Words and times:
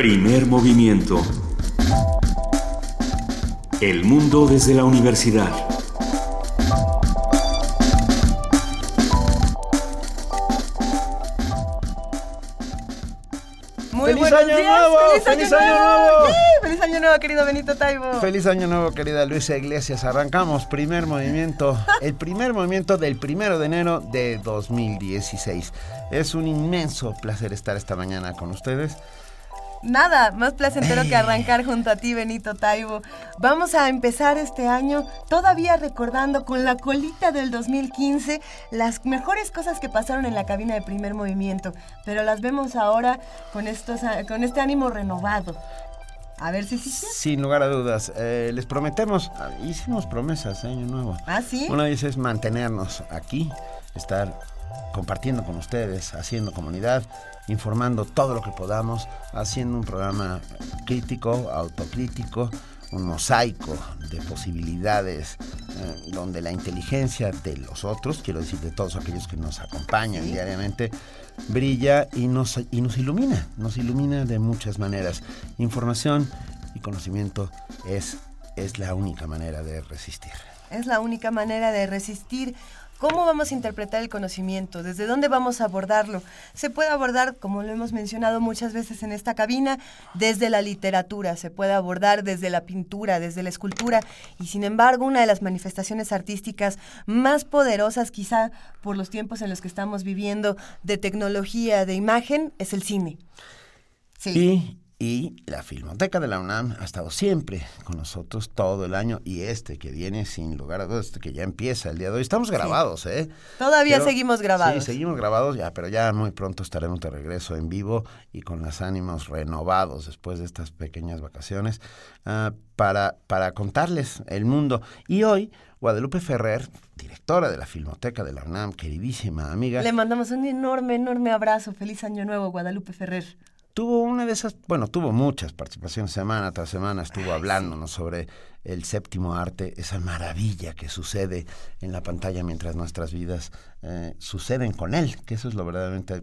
Primer 0.00 0.46
movimiento. 0.46 1.20
El 3.82 4.02
mundo 4.02 4.46
desde 4.46 4.72
la 4.72 4.84
universidad. 4.84 5.50
Muy 13.92 14.06
¡Feliz 14.06 14.20
buenos 14.20 14.40
año 14.40 14.56
días, 14.56 14.80
nuevo! 14.80 14.96
¡Feliz, 15.10 15.24
¡Feliz 15.24 15.52
año, 15.52 15.58
año 15.58 15.78
nuevo! 15.78 16.08
nuevo! 16.08 16.26
¡Sí! 16.28 16.34
¡Feliz 16.62 16.80
año 16.80 17.00
nuevo, 17.00 17.18
querido 17.18 17.44
Benito 17.44 17.76
Taibo! 17.76 18.20
Feliz 18.22 18.46
año 18.46 18.66
nuevo, 18.68 18.92
querida 18.92 19.26
Luisa 19.26 19.58
Iglesias. 19.58 20.04
Arrancamos 20.04 20.64
primer 20.64 21.06
movimiento, 21.06 21.78
el 22.00 22.14
primer 22.14 22.54
movimiento 22.54 22.96
del 22.96 23.16
primero 23.18 23.58
de 23.58 23.66
enero 23.66 24.00
de 24.00 24.38
2016. 24.38 25.74
Es 26.10 26.34
un 26.34 26.48
inmenso 26.48 27.14
placer 27.20 27.52
estar 27.52 27.76
esta 27.76 27.96
mañana 27.96 28.32
con 28.32 28.50
ustedes. 28.50 28.96
Nada, 29.82 30.30
más 30.32 30.52
placentero 30.52 31.02
que 31.04 31.16
arrancar 31.16 31.64
junto 31.64 31.90
a 31.90 31.96
ti, 31.96 32.12
Benito 32.12 32.54
Taibo. 32.54 33.00
Vamos 33.38 33.74
a 33.74 33.88
empezar 33.88 34.36
este 34.36 34.68
año 34.68 35.06
todavía 35.28 35.76
recordando 35.78 36.44
con 36.44 36.64
la 36.64 36.76
colita 36.76 37.32
del 37.32 37.50
2015 37.50 38.42
las 38.70 39.06
mejores 39.06 39.50
cosas 39.50 39.80
que 39.80 39.88
pasaron 39.88 40.26
en 40.26 40.34
la 40.34 40.44
cabina 40.44 40.74
de 40.74 40.82
primer 40.82 41.14
movimiento, 41.14 41.72
pero 42.04 42.22
las 42.22 42.42
vemos 42.42 42.76
ahora 42.76 43.20
con, 43.54 43.66
estos, 43.66 44.00
con 44.28 44.44
este 44.44 44.60
ánimo 44.60 44.90
renovado. 44.90 45.56
A 46.38 46.50
ver 46.50 46.64
si 46.64 46.78
sí. 46.78 46.90
Sin 46.90 47.40
lugar 47.40 47.62
a 47.62 47.68
dudas, 47.68 48.12
eh, 48.16 48.50
les 48.52 48.66
prometemos, 48.66 49.30
ah, 49.36 49.50
hicimos 49.62 50.06
promesas 50.06 50.62
de 50.62 50.70
año 50.70 50.86
nuevo. 50.86 51.16
¿Ah, 51.26 51.40
sí? 51.42 51.68
Una 51.70 51.84
de 51.84 51.90
ellas 51.90 52.02
es 52.04 52.16
mantenernos 52.16 53.02
aquí, 53.10 53.50
estar 53.94 54.38
compartiendo 54.92 55.44
con 55.44 55.56
ustedes, 55.56 56.14
haciendo 56.14 56.52
comunidad, 56.52 57.02
informando 57.50 58.04
todo 58.04 58.34
lo 58.34 58.42
que 58.42 58.50
podamos, 58.50 59.06
haciendo 59.32 59.76
un 59.78 59.84
programa 59.84 60.40
crítico, 60.86 61.50
autocrítico, 61.52 62.50
un 62.92 63.04
mosaico 63.04 63.76
de 64.10 64.20
posibilidades 64.22 65.36
eh, 65.40 66.10
donde 66.12 66.40
la 66.42 66.50
inteligencia 66.50 67.30
de 67.30 67.56
los 67.56 67.84
otros, 67.84 68.20
quiero 68.22 68.40
decir 68.40 68.58
de 68.60 68.70
todos 68.72 68.96
aquellos 68.96 69.28
que 69.28 69.36
nos 69.36 69.60
acompañan 69.60 70.24
Sí. 70.24 70.32
diariamente, 70.32 70.90
brilla 71.48 72.08
y 72.12 72.26
nos, 72.26 72.58
y 72.70 72.80
nos 72.80 72.98
ilumina, 72.98 73.46
nos 73.56 73.76
ilumina 73.76 74.24
de 74.24 74.38
muchas 74.38 74.78
maneras. 74.78 75.22
Información 75.58 76.28
y 76.74 76.80
conocimiento 76.80 77.50
es, 77.86 78.16
es 78.56 78.78
la 78.78 78.94
única 78.94 79.26
manera 79.26 79.62
de 79.62 79.80
resistir. 79.82 80.32
Es 80.70 80.86
la 80.86 81.00
única 81.00 81.30
manera 81.30 81.72
de 81.72 81.86
resistir. 81.86 82.54
¿Cómo 83.00 83.24
vamos 83.24 83.50
a 83.50 83.54
interpretar 83.54 84.02
el 84.02 84.10
conocimiento? 84.10 84.82
¿Desde 84.82 85.06
dónde 85.06 85.28
vamos 85.28 85.62
a 85.62 85.64
abordarlo? 85.64 86.22
Se 86.52 86.68
puede 86.68 86.90
abordar, 86.90 87.34
como 87.34 87.62
lo 87.62 87.72
hemos 87.72 87.94
mencionado 87.94 88.42
muchas 88.42 88.74
veces 88.74 89.02
en 89.02 89.10
esta 89.10 89.34
cabina, 89.34 89.78
desde 90.12 90.50
la 90.50 90.60
literatura, 90.60 91.34
se 91.36 91.50
puede 91.50 91.72
abordar 91.72 92.24
desde 92.24 92.50
la 92.50 92.66
pintura, 92.66 93.18
desde 93.18 93.42
la 93.42 93.48
escultura, 93.48 94.00
y 94.38 94.48
sin 94.48 94.64
embargo 94.64 95.06
una 95.06 95.22
de 95.22 95.26
las 95.26 95.40
manifestaciones 95.40 96.12
artísticas 96.12 96.78
más 97.06 97.46
poderosas 97.46 98.10
quizá 98.10 98.50
por 98.82 98.98
los 98.98 99.08
tiempos 99.08 99.40
en 99.40 99.48
los 99.48 99.62
que 99.62 99.68
estamos 99.68 100.04
viviendo 100.04 100.58
de 100.82 100.98
tecnología, 100.98 101.86
de 101.86 101.94
imagen, 101.94 102.52
es 102.58 102.74
el 102.74 102.82
cine. 102.82 103.16
Sí. 104.18 104.78
Y, 105.02 105.42
la 105.46 105.62
Filmoteca 105.62 106.20
de 106.20 106.28
la 106.28 106.38
UNAM 106.38 106.76
ha 106.78 106.84
estado 106.84 107.08
siempre 107.10 107.66
con 107.84 107.96
nosotros 107.96 108.50
todo 108.50 108.84
el 108.84 108.94
año 108.94 109.22
y 109.24 109.40
este 109.40 109.78
que 109.78 109.90
viene 109.90 110.26
sin 110.26 110.58
lugar 110.58 110.82
a 110.82 110.86
dudas, 110.86 111.06
este 111.06 111.20
que 111.20 111.32
ya 111.32 111.42
empieza 111.42 111.88
el 111.88 111.96
día 111.96 112.10
de 112.10 112.16
hoy. 112.16 112.20
Estamos 112.20 112.50
grabados, 112.50 113.06
¿eh? 113.06 113.30
Todavía 113.58 113.96
Pero- 113.96 114.10
seguimos 114.10 114.42
grabados. 114.42 114.84
Sí, 114.84 114.92
seguimos 114.92 115.16
grabados 115.16 115.56
ya, 115.56 115.72
pero 115.72 115.88
ya 115.88 116.12
muy 116.12 116.32
pronto 116.32 116.62
estaremos 116.62 117.00
de 117.00 117.08
regreso 117.08 117.56
en 117.56 117.70
vivo 117.70 118.04
y 118.30 118.42
con 118.42 118.60
los 118.60 118.82
ánimos 118.82 119.28
renovados 119.28 120.04
después 120.04 120.38
de 120.38 120.44
estas 120.44 120.70
pequeñas 120.70 121.22
vacaciones 121.22 121.80
ah, 122.26 122.52
para, 122.76 123.16
para 123.26 123.52
contarles 123.52 124.22
el 124.26 124.44
mundo. 124.44 124.82
Y 125.08 125.22
hoy, 125.22 125.50
Guadalupe 125.80 126.20
Ferrer, 126.20 126.68
directora 126.96 127.50
de 127.50 127.56
la 127.56 127.64
Filmoteca 127.64 128.22
de 128.22 128.34
la 128.34 128.44
UNAM, 128.44 128.74
queridísima 128.74 129.50
amiga, 129.50 129.80
Le 129.80 129.94
mandamos 129.94 130.30
un 130.30 130.44
enorme, 130.44 130.96
enorme 130.96 131.30
abrazo. 131.30 131.72
Feliz 131.72 132.04
año 132.04 132.26
nuevo, 132.26 132.50
Guadalupe 132.50 132.92
Ferrer. 132.92 133.38
Tuvo 133.74 134.00
una 134.02 134.26
de 134.26 134.32
esas, 134.32 134.56
bueno, 134.66 134.88
tuvo 134.88 135.12
muchas 135.12 135.52
participaciones 135.52 136.12
semana 136.12 136.52
tras 136.52 136.68
semana, 136.68 137.02
estuvo 137.02 137.32
hablándonos 137.32 137.90
sobre 137.90 138.28
el 138.64 138.84
séptimo 138.84 139.34
arte, 139.34 139.74
esa 139.80 139.98
maravilla 139.98 140.74
que 140.74 140.88
sucede 140.88 141.46
en 141.80 141.92
la 141.92 142.02
pantalla 142.02 142.42
mientras 142.42 142.76
nuestras 142.76 143.12
vidas 143.12 143.52
eh, 143.82 144.14
suceden 144.18 144.72
con 144.72 144.94
él, 144.94 145.16
que 145.24 145.34
eso 145.34 145.48
es 145.48 145.54
lo 145.54 145.64
verdaderamente 145.64 146.22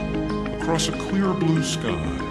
across 0.62 0.88
a 0.88 0.94
clear 0.94 1.34
blue 1.34 1.62
sky. 1.62 2.29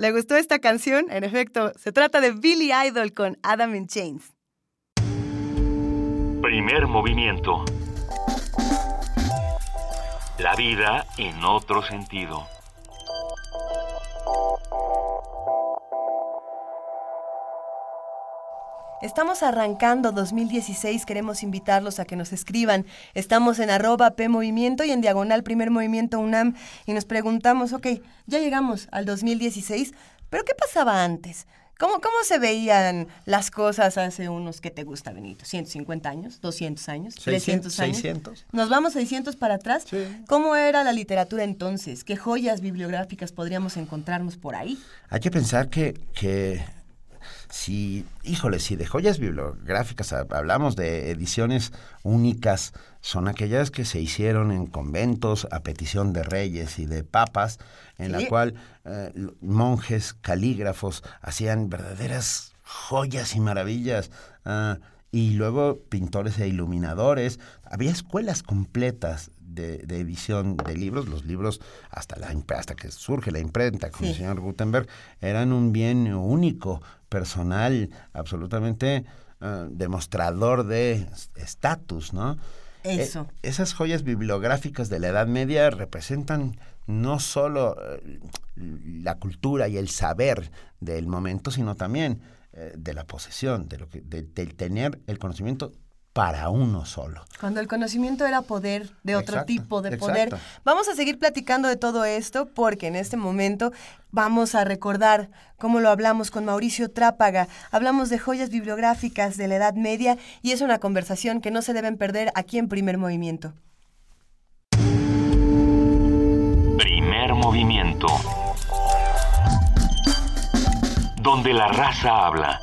¿Le 0.00 0.12
gustó 0.12 0.34
esta 0.34 0.60
canción? 0.60 1.10
En 1.10 1.24
efecto, 1.24 1.74
se 1.76 1.92
trata 1.92 2.22
de 2.22 2.30
Billy 2.30 2.70
Idol 2.72 3.12
con 3.12 3.36
Adam 3.42 3.74
in 3.74 3.86
Chains. 3.86 4.32
Primer 6.40 6.86
movimiento. 6.86 7.66
La 10.38 10.56
vida 10.56 11.04
en 11.18 11.44
otro 11.44 11.82
sentido. 11.82 12.46
Estamos 19.02 19.42
arrancando 19.42 20.12
2016, 20.12 21.06
queremos 21.06 21.42
invitarlos 21.42 21.98
a 22.00 22.04
que 22.04 22.16
nos 22.16 22.34
escriban. 22.34 22.84
Estamos 23.14 23.58
en 23.58 23.70
arroba 23.70 24.10
P 24.10 24.28
Movimiento 24.28 24.84
y 24.84 24.90
en 24.90 25.00
diagonal 25.00 25.42
Primer 25.42 25.70
Movimiento 25.70 26.18
UNAM 26.18 26.54
y 26.84 26.92
nos 26.92 27.06
preguntamos, 27.06 27.72
ok, 27.72 27.86
ya 28.26 28.40
llegamos 28.40 28.88
al 28.92 29.06
2016, 29.06 29.94
pero 30.28 30.44
¿qué 30.44 30.52
pasaba 30.54 31.02
antes? 31.02 31.46
¿Cómo, 31.78 31.94
¿Cómo 31.94 32.16
se 32.24 32.38
veían 32.38 33.08
las 33.24 33.50
cosas 33.50 33.96
hace 33.96 34.28
unos, 34.28 34.60
¿qué 34.60 34.70
te 34.70 34.84
gusta, 34.84 35.14
Benito? 35.14 35.46
¿150 35.46 36.04
años? 36.04 36.42
¿200 36.42 36.88
años? 36.90 37.14
¿300 37.16 37.80
años? 37.80 37.96
600. 37.96 38.46
¿Nos 38.52 38.68
vamos 38.68 38.92
600 38.92 39.34
para 39.36 39.54
atrás? 39.54 39.84
Sí. 39.88 39.96
¿Cómo 40.28 40.56
era 40.56 40.84
la 40.84 40.92
literatura 40.92 41.42
entonces? 41.42 42.04
¿Qué 42.04 42.18
joyas 42.18 42.60
bibliográficas 42.60 43.32
podríamos 43.32 43.78
encontrarnos 43.78 44.36
por 44.36 44.56
ahí? 44.56 44.78
Hay 45.08 45.20
que 45.20 45.30
pensar 45.30 45.70
que, 45.70 45.94
que 46.12 46.62
si, 47.50 48.06
híjole, 48.22 48.60
si 48.60 48.76
de 48.76 48.86
joyas 48.86 49.18
bibliográficas 49.18 50.12
ha- 50.12 50.26
hablamos 50.30 50.76
de 50.76 51.10
ediciones 51.10 51.72
únicas, 52.04 52.72
son 53.00 53.28
aquellas 53.28 53.70
que 53.70 53.84
se 53.84 54.00
hicieron 54.00 54.52
en 54.52 54.66
conventos 54.66 55.46
a 55.50 55.60
petición 55.60 56.12
de 56.12 56.22
reyes 56.22 56.78
y 56.78 56.86
de 56.86 57.02
papas, 57.02 57.58
en 57.98 58.06
Sí. 58.06 58.12
la 58.22 58.28
cual 58.28 58.54
eh, 58.84 59.12
monjes, 59.40 60.14
calígrafos 60.14 61.02
hacían 61.20 61.68
verdaderas 61.68 62.52
joyas 62.62 63.34
y 63.36 63.40
maravillas. 63.40 64.10
ah, 64.44 64.78
y 65.12 65.32
luego 65.32 65.80
pintores 65.88 66.38
e 66.38 66.46
iluminadores. 66.46 67.40
Había 67.64 67.90
escuelas 67.90 68.44
completas 68.44 69.32
de, 69.40 69.78
de 69.78 69.98
edición 69.98 70.56
de 70.56 70.76
libros. 70.76 71.08
Los 71.08 71.24
libros, 71.24 71.60
hasta, 71.90 72.16
la, 72.16 72.28
hasta 72.56 72.76
que 72.76 72.92
surge 72.92 73.32
la 73.32 73.40
imprenta 73.40 73.90
con 73.90 74.06
el 74.06 74.14
señor 74.14 74.38
Gutenberg, 74.38 74.86
eran 75.20 75.52
un 75.52 75.72
bien 75.72 76.14
único, 76.14 76.80
personal, 77.10 77.90
absolutamente 78.14 79.04
ah, 79.42 79.66
demostrador 79.70 80.64
de 80.66 81.06
estatus, 81.36 82.14
¿no? 82.14 82.38
Eso. 82.82 83.26
Eh, 83.42 83.48
esas 83.50 83.74
joyas 83.74 84.02
bibliográficas 84.04 84.88
de 84.88 85.00
la 85.00 85.08
Edad 85.08 85.26
Media 85.26 85.68
representan 85.68 86.56
no 86.86 87.18
solo 87.20 87.76
eh, 87.78 88.20
la 88.56 89.16
cultura 89.18 89.68
y 89.68 89.76
el 89.76 89.90
saber 89.90 90.50
del 90.80 91.06
momento, 91.06 91.50
sino 91.50 91.74
también 91.74 92.22
eh, 92.54 92.72
de 92.76 92.94
la 92.94 93.04
posesión, 93.04 93.68
de 93.68 93.78
lo 93.78 93.88
que, 93.90 94.00
de- 94.00 94.22
del 94.22 94.54
tener 94.54 94.98
el 95.06 95.18
conocimiento 95.18 95.72
para 96.20 96.50
uno 96.50 96.84
solo. 96.84 97.24
Cuando 97.40 97.60
el 97.60 97.66
conocimiento 97.66 98.26
era 98.26 98.42
poder 98.42 98.90
de 99.04 99.16
otro 99.16 99.36
Exacto, 99.36 99.46
tipo 99.46 99.80
de 99.80 99.88
exacto. 99.88 100.06
poder. 100.06 100.36
Vamos 100.64 100.86
a 100.86 100.94
seguir 100.94 101.18
platicando 101.18 101.66
de 101.66 101.76
todo 101.76 102.04
esto 102.04 102.44
porque 102.44 102.88
en 102.88 102.94
este 102.94 103.16
momento 103.16 103.72
vamos 104.10 104.54
a 104.54 104.64
recordar 104.64 105.30
cómo 105.56 105.80
lo 105.80 105.88
hablamos 105.88 106.30
con 106.30 106.44
Mauricio 106.44 106.90
Trápaga. 106.90 107.48
Hablamos 107.70 108.10
de 108.10 108.18
joyas 108.18 108.50
bibliográficas 108.50 109.38
de 109.38 109.48
la 109.48 109.56
Edad 109.56 109.72
Media 109.76 110.18
y 110.42 110.52
es 110.52 110.60
una 110.60 110.78
conversación 110.78 111.40
que 111.40 111.50
no 111.50 111.62
se 111.62 111.72
deben 111.72 111.96
perder 111.96 112.30
aquí 112.34 112.58
en 112.58 112.68
Primer 112.68 112.98
Movimiento. 112.98 113.54
Primer 116.76 117.32
movimiento. 117.34 118.08
Donde 121.22 121.54
la 121.54 121.68
raza 121.68 122.26
habla. 122.26 122.60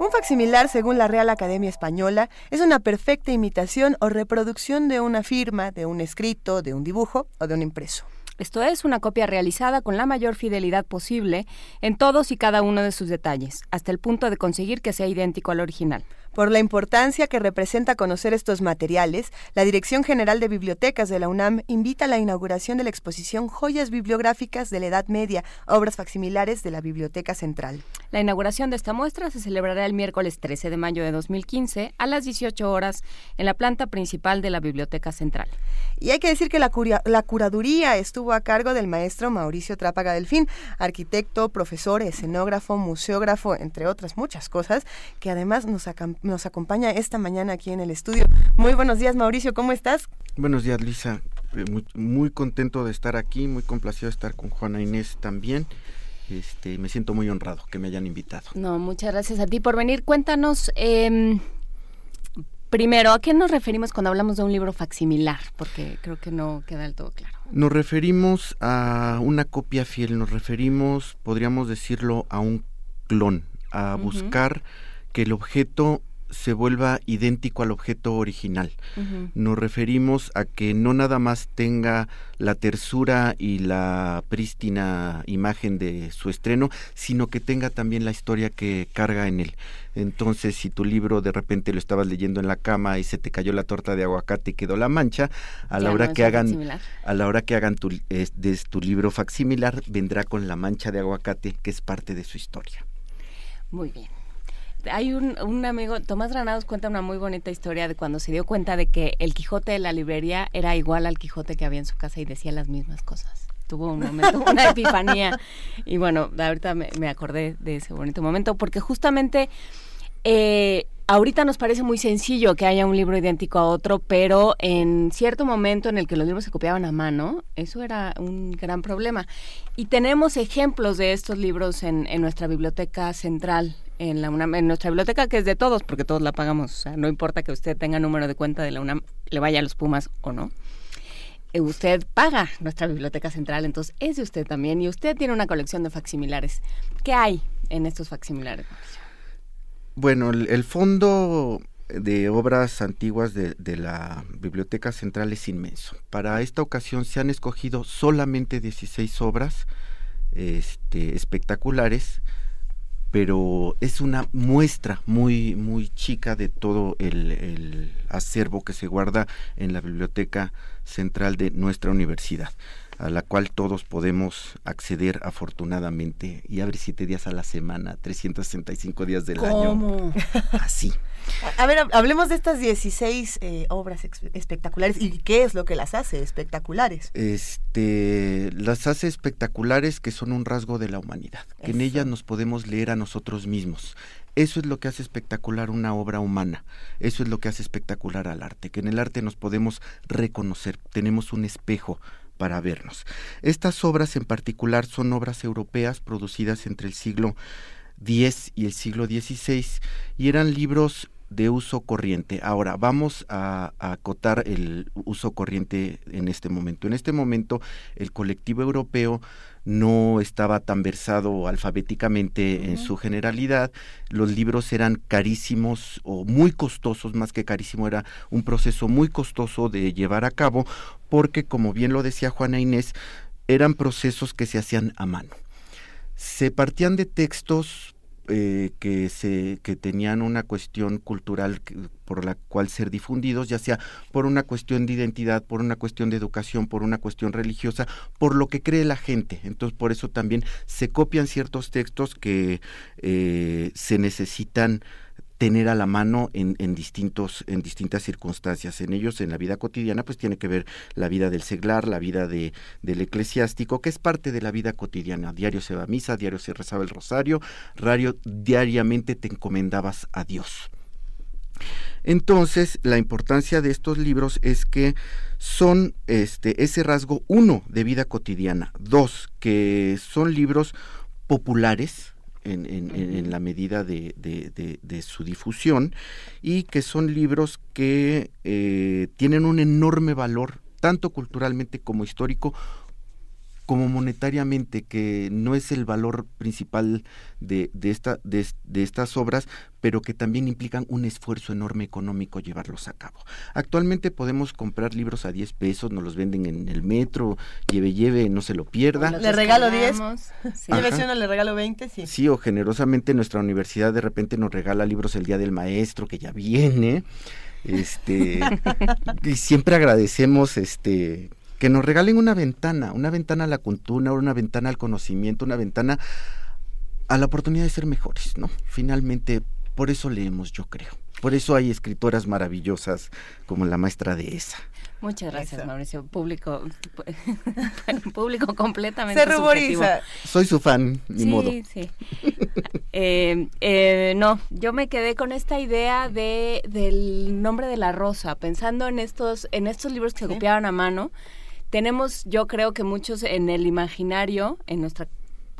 Un 0.00 0.10
facsimilar, 0.10 0.70
según 0.70 0.96
la 0.96 1.08
Real 1.08 1.28
Academia 1.28 1.68
Española, 1.68 2.30
es 2.50 2.62
una 2.62 2.78
perfecta 2.80 3.32
imitación 3.32 3.98
o 4.00 4.08
reproducción 4.08 4.88
de 4.88 4.98
una 4.98 5.22
firma, 5.22 5.72
de 5.72 5.84
un 5.84 6.00
escrito, 6.00 6.62
de 6.62 6.72
un 6.72 6.84
dibujo 6.84 7.26
o 7.38 7.46
de 7.46 7.52
un 7.52 7.60
impreso. 7.60 8.06
Esto 8.38 8.62
es 8.62 8.86
una 8.86 9.00
copia 9.00 9.26
realizada 9.26 9.82
con 9.82 9.98
la 9.98 10.06
mayor 10.06 10.36
fidelidad 10.36 10.86
posible 10.86 11.46
en 11.82 11.98
todos 11.98 12.30
y 12.32 12.38
cada 12.38 12.62
uno 12.62 12.80
de 12.80 12.92
sus 12.92 13.10
detalles, 13.10 13.60
hasta 13.70 13.92
el 13.92 13.98
punto 13.98 14.30
de 14.30 14.38
conseguir 14.38 14.80
que 14.80 14.94
sea 14.94 15.06
idéntico 15.06 15.50
al 15.50 15.60
original. 15.60 16.02
Por 16.40 16.50
la 16.50 16.58
importancia 16.58 17.26
que 17.26 17.38
representa 17.38 17.96
conocer 17.96 18.32
estos 18.32 18.62
materiales, 18.62 19.30
la 19.54 19.62
Dirección 19.62 20.04
General 20.04 20.40
de 20.40 20.48
Bibliotecas 20.48 21.10
de 21.10 21.18
la 21.18 21.28
UNAM 21.28 21.60
invita 21.66 22.06
a 22.06 22.08
la 22.08 22.16
inauguración 22.16 22.78
de 22.78 22.84
la 22.84 22.88
exposición 22.88 23.46
Joyas 23.48 23.90
Bibliográficas 23.90 24.70
de 24.70 24.80
la 24.80 24.86
Edad 24.86 25.06
Media, 25.08 25.44
obras 25.66 25.96
facsimilares 25.96 26.62
de 26.62 26.70
la 26.70 26.80
Biblioteca 26.80 27.34
Central. 27.34 27.82
La 28.10 28.20
inauguración 28.20 28.70
de 28.70 28.76
esta 28.76 28.94
muestra 28.94 29.30
se 29.30 29.38
celebrará 29.38 29.84
el 29.84 29.92
miércoles 29.92 30.38
13 30.40 30.70
de 30.70 30.78
mayo 30.78 31.04
de 31.04 31.12
2015 31.12 31.92
a 31.98 32.06
las 32.06 32.24
18 32.24 32.72
horas 32.72 33.04
en 33.36 33.44
la 33.44 33.52
planta 33.52 33.86
principal 33.88 34.40
de 34.40 34.48
la 34.48 34.60
Biblioteca 34.60 35.12
Central. 35.12 35.46
Y 35.98 36.08
hay 36.08 36.20
que 36.20 36.28
decir 36.28 36.48
que 36.48 36.58
la, 36.58 36.70
la 37.04 37.22
curaduría 37.22 37.98
estuvo 37.98 38.32
a 38.32 38.40
cargo 38.40 38.72
del 38.72 38.86
maestro 38.86 39.30
Mauricio 39.30 39.76
Trápaga 39.76 40.14
Delfín, 40.14 40.48
arquitecto, 40.78 41.50
profesor, 41.50 42.00
escenógrafo, 42.00 42.78
museógrafo, 42.78 43.54
entre 43.54 43.86
otras 43.86 44.16
muchas 44.16 44.48
cosas, 44.48 44.86
que 45.18 45.30
además 45.30 45.66
nos, 45.66 45.86
nos 46.30 46.46
acompaña 46.46 46.90
esta 46.92 47.18
mañana 47.18 47.52
aquí 47.52 47.70
en 47.70 47.80
el 47.80 47.90
estudio. 47.90 48.24
Muy 48.56 48.72
buenos 48.72 48.98
días, 48.98 49.16
Mauricio, 49.16 49.52
¿cómo 49.52 49.72
estás? 49.72 50.08
Buenos 50.36 50.62
días, 50.64 50.80
Lisa. 50.80 51.20
Eh, 51.54 51.64
muy, 51.70 51.84
muy 51.94 52.30
contento 52.30 52.84
de 52.84 52.92
estar 52.92 53.16
aquí, 53.16 53.48
muy 53.48 53.62
complacido 53.62 54.06
de 54.06 54.12
estar 54.12 54.34
con 54.34 54.48
Juana 54.48 54.80
Inés 54.80 55.18
también. 55.20 55.66
Este, 56.30 56.78
me 56.78 56.88
siento 56.88 57.12
muy 57.12 57.28
honrado 57.28 57.64
que 57.70 57.80
me 57.80 57.88
hayan 57.88 58.06
invitado. 58.06 58.44
No, 58.54 58.78
muchas 58.78 59.12
gracias 59.12 59.40
a 59.40 59.46
ti 59.46 59.58
por 59.58 59.76
venir. 59.76 60.04
Cuéntanos, 60.04 60.70
eh, 60.76 61.40
primero, 62.70 63.12
¿a 63.12 63.18
qué 63.18 63.34
nos 63.34 63.50
referimos 63.50 63.92
cuando 63.92 64.10
hablamos 64.10 64.36
de 64.36 64.44
un 64.44 64.52
libro 64.52 64.72
facsimilar? 64.72 65.40
Porque 65.56 65.98
creo 66.00 66.16
que 66.16 66.30
no 66.30 66.62
queda 66.64 66.82
del 66.82 66.94
todo 66.94 67.10
claro. 67.10 67.36
Nos 67.50 67.72
referimos 67.72 68.56
a 68.60 69.18
una 69.20 69.44
copia 69.44 69.84
fiel, 69.84 70.16
nos 70.16 70.30
referimos, 70.30 71.18
podríamos 71.24 71.68
decirlo, 71.68 72.26
a 72.30 72.38
un 72.38 72.64
clon, 73.08 73.44
a 73.72 73.96
uh 73.96 73.98
-huh. 73.98 74.02
buscar 74.02 74.62
que 75.12 75.22
el 75.22 75.32
objeto 75.32 76.02
se 76.30 76.52
vuelva 76.52 77.00
idéntico 77.06 77.62
al 77.62 77.70
objeto 77.70 78.14
original. 78.14 78.72
Uh 78.96 79.00
-huh. 79.00 79.30
Nos 79.34 79.58
referimos 79.58 80.30
a 80.34 80.44
que 80.44 80.74
no 80.74 80.94
nada 80.94 81.18
más 81.18 81.48
tenga 81.54 82.08
la 82.38 82.54
tersura 82.54 83.34
y 83.38 83.58
la 83.58 84.24
prístina 84.28 85.22
imagen 85.26 85.78
de 85.78 86.10
su 86.10 86.30
estreno, 86.30 86.70
sino 86.94 87.26
que 87.26 87.40
tenga 87.40 87.70
también 87.70 88.04
la 88.04 88.10
historia 88.10 88.48
que 88.50 88.88
carga 88.92 89.28
en 89.28 89.40
él. 89.40 89.54
Entonces, 89.94 90.56
si 90.56 90.70
tu 90.70 90.84
libro 90.84 91.20
de 91.20 91.32
repente 91.32 91.72
lo 91.72 91.78
estabas 91.78 92.06
leyendo 92.06 92.40
en 92.40 92.46
la 92.46 92.56
cama 92.56 92.98
y 92.98 93.04
se 93.04 93.18
te 93.18 93.30
cayó 93.30 93.52
la 93.52 93.64
torta 93.64 93.96
de 93.96 94.04
aguacate 94.04 94.52
y 94.52 94.54
quedó 94.54 94.76
la 94.76 94.88
mancha, 94.88 95.30
a 95.68 95.80
la 95.80 95.92
hora 95.92 96.08
no 96.08 96.14
que 96.14 96.24
hagan 96.24 96.46
facsimilar. 96.46 96.80
a 97.04 97.14
la 97.14 97.26
hora 97.26 97.42
que 97.42 97.56
hagan 97.56 97.74
tu, 97.74 97.90
es, 98.08 98.32
de 98.36 98.56
tu 98.68 98.80
libro 98.80 99.10
facsimilar 99.10 99.82
vendrá 99.86 100.24
con 100.24 100.48
la 100.48 100.56
mancha 100.56 100.90
de 100.92 101.00
aguacate 101.00 101.54
que 101.60 101.70
es 101.70 101.80
parte 101.80 102.14
de 102.14 102.24
su 102.24 102.36
historia. 102.38 102.86
Muy 103.70 103.90
bien 103.90 104.19
hay 104.90 105.14
un, 105.14 105.36
un, 105.40 105.64
amigo, 105.64 106.00
Tomás 106.00 106.30
Granados 106.30 106.64
cuenta 106.64 106.88
una 106.88 107.02
muy 107.02 107.18
bonita 107.18 107.50
historia 107.50 107.88
de 107.88 107.94
cuando 107.94 108.18
se 108.18 108.32
dio 108.32 108.44
cuenta 108.44 108.76
de 108.76 108.86
que 108.86 109.14
el 109.18 109.34
Quijote 109.34 109.72
de 109.72 109.78
la 109.78 109.92
librería 109.92 110.48
era 110.52 110.76
igual 110.76 111.06
al 111.06 111.18
Quijote 111.18 111.56
que 111.56 111.64
había 111.64 111.78
en 111.78 111.86
su 111.86 111.96
casa 111.96 112.20
y 112.20 112.24
decía 112.24 112.52
las 112.52 112.68
mismas 112.68 113.02
cosas. 113.02 113.46
Tuvo 113.66 113.92
un 113.92 114.00
momento, 114.00 114.42
una 114.50 114.70
epifanía. 114.70 115.38
Y 115.84 115.96
bueno, 115.96 116.30
ahorita 116.38 116.74
me, 116.74 116.90
me, 116.98 117.08
acordé 117.08 117.56
de 117.60 117.76
ese 117.76 117.94
bonito 117.94 118.22
momento 118.22 118.56
porque 118.56 118.80
justamente 118.80 119.48
eh, 120.24 120.86
ahorita 121.06 121.44
nos 121.44 121.58
parece 121.58 121.82
muy 121.82 121.98
sencillo 121.98 122.54
que 122.54 122.66
haya 122.66 122.86
un 122.86 122.96
libro 122.96 123.16
idéntico 123.16 123.58
a 123.58 123.66
otro, 123.66 123.98
pero 123.98 124.54
en 124.58 125.10
cierto 125.12 125.44
momento 125.44 125.88
en 125.88 125.98
el 125.98 126.06
que 126.06 126.16
los 126.16 126.26
libros 126.26 126.44
se 126.44 126.52
copiaban 126.52 126.84
a 126.84 126.92
mano, 126.92 127.42
eso 127.56 127.82
era 127.82 128.14
un 128.18 128.52
gran 128.52 128.80
problema. 128.82 129.26
Y 129.76 129.86
tenemos 129.86 130.36
ejemplos 130.36 130.98
de 130.98 131.12
estos 131.12 131.36
libros 131.36 131.82
en, 131.82 132.06
en 132.06 132.20
nuestra 132.20 132.46
biblioteca 132.46 133.12
central, 133.12 133.74
en, 134.00 134.22
la 134.22 134.30
UNAM, 134.30 134.54
en 134.54 134.66
nuestra 134.66 134.88
biblioteca, 134.88 135.28
que 135.28 135.36
es 135.36 135.44
de 135.44 135.56
todos, 135.56 135.82
porque 135.82 136.04
todos 136.04 136.22
la 136.22 136.32
pagamos. 136.32 136.72
O 136.72 136.74
sea, 136.74 136.96
no 136.96 137.06
importa 137.06 137.42
que 137.42 137.52
usted 137.52 137.76
tenga 137.76 138.00
número 138.00 138.26
de 138.26 138.34
cuenta 138.34 138.62
de 138.62 138.70
la 138.70 138.80
UNAM, 138.80 139.02
le 139.28 139.40
vaya 139.40 139.58
a 139.58 139.62
los 139.62 139.74
Pumas 139.74 140.08
o 140.22 140.32
no. 140.32 140.50
Eh, 141.52 141.60
usted 141.60 142.06
paga 142.14 142.48
nuestra 142.60 142.86
biblioteca 142.86 143.30
central, 143.30 143.66
entonces 143.66 143.94
es 144.00 144.16
de 144.16 144.22
usted 144.22 144.46
también. 144.46 144.80
Y 144.80 144.88
usted 144.88 145.16
tiene 145.16 145.34
una 145.34 145.46
colección 145.46 145.82
de 145.82 145.90
facsimilares. 145.90 146.62
¿Qué 147.04 147.12
hay 147.12 147.42
en 147.68 147.84
estos 147.84 148.08
facsimilares? 148.08 148.64
Bueno, 149.96 150.30
el, 150.30 150.48
el 150.48 150.64
fondo 150.64 151.60
de 151.88 152.30
obras 152.30 152.80
antiguas 152.80 153.34
de, 153.34 153.54
de, 153.58 153.76
la 153.76 154.24
Biblioteca 154.30 154.92
Central 154.92 155.30
es 155.34 155.46
inmenso. 155.46 155.96
Para 156.08 156.40
esta 156.40 156.62
ocasión 156.62 157.04
se 157.04 157.20
han 157.20 157.28
escogido 157.28 157.84
solamente 157.84 158.60
16 158.60 159.20
obras 159.20 159.66
este, 160.32 161.16
espectaculares, 161.16 162.22
pero 163.10 163.76
es 163.80 164.00
una 164.00 164.28
muestra 164.32 165.00
muy, 165.06 165.54
muy 165.54 165.88
chica 165.88 166.36
de 166.36 166.48
todo 166.48 166.96
el, 166.98 167.32
el 167.32 167.92
acervo 168.08 168.62
que 168.62 168.72
se 168.72 168.86
guarda 168.86 169.26
en 169.56 169.72
la 169.72 169.80
Biblioteca 169.80 170.52
Central 170.84 171.36
de 171.36 171.50
nuestra 171.50 171.90
universidad 171.90 172.50
a 173.00 173.08
la 173.08 173.22
cual 173.22 173.50
todos 173.50 173.84
podemos 173.84 174.58
acceder 174.64 175.20
afortunadamente 175.22 176.42
y 176.46 176.60
abre 176.60 176.76
siete 176.76 177.06
días 177.06 177.26
a 177.26 177.32
la 177.32 177.44
semana, 177.44 177.96
365 177.96 179.06
días 179.06 179.24
del 179.24 179.38
¿Cómo? 179.38 180.12
año. 180.12 180.12
Así. 180.52 180.92
A 181.56 181.66
ver, 181.66 181.78
hablemos 181.92 182.28
de 182.28 182.34
estas 182.34 182.58
16 182.58 183.38
eh, 183.40 183.66
obras 183.68 184.04
espectaculares 184.04 184.96
y 185.00 185.18
qué 185.18 185.42
es 185.42 185.54
lo 185.54 185.64
que 185.64 185.76
las 185.76 185.94
hace 185.94 186.22
espectaculares. 186.22 187.10
Este, 187.14 188.50
las 188.52 188.86
hace 188.86 189.06
espectaculares 189.06 190.00
que 190.00 190.10
son 190.10 190.32
un 190.32 190.44
rasgo 190.44 190.78
de 190.78 190.88
la 190.88 190.98
humanidad, 190.98 191.46
que 191.62 191.70
en 191.72 191.80
ellas 191.80 192.06
nos 192.06 192.22
podemos 192.22 192.66
leer 192.66 192.90
a 192.90 192.96
nosotros 192.96 193.46
mismos. 193.46 193.96
Eso 194.36 194.60
es 194.60 194.66
lo 194.66 194.78
que 194.78 194.88
hace 194.88 195.02
espectacular 195.02 195.70
una 195.70 195.94
obra 195.94 196.20
humana, 196.20 196.64
eso 197.00 197.22
es 197.22 197.28
lo 197.28 197.38
que 197.38 197.48
hace 197.48 197.62
espectacular 197.62 198.28
al 198.28 198.42
arte, 198.42 198.70
que 198.70 198.80
en 198.80 198.88
el 198.88 198.98
arte 198.98 199.22
nos 199.22 199.36
podemos 199.36 199.82
reconocer, 200.06 200.78
tenemos 200.92 201.32
un 201.32 201.44
espejo 201.44 202.00
para 202.40 202.60
vernos. 202.60 203.04
Estas 203.42 203.84
obras 203.84 204.16
en 204.16 204.24
particular 204.24 204.86
son 204.86 205.12
obras 205.12 205.44
europeas 205.44 206.00
producidas 206.00 206.66
entre 206.66 206.86
el 206.88 206.94
siglo 206.94 207.36
X 208.00 208.52
y 208.54 208.66
el 208.66 208.72
siglo 208.72 209.06
XVI 209.06 209.64
y 210.18 210.28
eran 210.28 210.54
libros 210.54 211.10
de 211.28 211.48
uso 211.48 211.80
corriente. 211.80 212.40
Ahora 212.42 212.76
vamos 212.76 213.24
a, 213.28 213.72
a, 213.78 213.92
acotar 213.92 214.42
el 214.46 214.90
uso 214.94 215.30
corriente 215.30 216.00
en 216.10 216.26
este 216.26 216.48
momento. 216.48 216.88
En 216.88 216.92
este 216.92 217.12
momento 217.12 217.60
el 217.94 218.10
colectivo 218.10 218.62
europeo 218.62 219.20
no 219.64 220.20
estaba 220.20 220.60
tan 220.60 220.82
versado 220.82 221.46
alfabéticamente 221.46 222.58
uh 222.60 222.64
-huh. 222.64 222.68
en 222.70 222.78
su 222.78 222.96
generalidad, 222.96 223.70
los 224.08 224.30
libros 224.32 224.72
eran 224.72 225.00
carísimos 225.06 226.00
o 226.02 226.24
muy 226.24 226.52
costosos, 226.52 227.14
más 227.14 227.32
que 227.32 227.44
carísimo, 227.44 227.86
era 227.86 228.04
un 228.30 228.42
proceso 228.42 228.88
muy 228.88 229.08
costoso 229.08 229.68
de 229.68 229.92
llevar 229.92 230.24
a 230.24 230.30
cabo, 230.30 230.66
porque 231.08 231.44
como 231.44 231.72
bien 231.72 231.92
lo 231.92 232.02
decía 232.02 232.30
Juana 232.30 232.58
Inés, 232.58 232.94
eran 233.48 233.74
procesos 233.74 234.32
que 234.32 234.46
se 234.46 234.58
hacían 234.58 234.92
a 234.96 235.06
mano. 235.06 235.30
Se 236.20 236.50
partían 236.50 236.96
de 236.96 237.06
textos 237.06 237.94
eh, 238.28 238.72
que 238.78 239.08
se 239.08 239.58
que 239.62 239.74
tenían 239.74 240.20
una 240.20 240.42
cuestión 240.42 240.98
cultural 240.98 241.62
por 242.04 242.26
la 242.26 242.34
cual 242.34 242.68
ser 242.68 242.90
difundidos, 242.90 243.48
ya 243.48 243.58
sea 243.58 243.78
por 244.12 244.26
una 244.26 244.42
cuestión 244.42 244.84
de 244.84 244.92
identidad, 244.92 245.42
por 245.42 245.62
una 245.62 245.76
cuestión 245.76 246.10
de 246.10 246.18
educación, 246.18 246.66
por 246.66 246.82
una 246.82 246.98
cuestión 246.98 247.32
religiosa, 247.32 247.88
por 248.18 248.34
lo 248.34 248.48
que 248.48 248.60
cree 248.60 248.84
la 248.84 248.96
gente. 248.96 249.40
Entonces, 249.44 249.74
por 249.74 249.92
eso 249.92 250.10
también 250.10 250.44
se 250.66 250.90
copian 250.90 251.26
ciertos 251.26 251.70
textos 251.70 252.14
que 252.14 252.60
eh, 252.98 253.72
se 253.74 253.96
necesitan 253.96 254.82
tener 255.40 255.70
a 255.70 255.74
la 255.74 255.86
mano 255.86 256.28
en, 256.34 256.74
distintos 256.74 257.44
en 257.46 257.62
distintas 257.62 258.02
circunstancias. 258.02 258.82
En 258.82 258.92
ellos 258.92 259.22
en 259.22 259.30
la 259.30 259.38
vida 259.38 259.56
cotidiana 259.56 260.04
pues 260.04 260.18
tiene 260.18 260.36
que 260.36 260.48
ver 260.48 260.66
la 260.94 261.08
vida 261.08 261.30
del 261.30 261.40
seglar 261.40 261.88
la 261.88 261.98
vida 261.98 262.26
de, 262.26 262.52
del 262.82 263.00
eclesiástico 263.00 263.80
que 263.80 263.88
es 263.88 263.98
parte 263.98 264.32
de 264.32 264.42
la 264.42 264.50
vida 264.50 264.74
cotidiana. 264.74 265.32
Diario 265.32 265.62
se 265.62 265.74
va 265.74 265.84
a 265.84 265.86
misa 265.86 266.18
diario 266.18 266.38
se 266.38 266.52
rezaba 266.52 266.82
el 266.82 266.90
rosario 266.90 267.40
diario 267.74 268.18
diariamente 268.24 269.14
te 269.14 269.28
encomendabas 269.28 270.08
a 270.12 270.24
Dios. 270.24 270.70
Entonces, 272.04 272.78
la 272.82 272.98
importancia 272.98 273.62
de 273.62 273.70
estos 273.70 273.96
libros 273.96 274.40
es 274.42 274.66
que 274.66 274.94
son 275.38 275.94
este, 276.06 276.62
ese 276.62 276.82
rasgo, 276.82 277.22
uno, 277.28 277.62
de 277.68 277.84
vida 277.84 278.04
cotidiana, 278.04 278.72
dos, 278.78 279.30
que 279.38 279.98
son 280.00 280.34
libros 280.34 280.74
populares, 281.26 282.12
en, 282.44 282.66
en, 282.66 282.90
en, 282.94 283.30
la 283.30 283.40
medida 283.40 283.84
de, 283.84 284.14
de, 284.16 284.50
de, 284.50 284.78
de, 284.82 285.02
su 285.02 285.24
difusión 285.24 285.94
y 286.42 286.62
que 286.64 286.82
son 286.82 287.12
libros 287.12 287.60
que 287.72 288.30
eh, 288.44 289.08
tienen 289.16 289.44
un 289.44 289.58
enorme 289.58 290.14
valor, 290.14 290.60
tanto 290.80 291.10
culturalmente 291.10 291.80
como 291.80 292.04
histórico, 292.04 292.54
como 293.70 293.88
monetariamente, 293.88 294.82
que 294.82 295.28
no 295.30 295.54
es 295.54 295.70
el 295.70 295.84
valor 295.84 296.26
principal 296.38 297.04
de, 297.38 297.70
de, 297.72 297.90
esta, 297.90 298.18
de, 298.24 298.44
estas 298.82 299.16
obras, 299.16 299.46
pero 299.80 300.02
que 300.02 300.12
también 300.12 300.48
implican 300.48 300.86
un 300.88 301.04
esfuerzo 301.04 301.52
enorme 301.52 301.84
económico 301.84 302.40
llevarlos 302.40 302.88
a 302.88 302.94
cabo. 302.94 303.20
Actualmente 303.54 304.10
podemos 304.10 304.52
comprar 304.52 304.96
libros 304.96 305.24
a 305.24 305.30
10 305.30 305.52
pesos, 305.52 305.92
nos 305.92 306.02
los 306.02 306.16
venden 306.16 306.46
en 306.46 306.68
el 306.68 306.82
metro, 306.82 307.38
lleve, 307.70 307.92
lleve, 307.92 308.28
no 308.28 308.42
se 308.42 308.54
lo 308.54 308.64
pierda. 308.64 309.12
Le 309.12 309.30
regalo 309.30 309.70
10, 309.70 309.96
sí. 310.56 310.72
uno, 310.72 311.14
le 311.14 311.26
regalo 311.28 311.54
20, 311.54 311.88
sí. 311.90 312.08
Sí, 312.08 312.26
o 312.26 312.38
generosamente 312.38 313.14
nuestra 313.14 313.38
universidad 313.38 313.92
de 313.92 314.00
repente 314.00 314.36
nos 314.36 314.50
regala 314.50 314.84
libros 314.84 315.14
el 315.14 315.26
Día 315.26 315.38
del 315.38 315.52
Maestro, 315.52 316.08
que 316.08 316.18
ya 316.18 316.32
viene. 316.32 317.04
Este, 317.62 318.40
y 319.22 319.36
siempre 319.36 319.76
agradecemos 319.76 320.56
este 320.56 321.30
que 321.60 321.68
nos 321.68 321.84
regalen 321.84 322.16
una 322.16 322.32
ventana, 322.32 322.92
una 322.92 323.10
ventana 323.10 323.44
a 323.44 323.46
la 323.46 323.58
cultura, 323.58 324.12
una 324.12 324.32
ventana 324.32 324.70
al 324.70 324.78
conocimiento, 324.78 325.44
una 325.44 325.56
ventana 325.56 325.98
a 327.06 327.18
la 327.18 327.26
oportunidad 327.26 327.64
de 327.64 327.70
ser 327.70 327.84
mejores, 327.84 328.38
¿no? 328.38 328.48
Finalmente, 328.64 329.42
por 329.74 329.90
eso 329.90 330.08
leemos, 330.08 330.52
yo 330.52 330.64
creo. 330.64 330.88
Por 331.20 331.34
eso 331.34 331.54
hay 331.54 331.70
escritoras 331.70 332.26
maravillosas 332.26 333.10
como 333.44 333.66
la 333.66 333.76
maestra 333.76 334.16
de 334.16 334.36
esa. 334.36 334.56
Muchas 335.02 335.32
gracias, 335.32 335.66
Mauricio. 335.66 336.02
Público, 336.04 336.62
público 338.14 338.54
completamente. 338.54 339.22
Se 339.22 339.30
ruboriza. 339.30 340.00
Soy 340.24 340.46
su 340.46 340.60
fan, 340.60 341.02
ni 341.08 341.26
modo. 341.26 341.50
Sí, 341.50 341.62
sí. 341.70 341.90
Eh, 342.92 343.48
eh, 343.60 344.14
no, 344.16 344.40
yo 344.50 344.72
me 344.72 344.88
quedé 344.88 345.14
con 345.14 345.30
esta 345.30 345.60
idea 345.60 346.08
de 346.08 346.60
del 346.68 347.40
nombre 347.40 347.68
de 347.68 347.76
la 347.76 347.92
rosa, 347.92 348.34
pensando 348.34 348.88
en 348.88 348.98
estos, 348.98 349.46
en 349.52 349.68
estos 349.68 349.92
libros 349.92 350.12
que 350.12 350.24
se 350.24 350.26
copiaban 350.26 350.66
a 350.66 350.72
mano 350.72 351.12
tenemos, 351.70 352.24
yo 352.24 352.46
creo 352.46 352.72
que 352.72 352.84
muchos 352.84 353.22
en 353.22 353.48
el 353.48 353.66
imaginario, 353.66 354.58
en 354.66 354.80
nuestra 354.80 355.08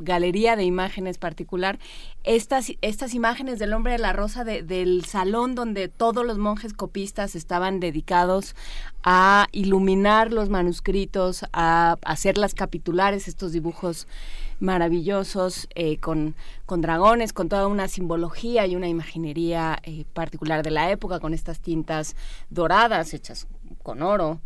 galería 0.01 0.55
de 0.55 0.63
imágenes 0.63 1.17
particular, 1.17 1.79
estas, 2.23 2.71
estas 2.81 3.13
imágenes 3.13 3.59
del 3.59 3.73
hombre 3.73 3.93
de 3.93 3.99
la 3.99 4.13
rosa 4.13 4.43
del 4.43 5.05
salón 5.05 5.55
donde 5.55 5.87
todos 5.87 6.25
los 6.25 6.37
monjes 6.37 6.73
copistas 6.73 7.35
estaban 7.35 7.79
dedicados 7.79 8.55
a 9.03 9.47
iluminar 9.51 10.31
los 10.31 10.49
manuscritos, 10.49 11.45
a 11.53 11.97
hacerlas 12.03 12.53
capitulares, 12.53 13.27
estos 13.27 13.51
dibujos 13.51 14.07
maravillosos 14.59 15.67
eh, 15.75 15.97
con, 15.97 16.35
con 16.65 16.81
dragones, 16.81 17.33
con 17.33 17.49
toda 17.49 17.67
una 17.67 17.87
simbología 17.87 18.67
y 18.67 18.75
una 18.75 18.87
imaginería 18.87 19.79
eh, 19.83 20.05
particular 20.13 20.63
de 20.63 20.71
la 20.71 20.91
época, 20.91 21.19
con 21.19 21.33
estas 21.33 21.59
tintas 21.59 22.15
doradas 22.49 23.13
hechas 23.13 23.47
con 23.81 24.03
oro. 24.03 24.39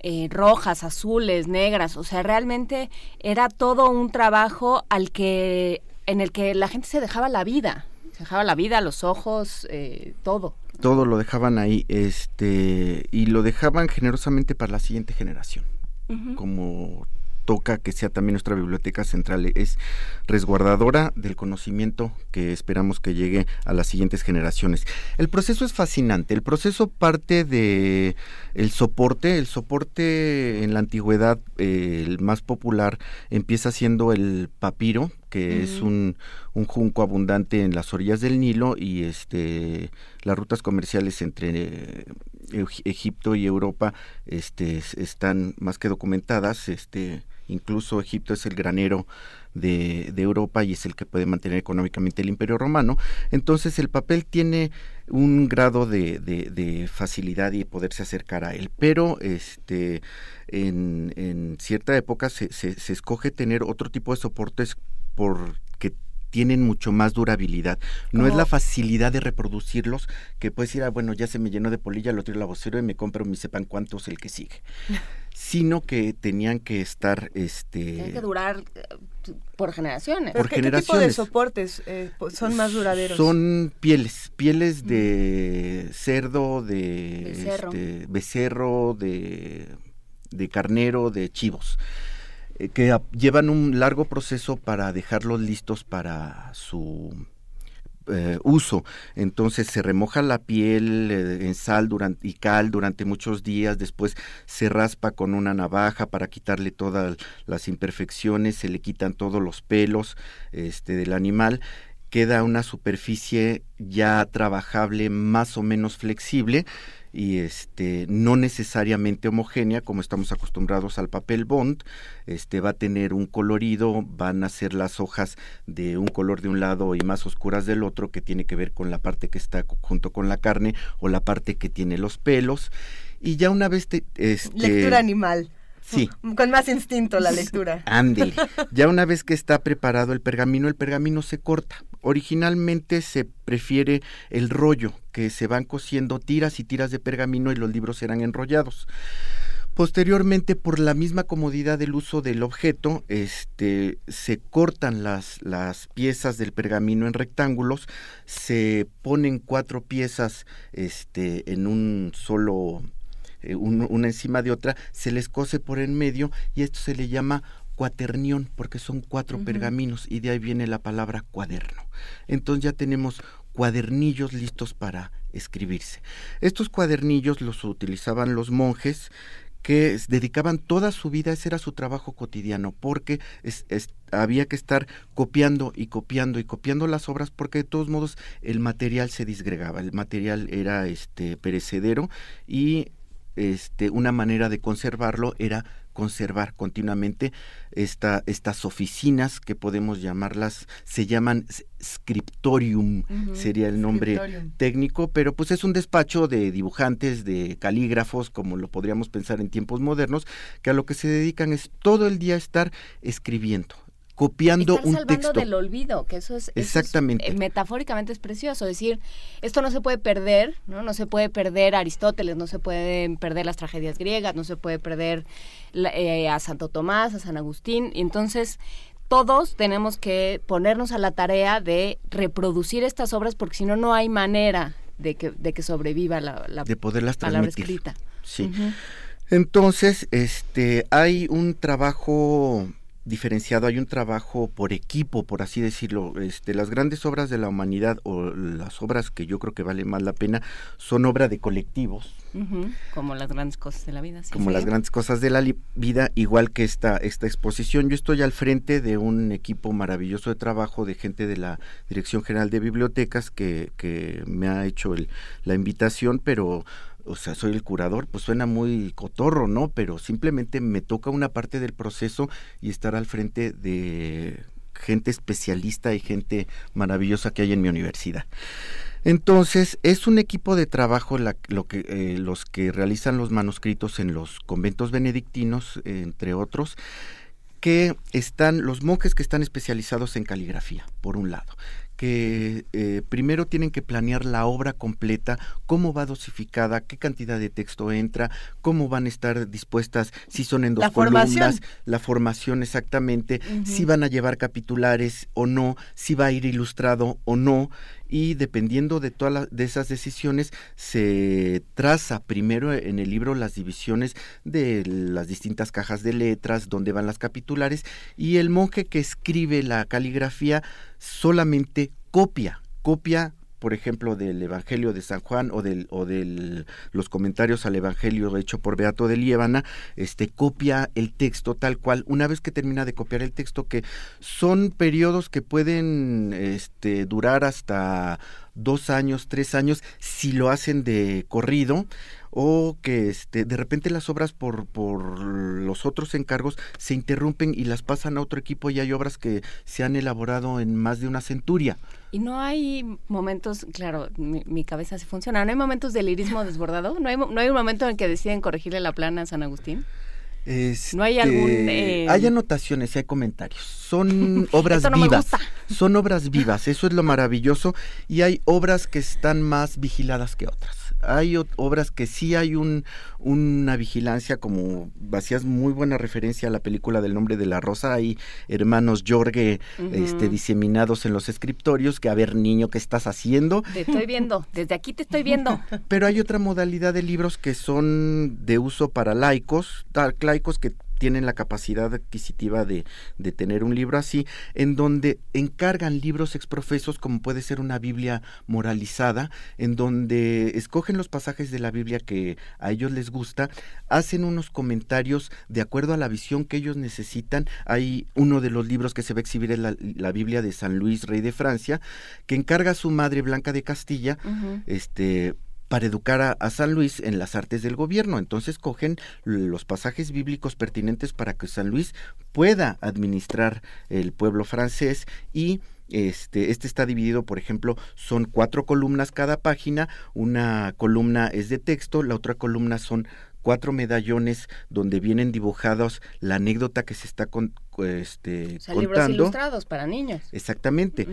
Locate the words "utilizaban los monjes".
177.62-179.12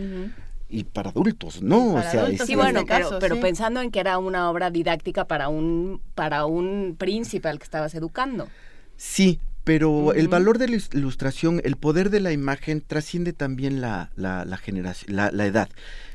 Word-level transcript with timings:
Y 0.68 0.84
para 0.84 1.10
adultos, 1.10 1.62
¿no? 1.62 1.92
para 1.92 2.00
o 2.00 2.02
sea, 2.02 2.22
adultos, 2.22 2.32
este, 2.40 2.46
Sí, 2.46 2.56
en 2.56 2.56
bueno, 2.56 2.84
pero, 2.86 2.86
caso, 2.86 3.18
pero 3.18 3.36
sí. 3.36 3.40
pensando 3.40 3.80
en 3.80 3.90
que 3.90 4.00
era 4.00 4.18
una 4.18 4.50
obra 4.50 4.70
didáctica 4.70 5.26
para 5.26 5.48
un, 5.48 6.02
para 6.14 6.46
un 6.46 6.96
príncipe 6.98 7.48
al 7.48 7.58
que 7.58 7.64
estabas 7.64 7.94
educando. 7.94 8.52
Sí, 8.96 9.40
pero 9.64 10.12
el 10.14 10.28
valor 10.28 10.58
de 10.58 10.68
la 10.68 10.76
ilustración, 10.76 11.60
el 11.64 11.76
poder 11.76 12.10
de 12.10 12.20
la 12.20 12.32
imagen 12.32 12.82
trasciende 12.86 13.32
también 13.32 13.80
la, 13.80 14.10
la, 14.14 14.44
la 14.44 14.56
generación, 14.58 15.16
la, 15.16 15.30
la 15.32 15.46
edad. 15.46 15.68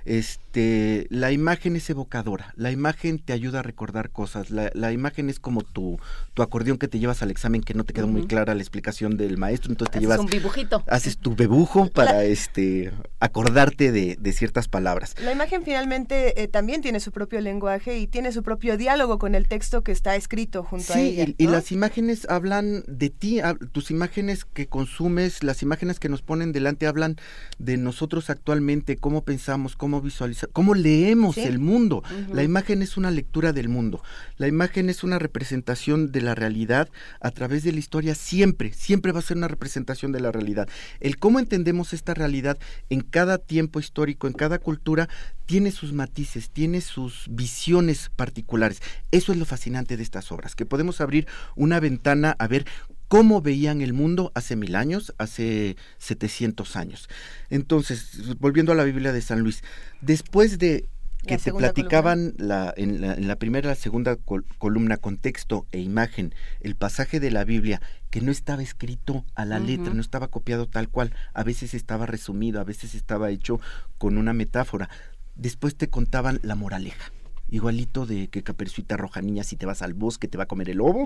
Este, 0.05 1.07
la 1.09 1.31
imagen 1.31 1.75
es 1.75 1.89
evocadora, 1.89 2.53
la 2.57 2.71
imagen 2.71 3.19
te 3.19 3.33
ayuda 3.33 3.59
a 3.59 3.63
recordar 3.63 4.09
cosas, 4.09 4.49
la, 4.49 4.71
la 4.73 4.91
imagen 4.91 5.29
es 5.29 5.39
como 5.39 5.61
tu, 5.63 5.99
tu 6.33 6.41
acordeón 6.41 6.77
que 6.77 6.87
te 6.87 6.99
llevas 6.99 7.21
al 7.21 7.31
examen 7.31 7.61
que 7.61 7.73
no 7.73 7.83
te 7.83 7.93
quedó 7.93 8.07
muy 8.07 8.27
clara 8.27 8.53
la 8.55 8.61
explicación 8.61 9.17
del 9.17 9.37
maestro, 9.37 9.71
entonces 9.71 9.91
te 9.91 9.97
Haces 9.99 10.07
llevas 10.09 10.19
un 10.19 10.27
dibujito. 10.27 10.83
haces 10.87 11.17
tu 11.17 11.35
bebujo 11.35 11.87
para 11.89 12.23
este 12.23 12.91
acordarte 13.19 13.91
de, 13.91 14.17
de 14.19 14.33
ciertas 14.33 14.67
palabras. 14.67 15.15
La 15.23 15.31
imagen 15.31 15.63
finalmente 15.63 16.41
eh, 16.41 16.47
también 16.47 16.81
tiene 16.81 16.99
su 16.99 17.11
propio 17.11 17.39
lenguaje 17.41 17.97
y 17.99 18.07
tiene 18.07 18.31
su 18.31 18.43
propio 18.43 18.77
diálogo 18.77 19.19
con 19.19 19.35
el 19.35 19.47
texto 19.47 19.83
que 19.83 19.91
está 19.91 20.15
escrito 20.15 20.63
junto 20.63 20.93
a 20.93 20.95
Sí, 20.95 21.01
ella. 21.19 21.23
y, 21.37 21.43
y 21.43 21.45
¿no? 21.45 21.51
las 21.51 21.71
imágenes 21.71 22.25
hablan 22.29 22.83
de 22.87 23.09
ti, 23.09 23.39
tus 23.71 23.91
imágenes 23.91 24.45
que 24.45 24.67
consumes, 24.67 25.43
las 25.43 25.61
imágenes 25.61 25.99
que 25.99 26.09
nos 26.09 26.21
ponen 26.21 26.51
delante 26.51 26.87
hablan 26.87 27.17
de 27.59 27.77
nosotros 27.77 28.29
actualmente, 28.29 28.95
cómo 28.97 29.23
pensamos, 29.23 29.75
cómo 29.75 29.90
visualizamos, 29.99 30.53
cómo 30.53 30.75
leemos 30.75 31.37
el 31.37 31.59
mundo. 31.59 32.03
La 32.31 32.43
imagen 32.43 32.81
es 32.81 32.97
una 32.97 33.11
lectura 33.11 33.51
del 33.51 33.67
mundo. 33.67 34.03
La 34.37 34.47
imagen 34.47 34.89
es 34.89 35.03
una 35.03 35.19
representación 35.19 36.11
de 36.11 36.21
la 36.21 36.35
realidad 36.35 36.89
a 37.19 37.31
través 37.31 37.63
de 37.63 37.71
la 37.71 37.79
historia 37.79 38.15
siempre, 38.15 38.71
siempre 38.73 39.11
va 39.11 39.19
a 39.19 39.23
ser 39.23 39.37
una 39.37 39.47
representación 39.47 40.11
de 40.11 40.19
la 40.19 40.31
realidad. 40.31 40.69
El 40.99 41.17
cómo 41.17 41.39
entendemos 41.39 41.93
esta 41.93 42.13
realidad 42.13 42.57
en 42.89 43.01
cada 43.01 43.37
tiempo 43.39 43.79
histórico, 43.79 44.27
en 44.27 44.33
cada 44.33 44.59
cultura, 44.59 45.09
tiene 45.45 45.71
sus 45.71 45.91
matices, 45.91 46.49
tiene 46.49 46.79
sus 46.79 47.25
visiones 47.29 48.09
particulares. 48.15 48.81
Eso 49.11 49.31
es 49.31 49.37
lo 49.37 49.45
fascinante 49.45 49.97
de 49.97 50.03
estas 50.03 50.31
obras, 50.31 50.55
que 50.55 50.65
podemos 50.65 51.01
abrir 51.01 51.27
una 51.55 51.79
ventana 51.79 52.35
a 52.39 52.47
ver 52.47 52.65
cómo 53.11 53.41
veían 53.41 53.81
el 53.81 53.91
mundo 53.91 54.31
hace 54.35 54.55
mil 54.55 54.73
años, 54.73 55.13
hace 55.17 55.75
700 55.97 56.77
años. 56.77 57.09
Entonces, 57.49 58.37
volviendo 58.39 58.71
a 58.71 58.75
la 58.75 58.85
Biblia 58.85 59.11
de 59.11 59.21
San 59.21 59.41
Luis, 59.41 59.65
después 59.99 60.59
de 60.59 60.87
que 61.27 61.37
te 61.37 61.51
platicaban 61.51 62.33
la, 62.37 62.73
en, 62.77 63.01
la, 63.01 63.15
en, 63.15 63.27
la, 63.27 63.35
primera 63.35 63.67
y 63.67 63.69
la 63.71 63.75
segunda 63.75 64.15
columna 64.57 64.95
con 64.95 65.17
texto 65.17 65.65
e 65.73 65.79
imagen 65.79 66.33
el 66.61 66.75
pasaje 66.75 67.19
de 67.19 67.31
la 67.31 67.43
Biblia 67.43 67.81
que 68.11 68.21
no 68.21 68.31
estaba 68.31 68.63
escrito 68.63 69.25
a 69.35 69.43
la 69.43 69.59
letra, 69.59 69.93
no 69.93 69.99
estaba 69.99 70.29
copiado 70.29 70.65
tal 70.65 70.87
cual, 70.87 71.13
a 71.33 71.43
veces 71.43 71.73
estaba 71.73 72.05
resumido, 72.05 72.61
a 72.61 72.63
veces 72.63 72.95
estaba 72.95 73.29
hecho 73.29 73.59
con 73.97 74.17
una 74.17 74.31
metáfora 74.31 74.89
después 75.35 75.75
te 75.75 75.89
contaban 75.89 76.39
la 76.43 76.55
moraleja 76.55 77.11
igualito 77.51 78.05
de 78.05 78.29
que 78.29 78.43
Caperucita 78.43 78.97
Roja 78.97 79.21
Niña, 79.21 79.43
si 79.43 79.55
te 79.55 79.65
vas 79.65 79.81
al 79.81 79.93
bosque 79.93 80.27
te 80.27 80.37
va 80.37 80.45
a 80.45 80.47
comer 80.47 80.69
el 80.69 80.77
lobo. 80.77 81.05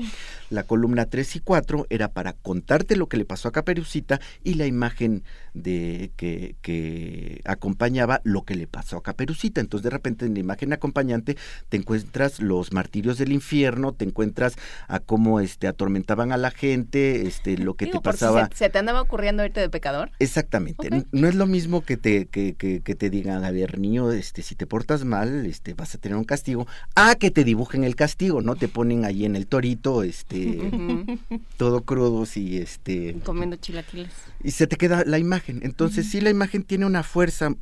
La 0.49 0.63
columna 0.63 1.05
3 1.05 1.35
y 1.35 1.39
4 1.39 1.87
era 1.89 2.09
para 2.09 2.33
contarte 2.33 2.95
lo 2.95 3.07
que 3.07 3.17
le 3.17 3.25
pasó 3.25 3.49
a 3.49 3.51
Caperucita 3.51 4.21
y 4.43 4.53
la 4.53 4.67
imagen 4.67 5.23
de 5.53 6.11
que, 6.15 6.55
que 6.61 7.41
acompañaba 7.45 8.21
lo 8.23 8.43
que 8.43 8.55
le 8.55 8.67
pasó 8.67 8.97
a 8.97 9.03
Caperucita. 9.03 9.59
Entonces 9.59 9.83
de 9.83 9.89
repente 9.89 10.25
en 10.25 10.33
la 10.35 10.39
imagen 10.39 10.71
acompañante 10.71 11.35
te 11.69 11.77
encuentras 11.77 12.39
los 12.39 12.71
martirios 12.71 13.17
del 13.17 13.31
infierno, 13.31 13.93
te 13.93 14.05
encuentras 14.05 14.55
a 14.87 14.99
cómo 14.99 15.39
este, 15.39 15.67
atormentaban 15.67 16.31
a 16.31 16.37
la 16.37 16.51
gente, 16.51 17.27
este, 17.27 17.57
lo 17.57 17.73
que 17.73 17.87
te 17.87 17.99
pasaba. 17.99 18.49
se, 18.53 18.69
te 18.69 18.77
andaba 18.77 19.01
ocurriendo 19.01 19.43
irte 19.43 19.59
de 19.59 19.69
pecador? 19.69 20.11
Exactamente. 20.19 21.05
No 21.11 21.27
es 21.27 21.35
lo 21.35 21.47
mismo 21.47 21.81
que 21.81 21.97
te, 21.97 22.27
que, 22.27 22.53
que, 22.55 22.81
que, 22.81 22.95
te 22.95 23.09
digan, 23.09 23.43
a 23.43 23.51
ver, 23.51 23.79
niño, 23.79 24.11
este, 24.11 24.41
si 24.41 24.55
te 24.55 24.67
portas 24.67 25.05
mal, 25.05 25.45
este, 25.45 25.73
vas 25.73 25.95
a 25.95 25.97
tener 25.97 26.17
un 26.17 26.23
castigo, 26.23 26.34
a 26.95 27.15
que 27.15 27.31
te 27.31 27.43
dibujen 27.43 27.83
el 27.83 27.95
castigo, 27.95 28.41
¿no? 28.41 28.55
Te 28.55 28.67
ponen 28.67 29.05
ahí 29.05 29.25
en 29.25 29.35
el 29.35 29.47
torito, 29.47 30.03
este, 30.03 30.59
todo 31.57 31.81
crudos 31.81 32.37
y 32.37 32.57
este... 32.57 33.15
Comiendo 33.23 33.55
chilaquiles. 33.55 34.11
Y 34.43 34.51
se 34.51 34.67
te 34.67 34.75
queda 34.75 35.03
la 35.05 35.19
imagen. 35.19 35.61
Entonces 35.63 36.09
sí 36.09 36.21
la 36.21 36.29
imagen 36.29 36.63
tiene 36.63 36.85
una 36.85 37.03
fuerza 37.03 37.55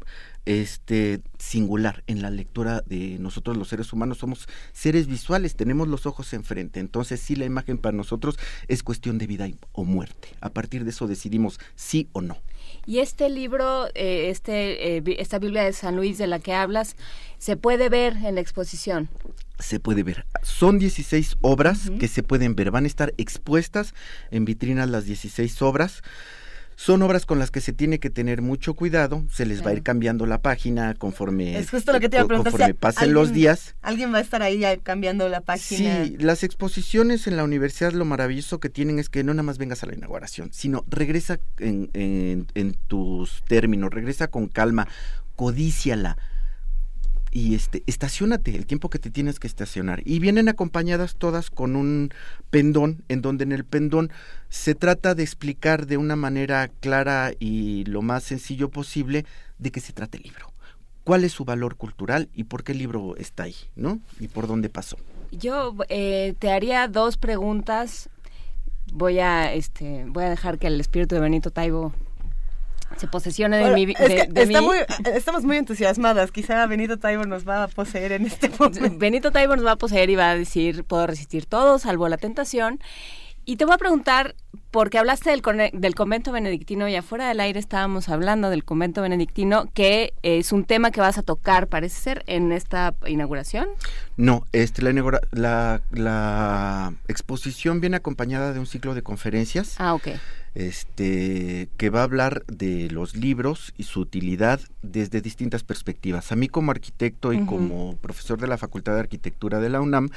este 0.46 1.22
singular 1.38 2.04
en 2.08 2.22
la 2.22 2.30
lectura 2.30 2.84
de 2.86 3.18
nosotros 3.20 3.56
los 3.56 3.70
seres 3.70 3.94
humanos 3.94 4.18
somos 4.18 4.48
seres 4.74 5.08
visuales 5.08 5.56
tenemos 5.56 5.88
los 5.88 6.06
ojos 6.06 6.34
enfrente 6.34 6.82
entonces 6.82 7.22
sí 7.22 7.38
la 7.38 7.46
imagen 7.46 7.78
para 7.78 7.96
nosotros 7.96 8.38
es 8.68 8.84
cuestión 8.84 9.18
de 9.18 9.28
vida 9.28 9.48
o 9.72 9.86
muerte 9.86 10.30
a 10.42 10.50
partir 10.50 10.84
de 10.84 10.90
eso 10.90 11.08
decidimos 11.08 11.60
sí 11.76 12.10
o 12.12 12.22
no 12.22 12.38
y 12.86 13.00
este 13.00 13.30
libro 13.30 13.88
eh, 13.96 14.30
este 14.30 14.98
eh, 14.98 15.04
esta 15.18 15.40
Biblia 15.40 15.64
de 15.64 15.74
San 15.74 15.96
Luis 15.96 16.18
de 16.18 16.28
la 16.28 16.40
que 16.40 16.54
hablas 16.54 16.96
se 17.38 17.58
puede 17.58 17.90
ver 17.90 18.18
en 18.18 18.36
la 18.36 18.42
exposición 18.42 19.10
se 19.60 19.80
puede 19.80 20.04
ver. 20.04 20.26
Son 20.42 20.78
16 20.78 21.38
obras 21.42 21.92
que 22.00 22.08
se 22.08 22.24
pueden 22.24 22.56
ver. 22.56 22.72
Van 22.72 22.84
a 22.84 22.88
estar 22.88 23.14
expuestas 23.18 23.94
en 24.32 24.46
vitrinas 24.46 24.90
las 24.90 25.06
16 25.06 25.62
obras. 25.62 26.04
Son 26.76 27.02
obras 27.02 27.26
con 27.26 27.40
las 27.40 27.52
que 27.52 27.62
se 27.62 27.74
tiene 27.74 28.00
que 28.00 28.10
tener 28.10 28.42
mucho 28.42 28.74
cuidado, 28.74 29.24
se 29.32 29.46
les 29.46 29.66
va 29.66 29.70
a 29.70 29.74
ir 29.74 29.84
cambiando 29.84 30.26
la 30.26 30.42
página 30.42 30.94
conforme, 30.96 31.58
es 31.58 31.70
justo 31.70 31.94
lo 31.94 32.00
que 32.00 32.10
te 32.10 32.18
iba 32.18 32.24
a 32.24 32.28
preguntar, 32.28 32.52
conforme 32.52 32.74
pasen 32.74 33.14
los 33.14 33.32
días. 33.32 33.76
Alguien 33.82 34.14
va 34.14 34.18
a 34.18 34.22
estar 34.22 34.42
ahí 34.42 34.60
ya 34.60 34.76
cambiando 34.78 35.30
la 35.30 35.42
página. 35.42 36.06
Sí, 36.06 36.18
las 36.20 36.44
exposiciones 36.44 37.28
en 37.28 37.38
la 37.38 37.44
universidad 37.44 37.92
lo 37.92 38.06
maravilloso 38.06 38.60
que 38.60 38.70
tienen 38.70 39.00
es 39.00 39.10
que 39.10 39.24
no 39.24 39.34
nada 39.34 39.44
más 39.44 39.58
vengas 39.58 39.84
a 39.84 39.86
la 39.88 39.94
inauguración, 39.94 40.50
sino 40.52 40.84
regresa 40.88 41.40
en, 41.60 41.90
en, 41.94 42.48
en 42.56 42.76
tus 42.88 43.44
términos, 43.48 43.94
regresa 43.94 44.28
con 44.28 44.48
calma, 44.48 44.88
codíciala, 45.36 46.18
y 47.34 47.56
este, 47.56 47.84
estacionate 47.88 48.56
el 48.56 48.68
tiempo 48.68 48.90
que 48.90 49.00
te 49.00 49.10
tienes 49.10 49.40
que 49.40 49.48
estacionar. 49.48 50.04
Y 50.06 50.20
vienen 50.20 50.50
acompañadas 50.50 51.16
todas 51.16 51.50
con 51.50 51.76
un 51.76 52.14
pendón, 52.52 53.04
en 53.10 53.22
donde 53.24 53.44
en 53.44 53.52
el 53.52 53.66
pendón 53.66 54.12
se 54.50 54.76
trata 54.76 55.16
de 55.16 55.24
explicar 55.24 55.88
de 55.88 55.98
una 55.98 56.16
manera 56.16 56.68
clara 56.68 57.32
y 57.40 57.86
lo 57.86 58.04
más 58.04 58.24
sencillo 58.24 58.70
posible 58.70 59.26
de 59.58 59.72
qué 59.72 59.80
se 59.80 59.94
trata 59.94 60.18
el 60.18 60.24
libro. 60.24 60.54
¿Cuál 61.04 61.24
es 61.24 61.34
su 61.34 61.44
valor 61.44 61.76
cultural 61.76 62.30
y 62.34 62.46
por 62.46 62.64
qué 62.64 62.74
el 62.74 62.78
libro 62.78 63.16
está 63.18 63.44
ahí, 63.44 63.56
¿no? 63.76 64.00
Y 64.20 64.28
por 64.28 64.48
dónde 64.48 64.70
pasó. 64.70 64.98
Yo 65.32 65.76
eh, 65.90 66.36
te 66.38 66.52
haría 66.52 66.88
dos 66.88 67.18
preguntas. 67.18 68.10
Voy 68.94 69.20
a, 69.20 69.52
este, 69.54 70.06
voy 70.08 70.26
a 70.26 70.30
dejar 70.30 70.60
que 70.60 70.68
el 70.68 70.80
espíritu 70.80 71.16
de 71.16 71.22
Benito 71.22 71.50
Taibo 71.50 71.94
se 72.98 73.08
posesione 73.08 73.58
de 73.58 73.74
mi 73.74 73.86
de, 73.86 74.86
estamos 75.16 75.44
muy 75.44 75.58
entusiasmadas. 75.58 76.32
Quizá 76.32 76.66
Benito 76.68 77.00
Taibo 77.00 77.26
nos 77.26 77.48
va 77.48 77.64
a 77.64 77.68
poseer 77.68 78.14
en 78.14 78.26
este 78.26 78.50
momento. 78.60 78.98
Benito 78.98 79.32
Taibo 79.32 79.56
nos 79.56 79.66
va 79.66 79.72
a 79.72 79.76
poseer 79.78 80.10
y 80.10 80.16
va 80.16 80.32
a 80.32 80.36
decir, 80.36 80.84
puedo 80.84 81.08
resistir 81.08 81.46
todo, 81.46 81.80
salvo 81.80 82.08
la 82.10 82.18
tentación. 82.18 82.80
Y 83.46 83.58
te 83.58 83.66
voy 83.66 83.74
a 83.76 83.78
preguntar, 83.78 84.36
porque 84.72 84.98
hablaste 84.98 85.30
del, 85.30 85.42
del 85.74 85.96
convento 85.96 86.32
benedictino 86.32 86.88
y 86.88 86.96
afuera 86.96 87.28
del 87.28 87.40
aire 87.40 87.60
estábamos 87.60 88.10
hablando 88.10 88.50
del 88.50 88.64
convento 88.64 89.02
benedictino, 89.02 89.70
que 89.74 90.14
es 90.24 90.52
un 90.52 90.66
tema 90.66 90.90
que 90.90 91.00
vas 91.00 91.18
a 91.18 91.22
tocar, 91.22 91.68
parece 91.68 92.02
ser, 92.02 92.24
en 92.28 92.52
esta 92.52 92.96
inauguración. 93.06 93.68
No, 94.18 94.46
este, 94.52 94.82
la, 94.82 95.22
la, 95.32 95.82
la 95.92 96.94
exposición 97.08 97.82
viene 97.82 97.98
acompañada 97.98 98.52
de 98.52 98.60
un 98.60 98.66
ciclo 98.66 98.96
de 98.96 99.04
conferencias. 99.04 99.76
Ah, 99.80 99.94
ok 99.94 100.10
este, 100.56 101.70
que 101.78 101.90
va 101.90 102.02
a 102.02 102.04
hablar 102.04 102.44
de 102.46 102.90
los 102.92 103.16
libros 103.16 103.74
y 103.78 103.84
su 103.84 104.02
utilidad 104.02 104.60
desde 104.82 105.22
distintas 105.22 105.64
perspectivas. 105.64 106.32
A 106.32 106.36
mí 106.36 106.48
como 106.48 106.72
arquitecto 106.72 107.34
y 107.34 107.44
como 107.46 107.96
profesor 107.98 108.40
de 108.40 108.48
la 108.48 108.58
Facultad 108.58 108.94
de 108.94 109.00
Arquitectura 109.00 109.60
de 109.60 109.70
la 109.70 109.82
UNAM, 109.82 110.10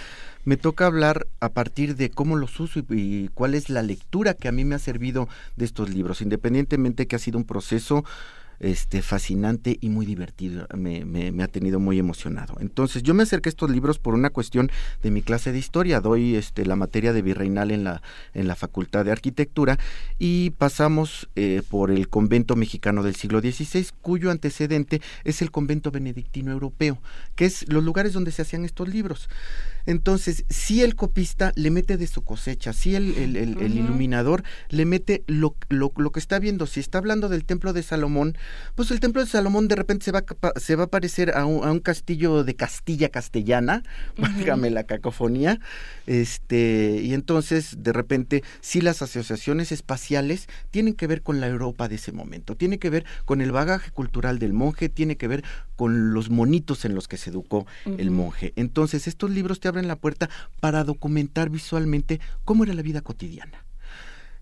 me 0.44 0.56
toca 0.56 0.86
hablar 0.86 1.26
a 1.40 1.48
partir 1.50 1.96
de 1.96 2.10
cómo 2.10 2.36
los 2.36 2.60
uso 2.60 2.80
y, 2.90 3.30
cuál 3.34 3.54
es 3.54 3.70
la 3.70 3.82
lectura 3.82 4.25
que 4.34 4.48
a 4.48 4.52
mí 4.52 4.64
me 4.64 4.74
ha 4.74 4.78
servido 4.78 5.28
de 5.56 5.64
estos 5.64 5.90
libros, 5.90 6.20
independientemente 6.20 7.06
que 7.06 7.16
ha 7.16 7.20
sido 7.20 7.38
un 7.38 7.44
proceso 7.44 8.04
este, 8.60 9.02
fascinante 9.02 9.76
y 9.80 9.88
muy 9.88 10.06
divertido. 10.06 10.66
Me, 10.74 11.04
me, 11.04 11.42
ha 11.42 11.48
tenido 11.48 11.78
muy 11.78 11.98
emocionado. 11.98 12.56
Entonces, 12.60 13.02
yo 13.02 13.14
me 13.14 13.22
acerqué 13.22 13.48
a 13.48 13.50
estos 13.50 13.70
libros 13.70 13.98
por 13.98 14.14
una 14.14 14.30
cuestión 14.30 14.70
de 15.02 15.10
mi 15.10 15.22
clase 15.22 15.52
de 15.52 15.58
historia. 15.58 16.00
Doy 16.00 16.36
este, 16.36 16.64
la 16.64 16.76
materia 16.76 17.12
de 17.12 17.22
virreinal 17.22 17.70
en 17.70 17.84
la, 17.84 18.02
en 18.34 18.48
la 18.48 18.56
Facultad 18.56 19.04
de 19.04 19.12
Arquitectura 19.12 19.78
y 20.18 20.50
pasamos 20.50 21.28
eh, 21.36 21.62
por 21.68 21.90
el 21.90 22.08
convento 22.08 22.56
mexicano 22.56 23.02
del 23.02 23.16
siglo 23.16 23.40
XVI, 23.40 23.88
cuyo 24.00 24.30
antecedente 24.30 25.00
es 25.24 25.42
el 25.42 25.50
convento 25.50 25.90
benedictino 25.90 26.52
europeo, 26.52 26.98
que 27.34 27.44
es 27.44 27.68
los 27.68 27.84
lugares 27.84 28.12
donde 28.12 28.32
se 28.32 28.42
hacían 28.42 28.64
estos 28.64 28.88
libros. 28.88 29.28
Entonces, 29.86 30.44
si 30.50 30.82
el 30.82 30.96
copista 30.96 31.52
le 31.54 31.70
mete 31.70 31.96
de 31.96 32.06
su 32.06 32.22
cosecha, 32.22 32.72
si 32.72 32.94
el, 32.94 33.16
el, 33.16 33.74
iluminador 33.74 34.42
le 34.68 34.84
mete 34.84 35.24
lo, 35.26 35.56
lo, 35.68 35.92
lo, 35.96 36.10
que 36.10 36.20
está 36.20 36.38
viendo, 36.38 36.66
si 36.66 36.80
está 36.80 36.98
hablando 36.98 37.28
del 37.28 37.44
templo 37.44 37.72
de 37.72 37.82
Salomón, 37.82 38.36
pues 38.74 38.90
el 38.90 39.00
templo 39.00 39.24
de 39.24 39.30
Salomón 39.30 39.68
de 39.68 39.76
repente 39.76 40.04
se 40.04 40.12
va, 40.12 40.24
se 40.56 40.76
va 40.76 40.84
a 40.84 40.88
parecer 40.88 41.36
a 41.36 41.46
un, 41.46 41.64
a 41.64 41.70
un 41.70 41.80
castillo 41.80 42.44
de 42.44 42.54
Castilla 42.56 43.08
castellana, 43.08 43.82
válgame 44.18 44.70
la 44.70 44.84
cacofonía, 44.84 45.60
este, 46.06 47.00
y 47.02 47.14
entonces 47.14 47.76
de 47.78 47.92
repente 47.92 48.42
si 48.60 48.80
las 48.80 49.02
asociaciones 49.02 49.72
espaciales 49.72 50.48
tienen 50.70 50.94
que 50.94 51.06
ver 51.06 51.22
con 51.22 51.40
la 51.40 51.46
Europa 51.46 51.88
de 51.88 51.96
ese 51.96 52.12
momento, 52.12 52.56
tiene 52.56 52.78
que 52.78 52.90
ver 52.90 53.04
con 53.24 53.40
el 53.40 53.52
bagaje 53.52 53.90
cultural 53.90 54.38
del 54.38 54.52
monje, 54.52 54.88
tiene 54.88 55.16
que 55.16 55.28
ver 55.28 55.44
con 55.76 56.14
los 56.14 56.30
monitos 56.30 56.84
en 56.84 56.94
los 56.94 57.06
que 57.06 57.18
se 57.18 57.30
educó 57.30 57.66
el 57.84 58.10
monje. 58.10 58.52
Entonces 58.56 59.06
estos 59.06 59.30
libros 59.30 59.60
te 59.60 59.68
abren 59.76 59.88
la 59.88 59.96
puerta 59.96 60.30
para 60.60 60.84
documentar 60.84 61.50
visualmente 61.50 62.20
cómo 62.44 62.64
era 62.64 62.72
la 62.74 62.82
vida 62.82 63.02
cotidiana. 63.02 63.64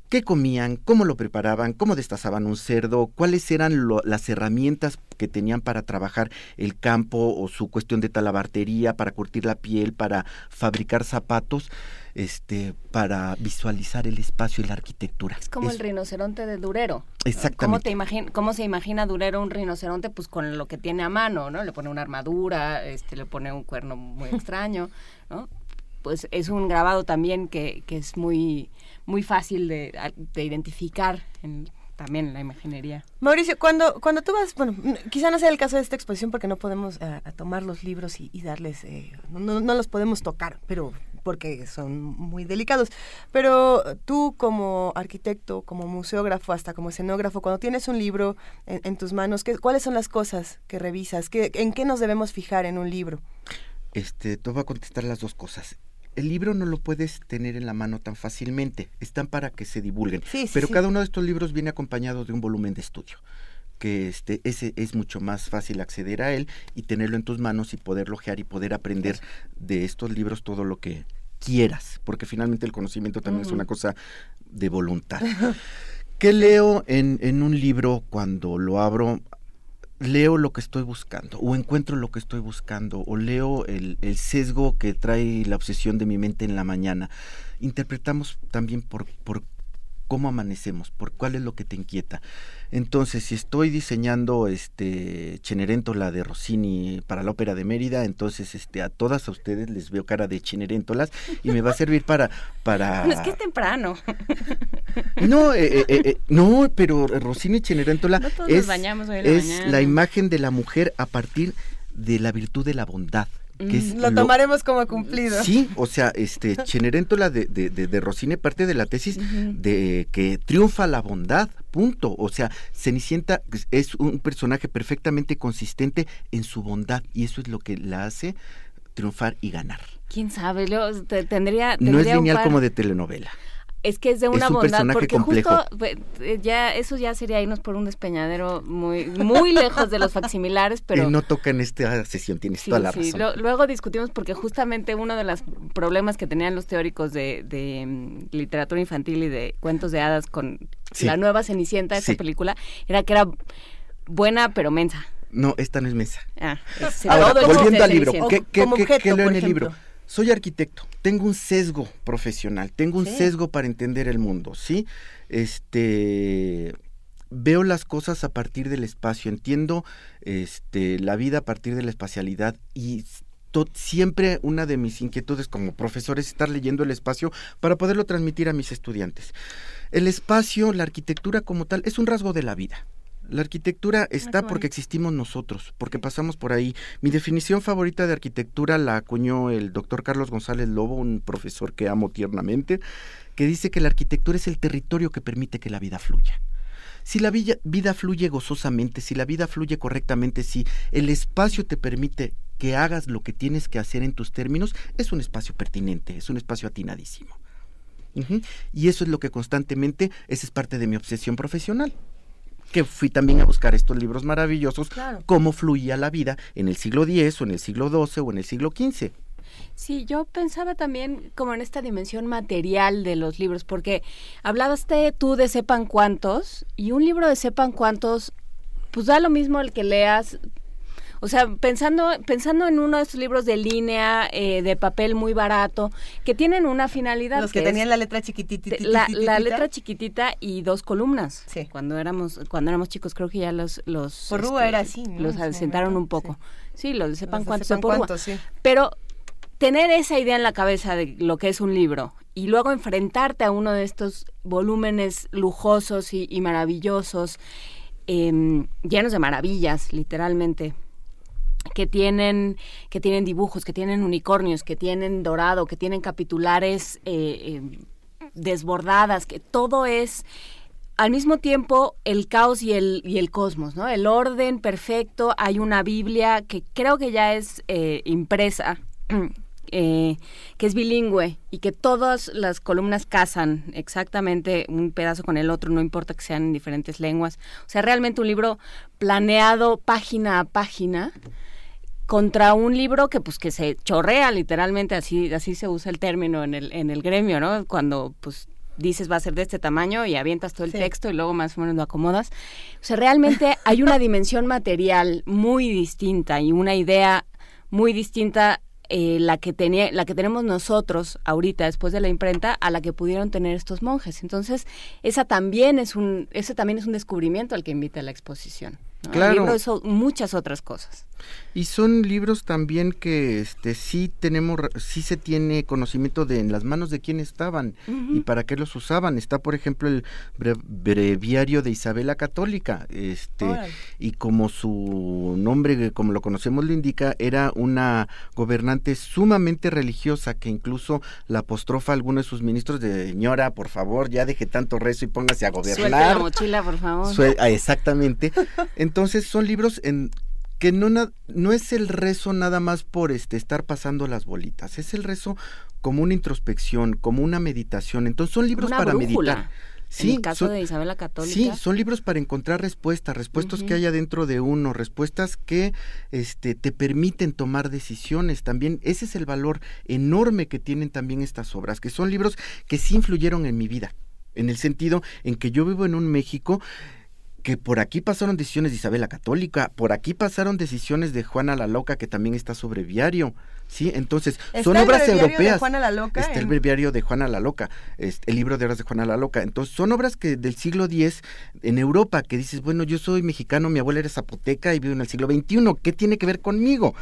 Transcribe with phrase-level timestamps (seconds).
[0.08, 5.60] Qué comían, cómo lo preparaban, cómo destazaban un cerdo, cuáles eran las herramientas que tenían
[5.60, 11.02] para trabajar el campo o su cuestión de talabartería, para curtir la piel, para fabricar
[11.02, 11.68] zapatos,
[12.14, 15.36] este, para visualizar el espacio y la arquitectura.
[15.38, 17.04] Es como el rinoceronte de Durero.
[17.24, 17.90] Exactamente.
[17.92, 20.10] ¿Cómo, te ¿Cómo se imagina Durero un rinoceronte?
[20.10, 21.64] Pues con lo que tiene a mano, ¿no?
[21.64, 24.90] Le pone una armadura, este, le pone un cuerno muy extraño,
[25.30, 25.48] ¿no?
[26.02, 28.68] pues es un grabado también que, que es muy,
[29.06, 29.98] muy fácil de,
[30.34, 33.04] de identificar en, también en la imaginería.
[33.20, 34.76] Mauricio, cuando, cuando tú vas, bueno,
[35.10, 38.20] quizá no sea el caso de esta exposición porque no podemos eh, tomar los libros
[38.20, 40.92] y, darles, eh, no, no, los podemos tocar, pero
[41.24, 42.90] porque son muy delicados.
[43.32, 49.12] Pero tú como arquitecto, como museógrafo, hasta como escenógrafo, cuando tienes un libro en, tus
[49.12, 51.28] manos, ¿qué, ¿cuáles son las cosas que revisas?
[51.28, 53.20] ¿Qué, ¿En qué nos debemos fijar en un libro?
[53.94, 55.76] Este, te voy a contestar las dos cosas
[56.16, 59.82] el libro no lo puedes tener en la mano tan fácilmente, están para que se
[59.82, 60.22] divulguen.
[60.52, 63.18] pero cada uno de estos libros viene acompañado de un volumen de estudio
[63.78, 67.74] que este ese es mucho más fácil acceder a él y tenerlo en tus manos
[67.74, 69.20] y poder lojear y poder aprender
[69.56, 71.04] de estos libros todo lo que
[71.38, 73.94] quieras, porque finalmente el conocimiento también es una cosa
[74.50, 75.20] de voluntad.
[76.18, 79.20] ¿Qué leo en, en un libro cuando lo abro?
[80.00, 84.76] leo lo que estoy buscando o encuentro lo que estoy buscando o leo el, sesgo
[84.76, 87.10] que trae la obsesión de mi mente en la mañana.
[87.60, 89.42] Interpretamos también por, por
[90.08, 92.20] cómo amanecemos, por cuál es lo que te inquieta.
[92.70, 98.82] Entonces, si estoy diseñando este Cenerentola de Rossini para la ópera de Mérida, entonces este
[98.82, 101.10] a todas a ustedes les veo cara de Cenerentolas
[101.42, 102.30] y me va a servir para
[102.62, 103.96] para Es que es temprano.
[105.20, 110.94] No, eh, eh, eh, no, pero Rossini Cenerentola es, es la imagen de la mujer
[110.98, 111.52] a partir
[111.94, 113.26] de la virtud de la bondad
[113.58, 115.42] lo, tomaremos como cumplido.
[115.42, 120.38] Sí, o sea, este Cenerentola de, de, de, Rossini parte de la tesis de que
[120.38, 122.14] triunfa la bondad, punto.
[122.18, 127.58] O sea, Cenicienta es un personaje perfectamente consistente en su bondad y eso es lo
[127.58, 128.34] que la hace
[128.94, 129.80] triunfar y ganar.
[130.08, 130.66] ¿Quién sabe?
[131.28, 133.30] tendría, no es lineal como de telenovela.
[133.84, 135.62] Es que es de una bondad, porque justo
[136.20, 140.80] eh, ya eso ya sería irnos por un despeñadero muy muy lejos de los facsimilares,
[140.86, 143.20] pero no toca en esta sesión, tienes toda la razón.
[143.36, 148.80] luego discutimos porque justamente uno de los problemas que tenían los teóricos de, mm, literatura
[148.80, 150.58] infantil y de cuentos de hadas con
[151.00, 152.56] la nueva Cenicienta, esa película,
[152.88, 153.26] era que era
[154.06, 155.06] buena pero mensa.
[155.30, 156.20] No, esta no es mensa.
[156.40, 156.58] Ah,
[157.08, 158.66] Ahora, volviendo al libro, ¿qué, qué,
[159.02, 159.74] qué, leo en el libro?
[160.06, 164.86] Soy arquitecto, tengo un sesgo profesional, tengo un sesgo para entender el mundo, ¿sí?
[165.28, 166.74] Este
[167.30, 169.84] veo las cosas a partir del espacio, entiendo
[170.20, 173.04] este la vida a partir de la espacialidad y
[173.72, 178.48] siempre una de mis inquietudes como profesor es estar leyendo el espacio para poderlo transmitir
[178.48, 179.32] a mis estudiantes.
[179.92, 182.84] El espacio, la arquitectura como tal, es un rasgo de la vida.
[183.28, 186.74] La arquitectura está porque existimos nosotros, porque pasamos por ahí.
[187.00, 191.88] Mi definición favorita de arquitectura la acuñó el doctor Carlos González Lobo, un profesor que
[191.88, 192.80] amo tiernamente,
[193.34, 196.40] que dice que la arquitectura es el territorio que permite que la vida fluya.
[197.02, 202.34] Si la vida fluye gozosamente, si la vida fluye correctamente, si el espacio te permite
[202.58, 206.30] que hagas lo que tienes que hacer en tus términos, es un espacio pertinente, es
[206.30, 207.38] un espacio atinadísimo.
[208.72, 211.92] Y eso es lo que constantemente, esa es parte de mi obsesión profesional
[212.74, 214.88] que fui también a buscar estos libros maravillosos,
[215.26, 218.38] cómo fluía la vida en el siglo X o en el siglo XII o en
[218.38, 219.12] el siglo XV.
[219.76, 224.02] Sí, yo pensaba también como en esta dimensión material de los libros, porque
[224.42, 228.32] hablaste tú de sepan cuántos, y un libro de sepan cuántos,
[228.90, 230.40] pues da lo mismo el que leas
[231.24, 235.32] o sea, pensando, pensando en uno de estos libros de línea, eh, de papel muy
[235.32, 235.90] barato,
[236.22, 237.40] que tienen una finalidad.
[237.40, 238.76] Los que, tenían la letra chiquitita.
[238.80, 241.44] La, letra chiquitita y dos columnas.
[241.46, 241.66] Sí.
[241.72, 243.80] Cuando éramos, cuando éramos chicos, creo que ya los...
[243.86, 246.38] los Por este, era así, Los asentaron un poco.
[246.74, 248.38] Sí, los sepan cuántos sepan sí.
[248.60, 248.90] Pero
[249.56, 253.44] tener esa idea en la cabeza de lo que es un libro y luego enfrentarte
[253.44, 257.38] a uno de estos volúmenes lujosos y, maravillosos,
[258.06, 260.74] em, llenos de maravillas, literalmente,
[261.74, 262.56] que tienen,
[262.88, 267.78] que tienen dibujos, que tienen unicornios, que tienen dorado, que tienen capitulares eh, eh,
[268.34, 270.24] desbordadas, que todo es
[270.96, 273.88] al mismo tiempo el caos y el, y el cosmos, ¿no?
[273.88, 278.78] El orden perfecto, hay una Biblia que creo que ya es eh, impresa,
[279.70, 280.16] que
[280.60, 285.80] es bilingüe y que todas las columnas casan exactamente un pedazo con el otro, no
[285.80, 287.40] importa que sean en diferentes lenguas.
[287.66, 288.60] O sea, realmente un libro
[288.98, 291.12] planeado página a página
[292.06, 296.44] contra un libro que pues que se chorrea literalmente así así se usa el término
[296.44, 300.06] en el en el gremio no cuando pues dices va a ser de este tamaño
[300.06, 302.30] y avientas todo el texto y luego más o menos lo acomodas.
[302.80, 307.24] O sea realmente hay una dimensión material muy distinta y una idea
[307.70, 312.52] muy distinta eh, la que tenía la que tenemos nosotros ahorita después de la imprenta
[312.52, 314.22] a la que pudieron tener estos monjes.
[314.22, 314.66] Entonces
[315.02, 318.78] esa también es un ese también es un descubrimiento al que invita la exposición
[319.08, 319.32] Claro.
[319.32, 321.06] El libro son muchas otras cosas.
[321.54, 326.64] Y son libros también que este sí tenemos sí se tiene conocimiento de en las
[326.64, 329.16] manos de quién estaban y para qué los usaban.
[329.18, 330.04] Está por ejemplo el
[330.36, 333.46] breviario de Isabela Católica, este
[334.00, 340.48] y como su nombre como lo conocemos lo indica, era una gobernante sumamente religiosa que
[340.48, 344.80] incluso la apostrofa a alguno de sus ministros de señora, por favor, ya deje tanto
[344.80, 345.76] rezo y póngase a gobernar.
[345.76, 347.36] Suelte la mochila, por favor.
[347.38, 348.32] Ah, exactamente.
[348.74, 348.93] Entonces
[349.24, 350.10] son libros en
[350.58, 350.88] que no,
[351.28, 355.36] no es el rezo nada más por este, estar pasando las bolitas, es el rezo
[355.80, 358.06] como una introspección, como una meditación.
[358.06, 359.50] Entonces son libros para meditar.
[359.90, 361.34] Sí, en el caso de Isabel la Católica.
[361.34, 365.72] Sí, son libros para encontrar respuestas, respuestas que haya dentro de uno, respuestas que
[366.10, 368.42] este, te permiten tomar decisiones.
[368.42, 372.36] También ese es el valor enorme que tienen también estas obras, que son libros
[372.66, 373.94] que sí influyeron en mi vida,
[374.34, 376.60] en el sentido en que yo vivo en un México
[377.44, 381.54] que por aquí pasaron decisiones de Isabel la Católica, por aquí pasaron decisiones de Juana
[381.54, 383.34] la Loca, que también está sobre viario,
[383.68, 383.92] ¿sí?
[383.94, 385.56] Entonces, son obras europeas.
[385.56, 387.68] De Juana la Loca está el breviario de Juana la Loca,
[387.98, 389.42] este, el libro de obras de Juana la Loca.
[389.42, 391.20] Entonces, son obras que del siglo X
[391.62, 395.02] en Europa, que dices, bueno, yo soy mexicano, mi abuela era zapoteca y vivo en
[395.02, 396.94] el siglo XXI, ¿qué tiene que ver conmigo?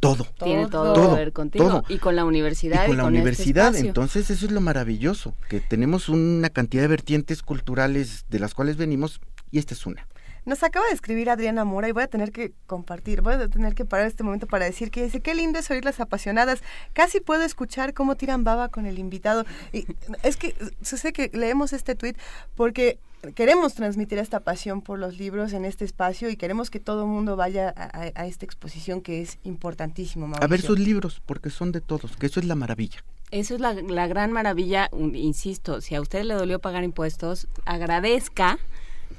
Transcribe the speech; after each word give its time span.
todo. 0.00 0.26
Tiene 0.42 0.66
todo, 0.66 1.10
que 1.10 1.14
ver 1.14 1.32
contigo. 1.32 1.84
Y 1.88 1.98
con 1.98 2.16
la 2.16 2.24
universidad. 2.24 2.86
Y 2.86 2.88
con 2.88 2.96
la 2.96 3.04
este 3.04 3.12
universidad. 3.12 3.76
Entonces, 3.76 4.30
eso 4.30 4.46
es 4.46 4.50
lo 4.50 4.60
maravilloso, 4.60 5.32
que 5.48 5.60
tenemos 5.60 6.08
una 6.08 6.50
cantidad 6.50 6.82
de 6.82 6.88
vertientes 6.88 7.40
culturales 7.42 8.24
de 8.28 8.40
las 8.40 8.52
cuales 8.52 8.76
venimos 8.76 9.20
y 9.52 9.58
esta 9.58 9.74
es 9.74 9.86
una. 9.86 10.08
Nos 10.44 10.64
acaba 10.64 10.86
de 10.86 10.92
escribir 10.92 11.30
Adriana 11.30 11.64
Mora 11.64 11.88
y 11.88 11.92
voy 11.92 12.02
a 12.02 12.08
tener 12.08 12.32
que 12.32 12.52
compartir, 12.66 13.22
voy 13.22 13.34
a 13.34 13.48
tener 13.48 13.76
que 13.76 13.84
parar 13.84 14.08
este 14.08 14.24
momento 14.24 14.48
para 14.48 14.64
decir 14.64 14.90
que 14.90 15.04
dice, 15.04 15.20
qué 15.20 15.36
lindo 15.36 15.60
es 15.60 15.70
oír 15.70 15.84
las 15.84 16.00
apasionadas, 16.00 16.62
casi 16.94 17.20
puedo 17.20 17.44
escuchar 17.44 17.94
cómo 17.94 18.16
tiran 18.16 18.42
baba 18.42 18.68
con 18.68 18.86
el 18.86 18.98
invitado. 18.98 19.44
Y 19.72 19.86
es 20.24 20.36
que 20.36 20.56
sé 20.82 21.12
que 21.12 21.30
leemos 21.32 21.72
este 21.72 21.94
tuit 21.94 22.16
porque 22.56 22.98
queremos 23.36 23.74
transmitir 23.74 24.18
esta 24.18 24.40
pasión 24.40 24.82
por 24.82 24.98
los 24.98 25.16
libros 25.16 25.52
en 25.52 25.64
este 25.64 25.84
espacio 25.84 26.28
y 26.28 26.36
queremos 26.36 26.70
que 26.70 26.80
todo 26.80 27.02
el 27.02 27.08
mundo 27.08 27.36
vaya 27.36 27.72
a, 27.76 28.26
esta 28.26 28.44
exposición 28.44 29.00
que 29.00 29.22
es 29.22 29.38
importantísimo. 29.44 30.34
A 30.40 30.46
ver 30.48 30.60
sus 30.60 30.78
libros, 30.80 31.22
porque 31.24 31.50
son 31.50 31.70
de 31.70 31.80
todos, 31.80 32.16
que 32.16 32.26
eso 32.26 32.40
es 32.40 32.46
la 32.46 32.56
maravilla. 32.56 33.04
Eso 33.30 33.54
es 33.54 33.60
la, 33.60 33.74
la 33.74 34.08
gran 34.08 34.32
maravilla, 34.32 34.90
insisto, 35.14 35.80
si 35.80 35.94
a 35.94 36.00
usted 36.00 36.24
le 36.24 36.34
dolió 36.34 36.58
pagar 36.58 36.82
impuestos, 36.82 37.46
agradezca 37.64 38.58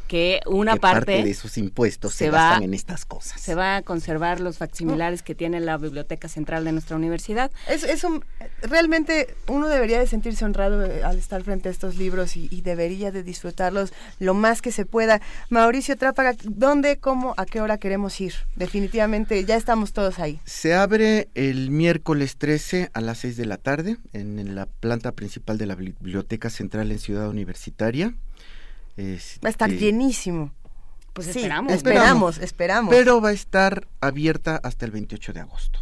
que 0.08 0.42
una 0.46 0.76
parte, 0.76 1.24
de 1.24 1.30
esos 1.30 1.58
impuestos 1.58 2.14
se, 2.14 2.30
va, 2.30 2.60
en 2.62 2.74
estas 2.74 3.06
cosas. 3.06 3.42
Se 3.42 3.56
va 3.56 3.78
a 3.78 3.82
conservar 3.82 4.40
los 4.40 4.58
facsimilares 4.58 5.24
que 5.24 5.36
tiene 5.36 5.60
la 5.60 5.78
Biblioteca 5.78 6.28
Central 6.28 6.66
de 6.66 6.72
nuestra 6.72 6.96
universidad. 6.96 7.52
Es, 7.68 7.84
es 7.84 8.04
un, 8.04 8.24
realmente 8.62 9.36
uno 9.48 9.68
debería 9.68 10.00
de 10.00 10.08
sentirse 10.08 10.46
honrado 10.46 10.86
eh, 10.86 11.04
al 11.04 11.18
estar 11.18 11.44
frente 11.44 11.70
a 11.70 11.72
estos 11.72 11.98
libros 11.98 12.38
y, 12.38 12.62
debería 12.64 13.12
de 13.12 13.24
disfrutarlos 13.24 13.92
lo 14.20 14.34
más 14.34 14.62
que 14.62 14.72
se 14.72 14.86
pueda. 14.86 15.22
Mauricio 15.50 15.98
Trápaga, 15.98 16.34
¿dónde, 16.44 16.98
cómo, 16.98 17.34
a 17.36 17.46
qué 17.46 17.60
hora 17.60 17.78
queremos 17.78 18.22
ir? 18.22 18.34
Definitivamente 18.56 19.44
ya 19.44 19.58
estamos 19.58 19.92
todos 19.92 20.20
ahí. 20.20 20.40
Se 20.46 20.74
abre 20.74 21.28
el 21.36 21.72
miércoles 21.72 22.38
13 22.38 22.90
a 22.94 23.02
las 23.02 23.18
6 23.20 23.36
de 23.36 23.46
la 23.46 23.58
tarde 23.58 23.98
en 24.14 24.56
la 24.56 24.66
planta 24.66 25.12
principal 25.12 25.58
de 25.58 25.66
la 25.66 25.76
Biblioteca 25.76 26.50
Central 26.50 26.92
en 26.92 27.00
Ciudad 27.00 27.28
Universitaria. 27.28 28.14
Va 28.98 29.48
a 29.48 29.50
estar 29.50 29.70
este, 29.70 29.86
llenísimo. 29.86 30.52
Pues 31.14 31.28
esperamos. 31.28 31.74
Esperamos, 31.74 32.38
esperamos. 32.40 32.94
Pero 32.94 33.22
va 33.22 33.30
a 33.30 33.34
estar 33.34 33.88
abierta 34.02 34.60
hasta 34.64 34.86
el 34.86 34.92
28 34.92 35.34
de 35.34 35.40
agosto. 35.42 35.80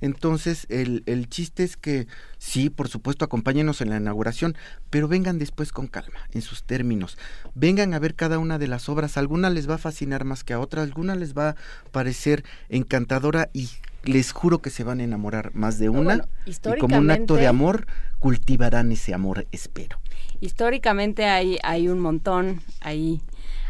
Entonces, 0.00 0.66
el, 0.68 1.02
el, 1.06 1.28
chiste 1.28 1.64
es 1.64 1.76
que 1.76 2.06
sí, 2.38 2.70
por 2.70 2.88
supuesto, 2.88 3.24
acompáñenos 3.24 3.80
en 3.80 3.90
la 3.90 3.96
inauguración, 3.96 4.56
pero 4.90 5.08
vengan 5.08 5.40
después 5.40 5.72
con 5.72 5.88
calma, 5.88 6.20
en 6.32 6.42
sus 6.42 6.62
términos. 6.62 7.18
Vengan 7.54 7.92
a 7.94 7.98
ver 7.98 8.14
cada 8.14 8.38
una 8.38 8.58
de 8.58 8.68
las 8.68 8.88
obras. 8.88 9.16
Alguna 9.16 9.50
les 9.50 9.68
va 9.68 9.74
a 9.74 9.78
fascinar 9.78 10.24
más 10.24 10.44
que 10.44 10.52
a 10.52 10.60
otra, 10.60 10.82
alguna 10.82 11.16
les 11.16 11.36
va 11.36 11.50
a 11.50 11.56
parecer 11.90 12.44
encantadora 12.68 13.50
y 13.52 13.70
les 14.04 14.30
juro 14.30 14.60
que 14.62 14.70
se 14.70 14.84
van 14.84 15.00
a 15.00 15.04
enamorar 15.04 15.52
más 15.54 15.78
de 15.78 15.88
una. 15.88 16.28
y 16.46 16.78
como 16.78 16.98
un 16.98 17.10
acto 17.10 17.34
de 17.34 17.48
amor, 17.48 17.88
cultivarán 18.20 18.92
ese 18.92 19.14
amor, 19.14 19.48
espero 19.50 19.98
históricamente 20.40 21.26
hay, 21.26 21.58
hay 21.62 21.88
un 21.88 22.00
montón 22.00 22.62
ahí 22.80 23.20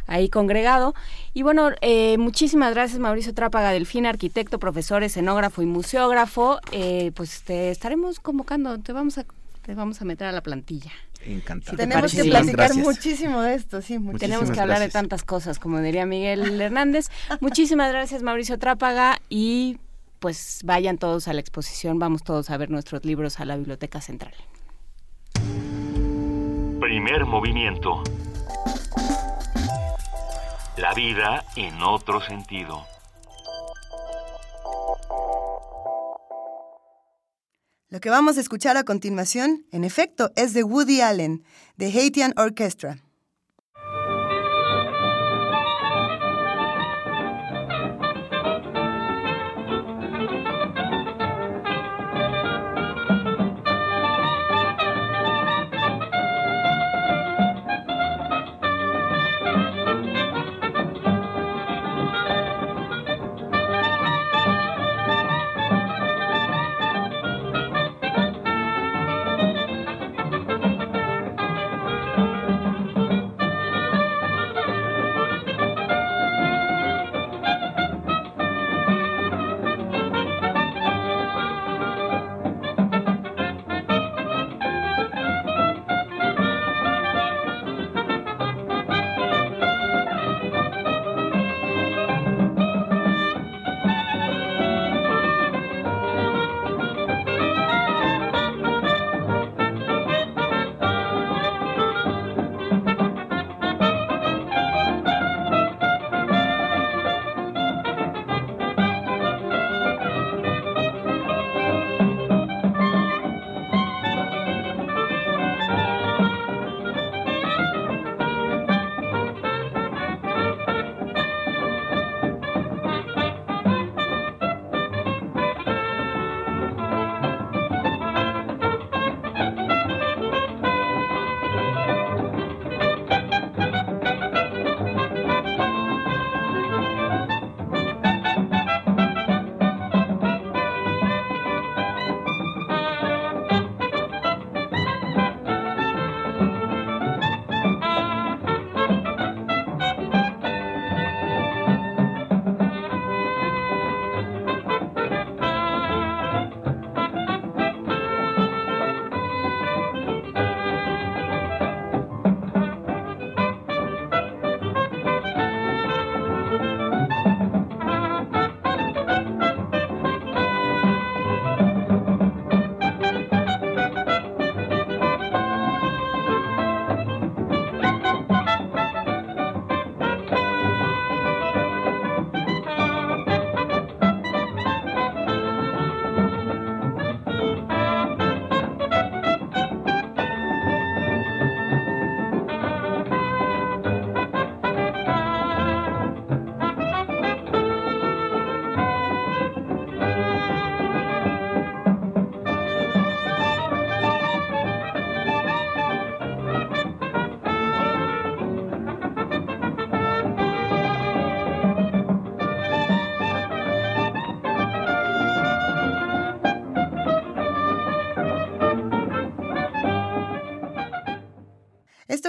ahí 0.09 0.29
congregado. 0.29 0.95
Y 1.35 1.43
bueno, 1.43 1.71
eh, 1.81 2.19
muchísimas 2.19 2.75
gracias 2.75 2.99
Mauricio 2.99 3.33
Trápaga 3.35 3.71
Delfín, 3.71 4.07
arquitecto, 4.07 4.59
profesor, 4.59 5.05
escenógrafo 5.05 5.63
y 5.63 5.67
museógrafo. 5.67 6.59
Eh, 6.73 7.13
pues 7.15 7.43
te 7.43 7.71
estaremos 7.71 8.19
convocando, 8.19 8.79
te 8.79 8.93
vamos 8.93 9.19
a, 9.19 9.27
te 9.63 9.75
vamos 9.75 10.03
a 10.03 10.05
meter 10.05 10.27
a 10.27 10.33
la 10.33 10.43
plantilla. 10.43 10.91
Encantado. 11.25 11.77
tenemos 11.77 12.15
que 12.15 12.25
platicar 12.25 12.75
muchísimo 12.75 13.43
de 13.43 13.55
esto, 13.55 13.83
sí. 13.83 13.99
Tenemos 14.19 14.51
que 14.51 14.61
hablar 14.61 14.79
de 14.79 14.89
tantas 14.89 15.25
cosas, 15.25 15.59
como 15.59 15.81
diría 15.81 16.07
Miguel 16.07 16.61
Hernández. 16.61 17.09
Muchísimas 17.41 17.93
gracias 17.93 18.23
Mauricio 18.23 18.59
Trápaga 18.59 19.21
y 19.29 19.79
pues 20.21 20.61
vayan 20.65 20.99
todos 20.99 21.29
a 21.29 21.33
la 21.33 21.41
exposición, 21.41 21.99
vamos 21.99 22.25
todos 22.25 22.51
a 22.51 22.57
ver 22.57 22.71
nuestros 22.71 23.05
libros 23.05 23.39
a 23.41 23.45
la 23.45 23.57
Biblioteca 23.57 24.01
Central. 24.01 24.35
Primer 26.89 27.27
movimiento. 27.27 28.03
La 30.79 30.95
vida 30.95 31.45
en 31.55 31.83
otro 31.83 32.23
sentido. 32.23 32.83
Lo 37.91 38.01
que 38.01 38.09
vamos 38.09 38.39
a 38.39 38.41
escuchar 38.41 38.79
a 38.79 38.85
continuación, 38.85 39.67
en 39.71 39.85
efecto, 39.85 40.31
es 40.35 40.55
de 40.55 40.65
Woody 40.65 41.03
Allen, 41.03 41.45
de 41.77 41.89
Haitian 41.89 42.33
Orchestra. 42.39 42.97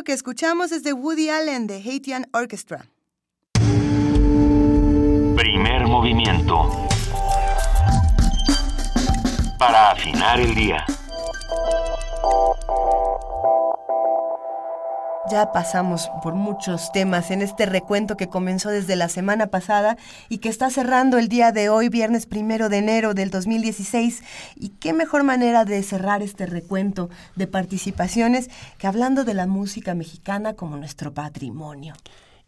Que 0.10 0.14
escuchamos 0.14 0.72
es 0.72 0.82
de 0.82 0.92
Woody 0.92 1.30
Allen 1.30 1.68
de 1.68 1.76
Haitian 1.76 2.28
Orchestra. 2.34 2.88
Primer 5.36 5.86
movimiento. 5.86 6.88
Para 9.60 9.92
afinar 9.92 10.40
el 10.40 10.56
día. 10.56 10.84
Pasamos 15.48 16.12
por 16.22 16.36
muchos 16.36 16.92
temas 16.92 17.32
en 17.32 17.42
este 17.42 17.66
recuento 17.66 18.18
que 18.18 18.28
comenzó 18.28 18.70
desde 18.70 18.98
la 18.98 19.08
semana 19.08 19.48
pasada 19.48 19.98
y 20.28 20.40
que 20.40 20.50
está 20.50 20.70
cerrando 20.70 21.18
el 21.18 21.30
día 21.30 21.52
de 21.52 21.70
hoy, 21.70 21.88
viernes 21.88 22.26
primero 22.26 22.68
de 22.68 22.80
enero 22.80 23.14
del 23.14 23.30
2016. 23.30 24.22
Y 24.58 24.70
qué 24.70 24.92
mejor 24.92 25.24
manera 25.24 25.64
de 25.64 25.82
cerrar 25.82 26.22
este 26.22 26.46
recuento 26.46 27.10
de 27.36 27.48
participaciones 27.48 28.50
que 28.78 28.88
hablando 28.88 29.24
de 29.24 29.34
la 29.34 29.48
música 29.48 29.96
mexicana 29.96 30.54
como 30.56 30.76
nuestro 30.76 31.14
patrimonio. 31.14 31.94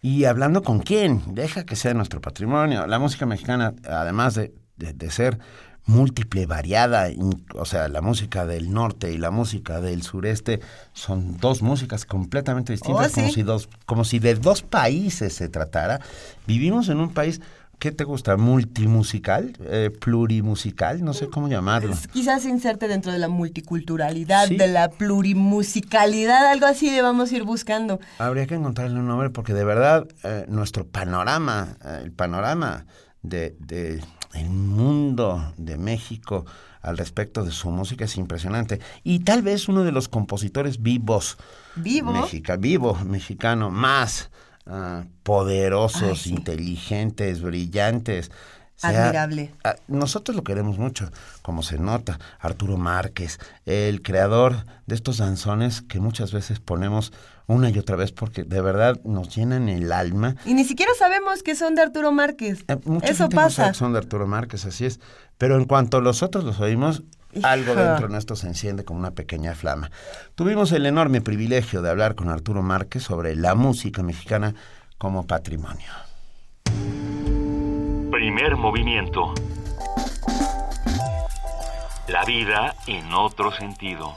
Y 0.02 0.26
hablando 0.26 0.62
con 0.62 0.80
quién, 0.80 1.22
deja 1.34 1.66
que 1.66 1.78
sea 1.78 1.94
nuestro 1.94 2.20
patrimonio. 2.20 2.86
La 2.88 3.00
música 3.00 3.26
mexicana, 3.26 3.74
además 3.88 4.36
de, 4.36 4.54
de, 4.76 4.94
de 4.94 5.12
ser 5.12 5.40
múltiple, 5.86 6.46
variada, 6.46 7.08
o 7.56 7.66
sea, 7.66 7.88
la 7.88 8.02
música 8.02 8.46
del 8.46 8.72
norte 8.72 9.12
y 9.12 9.18
la 9.18 9.32
música 9.32 9.82
del 9.82 10.04
sureste 10.04 10.60
son 10.94 11.38
dos 11.38 11.62
músicas 11.62 12.06
completamente 12.06 12.72
distintas, 12.74 13.12
Oh, 13.12 13.16
como, 13.16 13.30
si 13.32 13.44
dos, 13.44 13.70
como 13.86 14.04
si 14.06 14.20
de 14.20 14.36
dos 14.36 14.62
países 14.62 15.34
se 15.34 15.50
tratara. 15.50 16.00
Vivimos 16.48 16.88
en 16.90 17.00
un 17.00 17.12
país, 17.14 17.42
¿qué 17.80 17.92
te 17.92 18.04
gusta? 18.04 18.38
¿Multimusical? 18.38 19.58
Eh, 19.62 19.90
¿Plurimusical? 20.00 21.04
No 21.04 21.14
sé 21.14 21.28
cómo 21.30 21.48
llamarlo. 21.50 21.96
Quizás 22.14 22.44
se 22.44 22.50
inserte 22.50 22.88
dentro 22.88 23.12
de 23.12 23.18
la 23.18 23.28
multiculturalidad, 23.28 24.48
Sí. 24.48 24.58
de 24.58 24.68
la 24.68 24.90
plurimusicalidad, 24.92 26.46
algo 26.46 26.68
así 26.68 26.92
le 26.92 27.02
vamos 27.02 27.32
a 27.32 27.36
ir 27.36 27.44
buscando. 27.44 28.00
Habría 28.20 28.46
que 28.46 28.56
encontrarle 28.56 29.00
un 29.00 29.08
nombre 29.08 29.30
porque 29.32 29.54
de 29.54 29.64
verdad 29.64 30.08
eh, 30.24 30.46
nuestro 30.48 30.86
panorama, 30.88 31.76
eh, 31.84 32.02
el 32.04 32.12
panorama 32.12 32.86
de, 33.24 33.56
de 33.60 34.02
el 34.34 34.50
mundo 34.50 35.54
de 35.58 35.78
México 35.78 36.46
al 36.82 36.98
respecto 36.98 37.44
de 37.44 37.52
su 37.52 37.70
música 37.70 38.06
es 38.06 38.18
impresionante. 38.18 38.80
Y 39.04 39.20
tal 39.20 39.42
vez 39.44 39.68
uno 39.70 39.84
de 39.84 39.92
los 39.92 40.08
compositores 40.08 40.82
vivos, 40.82 41.38
Vivo. 41.76 42.12
mexica- 42.12 42.56
vivo 42.58 42.96
mexicano, 43.06 43.70
más 43.70 44.30
ah, 44.66 45.04
poderosos, 45.24 46.02
Ay, 46.04 46.16
sí. 46.16 46.30
inteligentes, 46.32 47.42
brillantes. 47.42 48.32
sea- 48.76 49.04
Admirable. 49.06 49.54
Nosotros 49.88 50.36
lo 50.36 50.44
queremos 50.44 50.80
mucho, 50.80 51.12
como 51.44 51.62
se 51.62 51.78
nota. 51.78 52.18
Arturo 52.40 52.78
Márquez, 52.78 53.38
el 53.68 54.02
creador 54.02 54.66
de 54.88 54.96
estos 54.96 55.18
danzones 55.18 55.82
que 55.84 56.00
muchas 56.00 56.32
veces 56.32 56.60
ponemos 56.60 57.14
una 57.52 57.70
y 57.70 57.78
otra 57.78 57.96
vez 57.96 58.12
porque 58.12 58.44
de 58.44 58.62
verdad 58.62 59.00
nos 59.04 59.36
llenan 59.36 59.70
el 59.70 59.92
alma. 59.92 60.36
Y 60.46 60.54
ni 60.54 60.64
siquiera 60.64 60.92
sabemos 60.98 61.44
que 61.44 61.56
son 61.56 61.76
de 61.76 61.82
Arturo 61.82 62.12
Márquez. 62.12 62.64
Eh, 62.68 62.78
mucha 62.86 63.08
Eso 63.08 63.24
gente 63.24 63.36
no 63.36 63.42
sabe 63.42 63.50
pasa. 63.50 63.68
que 63.72 63.78
son 63.78 63.94
de 63.94 64.00
Arturo 64.00 64.28
Márquez, 64.28 64.66
así 64.66 64.86
es. 64.86 65.00
Pero 65.38 65.56
en 65.58 65.66
cuanto 65.66 66.02
los 66.02 66.24
otros 66.24 66.44
los 66.44 66.60
oímos, 66.60 67.04
algo 67.44 67.76
dentro 67.76 68.10
nuestro 68.10 68.36
se 68.36 68.48
enciende 68.48 68.84
como 68.84 69.00
una 69.00 69.12
pequeña 69.12 69.56
flama. 69.56 69.90
Tuvimos 70.36 70.72
el 70.72 70.86
enorme 70.86 71.22
privilegio 71.22 71.82
de 71.82 71.90
hablar 71.90 72.16
con 72.16 72.30
Arturo 72.30 72.62
Márquez 72.62 73.04
sobre 73.04 73.36
la 73.36 73.56
música 73.56 74.04
mexicana 74.04 74.54
como 74.98 75.26
patrimonio. 75.26 75.92
Primer 78.12 78.56
movimiento. 78.58 79.34
La 82.08 82.26
vida 82.26 82.76
en 82.88 83.14
otro 83.14 83.52
sentido. 83.52 84.16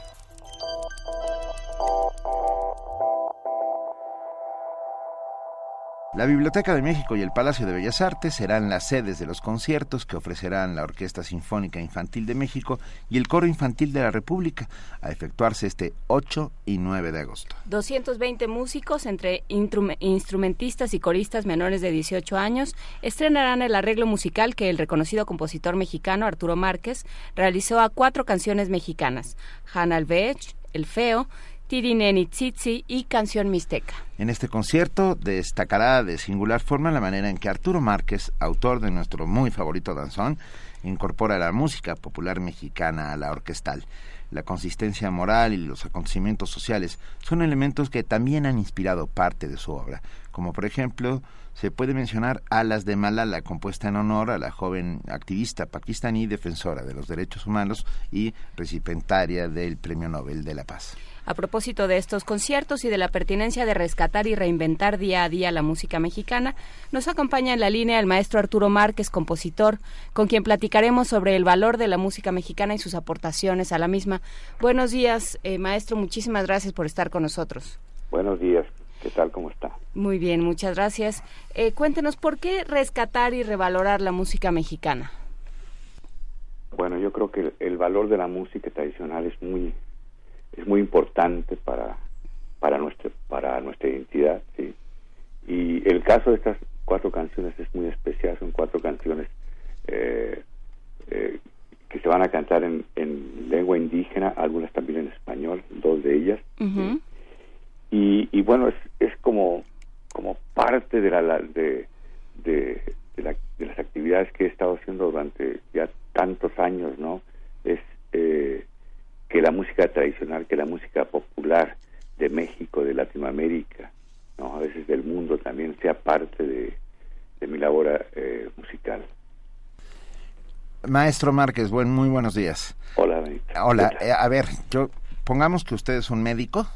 La 6.15 6.25
Biblioteca 6.25 6.73
de 6.73 6.81
México 6.81 7.17
y 7.17 7.21
el 7.21 7.31
Palacio 7.31 7.65
de 7.65 7.73
Bellas 7.73 7.99
Artes 7.99 8.35
serán 8.35 8.69
las 8.69 8.87
sedes 8.87 9.19
de 9.19 9.25
los 9.25 9.41
conciertos 9.41 10.05
que 10.05 10.15
ofrecerán 10.15 10.73
la 10.73 10.83
Orquesta 10.83 11.25
Sinfónica 11.25 11.81
Infantil 11.81 12.25
de 12.25 12.35
México 12.35 12.79
y 13.09 13.17
el 13.17 13.27
Coro 13.27 13.47
Infantil 13.47 13.91
de 13.91 13.99
la 13.99 14.11
República, 14.11 14.69
a 15.01 15.11
efectuarse 15.11 15.67
este 15.67 15.91
8 16.07 16.53
y 16.65 16.77
9 16.77 17.11
de 17.11 17.19
agosto. 17.19 17.57
220 17.65 18.47
músicos, 18.47 19.05
entre 19.05 19.43
instrumentistas 19.49 20.93
y 20.93 21.01
coristas 21.01 21.45
menores 21.45 21.81
de 21.81 21.91
18 21.91 22.37
años, 22.37 22.77
estrenarán 23.01 23.61
el 23.61 23.75
arreglo 23.75 24.05
musical 24.05 24.55
que 24.55 24.69
el 24.69 24.77
reconocido 24.77 25.25
compositor 25.25 25.75
mexicano 25.75 26.25
Arturo 26.25 26.55
Márquez 26.55 27.05
realizó 27.35 27.81
a 27.81 27.89
cuatro 27.89 28.23
canciones 28.23 28.69
mexicanas, 28.69 29.35
Hanal 29.73 30.05
Vech, 30.05 30.55
El 30.71 30.85
Feo, 30.85 31.27
Tirineni 31.67 32.27
Tzitzi 32.27 32.85
y 32.87 33.05
Canción 33.05 33.49
Mixteca. 33.49 33.95
En 34.19 34.29
este 34.29 34.47
concierto 34.47 35.15
destacará 35.15 36.03
de 36.03 36.19
singular 36.19 36.61
forma 36.61 36.91
la 36.91 37.01
manera 37.01 37.29
en 37.29 37.37
que 37.37 37.49
Arturo 37.49 37.81
Márquez, 37.81 38.31
autor 38.39 38.79
de 38.79 38.91
nuestro 38.91 39.25
muy 39.25 39.49
favorito 39.49 39.95
danzón, 39.95 40.37
incorpora 40.83 41.39
la 41.39 41.51
música 41.51 41.95
popular 41.95 42.39
mexicana 42.39 43.11
a 43.11 43.17
la 43.17 43.31
orquestal. 43.31 43.85
La 44.29 44.43
consistencia 44.43 45.09
moral 45.09 45.53
y 45.53 45.57
los 45.57 45.85
acontecimientos 45.85 46.49
sociales 46.49 46.99
son 47.23 47.41
elementos 47.41 47.89
que 47.89 48.03
también 48.03 48.45
han 48.45 48.59
inspirado 48.59 49.07
parte 49.07 49.47
de 49.47 49.57
su 49.57 49.71
obra, 49.71 50.01
como 50.31 50.53
por 50.53 50.65
ejemplo 50.65 51.21
se 51.55 51.71
puede 51.71 51.93
mencionar 51.93 52.43
Alas 52.49 52.85
de 52.85 52.97
Malala, 52.97 53.41
compuesta 53.41 53.87
en 53.87 53.95
honor 53.95 54.29
a 54.29 54.37
la 54.37 54.51
joven 54.51 55.01
activista 55.07 55.65
pakistaní 55.65 56.27
defensora 56.27 56.83
de 56.83 56.93
los 56.93 57.07
derechos 57.07 57.47
humanos 57.47 57.85
y 58.11 58.33
recipientaria 58.57 59.47
del 59.47 59.77
Premio 59.77 60.09
Nobel 60.09 60.43
de 60.43 60.53
la 60.53 60.65
Paz. 60.65 60.97
A 61.27 61.33
propósito 61.33 61.87
de 61.87 61.97
estos 61.97 62.23
conciertos 62.23 62.85
y 62.85 62.89
de 62.89 62.99
la 62.99 63.07
pertinencia 63.07 63.65
de 63.65 63.73
rescatar 63.73 64.27
y 64.27 64.35
reinventar 64.35 64.99
día 64.99 65.23
a 65.23 65.29
día 65.29 65.51
la 65.51 65.63
música 65.63 65.99
mexicana, 65.99 66.53
nos 66.91 67.07
acompaña 67.07 67.53
en 67.53 67.59
la 67.59 67.71
línea 67.71 67.99
el 67.99 68.05
maestro 68.05 68.39
Arturo 68.39 68.69
Márquez, 68.69 69.09
compositor, 69.09 69.79
con 70.13 70.27
quien 70.27 70.43
platicaremos 70.43 71.07
sobre 71.07 71.35
el 71.35 71.43
valor 71.43 71.77
de 71.77 71.87
la 71.87 71.97
música 71.97 72.31
mexicana 72.31 72.75
y 72.75 72.77
sus 72.77 72.93
aportaciones 72.93 73.71
a 73.71 73.79
la 73.79 73.87
misma. 73.87 74.21
Buenos 74.61 74.91
días, 74.91 75.39
eh, 75.43 75.57
maestro, 75.57 75.97
muchísimas 75.97 76.45
gracias 76.45 76.73
por 76.73 76.85
estar 76.85 77.09
con 77.09 77.23
nosotros. 77.23 77.79
Buenos 78.11 78.39
días, 78.39 78.67
¿qué 79.01 79.09
tal? 79.09 79.31
¿Cómo 79.31 79.49
está? 79.49 79.71
Muy 79.95 80.19
bien, 80.19 80.43
muchas 80.43 80.75
gracias. 80.75 81.23
Eh, 81.55 81.71
cuéntenos, 81.71 82.17
¿por 82.17 82.37
qué 82.37 82.63
rescatar 82.65 83.33
y 83.33 83.41
revalorar 83.41 83.99
la 83.99 84.11
música 84.11 84.51
mexicana? 84.51 85.11
Bueno, 86.77 86.99
yo 86.99 87.11
creo 87.11 87.31
que 87.31 87.39
el, 87.39 87.53
el 87.59 87.77
valor 87.77 88.09
de 88.09 88.17
la 88.17 88.27
música 88.27 88.69
tradicional 88.69 89.25
es 89.25 89.41
muy 89.41 89.73
es 90.57 90.65
muy 90.67 90.79
importante 90.79 91.55
para 91.57 91.97
para 92.59 92.77
nuestra 92.77 93.11
para 93.27 93.59
nuestra 93.61 93.89
identidad, 93.89 94.41
sí. 94.57 94.73
Y 95.47 95.87
el 95.87 96.03
caso 96.03 96.31
de 96.31 96.37
estas 96.37 96.57
cuatro 96.85 97.11
canciones 97.11 97.53
es 97.59 97.67
muy 97.75 97.87
especial, 97.87 98.37
son 98.39 98.51
cuatro 98.51 98.79
canciones 98.79 99.27
eh, 99.87 100.41
eh, 101.11 101.39
que 101.89 101.99
se 101.99 102.07
van 102.09 102.23
a 102.23 102.29
cantar 102.29 102.63
en, 102.63 102.85
en 102.95 103.49
lengua 103.49 103.77
indígena, 103.77 104.29
algunas 104.29 104.71
también 104.73 104.99
en 104.99 105.07
español, 105.09 105.63
dos 105.69 106.01
de 106.03 106.15
ellas. 106.15 106.39
Y, 107.91 108.27
y 108.31 108.41
bueno 108.41 108.67
es, 108.69 108.75
es 108.99 109.15
como 109.17 109.63
como 110.11 110.37
parte 110.53 111.01
de 111.01 111.09
la, 111.09 111.21
la- 111.21 111.39
de, 111.39 111.87
de, 112.43 112.81
de 113.17 113.23
la- 113.23 113.35
de 113.59 113.65
las 113.65 113.77
actividades 113.79 114.31
que 114.31 114.45
he 114.45 114.47
estado 114.47 114.75
haciendo 114.75 115.11
durante 115.11 115.59
ya 115.73 115.89
tantos 116.13 116.57
años 116.57 116.97
no 116.97 117.21
es 117.63 117.79
eh, 118.13 118.65
que 119.29 119.41
la 119.41 119.51
música 119.51 119.87
tradicional 119.87 120.45
que 120.45 120.55
la 120.55 120.65
música 120.65 121.05
popular 121.05 121.77
de 122.17 122.29
México 122.29 122.83
de 122.83 122.93
Latinoamérica 122.93 123.91
no 124.37 124.55
a 124.55 124.59
veces 124.59 124.87
del 124.87 125.03
mundo 125.03 125.37
también 125.37 125.77
sea 125.81 125.93
parte 125.93 126.43
de, 126.43 126.73
de 127.39 127.47
mi 127.47 127.57
labor 127.57 128.05
eh, 128.15 128.49
musical 128.57 129.03
Maestro 130.87 131.33
Márquez, 131.33 131.71
buen, 131.71 131.89
muy 131.89 132.09
buenos 132.09 132.35
días. 132.35 132.75
hola 132.95 133.19
Benito. 133.19 133.45
Hola, 133.63 133.91
eh, 133.99 134.11
a 134.11 134.27
ver, 134.27 134.45
yo 134.69 134.89
pongamos 135.23 135.63
que 135.63 135.75
usted 135.75 135.95
es 135.95 136.09
un 136.09 136.21
médico, 136.21 136.67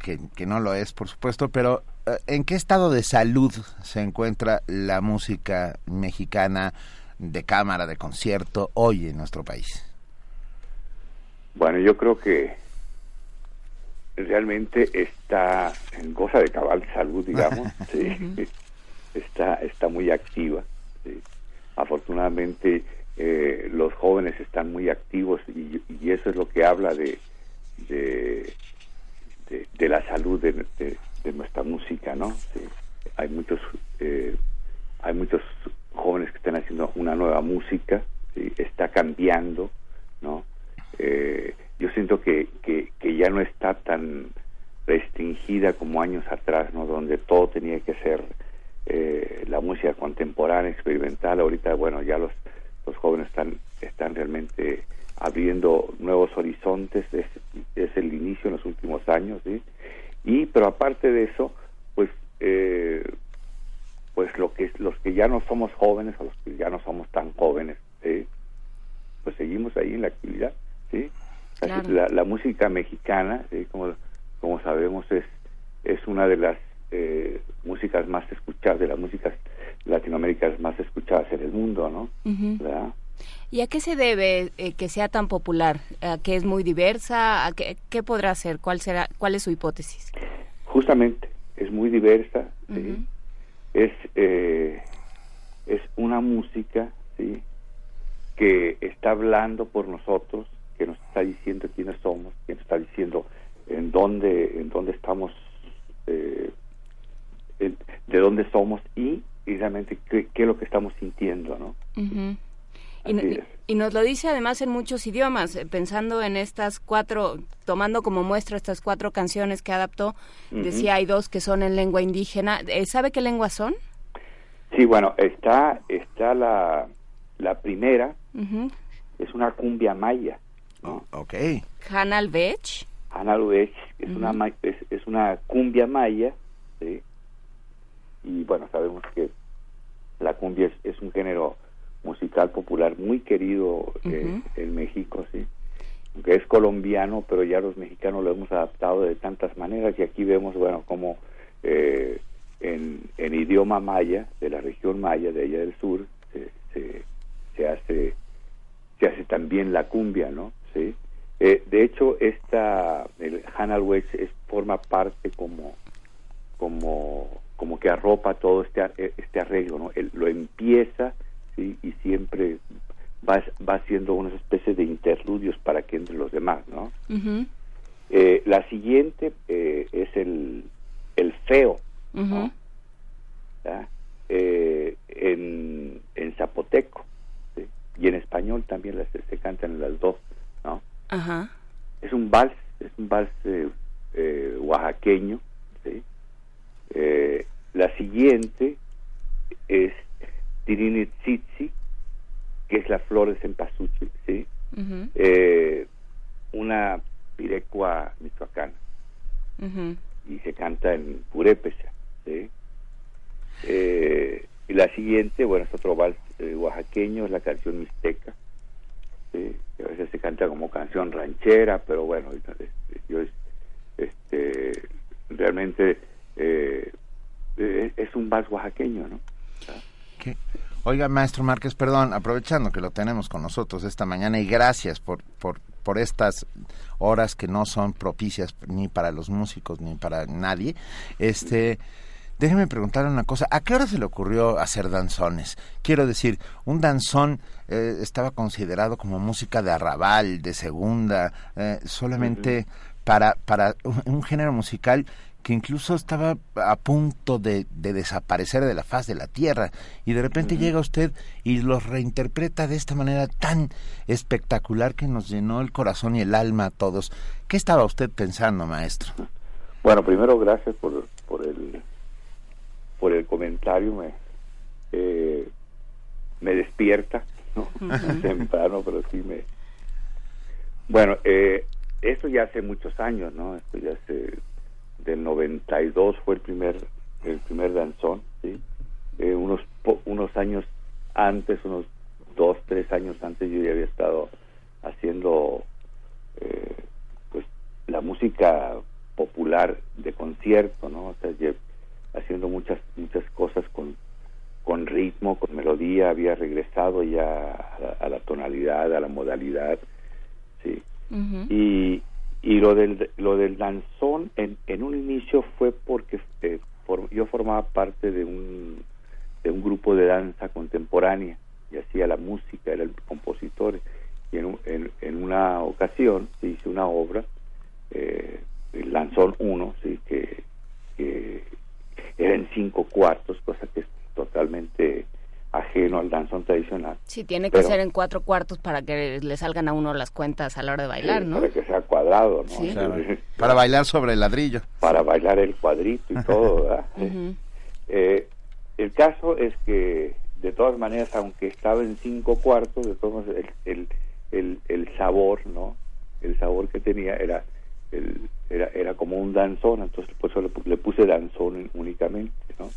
que, 0.00 0.18
que 0.34 0.46
no 0.46 0.60
lo 0.60 0.74
es, 0.74 0.92
por 0.92 1.08
supuesto, 1.08 1.48
pero 1.48 1.82
eh, 2.06 2.18
¿en 2.26 2.44
qué 2.44 2.54
estado 2.54 2.90
de 2.90 3.02
salud 3.02 3.52
se 3.82 4.00
encuentra 4.00 4.62
la 4.66 5.00
música 5.00 5.78
mexicana 5.86 6.74
de 7.18 7.44
cámara, 7.44 7.86
de 7.86 7.96
concierto, 7.96 8.70
hoy 8.74 9.08
en 9.08 9.16
nuestro 9.16 9.44
país? 9.44 9.84
Bueno, 11.54 11.78
yo 11.78 11.96
creo 11.96 12.18
que 12.18 12.56
realmente 14.16 14.90
está 14.92 15.78
en 15.92 16.14
goza 16.14 16.38
de 16.40 16.50
cabal 16.50 16.86
salud, 16.94 17.24
digamos, 17.24 17.68
sí. 17.92 18.48
está 19.14 19.54
está 19.56 19.88
muy 19.88 20.10
activa. 20.10 20.64
sí. 21.04 21.22
Afortunadamente 21.76 22.84
eh, 23.16 23.68
los 23.72 23.92
jóvenes 23.94 24.38
están 24.40 24.72
muy 24.72 24.88
activos 24.88 25.40
y, 25.48 25.82
y 25.88 26.10
eso 26.10 26.30
es 26.30 26.36
lo 26.36 26.48
que 26.48 26.64
habla 26.64 26.94
de 26.94 27.18
de, 27.88 28.54
de, 29.48 29.66
de 29.72 29.88
la 29.88 30.06
salud 30.06 30.40
de, 30.40 30.52
de- 30.78 30.96
de 31.24 31.32
nuestra 31.32 31.62
música, 31.62 32.14
¿no? 32.14 32.40
Sí. 32.54 32.60
Hay 33.16 33.28
muchos 33.28 33.60
eh, 33.98 34.36
hay 35.02 35.14
muchos 35.14 35.42
jóvenes 35.94 36.30
que 36.30 36.38
están 36.38 36.56
haciendo 36.56 36.92
una 36.94 37.14
nueva 37.14 37.40
música, 37.40 38.02
está 38.56 38.88
cambiando, 38.88 39.70
¿no? 40.20 40.44
Eh, 40.98 41.54
yo 41.78 41.88
siento 41.90 42.20
que, 42.20 42.48
que, 42.62 42.92
que 42.98 43.16
ya 43.16 43.30
no 43.30 43.40
está 43.40 43.74
tan 43.74 44.26
restringida 44.86 45.72
como 45.72 46.02
años 46.02 46.24
atrás, 46.30 46.72
¿no? 46.74 46.86
Donde 46.86 47.18
todo 47.18 47.48
tenía 47.48 47.80
que 47.80 47.94
ser 47.94 48.24
eh, 48.86 49.44
la 49.48 49.60
música 49.60 49.94
contemporánea, 49.94 50.70
experimental. 50.70 51.40
Ahorita, 51.40 51.74
bueno, 51.74 52.02
ya 52.02 52.18
los, 52.18 52.32
los 52.86 52.96
jóvenes 52.96 53.28
están, 53.28 53.58
están 53.80 54.14
realmente 54.14 54.82
abriendo 55.16 55.94
nuevos 55.98 56.36
horizontes. 56.36 57.06
Es, 57.12 57.26
el 57.96 58.12
inicio 58.12 58.48
en 58.48 58.56
los 58.56 58.64
últimos 58.64 59.08
años. 59.08 59.40
Y, 60.24 60.46
pero 60.46 60.66
aparte 60.66 61.10
de 61.10 61.24
eso, 61.24 61.52
pues, 61.94 62.10
eh, 62.40 63.02
pues 64.14 64.36
lo 64.38 64.52
que 64.52 64.70
los 64.78 64.98
que 64.98 65.14
ya 65.14 65.28
no 65.28 65.42
somos 65.48 65.72
jóvenes 65.74 66.14
o 66.18 66.24
los 66.24 66.34
que 66.44 66.56
ya 66.56 66.68
no 66.68 66.80
somos 66.80 67.08
tan 67.08 67.32
jóvenes, 67.32 67.78
¿sí? 68.02 68.26
pues 69.24 69.36
seguimos 69.36 69.76
ahí 69.76 69.94
en 69.94 70.02
la 70.02 70.08
actividad, 70.08 70.52
¿sí? 70.90 71.10
Claro. 71.60 71.88
La, 71.90 72.08
la 72.08 72.24
música 72.24 72.68
mexicana, 72.68 73.44
¿sí? 73.50 73.66
como, 73.70 73.94
como 74.40 74.60
sabemos, 74.62 75.04
es, 75.10 75.24
es 75.84 76.06
una 76.06 76.26
de 76.26 76.36
las 76.36 76.58
eh, 76.90 77.40
músicas 77.64 78.08
más 78.08 78.30
escuchadas, 78.32 78.80
de 78.80 78.88
las 78.88 78.98
músicas 78.98 79.34
latinoamericanas 79.84 80.60
más 80.60 80.78
escuchadas 80.80 81.30
en 81.32 81.40
el 81.40 81.52
mundo, 81.52 81.88
¿no? 81.88 82.08
¿Y 83.50 83.60
a 83.60 83.66
qué 83.66 83.80
se 83.80 83.96
debe 83.96 84.52
eh, 84.58 84.72
que 84.72 84.88
sea 84.88 85.08
tan 85.08 85.28
popular? 85.28 85.80
¿A 86.00 86.18
que 86.18 86.36
es 86.36 86.44
muy 86.44 86.62
diversa? 86.62 87.46
¿A 87.46 87.52
qué, 87.52 87.76
qué 87.88 88.02
podrá 88.02 88.34
ser? 88.34 88.58
¿Cuál 88.58 88.80
será? 88.80 89.08
¿Cuál 89.18 89.34
es 89.34 89.42
su 89.42 89.50
hipótesis? 89.50 90.12
Justamente, 90.64 91.28
es 91.56 91.70
muy 91.70 91.90
diversa, 91.90 92.48
¿sí? 92.68 93.04
Es, 93.74 93.92
eh, 94.14 94.82
es 95.66 95.80
una 95.96 96.20
música, 96.20 96.88
¿sí? 97.16 97.42
que 98.36 98.78
está 98.80 99.10
hablando 99.10 99.66
por 99.66 99.86
nosotros, 99.86 100.46
que 100.80 100.86
nos 100.86 100.98
está 101.08 101.20
diciendo 101.20 101.68
quiénes 101.76 102.00
somos, 102.00 102.32
que 102.46 102.54
nos 102.54 102.62
está 102.62 102.78
diciendo 102.78 103.26
en 103.68 103.90
dónde, 103.90 104.58
en 104.58 104.70
dónde 104.70 104.92
estamos, 104.92 105.30
eh, 106.06 106.50
en- 107.58 107.76
de 108.06 108.18
dónde 108.18 108.50
somos 108.50 108.80
y, 108.96 109.22
y 109.44 109.56
realmente 109.58 109.98
qué, 110.08 110.28
qué 110.32 110.42
es 110.44 110.48
lo 110.48 110.56
que 110.58 110.64
estamos 110.64 110.94
sintiendo, 110.98 111.58
¿no? 111.58 111.74
Ujú. 112.02 112.36
Y, 113.66 113.74
nos 113.74 113.92
lo 113.92 114.00
dice 114.00 114.28
además 114.28 114.62
en 114.62 114.70
muchos 114.70 115.06
idiomas, 115.06 115.54
eh, 115.54 115.66
pensando 115.66 116.22
en 116.22 116.36
estas 116.38 116.80
cuatro, 116.80 117.36
tomando 117.66 118.00
como 118.02 118.22
muestra 118.22 118.56
estas 118.56 118.80
cuatro 118.80 119.10
canciones 119.10 119.60
que 119.62 119.72
adaptó, 119.72 120.14
decía 120.50 120.94
hay 120.94 121.04
dos 121.04 121.28
que 121.28 121.40
son 121.40 121.62
en 121.62 121.76
lengua 121.76 122.00
indígena. 122.00 122.60
Eh, 122.66 122.86
¿Sabe 122.86 123.10
qué 123.10 123.20
lenguas 123.20 123.52
son? 123.52 123.74
Sí, 124.76 124.86
bueno, 124.86 125.14
está, 125.18 125.80
está 125.88 126.34
la, 126.34 126.88
la 127.38 127.60
primera, 127.60 128.14
es 129.18 129.34
una 129.34 129.50
cumbia 129.52 129.94
maya, 129.94 130.38
¿no? 130.82 131.04
Ok. 131.12 131.34
Hanal 131.90 132.28
Bech. 132.28 132.86
Analuech, 133.10 133.72
es 133.98 134.10
una 134.10 134.32
ma- 134.32 134.52
es, 134.62 134.76
es 134.88 135.06
una 135.06 135.36
cumbia 135.48 135.86
maya, 135.88 136.32
¿sí? 136.78 137.02
y 138.22 138.44
bueno 138.44 138.68
sabemos 138.70 139.02
que 139.14 139.30
la 140.20 140.34
cumbia 140.34 140.66
es, 140.66 140.72
es 140.84 141.00
un 141.02 141.10
género 141.10 141.56
musical 142.04 142.50
popular 142.50 142.96
muy 142.98 143.20
querido 143.20 143.92
eh, 144.04 144.40
en 144.56 144.74
México, 144.74 145.26
sí, 145.32 145.44
que 146.24 146.34
es 146.36 146.46
colombiano, 146.46 147.24
pero 147.28 147.42
ya 147.42 147.60
los 147.60 147.76
mexicanos 147.76 148.22
lo 148.22 148.30
hemos 148.30 148.50
adaptado 148.52 149.02
de 149.02 149.16
tantas 149.16 149.56
maneras 149.58 149.94
y 149.98 150.02
aquí 150.02 150.22
vemos 150.24 150.54
bueno 150.54 150.84
como 150.86 151.18
eh, 151.64 152.20
en, 152.60 153.02
en 153.18 153.34
idioma 153.34 153.80
maya 153.80 154.28
de 154.40 154.50
la 154.50 154.60
región 154.60 155.00
maya 155.00 155.32
de 155.32 155.42
allá 155.42 155.58
del 155.58 155.74
sur 155.80 156.06
se, 156.32 156.50
se, 156.72 157.02
se 157.56 157.68
hace 157.68 158.14
se 159.00 159.06
hace 159.08 159.24
también 159.24 159.72
la 159.72 159.88
cumbia, 159.88 160.30
¿no? 160.30 160.52
Sí. 160.74 160.94
Eh, 161.40 161.62
de 161.70 161.84
hecho, 161.84 162.18
esta 162.20 163.06
el 163.18 163.42
Hanal 163.56 163.82
Wex 163.82 164.14
es 164.14 164.30
forma 164.46 164.78
parte 164.78 165.30
como 165.30 165.74
como 166.58 167.40
como 167.56 167.78
que 167.78 167.88
arropa 167.88 168.34
todo 168.34 168.62
este 168.62 168.82
eh, 168.98 169.12
este 169.16 169.40
arreglo, 169.40 169.78
¿no? 169.78 169.90
Él 169.94 170.10
lo 170.12 170.28
empieza 170.28 171.14
¿sí? 171.56 171.78
y 171.82 171.92
siempre 172.02 172.58
va 173.26 173.42
va 173.66 173.74
haciendo 173.74 174.14
una 174.14 174.34
especie 174.34 174.74
de 174.74 174.84
interludios 174.84 175.56
para 175.58 175.82
que 175.82 175.96
entre 175.96 176.16
los 176.16 176.30
demás, 176.30 176.66
¿no? 176.68 176.92
Eh, 178.10 178.42
la 178.44 178.68
siguiente 178.68 179.32
eh, 179.48 179.86
es 179.92 180.14
el 180.16 180.64
el 181.16 181.32
feo. 181.46 181.78
¿ya? 183.64 183.88
Eh, 184.28 184.96
en, 185.08 186.00
en 186.14 186.34
zapoteco 186.34 187.04
¿sí? 187.54 187.66
y 187.98 188.08
en 188.08 188.14
español 188.14 188.62
también 188.66 188.96
las, 188.96 189.08
se 189.08 189.38
cantan 189.38 189.80
las 189.80 189.98
dos 190.00 190.16
¿no? 190.16 190.29
Ajá. 191.10 191.50
es 192.02 192.12
un 192.12 192.30
vals 192.30 192.52
es 192.80 192.90
un 192.96 193.08
vals 193.08 193.30
eh, 193.44 193.68
eh, 194.14 194.56
oaxaqueño 194.60 195.40
¿sí? 195.84 196.02
Eh, 196.94 197.46
la 197.74 197.94
siguiente 197.96 198.76
es 199.68 199.92
Tirinitzitzi 200.64 201.70
que 202.68 202.76
es 202.76 202.88
la 202.88 202.98
flor 203.00 203.28
de 203.28 203.40
cempasúchil 203.40 204.10
¿sí? 204.26 204.46
Eh, 205.14 205.86
una 206.52 207.00
pirecua 207.36 208.12
michoacana 208.20 208.72
y 210.28 210.38
se 210.38 210.52
canta 210.54 210.94
en 210.94 211.24
purépecha. 211.32 211.92
¿sí? 212.24 212.48
Eh, 213.64 214.46
y 214.68 214.72
la 214.72 214.88
siguiente, 214.94 215.44
bueno, 215.44 215.66
es 215.66 215.74
otro 215.74 215.96
vals 215.96 216.16
eh, 216.38 216.54
oaxaqueño, 216.54 217.24
es 217.24 217.30
la 217.30 217.40
canción 217.40 217.80
mixteca, 217.80 218.32
¿sí? 219.32 219.56
que 219.76 219.82
a 219.84 219.88
veces 219.88 220.08
se 220.10 220.18
canta 220.18 220.48
como 220.48 220.68
canción 220.70 221.12
ranchera, 221.12 221.78
pero 221.78 222.04
bueno, 222.04 222.30
este, 222.32 222.70
yo 223.08 223.20
es- 223.20 223.30
este, 223.98 224.88
realmente 225.28 225.98
eh, 226.36 226.92
es 227.56 228.14
un 228.14 228.30
vals 228.30 228.48
oaxaqueño, 228.50 229.06
¿no? 229.08 229.20
¿Qué? 230.18 230.36
Oiga, 230.84 231.08
maestro 231.08 231.44
Márquez, 231.44 231.74
perdón, 231.74 232.14
aprovechando 232.14 232.72
que 232.72 232.80
lo 232.80 232.90
tenemos 232.90 233.28
con 233.28 233.42
nosotros 233.42 233.84
esta 233.84 234.06
mañana 234.06 234.40
y 234.40 234.46
gracias 234.46 234.98
por, 234.98 235.22
por, 235.38 235.60
por 235.82 235.98
estas 235.98 236.46
horas 236.98 237.34
que 237.34 237.48
no 237.48 237.66
son 237.66 237.92
propicias 237.92 238.54
ni 238.66 238.88
para 238.88 239.12
los 239.12 239.28
músicos 239.28 239.80
ni 239.82 239.94
para 239.96 240.24
nadie. 240.26 240.74
Este, 241.18 241.78
déjeme 242.40 242.66
preguntarle 242.66 243.10
una 243.10 243.24
cosa, 243.24 243.46
¿a 243.50 243.60
qué 243.60 243.74
hora 243.74 243.86
se 243.86 243.98
le 243.98 244.06
ocurrió 244.06 244.58
hacer 244.58 244.88
danzones? 244.88 245.58
Quiero 245.82 246.06
decir, 246.06 246.38
un 246.64 246.80
danzón 246.80 247.38
eh, 247.68 247.98
estaba 248.00 248.30
considerado 248.30 248.96
como 248.96 249.18
música 249.18 249.60
de 249.62 249.70
arrabal, 249.70 250.40
de 250.40 250.54
segunda, 250.54 251.34
eh, 251.54 251.78
solamente 251.84 252.66
para, 253.04 253.36
para 253.44 253.76
un, 253.84 254.02
un 254.06 254.22
género 254.22 254.52
musical 254.52 255.04
que 255.42 255.52
incluso 255.52 255.94
estaba 255.94 256.36
a 256.54 256.76
punto 256.76 257.38
de, 257.38 257.66
de 257.70 257.92
desaparecer 257.92 258.64
de 258.64 258.74
la 258.74 258.84
faz 258.84 259.06
de 259.06 259.14
la 259.14 259.26
tierra 259.26 259.70
y 260.06 260.14
de 260.14 260.22
repente 260.22 260.56
llega 260.56 260.80
usted 260.80 261.12
y 261.44 261.60
los 261.60 261.84
reinterpreta 261.84 262.66
de 262.66 262.76
esta 262.76 262.94
manera 262.94 263.26
tan 263.26 263.68
espectacular 264.06 264.94
que 264.94 265.08
nos 265.08 265.28
llenó 265.28 265.60
el 265.60 265.72
corazón 265.72 266.16
y 266.16 266.22
el 266.22 266.34
alma 266.34 266.66
a 266.66 266.70
todos. 266.70 267.12
¿Qué 267.48 267.58
estaba 267.58 267.84
usted 267.84 268.08
pensando, 268.10 268.66
maestro? 268.66 269.12
Bueno, 269.82 270.02
primero 270.02 270.38
gracias 270.38 270.74
por, 270.76 271.06
por 271.26 271.46
el 271.46 271.82
por 273.00 273.12
el 273.14 273.26
comentario, 273.26 273.94
me 273.94 274.14
eh, 274.92 275.48
me 276.40 276.54
despierta, 276.54 277.24
¿no? 277.56 277.70
temprano, 278.22 278.82
pero 278.84 279.02
sí 279.10 279.18
me. 279.18 279.44
Bueno, 280.88 281.18
eh, 281.24 281.66
esto 282.02 282.28
ya 282.28 282.44
hace 282.44 282.62
muchos 282.62 282.98
años, 283.00 283.32
¿no? 283.34 283.56
Esto 283.56 283.78
ya 283.78 283.92
hace 283.92 284.38
del 284.98 285.22
92 285.22 286.16
fue 286.24 286.36
el 286.36 286.40
primer 286.42 286.80
el 287.24 287.38
primer 287.40 287.74
danzón, 287.74 288.22
sí. 288.42 288.60
Eh, 289.18 289.34
unos 289.34 289.60
po- 289.82 290.00
unos 290.06 290.34
años 290.36 290.64
antes, 291.14 291.60
unos 291.64 291.86
dos 292.36 292.58
tres 292.66 292.90
años 292.92 293.16
antes, 293.22 293.50
yo 293.50 293.62
ya 293.62 293.72
había 293.72 293.84
estado 293.84 294.30
haciendo 294.82 295.64
eh, 296.40 296.76
pues 297.30 297.44
la 297.86 298.00
música 298.00 298.76
popular 299.16 299.78
de 299.96 300.12
concierto, 300.14 300.88
¿no? 300.88 301.08
O 301.08 301.16
sea, 301.20 301.32
haciendo 302.14 302.48
muchas 302.48 302.78
muchas 302.96 303.24
cosas 303.30 303.64
con 303.72 303.96
con 304.62 304.86
ritmo, 304.86 305.36
con 305.38 305.56
melodía, 305.56 306.10
había 306.10 306.34
regresado 306.34 307.02
ya 307.02 307.52
a 307.52 307.78
la, 307.80 307.88
a 307.98 308.08
la 308.10 308.20
tonalidad, 308.20 308.94
a 308.94 309.00
la 309.00 309.08
modalidad, 309.08 309.78
sí. 310.62 310.82
Y, 311.48 312.02
y 312.42 312.60
lo 312.60 312.74
del 312.74 313.10
lo 313.16 313.36
del 313.36 313.56
danzón 313.56 314.30
en, 314.36 314.58
en 314.66 314.82
un 314.82 314.94
inicio 314.94 315.42
fue 315.58 315.72
porque 315.72 316.20
eh, 316.42 316.58
for- 316.86 317.08
yo 317.10 317.26
formaba 317.26 317.62
parte 317.62 318.10
de 318.12 318.24
un 318.24 318.84
de 319.42 319.50
un 319.50 319.62
grupo 319.62 319.94
de 319.96 320.06
danza 320.06 320.50
contemporánea 320.50 321.38
y 321.70 321.78
hacía 321.78 322.06
la 322.06 322.16
música, 322.18 322.72
era 322.72 322.82
el 322.82 322.92
compositor 323.06 323.80
y 324.32 324.36
en, 324.38 324.58
en, 324.66 324.90
en 325.00 325.22
una 325.22 325.62
ocasión 325.62 326.28
se 326.40 326.48
hizo 326.48 326.68
una 326.70 326.86
obra 326.86 327.24
eh, 327.90 328.40
el 328.72 328.92
Lanzón 328.92 329.34
1 329.38 329.74
sí 329.82 329.98
que, 330.06 330.44
que 330.96 331.42
era 332.18 332.34
en 332.34 332.48
cinco 332.70 332.84
cuartos 332.84 333.36
cosa 333.44 333.66
que 333.74 333.80
es 333.80 333.86
totalmente 334.14 335.06
ajena 335.52 335.88
no 335.88 335.98
al 335.98 336.10
danzón 336.10 336.44
tradicional. 336.44 336.96
Sí, 337.06 337.24
tiene 337.24 337.50
que 337.50 337.62
ser 337.64 337.80
en 337.80 337.90
cuatro 337.90 338.22
cuartos 338.22 338.58
para 338.58 338.82
que 338.82 339.18
le 339.20 339.36
salgan 339.36 339.66
a 339.66 339.72
uno 339.72 339.92
las 339.94 340.12
cuentas 340.12 340.56
a 340.56 340.62
la 340.62 340.74
hora 340.74 340.84
de 340.84 340.88
bailar, 340.88 341.24
¿no? 341.24 341.40
Para 341.40 341.52
que 341.52 341.64
sea 341.64 341.80
cuadrado, 341.80 342.44
¿no? 342.44 343.16
para 343.36 343.54
bailar 343.54 343.84
sobre 343.84 344.12
el 344.12 344.20
ladrillo. 344.20 344.60
Para 344.78 345.02
bailar 345.02 345.40
el 345.40 345.56
cuadrito 345.56 346.12
y 346.12 346.22
todo, 346.26 346.62
¿verdad? 346.62 346.84
Eh, 347.88 348.28
el 348.78 348.92
caso 348.92 349.36
es 349.36 349.52
que, 349.66 350.14
de 350.40 350.52
todas 350.52 350.78
maneras, 350.78 351.14
aunque 351.16 351.48
estaba 351.48 351.82
en 351.82 351.96
cinco 351.96 352.36
cuartos, 352.36 352.86
de 352.86 352.94
todos 352.94 353.26
el, 353.26 353.50
el, 353.64 353.88
el, 354.30 354.60
el 354.68 354.96
sabor, 354.96 355.44
¿no? 355.46 355.76
El 356.20 356.38
sabor 356.38 356.68
que 356.68 356.78
tenía 356.78 357.16
era 357.16 357.42
el, 357.90 358.28
era, 358.50 358.66
era 358.74 358.94
como 358.94 359.16
un 359.16 359.32
danzón, 359.32 359.82
entonces 359.82 360.14
por 360.16 360.30
eso 360.30 360.42
le, 360.64 360.76
puse 360.76 361.06
danzón 361.06 361.70
únicamente, 361.74 362.32
¿no? 362.58 362.68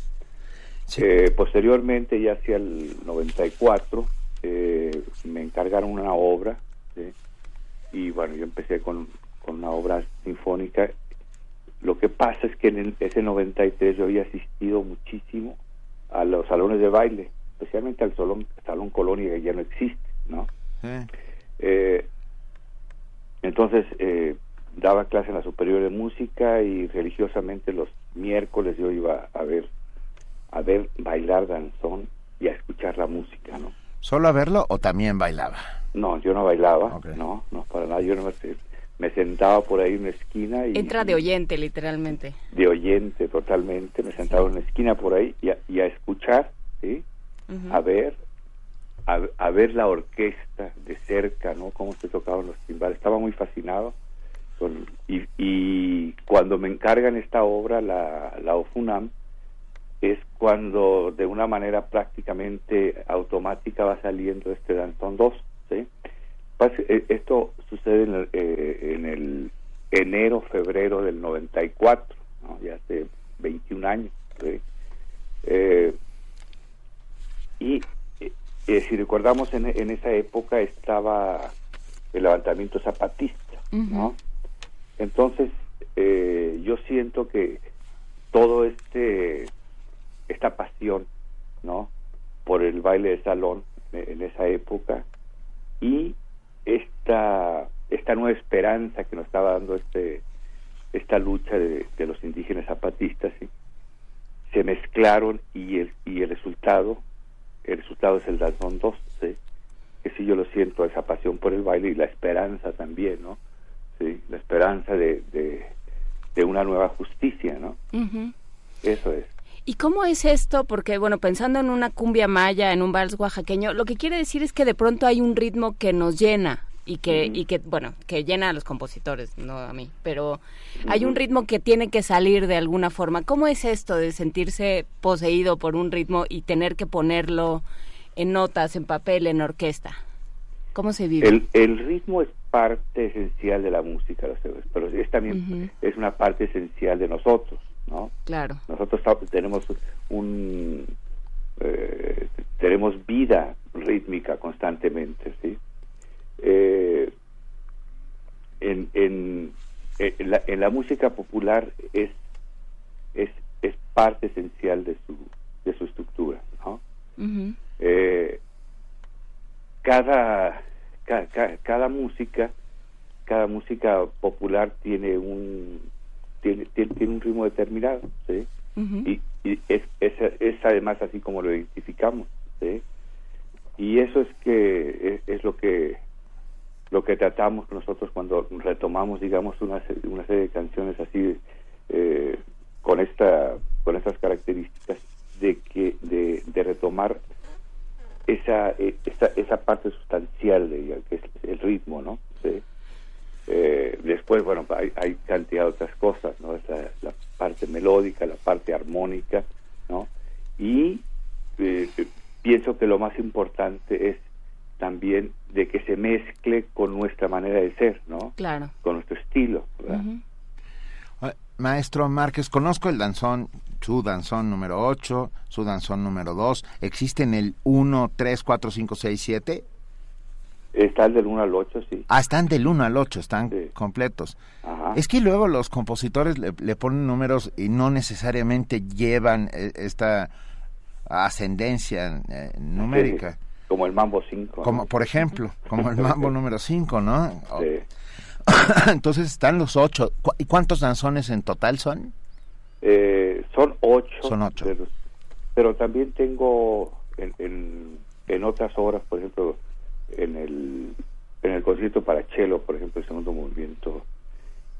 Eh, 0.98 1.32
posteriormente, 1.36 2.20
ya 2.20 2.34
hacia 2.34 2.56
el 2.56 2.96
94, 3.04 4.06
eh, 4.42 5.02
me 5.24 5.42
encargaron 5.42 5.90
una 5.90 6.12
obra, 6.12 6.58
y 7.92 8.10
bueno, 8.10 8.34
yo 8.34 8.44
empecé 8.44 8.80
con, 8.80 9.08
con 9.44 9.56
una 9.56 9.70
obra 9.70 10.04
sinfónica. 10.24 10.90
Lo 11.80 11.98
que 11.98 12.08
pasa 12.08 12.46
es 12.46 12.56
que 12.56 12.68
en 12.68 12.96
ese 12.98 13.22
93 13.22 13.96
yo 13.96 14.04
había 14.04 14.22
asistido 14.22 14.82
muchísimo 14.82 15.56
a 16.10 16.24
los 16.24 16.46
salones 16.48 16.80
de 16.80 16.88
baile, 16.88 17.30
especialmente 17.52 18.04
al 18.04 18.16
salón, 18.16 18.46
salón 18.64 18.90
Colonia, 18.90 19.30
que 19.30 19.42
ya 19.42 19.52
no 19.52 19.60
existe, 19.60 20.08
¿no? 20.28 20.46
Eh, 21.58 22.06
entonces, 23.42 23.86
eh, 23.98 24.34
daba 24.76 25.04
clase 25.06 25.28
en 25.28 25.36
la 25.36 25.42
superior 25.42 25.82
de 25.82 25.90
música 25.90 26.62
y 26.62 26.86
religiosamente 26.88 27.72
los 27.72 27.88
miércoles 28.14 28.76
yo 28.76 28.90
iba 28.90 29.28
a 29.32 29.42
ver 29.42 29.68
a 30.50 30.62
ver 30.62 30.88
bailar 30.98 31.46
danzón 31.46 32.08
y 32.40 32.48
a 32.48 32.52
escuchar 32.52 32.96
la 32.96 33.06
música, 33.06 33.58
¿no? 33.58 33.72
¿Solo 34.00 34.28
a 34.28 34.32
verlo 34.32 34.66
o 34.68 34.78
también 34.78 35.18
bailaba? 35.18 35.56
No, 35.94 36.18
yo 36.18 36.34
no 36.34 36.44
bailaba, 36.44 37.00
no, 37.16 37.44
no 37.50 37.62
para 37.64 37.86
nada, 37.86 38.00
yo 38.00 38.14
no 38.14 38.22
me, 38.98 39.10
sentaba 39.10 39.62
por 39.62 39.80
ahí 39.80 39.94
en 39.94 40.00
una 40.00 40.10
esquina 40.10 40.66
y... 40.66 40.76
Entra 40.76 41.04
de 41.04 41.14
oyente, 41.14 41.56
literalmente. 41.56 42.34
De 42.52 42.68
oyente, 42.68 43.28
totalmente, 43.28 44.02
me 44.02 44.12
sentaba 44.12 44.46
en 44.46 44.52
una 44.52 44.60
esquina 44.60 44.94
por 44.94 45.14
ahí 45.14 45.34
y 45.40 45.80
a, 45.80 45.86
escuchar, 45.86 46.50
¿sí? 46.80 47.02
A 47.70 47.80
ver, 47.80 48.14
a, 49.06 49.50
ver 49.50 49.74
la 49.74 49.86
orquesta 49.86 50.72
de 50.84 50.96
cerca, 51.06 51.54
¿no? 51.54 51.70
Cómo 51.70 51.92
se 51.94 52.08
tocaban 52.08 52.46
los 52.46 52.56
timbales, 52.66 52.96
estaba 52.96 53.18
muy 53.18 53.32
fascinado 53.32 53.94
y, 55.08 56.12
cuando 56.26 56.58
me 56.58 56.68
encargan 56.68 57.16
esta 57.16 57.42
obra, 57.42 57.80
la, 57.80 58.34
la 58.42 58.56
OFUNAM, 58.56 59.10
es 60.00 60.18
cuando 60.38 61.12
de 61.16 61.26
una 61.26 61.46
manera 61.46 61.86
prácticamente 61.86 63.04
automática 63.08 63.84
va 63.84 64.00
saliendo 64.02 64.52
este 64.52 64.74
Danton 64.74 65.16
2. 65.16 65.34
¿sí? 65.70 65.86
Eh, 66.60 67.04
esto 67.08 67.52
sucede 67.68 68.04
en 68.04 68.14
el, 68.14 68.28
eh, 68.32 68.94
en 68.94 69.06
el 69.06 69.50
enero, 69.90 70.40
febrero 70.40 71.02
del 71.02 71.20
94, 71.20 72.16
ya 72.62 72.74
hace 72.74 73.06
21 73.38 73.88
años. 73.88 74.12
Eh, 75.44 75.94
y 77.58 77.80
si 78.66 78.96
recordamos, 78.96 79.52
en, 79.52 79.66
en, 79.66 79.90
esa 79.90 80.10
época 80.10 80.60
estaba 80.60 81.50
el 82.12 82.22
levantamiento 82.22 82.78
zapatista, 82.80 83.60
¿no? 83.72 84.14
Entonces, 84.98 85.50
eh, 85.96 86.60
yo 86.64 86.76
siento 86.88 87.28
que 87.28 87.58
todo 88.30 88.64
este 88.64 89.46
esta 90.28 90.56
pasión, 90.56 91.06
¿no? 91.62 91.88
Por 92.44 92.62
el 92.62 92.80
baile 92.80 93.10
de 93.10 93.22
salón 93.22 93.62
en 93.92 94.22
esa 94.22 94.48
época 94.48 95.04
y 95.80 96.14
esta 96.64 97.68
esta 97.90 98.14
nueva 98.14 98.36
esperanza 98.36 99.04
que 99.04 99.16
nos 99.16 99.26
estaba 99.26 99.52
dando 99.52 99.76
este 99.76 100.22
esta 100.92 101.18
lucha 101.18 101.58
de, 101.58 101.86
los 101.98 102.22
indígenas 102.22 102.66
zapatistas 102.66 103.32
se 104.52 104.64
mezclaron 104.64 105.40
y 105.52 105.80
el 105.80 105.92
y 106.04 106.22
el 106.22 106.30
resultado 106.30 106.98
el 107.64 107.78
resultado 107.78 108.16
es 108.18 108.26
el 108.26 108.38
danzón 108.38 108.78
2 108.78 108.94
que 109.20 110.10
sí 110.16 110.24
yo 110.24 110.34
lo 110.34 110.44
siento 110.46 110.84
esa 110.84 111.02
pasión 111.02 111.38
por 111.38 111.52
el 111.52 111.62
baile 111.62 111.90
y 111.90 111.94
la 111.94 112.04
esperanza 112.04 112.72
también 112.72 113.22
no 113.22 113.38
sí 113.98 114.20
la 114.28 114.36
esperanza 114.36 114.94
de, 114.94 115.22
de, 115.32 116.44
una 116.44 116.64
nueva 116.64 116.88
justicia 116.90 117.58
no 117.58 117.76
eso 118.82 119.12
es 119.12 119.24
¿Y 119.66 119.74
cómo 119.74 120.04
es 120.04 120.26
esto? 120.26 120.64
Porque, 120.64 120.98
bueno, 120.98 121.16
pensando 121.16 121.58
en 121.58 121.70
una 121.70 121.88
cumbia 121.88 122.28
maya, 122.28 122.74
en 122.74 122.82
un 122.82 122.92
vals 122.92 123.18
oaxaqueño, 123.18 123.72
lo 123.72 123.86
que 123.86 123.96
quiere 123.96 124.18
decir 124.18 124.42
es 124.42 124.52
que 124.52 124.66
de 124.66 124.74
pronto 124.74 125.06
hay 125.06 125.22
un 125.22 125.36
ritmo 125.36 125.74
que 125.78 125.94
nos 125.94 126.18
llena 126.18 126.66
y 126.84 126.98
que, 126.98 127.30
y 127.32 127.46
que 127.46 127.58
bueno, 127.58 127.94
que 128.06 128.24
llena 128.24 128.50
a 128.50 128.52
los 128.52 128.62
compositores, 128.62 129.38
no 129.38 129.56
a 129.58 129.72
mí, 129.72 129.90
pero 130.02 130.38
hay 130.86 131.06
un 131.06 131.14
ritmo 131.14 131.46
que 131.46 131.58
tiene 131.58 131.88
que 131.88 132.02
salir 132.02 132.46
de 132.46 132.56
alguna 132.56 132.90
forma. 132.90 133.22
¿Cómo 133.22 133.46
es 133.46 133.64
esto 133.64 133.96
de 133.96 134.12
sentirse 134.12 134.84
poseído 135.00 135.56
por 135.56 135.76
un 135.76 135.90
ritmo 135.90 136.26
y 136.28 136.42
tener 136.42 136.76
que 136.76 136.86
ponerlo 136.86 137.62
en 138.16 138.32
notas, 138.32 138.76
en 138.76 138.84
papel, 138.84 139.26
en 139.26 139.40
orquesta? 139.40 139.96
¿Cómo 140.74 140.92
se 140.92 141.08
vive? 141.08 141.28
El, 141.28 141.48
el 141.54 141.78
ritmo 141.78 142.20
es 142.20 142.28
parte 142.50 143.06
esencial 143.06 143.62
de 143.62 143.70
la 143.70 143.80
música, 143.80 144.28
pero 144.72 144.88
es 144.88 145.10
también 145.10 145.70
es 145.80 145.96
una 145.96 146.10
parte 146.10 146.44
esencial 146.44 146.98
de 146.98 147.08
nosotros. 147.08 147.58
¿no? 147.86 148.10
Claro. 148.24 148.56
Nosotros 148.68 149.00
tenemos 149.30 149.64
un 150.08 150.86
eh, 151.60 152.28
tenemos 152.58 152.94
vida 153.06 153.54
rítmica 153.72 154.36
constantemente, 154.38 155.34
¿sí? 155.40 155.56
Eh, 156.42 157.12
en, 158.60 158.88
en, 158.94 159.52
en, 159.98 160.30
la, 160.30 160.42
en, 160.46 160.60
la, 160.60 160.70
música 160.70 161.10
popular 161.10 161.68
es, 161.92 162.10
es, 163.14 163.30
es 163.62 163.74
parte 163.92 164.26
esencial 164.26 164.84
de 164.84 164.96
su, 165.06 165.16
de 165.64 165.76
su 165.78 165.84
estructura, 165.84 166.40
¿no? 166.64 166.80
eh, 167.78 168.40
cada, 169.84 170.62
cada, 171.04 171.56
cada 171.62 171.88
música 171.88 172.50
cada 173.24 173.46
música 173.46 174.04
popular 174.20 174.72
tiene 174.82 175.16
un 175.18 175.80
tiene, 176.42 176.66
tiene, 176.66 177.06
un 177.06 177.20
ritmo 177.20 177.44
determinado, 177.44 178.02
¿sí? 178.26 178.46
Y, 178.76 179.20
es, 179.68 179.82
es, 180.00 180.64
además 180.64 181.00
así 181.00 181.20
como 181.20 181.42
lo 181.42 181.54
identificamos, 181.54 182.26
¿sí? 182.60 182.82
Y 183.78 183.98
eso 183.98 184.22
es 184.22 184.28
que 184.42 185.20
es, 185.26 185.44
lo 185.44 185.56
que 185.56 185.96
lo 186.90 187.04
que 187.04 187.16
tratamos 187.16 187.70
nosotros 187.70 188.10
cuando 188.12 188.46
retomamos, 188.50 189.20
digamos, 189.20 189.60
una, 189.60 189.82
una 190.04 190.24
serie 190.26 190.42
de 190.42 190.48
canciones 190.48 190.98
así 191.00 191.36
eh, 191.88 192.38
con 192.82 193.00
esta 193.00 193.54
con 193.84 193.96
estas 193.96 194.18
características 194.18 194.98
de 195.40 195.56
que 195.56 195.96
de, 196.02 196.42
de 196.46 196.62
retomar 196.62 197.18
esa, 198.26 198.70
e, 198.78 198.96
esa 199.04 199.26
esa 199.36 199.56
parte 199.58 199.90
sustancial 199.90 200.70
de 200.70 200.80
ella, 200.80 200.96
que 201.08 201.16
es 201.16 201.22
el 201.42 201.58
ritmo, 201.58 202.02
¿no? 202.02 202.18
¿Sí? 202.42 202.62
Eh, 203.46 203.98
después, 204.02 204.42
bueno, 204.42 204.64
hay, 204.70 204.92
hay, 204.96 205.16
cantidad 205.26 205.64
de 205.64 205.68
otras 205.70 205.94
cosas, 205.96 206.34
¿no? 206.40 206.58
la, 207.02 207.12
parte 207.36 207.66
melódica, 207.66 208.24
la 208.24 208.36
parte 208.36 208.72
armónica, 208.72 209.42
¿no? 209.88 210.08
Y 210.58 211.00
eh, 211.58 211.88
pienso 212.42 212.78
que 212.78 212.86
lo 212.86 212.98
más 212.98 213.18
importante 213.18 214.08
es 214.08 214.16
también 214.78 215.32
de 215.52 215.68
que 215.68 215.80
se 215.80 215.96
mezcle 215.96 216.66
con 216.72 216.96
nuestra 216.96 217.28
manera 217.28 217.60
de 217.60 217.74
ser, 217.74 218.00
¿no? 218.06 218.32
Claro. 218.36 218.70
Con 218.82 218.94
nuestro 218.94 219.18
estilo, 219.18 219.66
Maestro 221.58 222.08
Márquez, 222.08 222.48
conozco 222.48 222.88
el 222.88 222.98
danzón, 222.98 223.48
su 223.80 224.02
danzón 224.02 224.50
número 224.50 224.84
8, 224.86 225.30
su 225.48 225.64
danzón 225.64 226.02
número 226.02 226.34
2. 226.34 226.64
¿Existen 226.80 227.34
el 227.34 227.54
1, 227.64 228.10
3, 228.16 228.42
4, 228.42 228.70
5, 228.70 228.94
6, 228.94 229.20
7? 229.20 229.64
Están 230.72 231.14
del 231.14 231.26
1 231.26 231.42
al 231.42 231.54
8, 231.54 231.80
sí. 231.88 232.04
Ah, 232.08 232.18
están 232.18 232.46
del 232.46 232.66
1 232.66 232.82
al 232.82 232.96
8, 232.96 233.20
están 233.20 233.50
completos. 233.72 234.36
Es 234.96 235.06
que 235.06 235.20
luego 235.20 235.46
los 235.46 235.68
compositores 235.68 236.36
le, 236.38 236.76
ponen 236.76 237.06
números 237.06 237.52
y 237.56 237.68
no 237.68 237.90
necesariamente 237.90 238.80
llevan 238.80 239.50
eh, 239.52 239.70
esta 239.76 240.30
ascendencia 241.08 242.22
eh, 242.28 242.50
numérica. 242.58 243.38
como 243.68 243.86
el 243.86 243.92
mambo 243.92 244.22
5. 244.28 244.62
Como, 244.62 244.86
Por 244.86 245.02
ejemplo, 245.02 245.52
como 245.68 245.90
el 245.90 245.96
mambo 245.96 246.30
número 246.32 246.58
5, 246.58 247.00
¿no? 247.00 247.30
Sí. 247.60 247.80
Entonces 248.86 249.26
están 249.26 249.58
los 249.58 249.76
8. 249.76 250.12
¿Y 250.38 250.44
cuántos 250.44 250.80
danzones 250.80 251.30
en 251.30 251.42
total 251.42 251.78
son? 251.78 252.12
Eh, 252.82 253.44
son 253.54 253.74
8. 253.80 254.08
Son 254.22 254.42
8. 254.42 254.66
Pero, 255.54 255.74
también 255.76 256.12
tengo 256.12 256.92
en, 257.16 257.32
en, 257.38 257.98
en 258.26 258.44
otras 258.44 258.72
obras, 258.76 259.02
por 259.08 259.20
ejemplo, 259.20 259.56
en 260.16 260.36
el, 260.36 260.94
en 261.42 261.50
el 261.52 261.62
concierto 261.62 262.02
para 262.02 262.22
cello, 262.34 262.60
por 262.60 262.76
ejemplo, 262.76 263.00
el 263.00 263.06
segundo 263.06 263.32
movimiento 263.32 264.04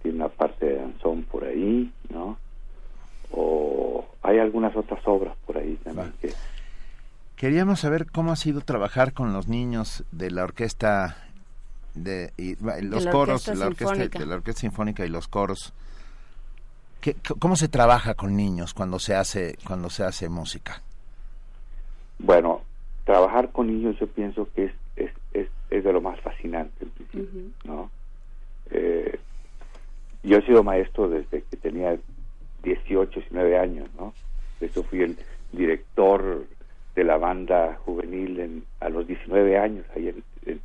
tiene 0.03 0.19
una 0.19 0.29
parte 0.29 0.67
de 0.67 0.77
danzón 0.77 1.23
por 1.23 1.45
ahí, 1.45 1.91
¿no? 2.11 2.37
O 3.31 4.05
hay 4.23 4.39
algunas 4.39 4.75
otras 4.77 5.01
obras 5.07 5.35
por 5.47 5.57
ahí 5.59 5.79
también 5.83 6.13
que... 6.21 6.33
Queríamos 7.37 7.81
saber 7.81 8.07
cómo 8.11 8.33
ha 8.33 8.37
sido 8.37 8.61
trabajar 8.61 9.13
con 9.13 9.33
los 9.33 9.49
niños 9.49 10.05
de 10.13 10.31
la 10.31 10.45
orquesta 10.45 11.17
de 11.95 12.33
y, 12.37 12.57
los 12.83 13.05
la 13.05 13.11
coros, 13.13 13.47
orquesta 13.49 13.55
la 13.55 13.67
orquesta, 13.67 13.95
sinfónica. 13.95 14.19
de 14.19 14.27
la 14.27 14.35
orquesta 14.37 14.61
sinfónica 14.61 15.05
y 15.07 15.09
los 15.09 15.29
coros. 15.29 15.73
¿Qué- 17.01 17.17
¿Cómo 17.39 17.57
se 17.57 17.69
trabaja 17.69 18.15
con 18.15 18.37
niños 18.37 18.73
cuando 18.75 18.99
se 18.99 19.15
hace 19.15 19.57
cuando 19.67 19.91
se 19.91 20.05
hace 20.05 20.29
música? 20.29 20.83
Bueno, 22.19 22.63
trabajar 23.05 23.51
con 23.53 23.67
niños 23.67 23.97
yo 24.01 24.07
pienso 24.07 24.49
que 24.55 24.67
es, 24.67 24.73
es, 24.97 25.11
es, 25.33 25.49
es 25.71 25.85
de 25.85 25.93
lo 25.93 26.01
más 26.01 26.19
fascinante, 26.21 26.85
en 26.85 26.91
principio, 26.91 27.43
¿no? 27.65 27.91
Eh, 28.71 29.19
yo 30.23 30.39
he 30.39 30.47
sido 30.47 30.63
maestro 30.63 31.09
desde 31.09 31.43
que 31.43 31.57
tenía 31.59 31.99
18, 32.63 33.21
19 33.21 33.59
años, 33.59 33.89
¿no? 33.99 34.15
De 34.61 34.67
hecho, 34.67 34.83
fui 34.85 35.03
el 35.03 35.19
director 35.53 36.47
de 36.95 37.05
la 37.05 37.19
banda 37.19 37.79
juvenil 37.85 38.41
en, 38.41 38.65
a 38.81 38.89
los 38.89 39.07
19 39.07 39.59
años, 39.59 39.85
allá, 39.95 40.11
en- 40.11 40.25
en- 40.47 40.61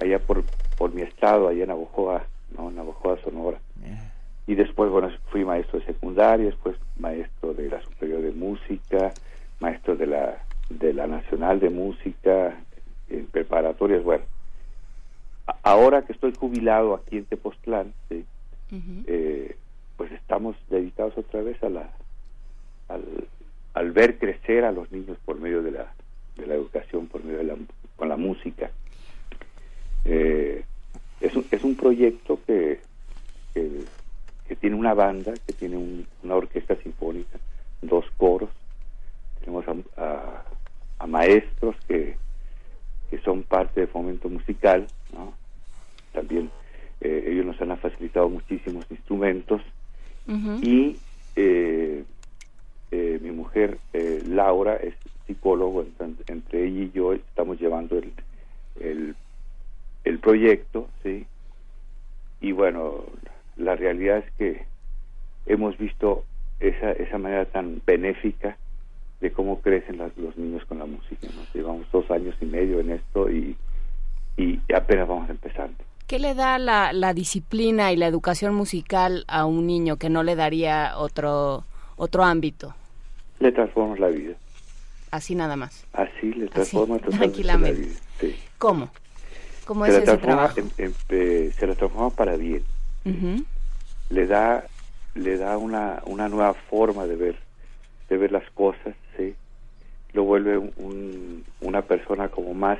allá 0.00 0.18
por, 0.18 0.42
por 0.76 0.92
mi 0.92 1.02
estado, 1.02 1.48
allá 1.48 1.62
en 1.62 1.68
Navojoa, 1.68 2.26
¿no? 2.56 2.68
En 2.68 2.76
Navojoa, 2.76 3.18
Sonora. 3.22 3.60
Y 4.46 4.54
después, 4.54 4.90
bueno, 4.90 5.10
fui 5.30 5.44
maestro 5.44 5.80
de 5.80 5.86
secundaria, 5.86 6.46
después 6.46 6.76
maestro 6.96 7.52
de 7.54 7.68
la 7.68 7.80
Superior 7.82 8.22
de 8.22 8.32
Música, 8.32 9.14
maestro 9.60 9.96
de 9.96 10.06
la, 10.06 10.44
de 10.68 10.92
la 10.92 11.06
Nacional 11.06 11.58
de 11.60 11.70
Música, 11.70 12.62
en 13.08 13.26
preparatorias, 13.26 14.02
bueno. 14.04 14.24
A- 15.46 15.56
Ahora 15.62 16.02
que 16.02 16.12
estoy 16.12 16.32
jubilado 16.32 16.94
aquí 16.94 17.18
en 17.18 17.24
Tepoztlán, 17.26 17.94
¿sí? 18.08 18.24
eh, 19.06 19.56
pues 19.96 20.12
estamos 20.12 20.56
dedicados 20.68 21.16
otra 21.16 21.40
vez 21.42 21.60
a 21.62 21.68
la, 21.70 21.90
al, 22.88 23.28
al 23.74 23.92
ver 23.92 24.18
crecer 24.18 24.64
a 24.64 24.72
los 24.72 24.90
niños 24.92 25.18
por 25.24 25.40
medio 25.40 25.62
de 25.62 25.70
la, 25.72 25.92
de 26.36 26.46
la 26.46 26.54
educación, 26.54 27.06
por 27.08 27.24
medio 27.24 27.38
de 27.38 27.44
la, 27.44 27.56
con 27.96 28.08
la 28.08 28.16
música. 28.16 28.70
Eh, 30.08 30.64
es, 31.20 31.34
un, 31.36 31.46
es 31.50 31.64
un 31.64 31.76
proyecto 31.76 32.40
que, 32.46 32.80
que, 33.54 33.86
que 34.46 34.56
tiene 34.56 34.76
una 34.76 34.94
banda, 34.94 35.38
que 35.46 35.52
tiene 35.52 35.76
un- 35.76 36.06
una 36.22 36.36
orquesta 36.36 36.76
sinfónica, 36.82 37.38
dos 37.82 38.04
coros, 38.16 38.50
tenemos 39.40 39.66
a, 39.68 39.74
a- 40.02 40.44
a 40.98 41.06
maestros 41.06 41.76
que, 41.88 42.16
que 43.10 43.18
son 43.20 43.42
parte 43.42 43.82
de 43.82 43.86
fomento 43.88 44.28
musical, 44.28 44.88
¿no? 45.12 45.34
también 46.12 46.50
eh, 47.00 47.24
ellos 47.28 47.44
nos 47.44 47.60
han 47.60 47.76
facilitado 47.78 48.28
muchísimos 48.28 48.86
instrumentos. 48.90 49.62
Y 50.62 50.98
eh, 51.36 52.04
eh, 52.90 53.18
mi 53.22 53.30
mujer 53.32 53.78
Laura 54.26 54.76
es 54.76 54.94
psicólogo, 55.26 55.82
entonces, 55.82 56.24
entre 56.28 56.66
ella 56.66 56.82
y 56.84 56.90
yo 56.92 57.12
estamos 57.12 57.60
llevando 57.60 57.98
el, 57.98 58.12
el, 58.80 59.16
el 60.06 60.18
proyecto, 60.20 60.88
¿sí? 61.02 61.26
Y 62.40 62.52
bueno, 62.52 63.04
la 63.56 63.74
realidad 63.76 64.18
es 64.18 64.32
que 64.38 64.64
hemos 65.46 65.76
visto 65.78 66.24
esa, 66.60 66.92
esa 66.92 67.18
manera 67.18 67.44
tan 67.46 67.82
benéfica 67.86 68.56
de 69.20 69.32
cómo 69.32 69.60
crecen 69.60 69.98
las- 69.98 70.16
los 70.16 70.36
niños 70.36 70.64
con 70.66 70.78
la 70.78 70.86
música. 70.86 71.26
¿no? 71.34 71.42
Llevamos 71.54 71.86
dos 71.92 72.10
años 72.10 72.34
y 72.40 72.44
medio 72.46 72.80
en 72.80 72.90
esto 72.92 73.30
y, 73.30 73.56
y 74.36 74.60
apenas 74.74 75.08
vamos 75.08 75.28
empezando. 75.30 75.76
¿Qué 76.06 76.18
le 76.20 76.34
da 76.34 76.58
la, 76.58 76.92
la 76.92 77.12
disciplina 77.14 77.92
y 77.92 77.96
la 77.96 78.06
educación 78.06 78.54
musical 78.54 79.24
a 79.26 79.44
un 79.44 79.66
niño 79.66 79.96
que 79.96 80.08
no 80.08 80.22
le 80.22 80.36
daría 80.36 80.92
otro, 80.98 81.64
otro 81.96 82.22
ámbito? 82.22 82.74
Le 83.40 83.50
transformas 83.50 83.98
la 83.98 84.08
vida. 84.08 84.34
Así 85.10 85.34
nada 85.34 85.56
más. 85.56 85.84
Así 85.94 86.32
le 86.32 86.46
transforma 86.48 86.96
totalmente 87.00 87.18
tranquilamente. 87.42 87.80
la 87.80 87.86
vida. 87.88 88.00
Sí. 88.20 88.36
¿Cómo? 88.58 88.90
¿Cómo 89.66 89.84
se 89.84 89.90
es 89.90 89.94
la 89.94 89.98
ese 89.98 90.06
transforma 90.06 90.54
trabajo? 90.54 90.60
en- 90.78 90.84
en- 90.84 90.96
eh, 91.10 91.52
se 91.58 91.66
la 91.66 91.74
transforma 91.74 92.10
para 92.16 92.36
bien. 92.36 92.64
Le 94.08 94.26
da 94.26 94.68
le 95.14 95.36
da 95.38 95.56
una, 95.58 96.02
una 96.06 96.28
nueva 96.28 96.54
forma 96.70 97.06
de 97.06 97.16
ver 97.16 97.38
de 98.08 98.16
ver 98.16 98.30
las 98.32 98.48
cosas, 98.50 98.94
sí. 99.16 99.34
Lo 100.12 100.22
vuelve 100.24 100.56
un- 100.58 100.72
un- 100.76 101.44
una 101.60 101.82
persona 101.82 102.28
como 102.28 102.54
más 102.54 102.78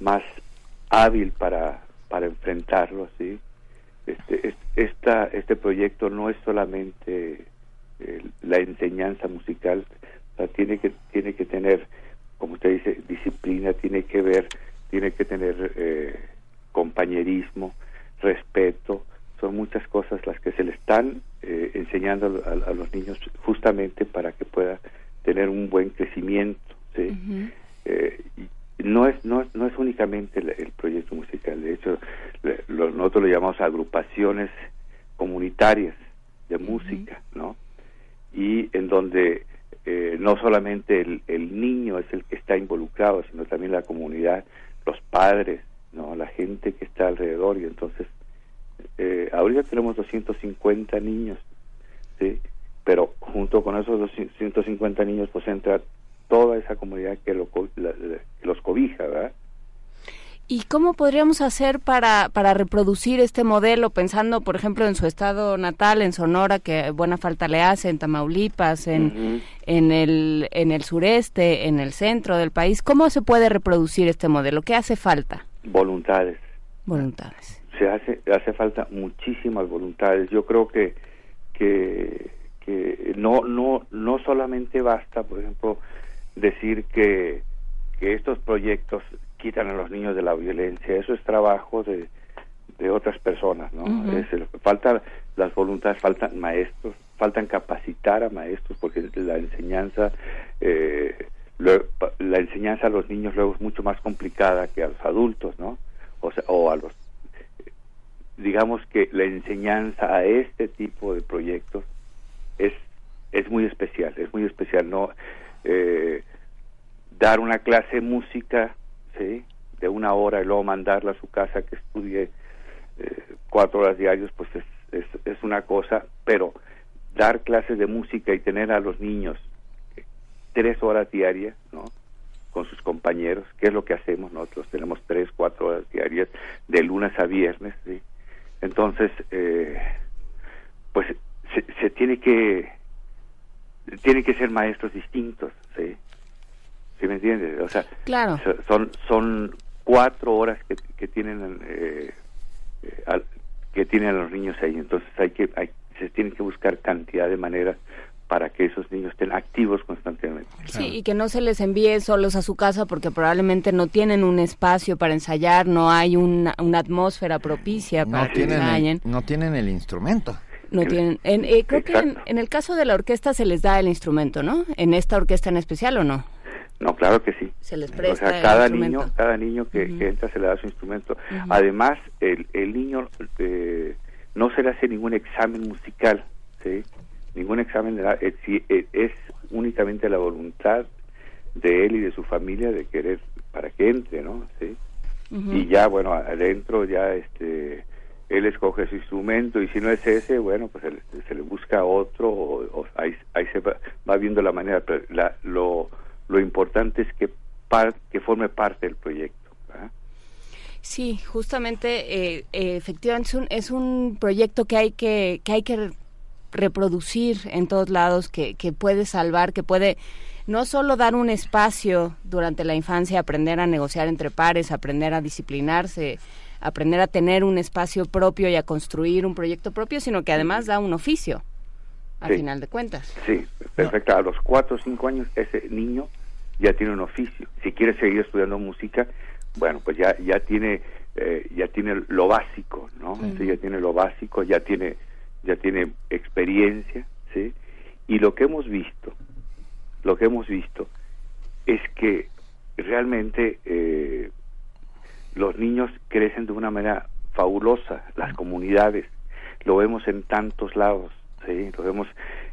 más 0.00 0.22
hábil 0.90 1.32
para 1.32 1.82
para 2.08 2.26
enfrentarlo, 2.26 3.08
sí. 3.18 3.38
Este 4.06 4.48
es- 4.48 4.56
esta 4.76 5.24
este 5.32 5.56
proyecto 5.56 6.10
no 6.10 6.28
es 6.30 6.36
solamente 6.44 7.46
eh, 8.00 8.22
la 8.42 8.58
enseñanza 8.58 9.28
musical, 9.28 9.86
o 10.34 10.36
sea, 10.36 10.48
tiene 10.48 10.78
que 10.78 10.92
tiene 11.12 11.34
que 11.34 11.46
tener 11.46 11.86
como 12.38 12.54
usted 12.54 12.70
dice 12.72 13.00
disciplina, 13.08 13.72
tiene 13.72 14.02
que 14.04 14.20
ver, 14.20 14.50
tiene 14.94 15.10
que 15.10 15.24
tener 15.24 15.72
eh, 15.74 16.14
compañerismo, 16.70 17.74
respeto, 18.20 19.04
son 19.40 19.56
muchas 19.56 19.84
cosas 19.88 20.24
las 20.24 20.38
que 20.38 20.52
se 20.52 20.62
le 20.62 20.70
están 20.70 21.20
eh, 21.42 21.72
enseñando 21.74 22.40
a, 22.46 22.70
a 22.70 22.72
los 22.74 22.94
niños 22.94 23.18
justamente 23.44 24.04
para 24.04 24.30
que 24.30 24.44
pueda 24.44 24.78
tener 25.24 25.48
un 25.48 25.68
buen 25.68 25.88
crecimiento, 25.90 26.60
¿sí? 26.94 27.08
Eh, 27.86 28.20
y 28.36 28.48
no 28.84 29.08
es 29.08 29.16
no, 29.24 29.44
no 29.52 29.66
es 29.66 29.76
únicamente 29.78 30.38
el, 30.38 30.50
el 30.50 30.70
proyecto 30.70 31.16
musical, 31.16 31.60
de 31.60 31.72
hecho 31.74 31.98
le- 32.44 32.60
lo- 32.68 32.90
nosotros 32.92 33.24
lo 33.24 33.28
llamamos 33.30 33.60
agrupaciones 33.60 34.48
comunitarias 35.16 35.96
de 36.48 36.58
música, 36.58 37.20
¿no? 37.34 37.56
Y 38.32 38.70
en 38.72 38.86
donde 38.86 39.44
eh, 39.86 40.16
no 40.20 40.36
solamente 40.36 41.00
el, 41.00 41.22
el 41.26 41.60
niño 41.60 41.98
es 41.98 42.06
el 42.12 42.22
que 42.24 42.36
está 42.36 42.56
involucrado, 42.56 43.24
sino 43.30 43.44
también 43.44 43.72
la 43.72 43.82
comunidad, 43.82 44.44
los 44.86 45.00
padres, 45.10 45.60
no, 45.92 46.14
la 46.16 46.26
gente 46.26 46.72
que 46.74 46.84
está 46.84 47.08
alrededor 47.08 47.58
y 47.58 47.64
entonces 47.64 48.06
eh, 48.98 49.30
ahorita 49.32 49.62
tenemos 49.64 49.96
250 49.96 50.98
niños, 51.00 51.38
sí, 52.18 52.40
pero 52.84 53.14
junto 53.20 53.62
con 53.62 53.76
esos 53.78 53.98
250 53.98 55.04
niños 55.04 55.28
pues 55.32 55.46
entra 55.48 55.80
toda 56.28 56.58
esa 56.58 56.76
comunidad 56.76 57.18
que, 57.24 57.34
lo 57.34 57.48
la- 57.76 57.92
que 57.92 58.46
los 58.46 58.60
cobija, 58.60 59.06
¿verdad? 59.06 59.32
¿Y 60.46 60.64
cómo 60.64 60.92
podríamos 60.92 61.40
hacer 61.40 61.80
para, 61.80 62.28
para 62.28 62.52
reproducir 62.52 63.18
este 63.20 63.44
modelo, 63.44 63.90
pensando, 63.90 64.42
por 64.42 64.56
ejemplo, 64.56 64.86
en 64.86 64.94
su 64.94 65.06
estado 65.06 65.56
natal, 65.56 66.02
en 66.02 66.12
Sonora, 66.12 66.58
que 66.58 66.90
buena 66.90 67.16
falta 67.16 67.48
le 67.48 67.62
hace, 67.62 67.88
en 67.88 67.98
Tamaulipas, 67.98 68.86
en, 68.86 69.42
en, 69.64 69.90
el, 69.90 70.48
en 70.50 70.70
el 70.70 70.82
sureste, 70.82 71.66
en 71.66 71.80
el 71.80 71.92
centro 71.92 72.36
del 72.36 72.50
país? 72.50 72.82
¿Cómo 72.82 73.08
se 73.08 73.22
puede 73.22 73.48
reproducir 73.48 74.06
este 74.06 74.28
modelo? 74.28 74.60
¿Qué 74.60 74.74
hace 74.74 74.96
falta? 74.96 75.46
Voluntades. 75.64 76.38
Voluntades. 76.86 77.62
se 77.78 77.88
hace 77.88 78.20
hace 78.30 78.52
falta 78.52 78.86
muchísimas 78.90 79.68
voluntades 79.68 80.28
yo 80.30 80.44
creo 80.44 80.68
que 80.68 80.94
que, 81.54 82.30
que 82.60 83.14
no 83.16 83.40
no 83.40 83.86
no 83.90 84.18
solamente 84.18 84.82
basta 84.82 85.22
por 85.22 85.40
ejemplo 85.40 85.78
decir 86.36 86.84
que 86.92 87.42
que 87.98 88.12
estos 88.12 88.38
proyectos 88.40 89.02
quitan 89.44 89.68
a 89.68 89.74
los 89.74 89.90
niños 89.90 90.16
de 90.16 90.22
la 90.22 90.34
violencia. 90.34 90.96
Eso 90.96 91.12
es 91.12 91.22
trabajo 91.22 91.82
de 91.82 92.08
de 92.78 92.88
otras 92.90 93.18
personas 93.18 93.72
no. 93.74 93.84
Es 94.18 94.32
el- 94.32 94.46
falta 94.68 95.02
las 95.36 95.54
voluntades 95.54 95.98
faltan 96.00 96.38
maestros 96.40 96.94
faltan 97.18 97.46
capacitar 97.46 98.24
a 98.24 98.30
maestros 98.30 98.76
porque 98.80 99.00
la 99.14 99.36
enseñanza 99.36 100.10
eh, 100.60 101.28
la 101.58 102.38
enseñanza 102.38 102.86
a 102.88 102.90
los 102.96 103.08
niños 103.08 103.34
luego 103.36 103.54
es 103.54 103.60
mucho 103.60 103.82
más 103.84 104.00
complicada 104.00 104.66
que 104.66 104.82
a 104.82 104.88
los 104.88 105.00
adultos 105.04 105.56
no 105.58 105.78
o 106.20 106.32
sea, 106.32 106.42
o 106.48 106.70
a 106.72 106.76
los 106.76 106.92
digamos 108.36 108.80
que 108.86 109.08
la 109.12 109.24
enseñanza 109.24 110.06
a 110.16 110.24
este 110.24 110.66
tipo 110.66 111.14
de 111.14 111.22
proyectos 111.22 111.84
es 112.58 112.72
es 113.30 113.48
muy 113.50 113.64
especial 113.66 114.14
es 114.16 114.32
muy 114.32 114.44
especial 114.44 114.88
no 114.90 115.10
Eh, 115.66 116.22
dar 117.18 117.38
una 117.40 117.58
clase 117.60 117.92
de 117.96 118.00
música 118.02 118.74
sí 119.18 119.44
de 119.80 119.88
una 119.88 120.14
hora 120.14 120.40
y 120.40 120.44
luego 120.44 120.64
mandarla 120.64 121.12
a 121.12 121.20
su 121.20 121.28
casa 121.28 121.62
que 121.62 121.76
estudie 121.76 122.30
eh, 122.98 123.22
cuatro 123.50 123.80
horas 123.80 123.98
diarios 123.98 124.30
pues 124.36 124.48
es, 124.92 125.04
es 125.24 125.42
una 125.42 125.62
cosa 125.62 126.06
pero 126.24 126.54
dar 127.14 127.40
clases 127.40 127.78
de 127.78 127.86
música 127.86 128.32
y 128.32 128.40
tener 128.40 128.72
a 128.72 128.80
los 128.80 129.00
niños 129.00 129.38
tres 130.52 130.82
horas 130.82 131.10
diarias 131.10 131.54
no 131.72 131.84
con 132.54 132.64
sus 132.66 132.80
compañeros, 132.82 133.44
que 133.58 133.66
es 133.66 133.72
lo 133.72 133.84
que 133.84 133.94
hacemos 133.94 134.32
nosotros, 134.32 134.68
tenemos 134.70 135.00
tres, 135.08 135.28
cuatro 135.34 135.66
horas 135.66 135.90
diarias 135.90 136.28
de 136.68 136.84
lunes 136.84 137.12
a 137.18 137.26
viernes, 137.26 137.74
¿sí? 137.84 138.00
entonces 138.62 139.10
eh, 139.32 139.76
pues 140.92 141.08
se, 141.52 141.64
se 141.80 141.90
tiene 141.90 142.18
que 142.18 142.72
tienen 144.02 144.22
que 144.22 144.34
ser 144.34 144.50
maestros 144.50 144.94
distintos, 144.94 145.52
¿sí? 145.76 145.96
¿Sí 147.04 147.08
me 147.08 147.14
entiendes? 147.16 147.60
O 147.60 147.68
sea, 147.68 147.84
Claro. 148.04 148.40
so- 148.42 148.56
son 148.66 148.90
son 149.06 149.54
cuatro 149.84 150.34
horas 150.36 150.58
que, 150.66 150.74
que 150.96 151.06
tienen 151.06 151.60
eh, 151.68 152.14
eh, 152.82 153.02
al- 153.06 153.26
que 153.74 153.84
tienen 153.84 154.16
los 154.18 154.30
niños 154.30 154.56
ahí, 154.62 154.74
entonces 154.74 155.06
hay 155.18 155.30
que 155.32 155.50
hay, 155.54 155.68
se 155.98 156.08
tienen 156.08 156.32
que 156.32 156.42
buscar 156.42 156.78
cantidad 156.78 157.28
de 157.28 157.36
maneras 157.36 157.76
para 158.26 158.48
que 158.48 158.64
esos 158.64 158.90
niños 158.90 159.12
estén 159.12 159.32
activos 159.32 159.82
constantemente. 159.84 160.48
Sí, 160.64 160.86
y 160.86 161.02
que 161.02 161.12
no 161.12 161.28
se 161.28 161.42
les 161.42 161.60
envíe 161.60 162.00
solos 162.00 162.36
a 162.36 162.40
su 162.42 162.56
casa 162.56 162.86
porque 162.86 163.10
probablemente 163.10 163.70
no 163.70 163.86
tienen 163.86 164.24
un 164.24 164.38
espacio 164.38 164.96
para 164.96 165.12
ensayar, 165.12 165.66
no 165.66 165.90
hay 165.90 166.16
una, 166.16 166.54
una 166.58 166.78
atmósfera 166.78 167.38
propicia 167.38 168.06
para 168.06 168.22
no 168.22 168.28
que 168.30 168.34
tienen 168.36 168.62
ensayen. 168.62 169.00
el, 169.04 169.10
no 169.10 169.20
tienen 169.20 169.54
el 169.54 169.68
instrumento. 169.68 170.38
No 170.70 170.86
tienen, 170.86 171.20
en, 171.22 171.44
eh, 171.44 171.64
creo 171.66 171.84
que 171.84 171.98
en, 171.98 172.16
en 172.24 172.38
el 172.38 172.48
caso 172.48 172.74
de 172.74 172.86
la 172.86 172.94
orquesta 172.94 173.34
se 173.34 173.44
les 173.44 173.60
da 173.60 173.78
el 173.78 173.88
instrumento, 173.88 174.42
¿no? 174.42 174.64
En 174.78 174.94
esta 174.94 175.16
orquesta 175.18 175.50
en 175.50 175.58
especial 175.58 175.98
o 175.98 176.04
no? 176.04 176.24
No, 176.84 176.94
claro 176.96 177.22
que 177.22 177.32
sí. 177.34 177.50
Se 177.60 177.76
les 177.76 177.90
O 177.90 177.96
presta 177.96 178.26
sea, 178.28 178.36
el 178.36 178.42
cada 178.42 178.68
niño, 178.68 179.10
cada 179.16 179.36
niño 179.36 179.64
que, 179.70 179.96
que 179.98 180.08
entra 180.08 180.28
se 180.30 180.38
le 180.38 180.46
da 180.46 180.56
su 180.58 180.66
instrumento. 180.66 181.16
Además, 181.48 181.98
el, 182.20 182.46
el 182.52 182.72
niño 182.74 183.08
eh, 183.38 183.96
no 184.34 184.54
se 184.54 184.62
le 184.62 184.70
hace 184.70 184.86
ningún 184.88 185.14
examen 185.14 185.62
musical, 185.62 186.24
¿sí? 186.62 186.84
Ningún 187.34 187.58
examen, 187.60 187.96
de 187.96 188.02
la- 188.02 188.18
eh, 188.20 188.86
es 188.92 189.12
únicamente 189.50 190.08
la 190.08 190.18
voluntad 190.18 190.86
de 191.54 191.86
él 191.86 191.96
y 191.96 192.00
de 192.00 192.12
su 192.12 192.22
familia 192.24 192.70
de 192.70 192.84
querer 192.84 193.18
para 193.50 193.70
que 193.70 193.88
entre, 193.88 194.22
¿no? 194.22 194.46
¿Sí? 194.60 194.76
Y 195.30 195.66
ya, 195.66 195.86
bueno, 195.88 196.12
adentro 196.12 196.84
ya, 196.84 197.14
este, 197.14 197.84
él 198.28 198.46
escoge 198.46 198.86
su 198.88 198.96
instrumento 198.96 199.60
y 199.60 199.68
si 199.68 199.80
no 199.80 199.90
es 199.90 200.06
ese, 200.06 200.38
bueno, 200.38 200.68
pues 200.68 200.84
se 200.84 200.90
le, 200.90 200.98
se 201.26 201.34
le 201.34 201.40
busca 201.40 201.82
otro 201.84 202.28
o, 202.28 202.62
o 202.80 202.86
ahí, 202.96 203.16
ahí 203.32 203.46
se 203.52 203.60
va, 203.60 203.76
va 204.08 204.16
viendo 204.16 204.42
la 204.42 204.52
manera, 204.52 204.82
la, 205.08 205.34
lo, 205.42 205.88
lo 206.28 206.40
importante 206.40 207.02
es 207.02 207.12
que, 207.14 207.28
par- 207.68 207.94
que 208.10 208.20
forme 208.20 208.48
parte 208.48 208.86
del 208.86 208.96
proyecto. 208.96 209.50
Sí, 210.80 211.18
justamente, 211.26 212.36
eh, 212.36 212.44
eh, 212.52 212.76
efectivamente 212.76 213.28
es 213.28 213.34
un, 213.34 213.46
es 213.48 213.70
un 213.70 214.18
proyecto 214.20 214.66
que 214.66 214.76
hay 214.76 214.90
que, 214.90 215.40
que 215.42 215.52
hay 215.52 215.62
que 215.62 215.76
re- 215.76 215.90
reproducir 216.52 217.38
en 217.46 217.66
todos 217.68 217.88
lados, 217.88 218.28
que, 218.28 218.52
que 218.54 218.72
puede 218.72 219.06
salvar, 219.06 219.54
que 219.54 219.62
puede 219.62 219.96
no 220.46 220.66
solo 220.66 220.96
dar 220.96 221.14
un 221.14 221.30
espacio 221.30 222.16
durante 222.24 222.64
la 222.64 222.74
infancia, 222.74 223.20
aprender 223.20 223.60
a 223.60 223.66
negociar 223.66 224.08
entre 224.08 224.30
pares, 224.30 224.70
aprender 224.72 225.14
a 225.14 225.22
disciplinarse, 225.22 226.18
aprender 226.60 227.00
a 227.00 227.06
tener 227.06 227.44
un 227.44 227.56
espacio 227.56 228.04
propio 228.04 228.50
y 228.50 228.56
a 228.56 228.62
construir 228.62 229.24
un 229.24 229.34
proyecto 229.34 229.72
propio, 229.72 230.00
sino 230.00 230.22
que 230.22 230.32
además 230.32 230.66
da 230.66 230.80
un 230.80 230.92
oficio, 230.92 231.42
al 232.20 232.30
Sí. 232.32 232.36
final 232.38 232.60
de 232.60 232.68
cuentas. 232.68 233.14
Sí, 233.26 233.46
perfecto. 233.74 234.16
A 234.16 234.22
los 234.22 234.36
cuatro 234.42 234.76
o 234.76 234.78
cinco 234.78 235.08
años 235.08 235.26
ese 235.34 235.68
niño 235.68 236.08
ya 236.58 236.72
tiene 236.72 236.92
un 236.92 237.00
oficio. 237.00 237.48
Si 237.62 237.72
quiere 237.72 237.94
seguir 237.98 238.20
estudiando 238.20 238.58
música, 238.58 239.06
bueno, 239.56 239.80
pues 239.84 239.96
ya 239.96 240.16
ya 240.18 240.40
tiene 240.40 240.80
eh, 241.16 241.46
ya 241.54 241.68
tiene 241.68 242.02
lo 242.08 242.26
básico, 242.26 242.90
¿no? 243.00 243.16
Sí, 243.38 243.46
ya 243.46 243.56
tiene 243.56 243.80
lo 243.80 243.92
básico, 243.92 244.42
ya 244.42 244.60
tiene 244.60 244.96
ya 245.42 245.56
tiene 245.56 245.92
experiencia, 246.10 247.06
¿sí? 247.32 247.52
Y 248.08 248.18
lo 248.18 248.34
que 248.34 248.44
hemos 248.44 248.66
visto, 248.68 249.14
lo 250.02 250.16
que 250.16 250.24
hemos 250.24 250.46
visto 250.48 250.88
es 251.66 251.80
que 251.94 252.28
realmente 252.76 253.60
eh, 253.64 254.30
los 255.34 255.56
niños 255.58 255.90
crecen 256.08 256.46
de 256.46 256.52
una 256.52 256.70
manera 256.70 257.06
fabulosa, 257.32 258.04
las 258.16 258.34
comunidades, 258.34 259.06
lo 259.64 259.76
vemos 259.76 260.06
en 260.08 260.22
tantos 260.22 260.74
lados, 260.76 261.12
¿sí? 261.46 261.70
lo 261.76 261.84
vemos 261.84 262.06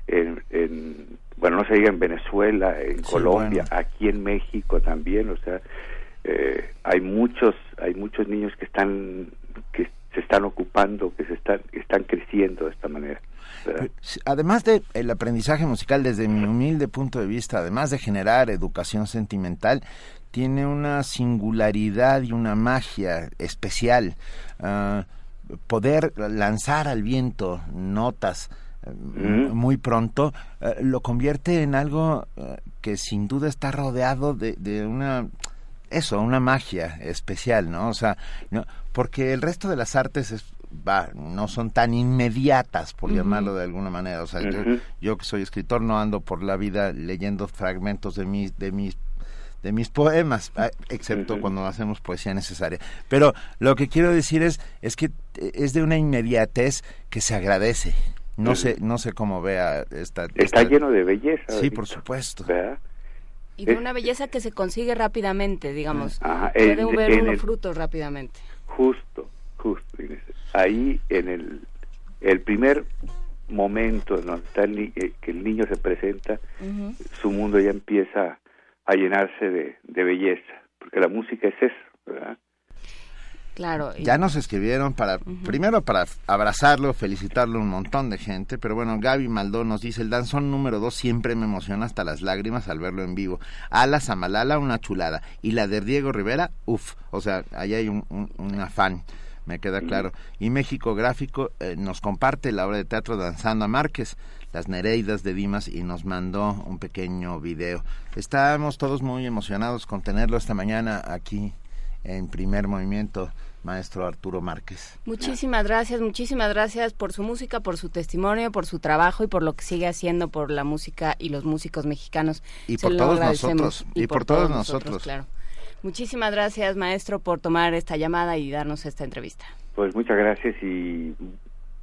en, 0.07 0.43
en- 0.49 1.17
bueno, 1.37 1.57
no 1.57 1.65
se 1.65 1.73
diga 1.73 1.89
en 1.89 1.99
Venezuela, 1.99 2.79
en 2.81 3.03
Sí, 3.03 3.11
Colombia, 3.11 3.65
bueno. 3.69 3.81
aquí 3.87 4.07
en 4.09 4.23
México 4.23 4.79
también, 4.79 5.29
o 5.29 5.37
sea, 5.37 5.59
eh, 6.23 6.71
hay 6.83 7.01
muchos, 7.01 7.55
hay 7.81 7.95
muchos 7.95 8.27
niños 8.27 8.53
que 8.59 8.65
están, 8.65 9.29
que 9.73 9.89
se 10.13 10.19
están 10.19 10.43
ocupando, 10.45 11.13
que 11.15 11.25
se 11.25 11.33
están, 11.33 11.59
que 11.71 11.79
están 11.79 12.03
creciendo 12.03 12.65
de 12.65 12.71
esta 12.71 12.87
manera. 12.87 13.19
¿verdad? 13.65 13.87
Sí, 14.01 14.19
Además 14.25 14.63
de 14.63 14.83
el 14.93 15.09
aprendizaje 15.09 15.65
musical, 15.65 16.03
desde 16.03 16.27
mi 16.27 16.43
humilde 16.45 16.87
punto 16.87 17.19
de 17.19 17.25
vista, 17.27 17.57
además 17.59 17.89
de 17.89 17.97
generar 17.97 18.49
educación 18.51 19.07
sentimental, 19.07 19.81
tiene 20.29 20.65
una 20.67 21.01
singularidad 21.03 22.21
y 22.21 22.31
una 22.33 22.53
magia 22.55 23.29
especial. 23.39 24.15
Ah, 24.59 25.05
poder 25.67 26.13
lanzar 26.17 26.87
al 26.87 27.03
viento 27.03 27.61
notas 27.73 28.49
Mm. 28.83 29.51
muy 29.51 29.77
pronto 29.77 30.33
eh, 30.59 30.77
lo 30.81 31.01
convierte 31.01 31.61
en 31.61 31.75
algo 31.75 32.27
eh, 32.35 32.57
que 32.81 32.97
sin 32.97 33.27
duda 33.27 33.47
está 33.47 33.71
rodeado 33.71 34.33
de, 34.33 34.53
de 34.53 34.87
una 34.87 35.27
eso, 35.91 36.19
una 36.19 36.39
magia 36.39 36.97
especial, 37.01 37.69
¿no? 37.69 37.89
O 37.89 37.93
sea, 37.93 38.17
no, 38.49 38.65
porque 38.93 39.33
el 39.33 39.41
resto 39.41 39.69
de 39.69 39.75
las 39.75 39.95
artes 39.95 40.31
es, 40.31 40.45
va, 40.87 41.09
no 41.13 41.47
son 41.47 41.69
tan 41.69 41.93
inmediatas, 41.93 42.93
por 42.93 43.11
llamarlo 43.11 43.53
de 43.55 43.65
alguna 43.65 43.89
manera. 43.89 44.23
O 44.23 44.27
sea, 44.27 44.41
yo, 44.41 44.63
yo 45.01 45.17
que 45.17 45.25
soy 45.25 45.41
escritor 45.41 45.81
no 45.81 45.99
ando 45.99 46.21
por 46.21 46.41
la 46.43 46.55
vida 46.55 46.93
leyendo 46.93 47.47
fragmentos 47.47 48.15
de 48.15 48.25
mis, 48.25 48.57
de 48.57 48.71
mis 48.71 48.97
de 49.61 49.71
mis 49.71 49.89
poemas, 49.89 50.51
ah, 50.55 50.71
excepto 50.89 51.39
cuando 51.39 51.67
hacemos 51.67 52.01
poesía 52.01 52.33
necesaria. 52.33 52.79
Pero 53.07 53.35
lo 53.59 53.75
que 53.75 53.89
quiero 53.89 54.11
decir 54.11 54.41
es, 54.41 54.59
es 54.81 54.95
que 54.95 55.11
eh, 55.35 55.51
es 55.53 55.73
de 55.73 55.83
una 55.83 55.97
inmediatez 55.97 56.83
que 57.11 57.21
se 57.21 57.35
agradece. 57.35 57.93
No 58.37 58.51
Ujú. 58.51 58.55
sé, 58.55 58.75
no 58.81 58.97
sé 58.97 59.13
cómo 59.13 59.41
vea 59.41 59.81
esta. 59.91 60.25
Está 60.25 60.61
esta- 60.61 60.63
lleno 60.63 60.89
de 60.91 61.03
belleza. 61.03 61.51
Sí, 61.59 61.69
por 61.69 61.87
supuesto. 61.87 62.43
¿verdad? 62.45 62.79
Y 63.57 63.65
de 63.65 63.73
Es- 63.73 63.77
una 63.77 63.93
belleza 63.93 64.27
que 64.27 64.39
se 64.39 64.51
consigue 64.51 64.95
rápidamente, 64.95 65.73
digamos. 65.73 66.19
Ajá, 66.21 66.51
Puede 66.53 66.71
en- 66.81 66.95
ver 66.95 67.11
en 67.11 67.21
uno 67.21 67.31
el- 67.33 67.39
frutos 67.39 67.77
rápidamente. 67.77 68.39
Justo, 68.65 69.29
justo. 69.57 70.01
Inés. 70.01 70.19
Ahí 70.53 70.99
en 71.09 71.27
el, 71.27 71.61
el 72.21 72.39
primer 72.41 72.85
momento 73.49 74.17
en 74.17 74.25
donde 74.25 74.45
está 74.47 74.63
el 74.63 74.75
ni- 74.75 74.93
eh, 74.95 75.11
que 75.21 75.31
el 75.31 75.43
niño 75.43 75.65
se 75.67 75.75
presenta, 75.77 76.39
su 77.21 77.29
mundo 77.31 77.59
ya 77.59 77.69
empieza 77.69 78.39
a 78.85 78.93
llenarse 78.95 79.49
de, 79.49 79.75
de 79.83 80.03
belleza, 80.03 80.53
porque 80.79 80.99
la 80.99 81.07
música 81.09 81.47
es 81.49 81.55
eso, 81.61 81.75
¿verdad? 82.05 82.37
Claro. 83.55 83.91
y- 83.97 84.03
Ya 84.03 84.17
nos 84.17 84.35
escribieron 84.35 84.93
para, 84.93 85.19
primero 85.19 85.81
para 85.81 86.05
abrazarlo, 86.25 86.93
felicitarlo 86.93 87.59
un 87.59 87.67
montón 87.67 88.09
de 88.09 88.17
gente, 88.17 88.57
pero 88.57 88.75
bueno, 88.75 88.97
Gaby 88.99 89.27
Maldó 89.27 89.63
nos 89.65 89.81
dice, 89.81 90.01
el 90.01 90.09
danzón 90.09 90.49
número 90.51 90.79
dos 90.79 90.95
siempre 90.95 91.35
me 91.35 91.45
emociona 91.45 91.85
hasta 91.85 92.03
las 92.03 92.21
lágrimas 92.21 92.67
al 92.69 92.79
verlo 92.79 93.03
en 93.03 93.13
vivo. 93.15 93.39
Ala 93.69 93.99
Samalala, 93.99 94.57
una 94.57 94.79
chulada. 94.79 95.21
Y 95.41 95.51
la 95.51 95.67
de 95.67 95.81
Diego 95.81 96.11
Rivera, 96.11 96.51
uff, 96.65 96.95
o 97.11 97.19
sea, 97.21 97.43
ahí 97.53 97.73
hay 97.73 97.89
un, 97.89 98.05
un, 98.09 98.31
un 98.37 98.59
afán, 98.61 99.03
me 99.45 99.59
queda 99.59 99.81
claro. 99.81 100.13
Y 100.39 100.49
México 100.49 100.95
Gráfico 100.95 101.51
eh, 101.59 101.75
nos 101.77 101.99
comparte 101.99 102.51
la 102.51 102.65
obra 102.67 102.77
de 102.77 102.85
teatro 102.85 103.17
Danzando 103.17 103.65
a 103.65 103.67
Márquez, 103.67 104.15
las 104.53 104.67
Nereidas 104.69 105.23
de 105.23 105.33
Dimas, 105.33 105.67
y 105.67 105.83
nos 105.83 106.05
mandó 106.05 106.53
un 106.65 106.77
pequeño 106.79 107.39
video. 107.39 107.83
Estamos 108.15 108.77
todos 108.77 109.01
muy 109.01 109.25
emocionados 109.25 109.85
con 109.85 110.01
tenerlo 110.01 110.37
esta 110.37 110.53
mañana 110.53 111.01
aquí 111.05 111.53
en 112.03 112.27
primer 112.27 112.67
movimiento, 112.67 113.31
maestro 113.63 114.07
Arturo 114.07 114.41
Márquez. 114.41 114.97
Muchísimas 115.05 115.65
gracias, 115.65 116.01
muchísimas 116.01 116.49
gracias 116.49 116.93
por 116.93 117.13
su 117.13 117.21
música, 117.23 117.59
por 117.59 117.77
su 117.77 117.89
testimonio, 117.89 118.51
por 118.51 118.65
su 118.65 118.79
trabajo 118.79 119.23
y 119.23 119.27
por 119.27 119.43
lo 119.43 119.53
que 119.53 119.63
sigue 119.63 119.87
haciendo 119.87 120.29
por 120.29 120.49
la 120.51 120.63
música 120.63 121.15
y 121.19 121.29
los 121.29 121.43
músicos 121.45 121.85
mexicanos. 121.85 122.41
Y 122.67 122.77
Se 122.77 122.81
por 122.81 122.91
lo 122.93 122.97
todos 122.97 123.15
agradecemos. 123.19 123.55
nosotros, 123.61 123.85
y 123.95 124.07
por 124.07 124.25
todos 124.25 124.49
nosotros. 124.49 125.03
Claro. 125.03 125.25
Muchísimas 125.83 126.31
gracias, 126.31 126.75
maestro, 126.75 127.19
por 127.19 127.39
tomar 127.39 127.73
esta 127.73 127.97
llamada 127.97 128.37
y 128.37 128.51
darnos 128.51 128.85
esta 128.85 129.03
entrevista. 129.03 129.45
Pues 129.75 129.95
muchas 129.95 130.17
gracias 130.17 130.55
y 130.61 131.13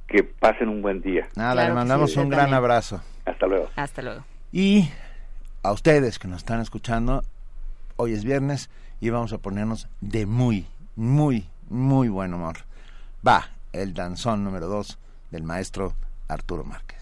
que 0.07 0.23
pasen 0.23 0.69
un 0.69 0.81
buen 0.81 1.01
día. 1.01 1.27
Nada, 1.35 1.53
Claro 1.53 1.69
le 1.69 1.75
mandamos 1.75 2.11
sí, 2.13 2.19
un 2.19 2.29
gran 2.29 2.41
también. 2.45 2.57
abrazo. 2.57 3.01
Hasta 3.25 3.45
luego. 3.47 3.69
Hasta 3.75 4.01
luego. 4.01 4.23
Y 4.51 4.89
a 5.63 5.71
ustedes 5.71 6.17
que 6.17 6.27
nos 6.27 6.37
están 6.37 6.61
escuchando, 6.61 7.23
hoy 7.97 8.13
es 8.13 8.23
viernes 8.23 8.69
y 8.99 9.09
vamos 9.09 9.33
a 9.33 9.37
ponernos 9.37 9.87
de 10.01 10.25
muy, 10.25 10.67
muy, 10.95 11.47
muy 11.69 12.09
buen 12.09 12.33
humor. 12.33 12.57
Va 13.25 13.49
el 13.73 13.93
danzón 13.93 14.43
número 14.43 14.67
dos 14.67 14.97
del 15.31 15.43
maestro 15.43 15.93
Arturo 16.27 16.63
Márquez. 16.63 16.98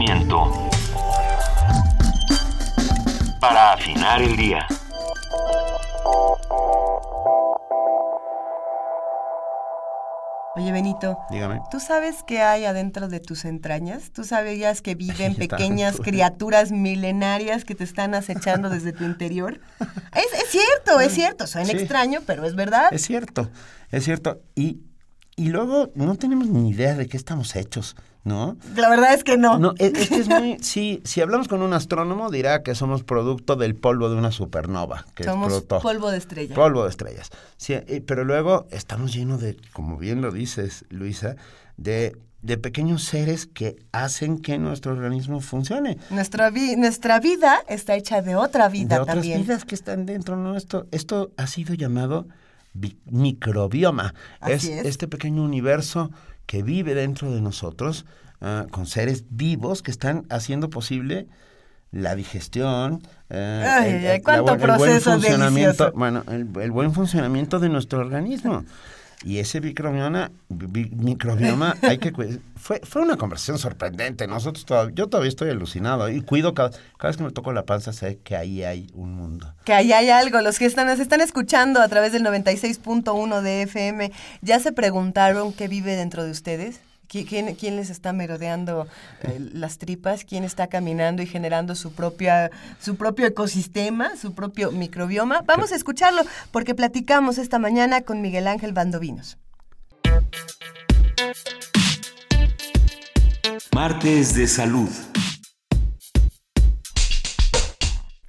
Movimiento. 0.00 0.50
Para 3.40 3.74
afinar 3.74 4.22
el 4.22 4.34
día. 4.36 4.66
Oye, 10.56 10.72
Benito. 10.72 11.16
Dígame. 11.30 11.60
¿Tú 11.70 11.78
sabes 11.80 12.22
qué 12.26 12.40
hay 12.40 12.64
adentro 12.64 13.08
de 13.08 13.20
tus 13.20 13.44
entrañas? 13.44 14.10
¿Tú 14.10 14.24
sabías 14.24 14.82
que 14.82 14.94
viven 14.94 15.34
pequeñas 15.36 15.98
criaturas 16.00 16.72
milenarias 16.72 17.64
que 17.64 17.74
te 17.74 17.84
están 17.84 18.14
acechando 18.14 18.68
desde 18.70 18.92
tu 18.92 19.04
interior? 19.04 19.60
Es, 20.14 20.26
es 20.42 20.48
cierto, 20.50 21.00
es 21.00 21.12
cierto. 21.14 21.46
Suena 21.46 21.70
Sí. 21.70 21.76
extraño, 21.76 22.20
pero 22.26 22.44
es 22.44 22.54
verdad. 22.56 22.88
Es 22.92 23.02
cierto, 23.02 23.50
es 23.90 24.04
cierto. 24.04 24.40
Y, 24.56 24.80
y 25.36 25.48
luego 25.50 25.90
no 25.94 26.16
tenemos 26.16 26.48
ni 26.48 26.70
idea 26.70 26.94
de 26.96 27.06
qué 27.06 27.16
estamos 27.16 27.54
hechos, 27.54 27.94
¿no? 28.24 28.56
La 28.76 28.88
verdad 28.90 29.14
es 29.14 29.24
que 29.24 29.36
no. 29.38 29.58
No, 29.58 29.74
es, 29.78 29.92
es 29.94 30.08
que 30.08 30.16
es 30.16 30.28
muy... 30.28 30.56
Sí, 30.62 31.00
si 31.04 31.20
hablamos 31.20 31.48
con 31.48 31.62
un 31.62 31.72
astrónomo 31.72 32.30
dirá 32.30 32.62
que 32.62 32.74
somos 32.74 33.02
producto 33.02 33.56
del 33.56 33.74
polvo 33.74 34.08
de 34.10 34.16
una 34.16 34.30
supernova. 34.30 35.06
Que 35.14 35.24
Somos 35.24 35.48
es 35.48 35.52
producto, 35.62 35.80
polvo 35.80 36.10
de 36.10 36.18
estrella. 36.18 36.54
Polvo 36.54 36.84
de 36.84 36.90
estrellas. 36.90 37.30
Sí, 37.56 37.72
eh, 37.74 38.02
pero 38.06 38.24
luego 38.24 38.66
estamos 38.70 39.12
llenos 39.14 39.40
de, 39.40 39.56
como 39.72 39.96
bien 39.96 40.20
lo 40.22 40.30
dices, 40.32 40.84
Luisa, 40.90 41.36
de, 41.76 42.16
de 42.42 42.58
pequeños 42.58 43.02
seres 43.04 43.46
que 43.46 43.76
hacen 43.92 44.38
que 44.38 44.58
nuestro 44.58 44.92
organismo 44.92 45.40
funcione. 45.40 45.98
Nuestra, 46.10 46.50
vi- 46.50 46.76
nuestra 46.76 47.20
vida 47.20 47.60
está 47.68 47.94
hecha 47.96 48.20
de 48.22 48.36
otra 48.36 48.68
vida 48.68 48.96
de 48.96 49.00
otras 49.02 49.16
también. 49.16 49.42
vidas 49.42 49.64
que 49.64 49.74
están 49.74 50.04
dentro 50.06 50.36
nuestro. 50.36 50.86
Esto 50.90 51.30
ha 51.38 51.46
sido 51.46 51.74
llamado 51.74 52.26
bi- 52.74 52.98
microbioma. 53.06 54.14
Es. 54.46 54.64
este 54.64 55.08
pequeño 55.08 55.42
universo 55.42 56.10
que 56.50 56.64
vive 56.64 56.96
dentro 56.96 57.30
de 57.30 57.40
nosotros 57.40 58.06
ah, 58.40 58.66
con 58.72 58.86
seres 58.86 59.22
vivos 59.30 59.82
que 59.82 59.92
están 59.92 60.26
haciendo 60.30 60.68
posible 60.68 61.28
la 61.92 62.16
digestión, 62.16 63.02
eh, 63.28 63.64
Ay, 63.68 63.92
el, 64.06 64.22
la 64.26 64.40
buen 64.40 65.00
funcionamiento, 65.00 65.84
delicioso. 65.84 65.92
bueno, 65.94 66.24
el, 66.26 66.48
el 66.60 66.70
buen 66.72 66.92
funcionamiento 66.92 67.60
de 67.60 67.68
nuestro 67.68 68.00
organismo. 68.00 68.64
Y 69.22 69.38
ese 69.38 69.60
microbioma, 69.60 70.30
bi- 70.48 70.90
microbioma 70.96 71.76
hay 71.82 71.98
que 71.98 72.10
cuidar. 72.10 72.38
Fue, 72.56 72.80
fue 72.84 73.02
una 73.02 73.16
conversación 73.16 73.58
sorprendente. 73.58 74.26
Nosotros 74.26 74.64
todavía, 74.64 74.94
yo 74.94 75.08
todavía 75.08 75.28
estoy 75.28 75.50
alucinado 75.50 76.08
y 76.08 76.22
cuido 76.22 76.54
cada, 76.54 76.70
cada 76.70 77.08
vez 77.10 77.16
que 77.18 77.24
me 77.24 77.30
toco 77.30 77.52
la 77.52 77.66
panza 77.66 77.92
sé 77.92 78.18
que 78.24 78.34
ahí 78.36 78.62
hay 78.64 78.90
un 78.94 79.14
mundo. 79.14 79.52
Que 79.64 79.74
ahí 79.74 79.92
hay 79.92 80.08
algo. 80.08 80.40
Los 80.40 80.58
que 80.58 80.64
están, 80.64 80.86
nos 80.86 81.00
están 81.00 81.20
escuchando 81.20 81.80
a 81.82 81.88
través 81.88 82.12
del 82.12 82.22
96.1 82.24 83.42
de 83.42 83.62
FM, 83.62 84.10
¿ya 84.40 84.58
se 84.58 84.72
preguntaron 84.72 85.52
qué 85.52 85.68
vive 85.68 85.96
dentro 85.96 86.24
de 86.24 86.30
ustedes? 86.30 86.80
¿Qui- 87.10 87.26
¿Quién, 87.26 87.54
quién 87.56 87.74
les 87.74 87.90
está 87.90 88.12
merodeando 88.12 88.86
eh, 89.22 89.40
las 89.52 89.78
tripas? 89.78 90.24
¿Quién 90.24 90.44
está 90.44 90.68
caminando 90.68 91.22
y 91.22 91.26
generando 91.26 91.74
su, 91.74 91.90
propia, 91.92 92.52
su 92.80 92.94
propio 92.94 93.26
ecosistema, 93.26 94.16
su 94.16 94.32
propio 94.32 94.70
microbioma? 94.70 95.42
Vamos 95.44 95.72
a 95.72 95.76
escucharlo 95.76 96.22
porque 96.52 96.76
platicamos 96.76 97.38
esta 97.38 97.58
mañana 97.58 98.02
con 98.02 98.22
Miguel 98.22 98.46
Ángel 98.46 98.72
Bandovinos. 98.72 99.38
Martes 103.74 104.34
de 104.36 104.46
salud. 104.46 104.88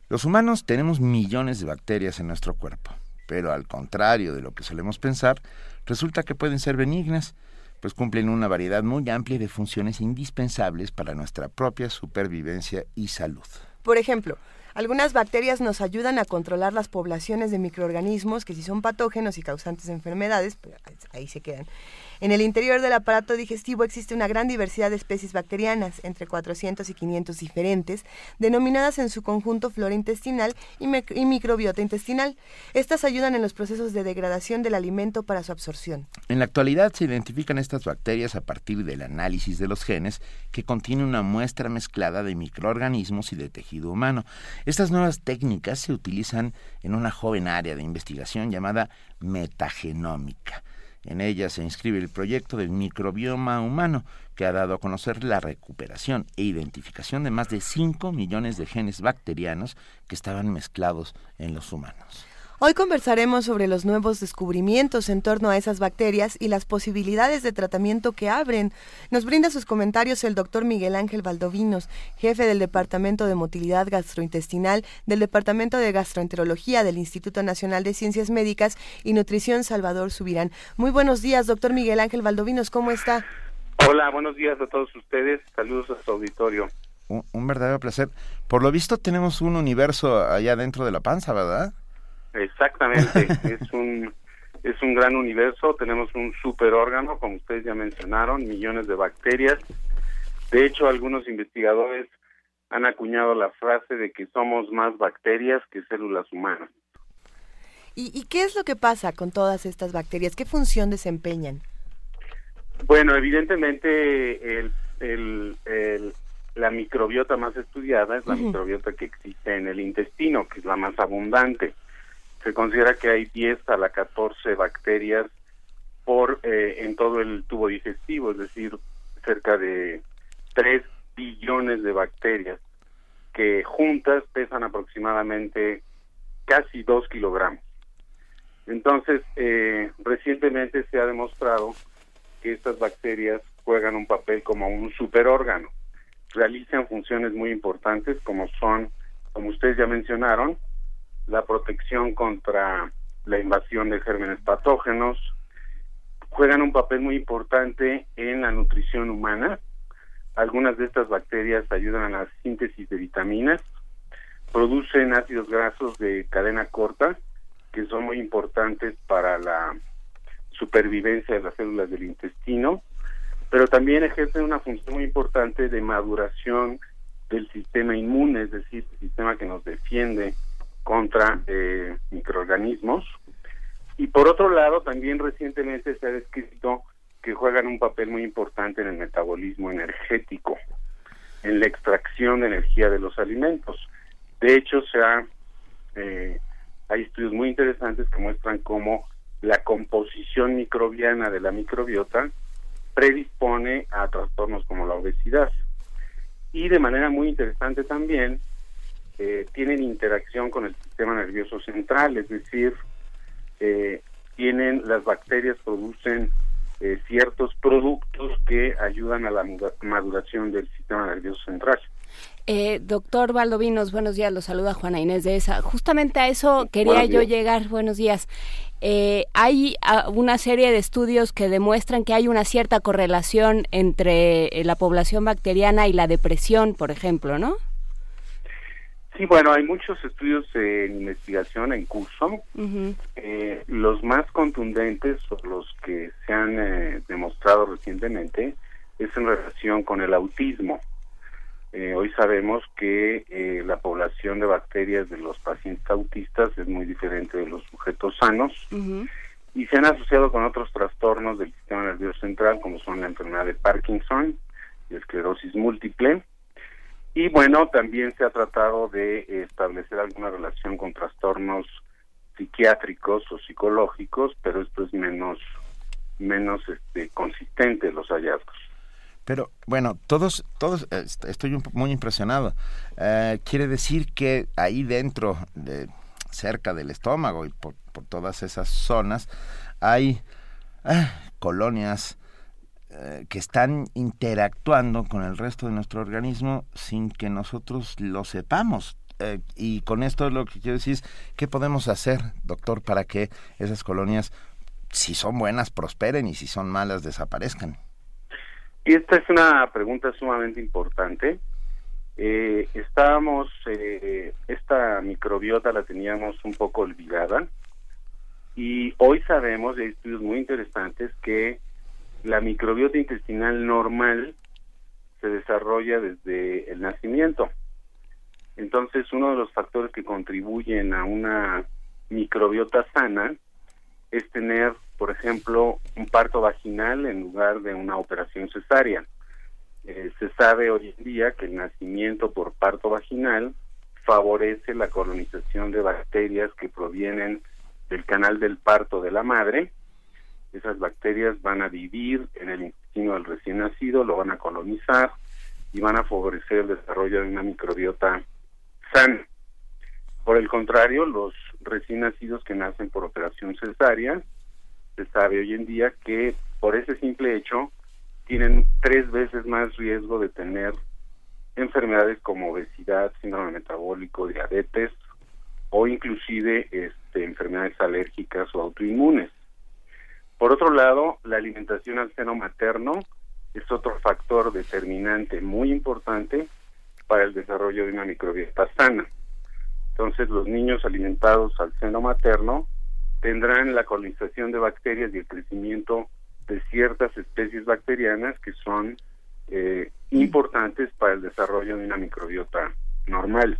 Los 0.09 0.25
humanos 0.25 0.65
tenemos 0.65 0.99
millones 0.99 1.59
de 1.59 1.67
bacterias 1.67 2.19
en 2.19 2.27
nuestro 2.27 2.55
cuerpo, 2.55 2.91
pero 3.27 3.53
al 3.53 3.67
contrario 3.67 4.33
de 4.33 4.41
lo 4.41 4.53
que 4.55 4.63
solemos 4.63 4.97
pensar, 4.97 5.39
resulta 5.85 6.23
que 6.23 6.33
pueden 6.35 6.57
ser 6.59 6.75
benignas, 6.75 7.35
pues 7.81 7.93
cumplen 7.93 8.29
una 8.29 8.47
variedad 8.47 8.83
muy 8.83 9.09
amplia 9.09 9.37
de 9.37 9.49
funciones 9.49 9.99
indispensables 9.99 10.91
para 10.91 11.13
nuestra 11.13 11.49
propia 11.49 11.89
supervivencia 11.89 12.85
y 12.95 13.09
salud. 13.09 13.43
Por 13.83 13.97
ejemplo, 13.97 14.37
algunas 14.73 15.11
bacterias 15.11 15.59
nos 15.59 15.81
ayudan 15.81 16.17
a 16.17 16.25
controlar 16.25 16.71
las 16.71 16.87
poblaciones 16.87 17.51
de 17.51 17.59
microorganismos 17.59 18.45
que 18.45 18.53
si 18.53 18.63
son 18.63 18.81
patógenos 18.81 19.37
y 19.37 19.41
causantes 19.41 19.87
de 19.87 19.93
enfermedades, 19.93 20.55
pues, 20.55 20.75
ahí 21.11 21.27
se 21.27 21.41
quedan. 21.41 21.65
En 22.22 22.31
el 22.31 22.41
interior 22.41 22.81
del 22.81 22.93
aparato 22.93 23.35
digestivo 23.35 23.84
existe 23.84 24.14
una 24.14 24.27
gran 24.27 24.48
diversidad 24.48 24.91
de 24.91 24.95
especies 24.95 25.34
bacterianas, 25.34 25.99
entre 26.03 26.27
400 26.27 26.88
y 26.88 26.93
500 26.93 27.38
diferentes, 27.39 28.06
denominadas 28.38 28.99
en 28.99 29.10
su 29.10 29.23
conjunto 29.23 29.72
flora 29.72 29.95
intestinal 29.95 30.56
y, 30.80 30.85
mic- 30.85 31.15
y 31.15 31.26
microbiota 31.26 31.81
intestinal. 31.81 32.38
Estas 32.76 33.03
ayudan 33.06 33.34
en 33.34 33.41
los 33.41 33.53
procesos 33.53 33.91
de 33.91 34.03
degradación 34.03 34.61
del 34.61 34.76
alimento 34.76 35.23
para 35.23 35.41
su 35.41 35.52
absorción. 35.52 36.07
En 36.27 36.38
la 36.38 36.45
actualidad 36.45 36.93
se 36.93 37.06
identifican 37.06 37.57
estas 37.57 37.85
bacterias 37.85 38.35
a 38.35 38.41
partir 38.41 38.85
del 38.85 39.02
análisis 39.02 39.57
de 39.57 39.68
los 39.68 39.84
genes 39.84 40.22
que 40.52 40.64
contiene 40.64 41.03
una 41.03 41.23
muestra 41.23 41.69
mezclada 41.69 42.22
de 42.22 42.35
microorganismos 42.35 43.34
y 43.34 43.35
de 43.35 43.49
tejido 43.49 43.89
humano. 43.91 44.26
Estas 44.65 44.91
nuevas 44.91 45.22
técnicas 45.22 45.80
se 45.80 45.91
utilizan 45.91 46.53
en 46.84 46.93
una 46.93 47.10
joven 47.10 47.48
área 47.48 47.76
de 47.76 47.81
investigación 47.81 48.52
llamada 48.52 48.91
metagenómica. 49.19 50.64
En 51.03 51.19
ella 51.19 51.49
se 51.49 51.63
inscribe 51.63 51.97
el 51.97 52.09
proyecto 52.09 52.57
del 52.57 52.69
microbioma 52.69 53.59
humano, 53.61 54.05
que 54.35 54.45
ha 54.45 54.51
dado 54.51 54.75
a 54.75 54.79
conocer 54.79 55.23
la 55.23 55.39
recuperación 55.39 56.27
e 56.35 56.43
identificación 56.43 57.23
de 57.23 57.31
más 57.31 57.49
de 57.49 57.61
5 57.61 58.11
millones 58.11 58.57
de 58.57 58.65
genes 58.65 59.01
bacterianos 59.01 59.77
que 60.07 60.15
estaban 60.15 60.51
mezclados 60.51 61.15
en 61.37 61.53
los 61.53 61.73
humanos. 61.73 62.25
Hoy 62.63 62.75
conversaremos 62.75 63.45
sobre 63.45 63.67
los 63.67 63.85
nuevos 63.85 64.19
descubrimientos 64.19 65.09
en 65.09 65.23
torno 65.23 65.49
a 65.49 65.57
esas 65.57 65.79
bacterias 65.79 66.38
y 66.39 66.47
las 66.47 66.65
posibilidades 66.65 67.41
de 67.41 67.51
tratamiento 67.51 68.11
que 68.11 68.29
abren. 68.29 68.71
Nos 69.09 69.25
brinda 69.25 69.49
sus 69.49 69.65
comentarios 69.65 70.23
el 70.23 70.35
doctor 70.35 70.63
Miguel 70.63 70.95
Ángel 70.95 71.23
Valdovinos, 71.23 71.89
jefe 72.17 72.45
del 72.45 72.59
Departamento 72.59 73.25
de 73.25 73.33
Motilidad 73.33 73.88
Gastrointestinal 73.89 74.85
del 75.07 75.17
Departamento 75.17 75.77
de 75.77 75.91
Gastroenterología 75.91 76.83
del 76.83 76.99
Instituto 76.99 77.41
Nacional 77.41 77.83
de 77.83 77.95
Ciencias 77.95 78.29
Médicas 78.29 78.77
y 79.03 79.13
Nutrición 79.13 79.63
Salvador 79.63 80.11
Subirán. 80.11 80.51
Muy 80.77 80.91
buenos 80.91 81.23
días, 81.23 81.47
doctor 81.47 81.73
Miguel 81.73 81.99
Ángel 81.99 82.21
Valdovinos, 82.21 82.69
¿cómo 82.69 82.91
está? 82.91 83.25
Hola, 83.89 84.11
buenos 84.11 84.35
días 84.35 84.61
a 84.61 84.67
todos 84.67 84.95
ustedes. 84.95 85.41
Saludos 85.55 85.89
a 85.89 86.03
su 86.03 86.11
auditorio. 86.11 86.67
Un, 87.07 87.23
un 87.31 87.47
verdadero 87.47 87.79
placer. 87.79 88.09
Por 88.47 88.61
lo 88.61 88.71
visto 88.71 88.99
tenemos 88.99 89.41
un 89.41 89.55
universo 89.55 90.23
allá 90.23 90.55
dentro 90.55 90.85
de 90.85 90.91
la 90.91 90.99
panza, 90.99 91.33
¿verdad? 91.33 91.73
Exactamente, 92.33 93.27
es 93.43 93.73
un 93.73 94.13
es 94.63 94.79
un 94.83 94.93
gran 94.93 95.15
universo, 95.15 95.75
tenemos 95.77 96.13
un 96.13 96.33
superórgano, 96.41 97.17
como 97.17 97.35
ustedes 97.37 97.65
ya 97.65 97.73
mencionaron, 97.73 98.47
millones 98.47 98.85
de 98.87 98.93
bacterias. 98.93 99.57
De 100.51 100.65
hecho, 100.65 100.87
algunos 100.87 101.27
investigadores 101.27 102.07
han 102.69 102.85
acuñado 102.85 103.33
la 103.33 103.49
frase 103.51 103.95
de 103.95 104.11
que 104.11 104.27
somos 104.27 104.71
más 104.71 104.95
bacterias 104.99 105.63
que 105.71 105.81
células 105.85 106.31
humanas. 106.31 106.69
¿Y, 107.95 108.11
y 108.13 108.25
qué 108.25 108.43
es 108.43 108.55
lo 108.55 108.63
que 108.63 108.75
pasa 108.75 109.13
con 109.13 109.31
todas 109.31 109.65
estas 109.65 109.93
bacterias? 109.93 110.35
¿Qué 110.35 110.45
función 110.45 110.91
desempeñan? 110.91 111.61
Bueno, 112.85 113.15
evidentemente 113.15 114.59
el, 114.59 114.71
el, 114.99 115.55
el- 115.65 116.13
la 116.53 116.69
microbiota 116.69 117.37
más 117.37 117.55
estudiada 117.55 118.17
es 118.17 118.27
la 118.27 118.35
microbiota 118.35 118.91
que 118.91 119.05
existe 119.05 119.55
en 119.55 119.67
el 119.69 119.79
intestino, 119.79 120.47
que 120.49 120.59
es 120.59 120.65
la 120.65 120.75
más 120.75 120.93
abundante. 120.99 121.73
Se 122.43 122.53
considera 122.53 122.95
que 122.95 123.09
hay 123.09 123.26
10 123.26 123.69
a 123.69 123.77
la 123.77 123.89
14 123.89 124.55
bacterias 124.55 125.27
por 126.05 126.39
eh, 126.43 126.77
en 126.80 126.95
todo 126.95 127.22
el 127.22 127.43
tubo 127.43 127.68
digestivo, 127.68 128.31
es 128.31 128.38
decir, 128.38 128.77
cerca 129.23 129.57
de 129.57 130.01
3 130.55 130.84
billones 131.15 131.84
de 131.84 131.91
bacterias 131.91 132.59
que 133.34 133.63
juntas 133.63 134.23
pesan 134.34 134.63
aproximadamente 134.63 135.84
casi 136.45 136.84
2 136.84 137.07
kilogramos. 137.07 137.63
Entonces, 138.68 139.22
eh, 139.35 139.91
recientemente 140.03 140.84
se 140.91 140.99
ha 140.99 141.05
demostrado 141.05 141.73
que 142.41 142.53
estas 142.53 142.77
bacterias 142.80 143.41
juegan 143.63 143.95
un 143.95 144.07
papel 144.07 144.43
como 144.43 144.68
un 144.68 144.91
superórgano. 144.93 145.69
Realizan 146.34 146.88
funciones 146.88 147.34
muy 147.34 147.51
importantes 147.51 148.19
como 148.23 148.47
son, 148.59 148.91
como 149.34 149.49
ustedes 149.49 149.77
ya 149.77 149.88
mencionaron, 149.88 150.57
la 151.31 151.45
protección 151.45 152.13
contra 152.13 152.91
la 153.25 153.39
invasión 153.39 153.89
de 153.89 154.01
gérmenes 154.01 154.39
patógenos, 154.41 155.17
juegan 156.29 156.61
un 156.61 156.73
papel 156.73 156.99
muy 156.99 157.15
importante 157.15 158.05
en 158.17 158.41
la 158.41 158.51
nutrición 158.51 159.09
humana. 159.09 159.59
Algunas 160.35 160.77
de 160.77 160.85
estas 160.85 161.07
bacterias 161.07 161.65
ayudan 161.71 162.13
a 162.13 162.23
la 162.23 162.27
síntesis 162.43 162.89
de 162.89 162.97
vitaminas, 162.97 163.61
producen 164.51 165.13
ácidos 165.13 165.49
grasos 165.49 165.97
de 165.97 166.27
cadena 166.29 166.65
corta, 166.65 167.17
que 167.71 167.85
son 167.85 168.03
muy 168.03 168.19
importantes 168.19 168.95
para 169.07 169.37
la 169.37 169.73
supervivencia 170.51 171.35
de 171.35 171.43
las 171.43 171.55
células 171.55 171.89
del 171.89 172.03
intestino, 172.03 172.81
pero 173.49 173.67
también 173.67 174.03
ejercen 174.03 174.43
una 174.43 174.59
función 174.59 174.95
muy 174.95 175.05
importante 175.05 175.69
de 175.69 175.81
maduración 175.81 176.79
del 177.29 177.49
sistema 177.51 177.95
inmune, 177.95 178.43
es 178.43 178.51
decir, 178.51 178.85
el 178.91 178.99
sistema 178.99 179.37
que 179.37 179.45
nos 179.45 179.63
defiende 179.63 180.33
contra 180.83 181.41
eh, 181.47 181.97
microorganismos. 182.11 183.05
Y 183.97 184.07
por 184.07 184.27
otro 184.27 184.49
lado, 184.49 184.81
también 184.81 185.19
recientemente 185.19 185.97
se 185.97 186.07
ha 186.07 186.11
descrito 186.11 186.83
que 187.21 187.33
juegan 187.33 187.67
un 187.67 187.79
papel 187.79 188.09
muy 188.09 188.23
importante 188.23 188.81
en 188.81 188.87
el 188.87 188.97
metabolismo 188.97 189.71
energético. 189.71 190.57
en 191.43 191.59
la 191.59 191.65
extracción 191.65 192.41
de 192.41 192.47
energía 192.47 192.89
de 192.89 192.99
los 192.99 193.17
alimentos. 193.17 193.89
De 194.39 194.53
hecho, 194.53 194.81
se 194.83 194.99
eh, 195.95 196.39
hay 196.87 197.01
estudios 197.01 197.33
muy 197.33 197.49
interesantes 197.49 198.07
que 198.09 198.21
muestran 198.21 198.59
cómo 198.59 199.07
la 199.41 199.63
composición 199.63 200.55
microbiana 200.55 201.29
de 201.29 201.39
la 201.39 201.51
microbiota 201.51 202.29
predispone 202.93 203.87
a 203.89 204.07
trastornos 204.07 204.65
como 204.65 204.85
la 204.85 204.95
obesidad. 204.95 205.51
Y 206.53 206.69
de 206.69 206.79
manera 206.79 207.09
muy 207.09 207.29
interesante 207.29 207.83
también, 207.83 208.39
eh, 209.17 209.45
tienen 209.53 209.83
interacción 209.83 210.49
con 210.49 210.65
el 210.65 210.75
sistema 210.75 211.15
nervioso 211.15 211.59
central, 211.59 212.17
es 212.17 212.29
decir, 212.29 212.73
eh, 213.59 214.01
tienen 214.35 214.83
las 214.88 215.03
bacterias 215.03 215.57
producen 215.63 216.31
eh, 216.79 216.99
ciertos 217.07 217.53
productos 217.61 218.39
que 218.47 218.75
ayudan 218.79 219.25
a 219.25 219.31
la 219.31 219.43
maduración 219.81 220.51
del 220.51 220.67
sistema 220.69 221.07
nervioso 221.07 221.39
central. 221.45 221.79
Eh, 222.47 222.79
doctor 222.81 223.33
Valdovinos, 223.33 223.91
buenos 223.91 224.15
días, 224.15 224.33
lo 224.33 224.41
saluda 224.41 224.73
Juana 224.73 224.99
Inés 224.99 225.23
de 225.23 225.35
esa. 225.35 225.61
Justamente 225.61 226.19
a 226.19 226.27
eso 226.27 226.67
quería 226.71 227.05
yo 227.05 227.21
llegar, 227.21 227.67
buenos 227.67 227.97
días. 227.97 228.27
Eh, 228.81 229.25
hay 229.33 229.75
ah, 229.83 230.09
una 230.09 230.39
serie 230.39 230.71
de 230.71 230.77
estudios 230.77 231.33
que 231.33 231.49
demuestran 231.49 232.03
que 232.03 232.15
hay 232.15 232.27
una 232.27 232.43
cierta 232.43 232.79
correlación 232.79 233.67
entre 233.69 234.47
eh, 234.47 234.63
la 234.63 234.75
población 234.75 235.23
bacteriana 235.23 235.88
y 235.88 235.93
la 235.93 236.07
depresión, 236.07 236.73
por 236.73 236.89
ejemplo, 236.89 237.38
¿no? 237.38 237.57
Sí, 239.22 239.27
bueno, 239.27 239.53
hay 239.53 239.61
muchos 239.61 240.03
estudios 240.03 240.48
en 240.56 241.02
investigación 241.02 241.73
en 241.73 241.85
curso. 241.85 242.41
Eh, 243.15 243.64
los 243.68 244.03
más 244.03 244.26
contundentes 244.31 245.22
o 245.30 245.38
los 245.48 245.68
que 245.85 246.10
se 246.26 246.34
han 246.34 247.03
demostrado 247.07 247.68
recientemente 247.68 248.56
es 248.98 249.15
en 249.15 249.27
relación 249.27 249.84
con 249.84 250.02
el 250.02 250.15
autismo. 250.15 250.80
Eh, 251.72 251.93
hoy 251.93 252.10
sabemos 252.14 252.64
que 252.76 253.23
eh, 253.30 253.61
la 253.64 253.77
población 253.77 254.39
de 254.39 254.48
bacterias 254.48 255.07
de 255.11 255.18
los 255.18 255.38
pacientes 255.38 255.88
autistas 255.91 256.57
es 256.57 256.68
muy 256.68 256.88
diferente 256.88 257.38
de 257.38 257.45
los 257.45 257.64
sujetos 257.65 258.18
sanos 258.19 258.52
y 259.53 259.68
se 259.68 259.77
han 259.77 259.85
asociado 259.85 260.31
con 260.31 260.45
otros 260.45 260.73
trastornos 260.73 261.38
del 261.38 261.53
sistema 261.53 261.84
nervioso 261.84 262.22
central 262.22 262.60
como 262.60 262.80
son 262.80 263.02
la 263.02 263.06
enfermedad 263.06 263.45
de 263.45 263.53
Parkinson 263.53 264.35
y 264.89 264.95
esclerosis 264.95 265.53
múltiple. 265.53 266.23
Y 267.13 267.27
bueno, 267.29 267.67
también 267.67 268.13
se 268.17 268.23
ha 268.23 268.29
tratado 268.29 268.88
de 268.88 269.43
establecer 269.43 269.99
alguna 269.99 270.29
relación 270.29 270.77
con 270.77 270.93
trastornos 270.93 271.65
psiquiátricos 272.38 273.29
o 273.31 273.38
psicológicos, 273.39 274.31
pero 274.41 274.61
esto 274.61 274.83
es 274.83 274.93
menos 274.93 275.38
menos 276.21 276.61
este, 276.69 277.09
consistente 277.09 277.91
los 277.91 278.07
hallazgos. 278.07 278.55
Pero 279.25 279.51
bueno, 279.65 279.97
todos, 280.07 280.45
todos, 280.57 280.88
estoy 280.91 281.57
muy 281.73 281.91
impresionado. 281.91 282.53
Eh, 282.97 283.39
quiere 283.43 283.67
decir 283.67 284.13
que 284.13 284.47
ahí 284.55 284.83
dentro, 284.83 285.38
de, 285.53 285.89
cerca 286.31 286.73
del 286.73 286.89
estómago 286.89 287.45
y 287.45 287.49
por, 287.49 287.75
todas 288.07 288.41
esas 288.41 288.69
zonas, 288.69 289.29
hay 289.79 290.21
ah, 290.85 291.11
colonias 291.39 292.17
eh, 292.93 293.26
que 293.30 293.39
están 293.39 293.85
interactuando 293.93 295.03
con 295.05 295.23
el 295.23 295.38
resto 295.38 295.68
de 295.68 295.72
nuestro 295.72 296.01
organismo 296.01 296.65
sin 296.73 297.09
que 297.09 297.30
nosotros 297.30 297.99
lo 297.99 298.23
sepamos. 298.23 298.97
Eh, 299.19 299.39
y 299.55 299.81
con 299.81 300.03
esto 300.03 300.30
lo 300.30 300.45
que 300.45 300.59
quiero 300.59 300.77
decir 300.77 300.93
es, 300.93 301.03
¿qué 301.35 301.47
podemos 301.47 301.88
hacer, 301.88 302.19
doctor, 302.43 302.81
para 302.81 303.03
que 303.03 303.30
esas 303.59 303.84
colonias, 303.84 304.34
si 304.91 305.13
son 305.13 305.38
buenas, 305.38 305.69
prosperen 305.69 306.27
y 306.27 306.34
si 306.34 306.47
son 306.47 306.69
malas, 306.69 307.03
desaparezcan? 307.03 307.77
Y 308.84 308.95
esta 308.95 309.18
es 309.18 309.30
una 309.30 309.72
pregunta 309.72 310.11
sumamente 310.18 310.59
importante. 310.59 311.39
Eh, 312.18 312.68
estábamos, 312.73 313.49
eh, 313.68 314.34
esta 314.47 315.01
microbiota 315.01 315.72
la 315.72 315.84
teníamos 315.84 316.35
un 316.43 316.53
poco 316.53 316.81
olvidada 316.81 317.47
y 318.55 318.93
hoy 318.97 319.22
sabemos, 319.22 319.76
de 319.76 319.88
estudios 319.88 320.22
muy 320.22 320.39
interesantes, 320.39 321.11
que 321.22 321.59
la 322.23 322.41
microbiota 322.41 322.98
intestinal 322.98 323.65
normal 323.65 324.35
se 325.19 325.27
desarrolla 325.27 325.99
desde 325.99 326.72
el 326.72 326.81
nacimiento. 326.81 327.49
Entonces, 328.57 329.11
uno 329.14 329.31
de 329.31 329.38
los 329.38 329.52
factores 329.53 329.91
que 329.91 330.03
contribuyen 330.03 330.93
a 330.93 331.03
una 331.03 331.65
microbiota 332.10 332.85
sana 332.93 333.34
es 334.11 334.30
tener 334.31 334.73
por 335.02 335.10
ejemplo, 335.10 335.80
un 335.98 336.06
parto 336.06 336.41
vaginal 336.41 337.07
en 337.07 337.22
lugar 337.22 337.61
de 337.61 337.73
una 337.73 337.98
operación 337.98 338.48
cesárea. 338.49 339.03
Eh, 339.84 340.11
se 340.19 340.30
sabe 340.34 340.69
hoy 340.69 340.93
en 340.95 341.03
día 341.03 341.31
que 341.31 341.45
el 341.45 341.56
nacimiento 341.56 342.30
por 342.34 342.53
parto 342.53 342.91
vaginal 342.91 343.56
favorece 344.06 344.76
la 344.76 344.89
colonización 344.89 345.72
de 345.72 345.81
bacterias 345.81 346.52
que 346.53 346.69
provienen 346.69 347.41
del 347.89 348.06
canal 348.06 348.39
del 348.39 348.57
parto 348.57 349.02
de 349.02 349.10
la 349.10 349.23
madre. 349.23 349.72
Esas 350.53 350.79
bacterias 350.79 351.41
van 351.41 351.61
a 351.61 351.69
vivir 351.69 352.27
en 352.35 352.49
el 352.49 352.63
intestino 352.63 353.13
del 353.13 353.25
recién 353.25 353.59
nacido, 353.59 354.03
lo 354.03 354.17
van 354.17 354.31
a 354.31 354.37
colonizar 354.37 355.11
y 355.73 355.79
van 355.79 355.97
a 355.97 356.03
favorecer 356.03 356.59
el 356.59 356.67
desarrollo 356.67 357.21
de 357.21 357.29
una 357.29 357.43
microbiota 357.43 358.21
sana. 358.93 359.25
Por 360.23 360.37
el 360.37 360.47
contrario, 360.47 361.05
los 361.05 361.33
recién 361.61 362.01
nacidos 362.01 362.43
que 362.43 362.53
nacen 362.53 362.89
por 362.89 363.05
operación 363.05 363.55
cesárea 363.55 364.21
se 364.95 365.05
sabe 365.05 365.39
hoy 365.39 365.53
en 365.53 365.65
día 365.65 365.93
que 366.03 366.35
por 366.59 366.75
ese 366.75 366.95
simple 366.97 367.35
hecho 367.35 367.71
tienen 368.27 368.65
tres 368.81 369.09
veces 369.09 369.45
más 369.45 369.75
riesgo 369.77 370.19
de 370.19 370.29
tener 370.29 370.73
enfermedades 371.55 372.19
como 372.19 372.51
obesidad, 372.51 373.11
síndrome 373.21 373.51
metabólico, 373.51 374.27
diabetes 374.27 374.91
o 375.69 375.87
inclusive 375.87 376.67
este, 376.71 377.23
enfermedades 377.23 377.79
alérgicas 377.79 378.53
o 378.53 378.61
autoinmunes. 378.61 379.29
Por 380.41 380.53
otro 380.53 380.72
lado, 380.72 381.19
la 381.23 381.38
alimentación 381.38 381.99
al 381.99 382.11
seno 382.15 382.34
materno 382.34 382.99
es 383.53 383.72
otro 383.72 383.99
factor 383.99 384.51
determinante 384.51 385.39
muy 385.39 385.72
importante 385.72 386.47
para 387.05 387.26
el 387.26 387.35
desarrollo 387.35 387.85
de 387.85 387.91
una 387.91 388.05
microbiota 388.05 388.68
sana. 388.76 389.05
Entonces, 389.91 390.30
los 390.30 390.47
niños 390.47 390.84
alimentados 390.84 391.53
al 391.59 391.72
seno 391.80 392.01
materno 392.01 392.68
tendrán 393.19 393.76
la 393.76 393.84
colonización 393.84 394.51
de 394.51 394.57
bacterias 394.57 395.13
y 395.13 395.19
el 395.19 395.27
crecimiento 395.27 396.09
de 396.47 396.59
ciertas 396.72 397.15
especies 397.15 397.63
bacterianas 397.65 398.39
que 398.39 398.53
son 398.53 398.97
eh, 399.49 399.91
importantes 400.09 400.89
para 400.97 401.13
el 401.13 401.22
desarrollo 401.22 401.77
de 401.77 401.85
una 401.85 401.97
microbiota 401.97 402.73
normal. 403.05 403.59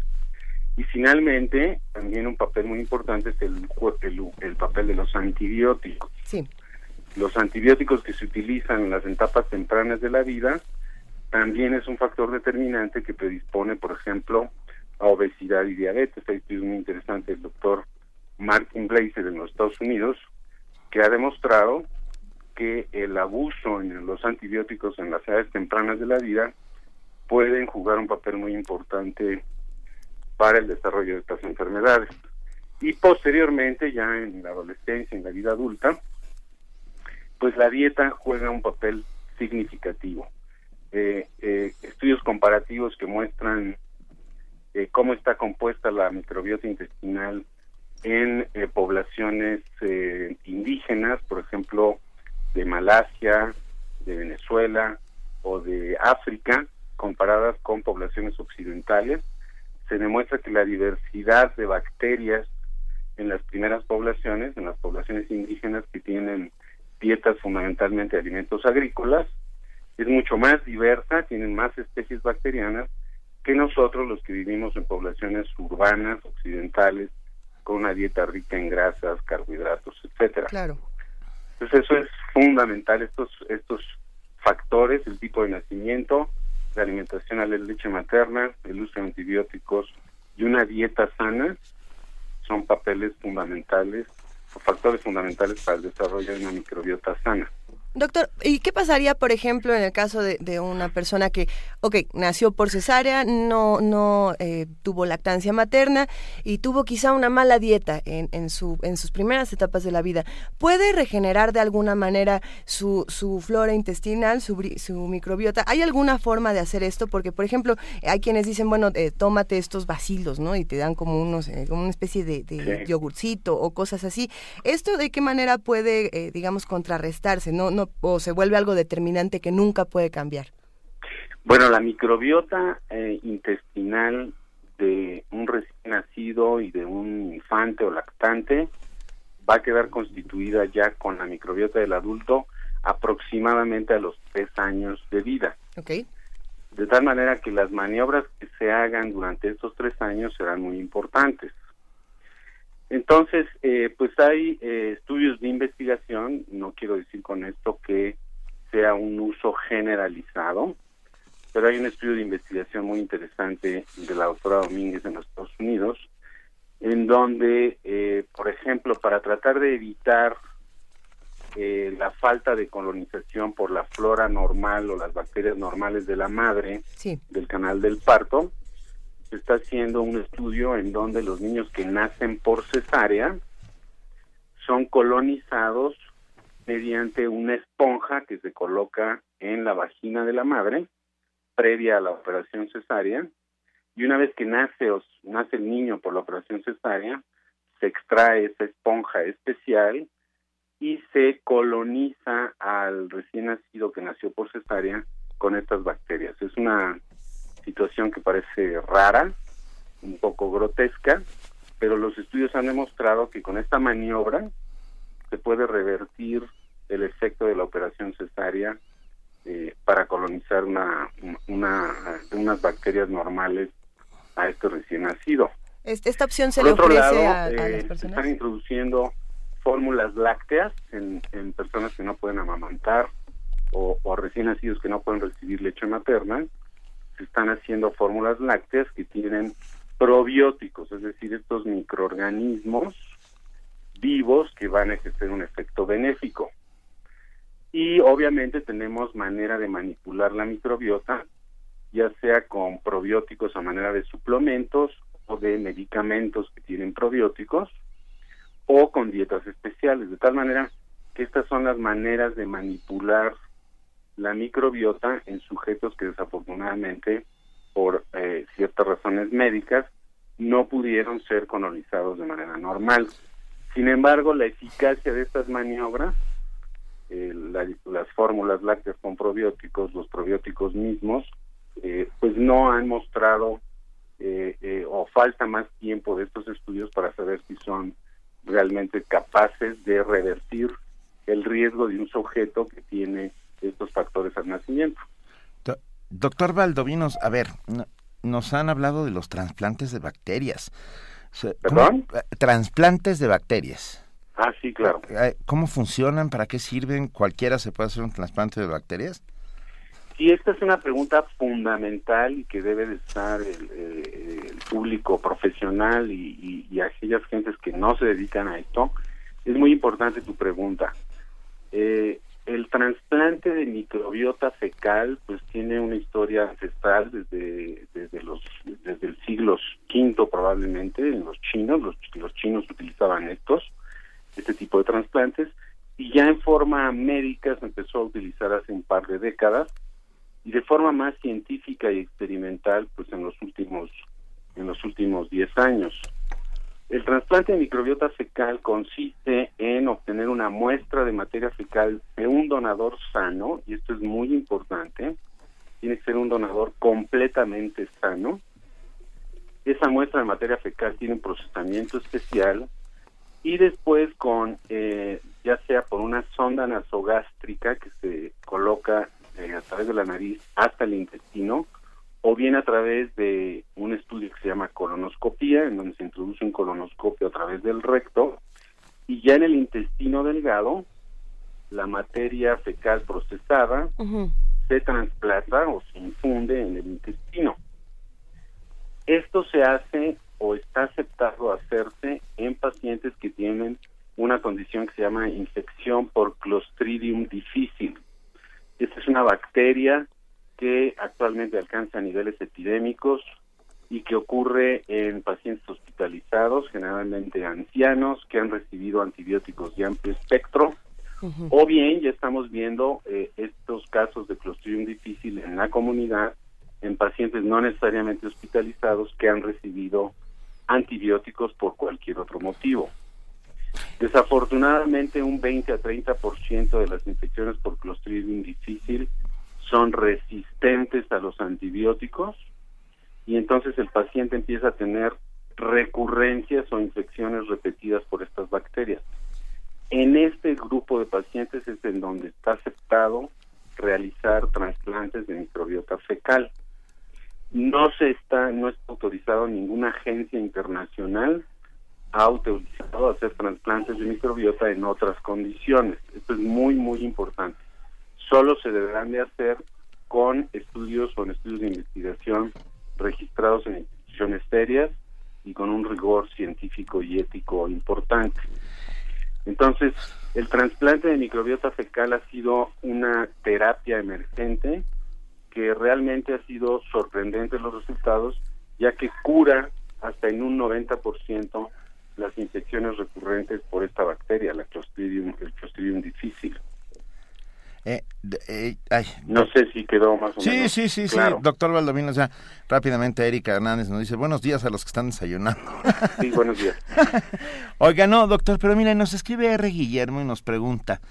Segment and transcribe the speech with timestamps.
[0.78, 3.68] Y finalmente, también un papel muy importante es el,
[4.42, 6.10] el, papel de los antibióticos.
[6.24, 6.48] Sí.
[7.16, 10.62] Los antibióticos que se utilizan en las etapas tempranas de la vida
[11.30, 14.50] también es un factor determinante que predispone, por ejemplo,
[15.00, 16.24] a obesidad y diabetes.
[16.28, 17.86] Hay estudios muy interesante el doctor
[18.38, 20.18] Martin Blazer en los Estados Unidos,
[20.90, 21.84] que ha demostrado
[22.56, 26.54] que el abuso en los antibióticos en las edades tempranas de la vida
[27.28, 29.44] pueden jugar un papel muy importante
[30.38, 32.10] para el desarrollo de estas enfermedades.
[32.82, 36.00] Y posteriormente, ya en la adolescencia, en la vida adulta,
[37.42, 39.04] pues la dieta juega un papel
[39.40, 40.30] significativo.
[40.92, 43.78] Eh, eh, estudios comparativos que muestran
[44.76, 47.44] eh, cómo está compuesta la microbiota intestinal
[48.04, 49.62] en poblaciones
[50.46, 52.00] indígenas, por ejemplo,
[52.54, 53.54] de Malasia,
[54.02, 55.00] de Venezuela
[55.42, 59.22] o de África, comparadas con poblaciones occidentales,
[59.90, 62.48] se demuestra que la diversidad de bacterias
[63.18, 66.52] en las primeras poblaciones, en las poblaciones indígenas que tienen
[67.02, 69.28] dietas fundamentalmente de alimentos agrícolas,
[69.98, 72.90] es mucho más diversa, tienen más especies bacterianas
[73.44, 77.10] que nosotros los que vivimos en poblaciones urbanas, occidentales,
[77.64, 80.48] con una dieta rica en grasas, carbohidratos, etcétera.
[80.48, 80.78] Claro.
[81.54, 83.82] Entonces eso es fundamental, estos, estos
[84.38, 86.30] factores, el tipo de nacimiento,
[86.76, 89.94] la alimentación a la leche materna, el uso de antibióticos
[90.38, 91.56] y una dieta sana
[92.48, 94.08] son papeles fundamentales
[94.60, 97.52] factores fundamentales para el desarrollo de una microbiota sana.
[97.94, 101.50] Doctor, ¿y qué pasaría, por ejemplo, en el caso de, de una persona que,
[101.82, 106.08] ok, nació por cesárea, no, no eh, tuvo lactancia materna
[106.46, 110.02] y tuvo quizá una mala dieta en, en, su, en sus primeras etapas de la
[110.02, 110.24] vida?
[110.58, 115.66] ¿Puede regenerar de alguna manera su, su flora intestinal, su, su microbiota?
[115.68, 117.08] ¿Hay alguna forma de hacer esto?
[117.08, 117.76] Porque, por ejemplo,
[118.08, 120.56] hay quienes dicen, bueno, eh, tómate estos bacilos, ¿no?
[120.56, 122.86] Y te dan como unos, eh, como una especie de, de Sí.
[122.88, 124.30] yogurcito o cosas así.
[124.64, 127.52] ¿Esto de qué manera puede, eh, digamos, contrarrestarse?
[127.52, 130.48] ¿No, no, ¿O se vuelve algo determinante que nunca puede cambiar?
[131.44, 134.34] Bueno, la microbiota eh, intestinal
[134.78, 138.68] de un recién nacido y de un infante o lactante
[139.50, 142.46] va a quedar constituida ya con la microbiota del adulto
[142.84, 145.56] aproximadamente a los tres años de vida.
[145.78, 145.92] ¿Ok?
[146.72, 150.80] De tal manera que las maniobras que se hagan durante estos tres años serán muy
[150.80, 151.52] importantes.
[152.92, 158.18] Entonces, eh, pues hay eh, estudios de investigación, no quiero decir con esto que
[158.70, 160.76] sea un uso generalizado,
[161.54, 165.54] pero hay un estudio de investigación muy interesante de la doctora Domínguez en los Estados
[165.58, 165.98] Unidos,
[166.82, 170.36] en donde, eh, por ejemplo, para tratar de evitar
[171.56, 176.28] eh, la falta de colonización por la flora normal o las bacterias normales de la
[176.28, 177.20] madre Sí.
[177.30, 178.52] del canal del parto,
[179.32, 183.38] se está haciendo un estudio en donde los niños que nacen por cesárea
[184.66, 185.96] son colonizados
[186.68, 190.86] mediante una esponja que se coloca en la vagina de la madre
[191.56, 193.26] previa a la operación cesárea
[193.96, 197.24] y una vez que nace o nace el niño por la operación cesárea
[197.80, 200.10] se extrae esa esponja especial
[200.80, 205.06] y se coloniza al recién nacido que nació por cesárea
[205.38, 206.40] con estas bacterias.
[206.42, 207.00] Es una
[207.64, 209.32] situación que parece rara,
[210.02, 211.22] un poco grotesca,
[211.80, 214.50] pero los estudios han demostrado que con esta maniobra
[215.30, 216.44] se puede revertir
[216.90, 218.78] el efecto de la operación cesárea
[219.46, 221.10] eh, para colonizar una,
[221.48, 221.94] una,
[222.32, 223.70] unas bacterias normales
[224.36, 225.50] a este recién nacido.
[225.84, 228.18] Este- Esta opción se Por le otro ofrece lado, a, a eh, las se personas.
[228.18, 229.14] están introduciendo
[229.64, 233.08] fórmulas lácteas en, en personas que no pueden amamantar
[233.72, 236.46] o, o recién nacidos que no pueden recibir leche materna.
[237.22, 239.54] Están haciendo fórmulas lácteas que tienen
[239.98, 242.96] probióticos, es decir, estos microorganismos
[244.00, 246.50] vivos que van a ejercer un efecto benéfico.
[247.72, 251.26] Y obviamente tenemos manera de manipular la microbiota,
[251.92, 254.92] ya sea con probióticos a manera de suplementos
[255.28, 257.70] o de medicamentos que tienen probióticos
[258.66, 260.72] o con dietas especiales, de tal manera
[261.14, 263.34] que estas son las maneras de manipular
[264.18, 267.26] la microbiota en sujetos que desafortunadamente
[267.74, 269.86] por eh, ciertas razones médicas
[270.38, 273.08] no pudieron ser colonizados de manera normal.
[273.74, 276.14] Sin embargo, la eficacia de estas maniobras,
[277.10, 281.26] eh, la- las fórmulas lácteas con probióticos, los probióticos mismos,
[281.82, 283.62] eh, pues no han mostrado
[284.24, 287.96] eh, eh, o falta más tiempo de estos estudios para saber si son
[288.44, 290.70] realmente capaces de revertir
[291.26, 293.32] el riesgo de un sujeto que tiene
[293.70, 295.00] estos factores al nacimiento.
[295.64, 295.78] Do-
[296.10, 297.88] Doctor Valdovinos, a ver, no-
[298.24, 300.72] nos han hablado de los trasplantes de bacterias.
[301.32, 302.06] Se- ¿cómo- ¿Perdón?
[302.14, 304.04] eh, Trasplantes de bacterias.
[304.36, 305.02] Ah, sí, claro.
[305.10, 306.30] Eh, ¿Cómo funcionan?
[306.30, 307.08] ¿Para qué sirven?
[307.08, 309.24] ¿Cualquiera se puede hacer un trasplante de bacterias?
[310.18, 315.20] Sí, esta es una pregunta fundamental y que debe de estar el, eh, el público
[315.20, 318.92] profesional y, y- y aquellas gentes que no se dedican a esto.
[319.46, 320.94] Es muy importante tu pregunta.
[321.72, 328.42] Eh, el trasplante de microbiota fecal pues tiene una historia ancestral desde desde los
[328.84, 329.58] desde el siglo
[329.94, 333.72] V probablemente en los chinos los, los chinos utilizaban estos
[334.36, 335.50] este tipo de trasplantes
[335.98, 339.72] y ya en forma médica se empezó a utilizar hace un par de décadas
[340.44, 343.92] y de forma más científica y experimental pues en los últimos
[344.56, 346.02] en los últimos 10 años.
[346.92, 352.50] El trasplante de microbiota fecal consiste en obtener una muestra de materia fecal de un
[352.50, 355.16] donador sano, y esto es muy importante,
[355.80, 358.42] tiene que ser un donador completamente sano.
[359.64, 362.68] Esa muestra de materia fecal tiene un procesamiento especial
[363.42, 369.08] y después con, eh, ya sea por una sonda nasogástrica que se coloca
[369.38, 371.68] eh, a través de la nariz hasta el intestino,
[372.22, 376.46] o bien a través de un estudio que se llama colonoscopía, en donde se introduce
[376.46, 378.40] un colonoscopio a través del recto,
[379.08, 380.86] y ya en el intestino delgado,
[381.72, 383.90] la materia fecal procesada
[384.68, 387.56] se trasplanta o se infunde en el intestino.
[389.08, 393.78] Esto se hace o está aceptado hacerse en pacientes que tienen
[394.16, 397.96] una condición que se llama infección por Clostridium difficile.
[398.80, 400.08] Esta es una bacteria
[400.62, 403.20] que actualmente alcanza niveles epidémicos
[403.90, 410.76] y que ocurre en pacientes hospitalizados, generalmente ancianos, que han recibido antibióticos de amplio espectro,
[411.50, 416.36] o bien ya estamos viendo eh, estos casos de Clostridium difficile en la comunidad,
[416.82, 420.14] en pacientes no necesariamente hospitalizados que han recibido
[420.68, 422.92] antibióticos por cualquier otro motivo.
[424.00, 429.08] Desafortunadamente, un 20 a 30% de las infecciones por Clostridium difficile
[429.70, 432.36] son resistentes a los antibióticos
[433.26, 435.14] y entonces el paciente empieza a tener
[435.56, 439.02] recurrencias o infecciones repetidas por estas bacterias.
[439.90, 443.30] En este grupo de pacientes es en donde está aceptado
[443.78, 446.52] realizar trasplantes de microbiota fecal.
[447.52, 451.44] No se está, no está autorizado ninguna agencia internacional
[452.14, 455.98] ha autorizado hacer trasplantes de microbiota en otras condiciones.
[456.16, 457.58] Esto es muy, muy importante.
[458.32, 459.58] Solo se deberán de hacer
[460.08, 462.54] con estudios o en estudios de investigación
[462.96, 464.90] registrados en instituciones serias
[465.44, 468.40] y con un rigor científico y ético importante.
[469.46, 469.94] Entonces,
[470.34, 474.84] el trasplante de microbiota fecal ha sido una terapia emergente
[475.50, 478.42] que realmente ha sido sorprendente los resultados,
[478.80, 481.70] ya que cura hasta en un 90%
[482.16, 486.62] las infecciones recurrentes por esta bacteria, la Clostridium, el Clostridium difficile.
[487.84, 488.04] Eh,
[488.52, 488.76] eh,
[489.26, 490.72] no sé si quedó más o sí, menos.
[490.72, 492.12] Sí, sí, sí, doctor Valdomino.
[492.12, 492.30] O sea,
[492.70, 495.62] rápidamente Erika Hernández nos dice buenos días a los que están desayunando.
[496.20, 496.78] Sí, buenos días.
[497.80, 499.68] Oiga, no, doctor, pero mira, nos escribe R.
[499.68, 501.02] Guillermo y nos pregunta.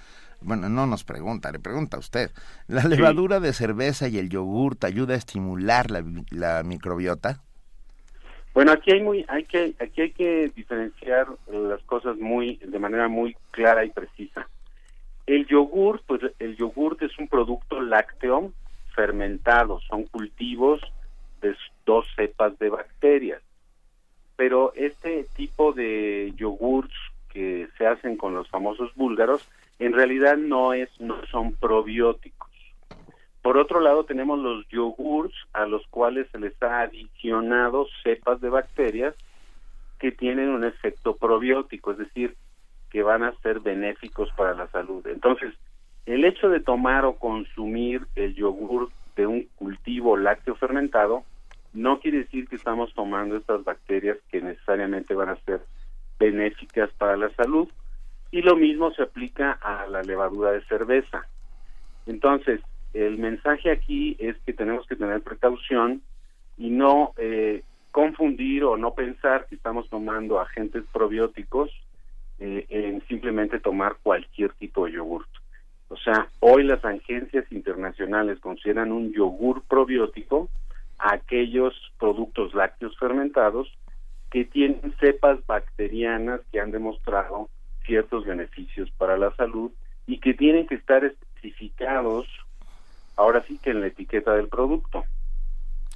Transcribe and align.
Bueno, 0.41 0.69
no 0.69 0.87
nos 0.87 1.03
pregunta, 1.03 1.51
le 1.51 1.59
pregunta 1.59 1.97
a 1.97 1.99
usted. 1.99 2.31
¿La 2.67 2.83
levadura 2.83 3.39
de 3.39 3.53
cerveza 3.53 4.07
y 4.07 4.17
el 4.17 4.29
yogur 4.29 4.75
te 4.75 4.87
ayuda 4.87 5.13
a 5.13 5.17
estimular 5.17 5.91
la, 5.91 6.03
la 6.31 6.63
microbiota? 6.63 7.41
Bueno, 8.53 8.71
aquí 8.71 8.91
hay 8.91 9.01
muy, 9.01 9.25
hay 9.27 9.45
que, 9.45 9.75
aquí 9.79 10.01
hay 10.01 10.11
que 10.11 10.51
diferenciar 10.55 11.27
las 11.47 11.81
cosas 11.83 12.17
muy, 12.17 12.57
de 12.57 12.79
manera 12.79 13.07
muy 13.07 13.35
clara 13.51 13.85
y 13.85 13.91
precisa. 13.91 14.47
El 15.31 15.47
yogur, 15.47 16.01
pues 16.05 16.19
el 16.39 16.57
yogurt 16.57 17.01
es 17.03 17.17
un 17.17 17.29
producto 17.29 17.79
lácteo 17.79 18.51
fermentado, 18.93 19.79
son 19.79 20.03
cultivos 20.03 20.81
de 21.39 21.55
dos 21.85 22.05
cepas 22.17 22.59
de 22.59 22.67
bacterias. 22.67 23.41
Pero 24.35 24.73
este 24.75 25.25
tipo 25.33 25.71
de 25.71 26.33
yogurts 26.35 26.93
que 27.29 27.69
se 27.77 27.87
hacen 27.87 28.17
con 28.17 28.33
los 28.33 28.49
famosos 28.49 28.93
búlgaros, 28.95 29.47
en 29.79 29.93
realidad 29.93 30.35
no 30.35 30.73
es, 30.73 30.89
no 30.99 31.25
son 31.27 31.53
probióticos. 31.53 32.51
Por 33.41 33.55
otro 33.55 33.79
lado, 33.79 34.03
tenemos 34.03 34.37
los 34.37 34.67
yogurts 34.67 35.37
a 35.53 35.65
los 35.65 35.87
cuales 35.87 36.27
se 36.33 36.39
les 36.39 36.61
ha 36.61 36.81
adicionado 36.81 37.87
cepas 38.03 38.41
de 38.41 38.49
bacterias 38.49 39.15
que 39.97 40.11
tienen 40.11 40.49
un 40.49 40.65
efecto 40.65 41.15
probiótico, 41.15 41.93
es 41.93 41.99
decir, 41.99 42.35
que 42.91 43.01
van 43.01 43.23
a 43.23 43.33
ser 43.41 43.61
benéficos 43.61 44.29
para 44.35 44.53
la 44.53 44.67
salud. 44.67 45.05
Entonces, 45.07 45.53
el 46.05 46.25
hecho 46.25 46.49
de 46.49 46.59
tomar 46.59 47.05
o 47.05 47.15
consumir 47.15 48.05
el 48.15 48.35
yogur 48.35 48.89
de 49.15 49.25
un 49.25 49.47
cultivo 49.55 50.17
lácteo 50.17 50.55
fermentado 50.55 51.23
no 51.73 51.99
quiere 51.99 52.19
decir 52.19 52.47
que 52.47 52.57
estamos 52.57 52.93
tomando 52.93 53.37
estas 53.37 53.63
bacterias 53.63 54.17
que 54.29 54.41
necesariamente 54.41 55.15
van 55.15 55.29
a 55.29 55.37
ser 55.37 55.61
benéficas 56.19 56.89
para 56.97 57.15
la 57.15 57.29
salud 57.35 57.69
y 58.29 58.41
lo 58.41 58.55
mismo 58.55 58.91
se 58.91 59.03
aplica 59.03 59.53
a 59.53 59.87
la 59.87 60.01
levadura 60.01 60.51
de 60.51 60.63
cerveza. 60.65 61.25
Entonces, 62.05 62.61
el 62.93 63.17
mensaje 63.17 63.71
aquí 63.71 64.17
es 64.19 64.35
que 64.45 64.53
tenemos 64.53 64.85
que 64.87 64.95
tener 64.95 65.21
precaución 65.21 66.01
y 66.57 66.69
no 66.69 67.13
eh, 67.17 67.63
confundir 67.91 68.65
o 68.65 68.75
no 68.75 68.93
pensar 68.93 69.45
que 69.47 69.55
estamos 69.55 69.89
tomando 69.89 70.39
agentes 70.39 70.83
probióticos 70.91 71.71
eh, 72.43 72.65
en 72.69 73.05
simplemente 73.07 73.59
tomar 73.59 73.97
cualquier 74.01 74.51
tipo 74.53 74.85
de 74.85 74.93
yogur. 74.93 75.27
O 75.89 75.97
sea, 75.97 76.27
hoy 76.39 76.63
las 76.63 76.83
agencias 76.83 77.45
internacionales 77.51 78.39
consideran 78.39 78.91
un 78.91 79.13
yogur 79.13 79.61
probiótico 79.67 80.49
aquellos 80.97 81.75
productos 81.99 82.55
lácteos 82.55 82.97
fermentados 82.97 83.71
que 84.31 84.45
tienen 84.45 84.95
cepas 84.99 85.45
bacterianas 85.45 86.41
que 86.51 86.59
han 86.59 86.71
demostrado 86.71 87.49
ciertos 87.85 88.25
beneficios 88.25 88.89
para 88.97 89.17
la 89.17 89.35
salud 89.35 89.69
y 90.07 90.19
que 90.19 90.33
tienen 90.33 90.65
que 90.65 90.75
estar 90.75 91.05
especificados 91.05 92.27
ahora 93.17 93.43
sí 93.47 93.59
que 93.59 93.69
en 93.69 93.81
la 93.81 93.87
etiqueta 93.87 94.33
del 94.33 94.47
producto. 94.47 95.03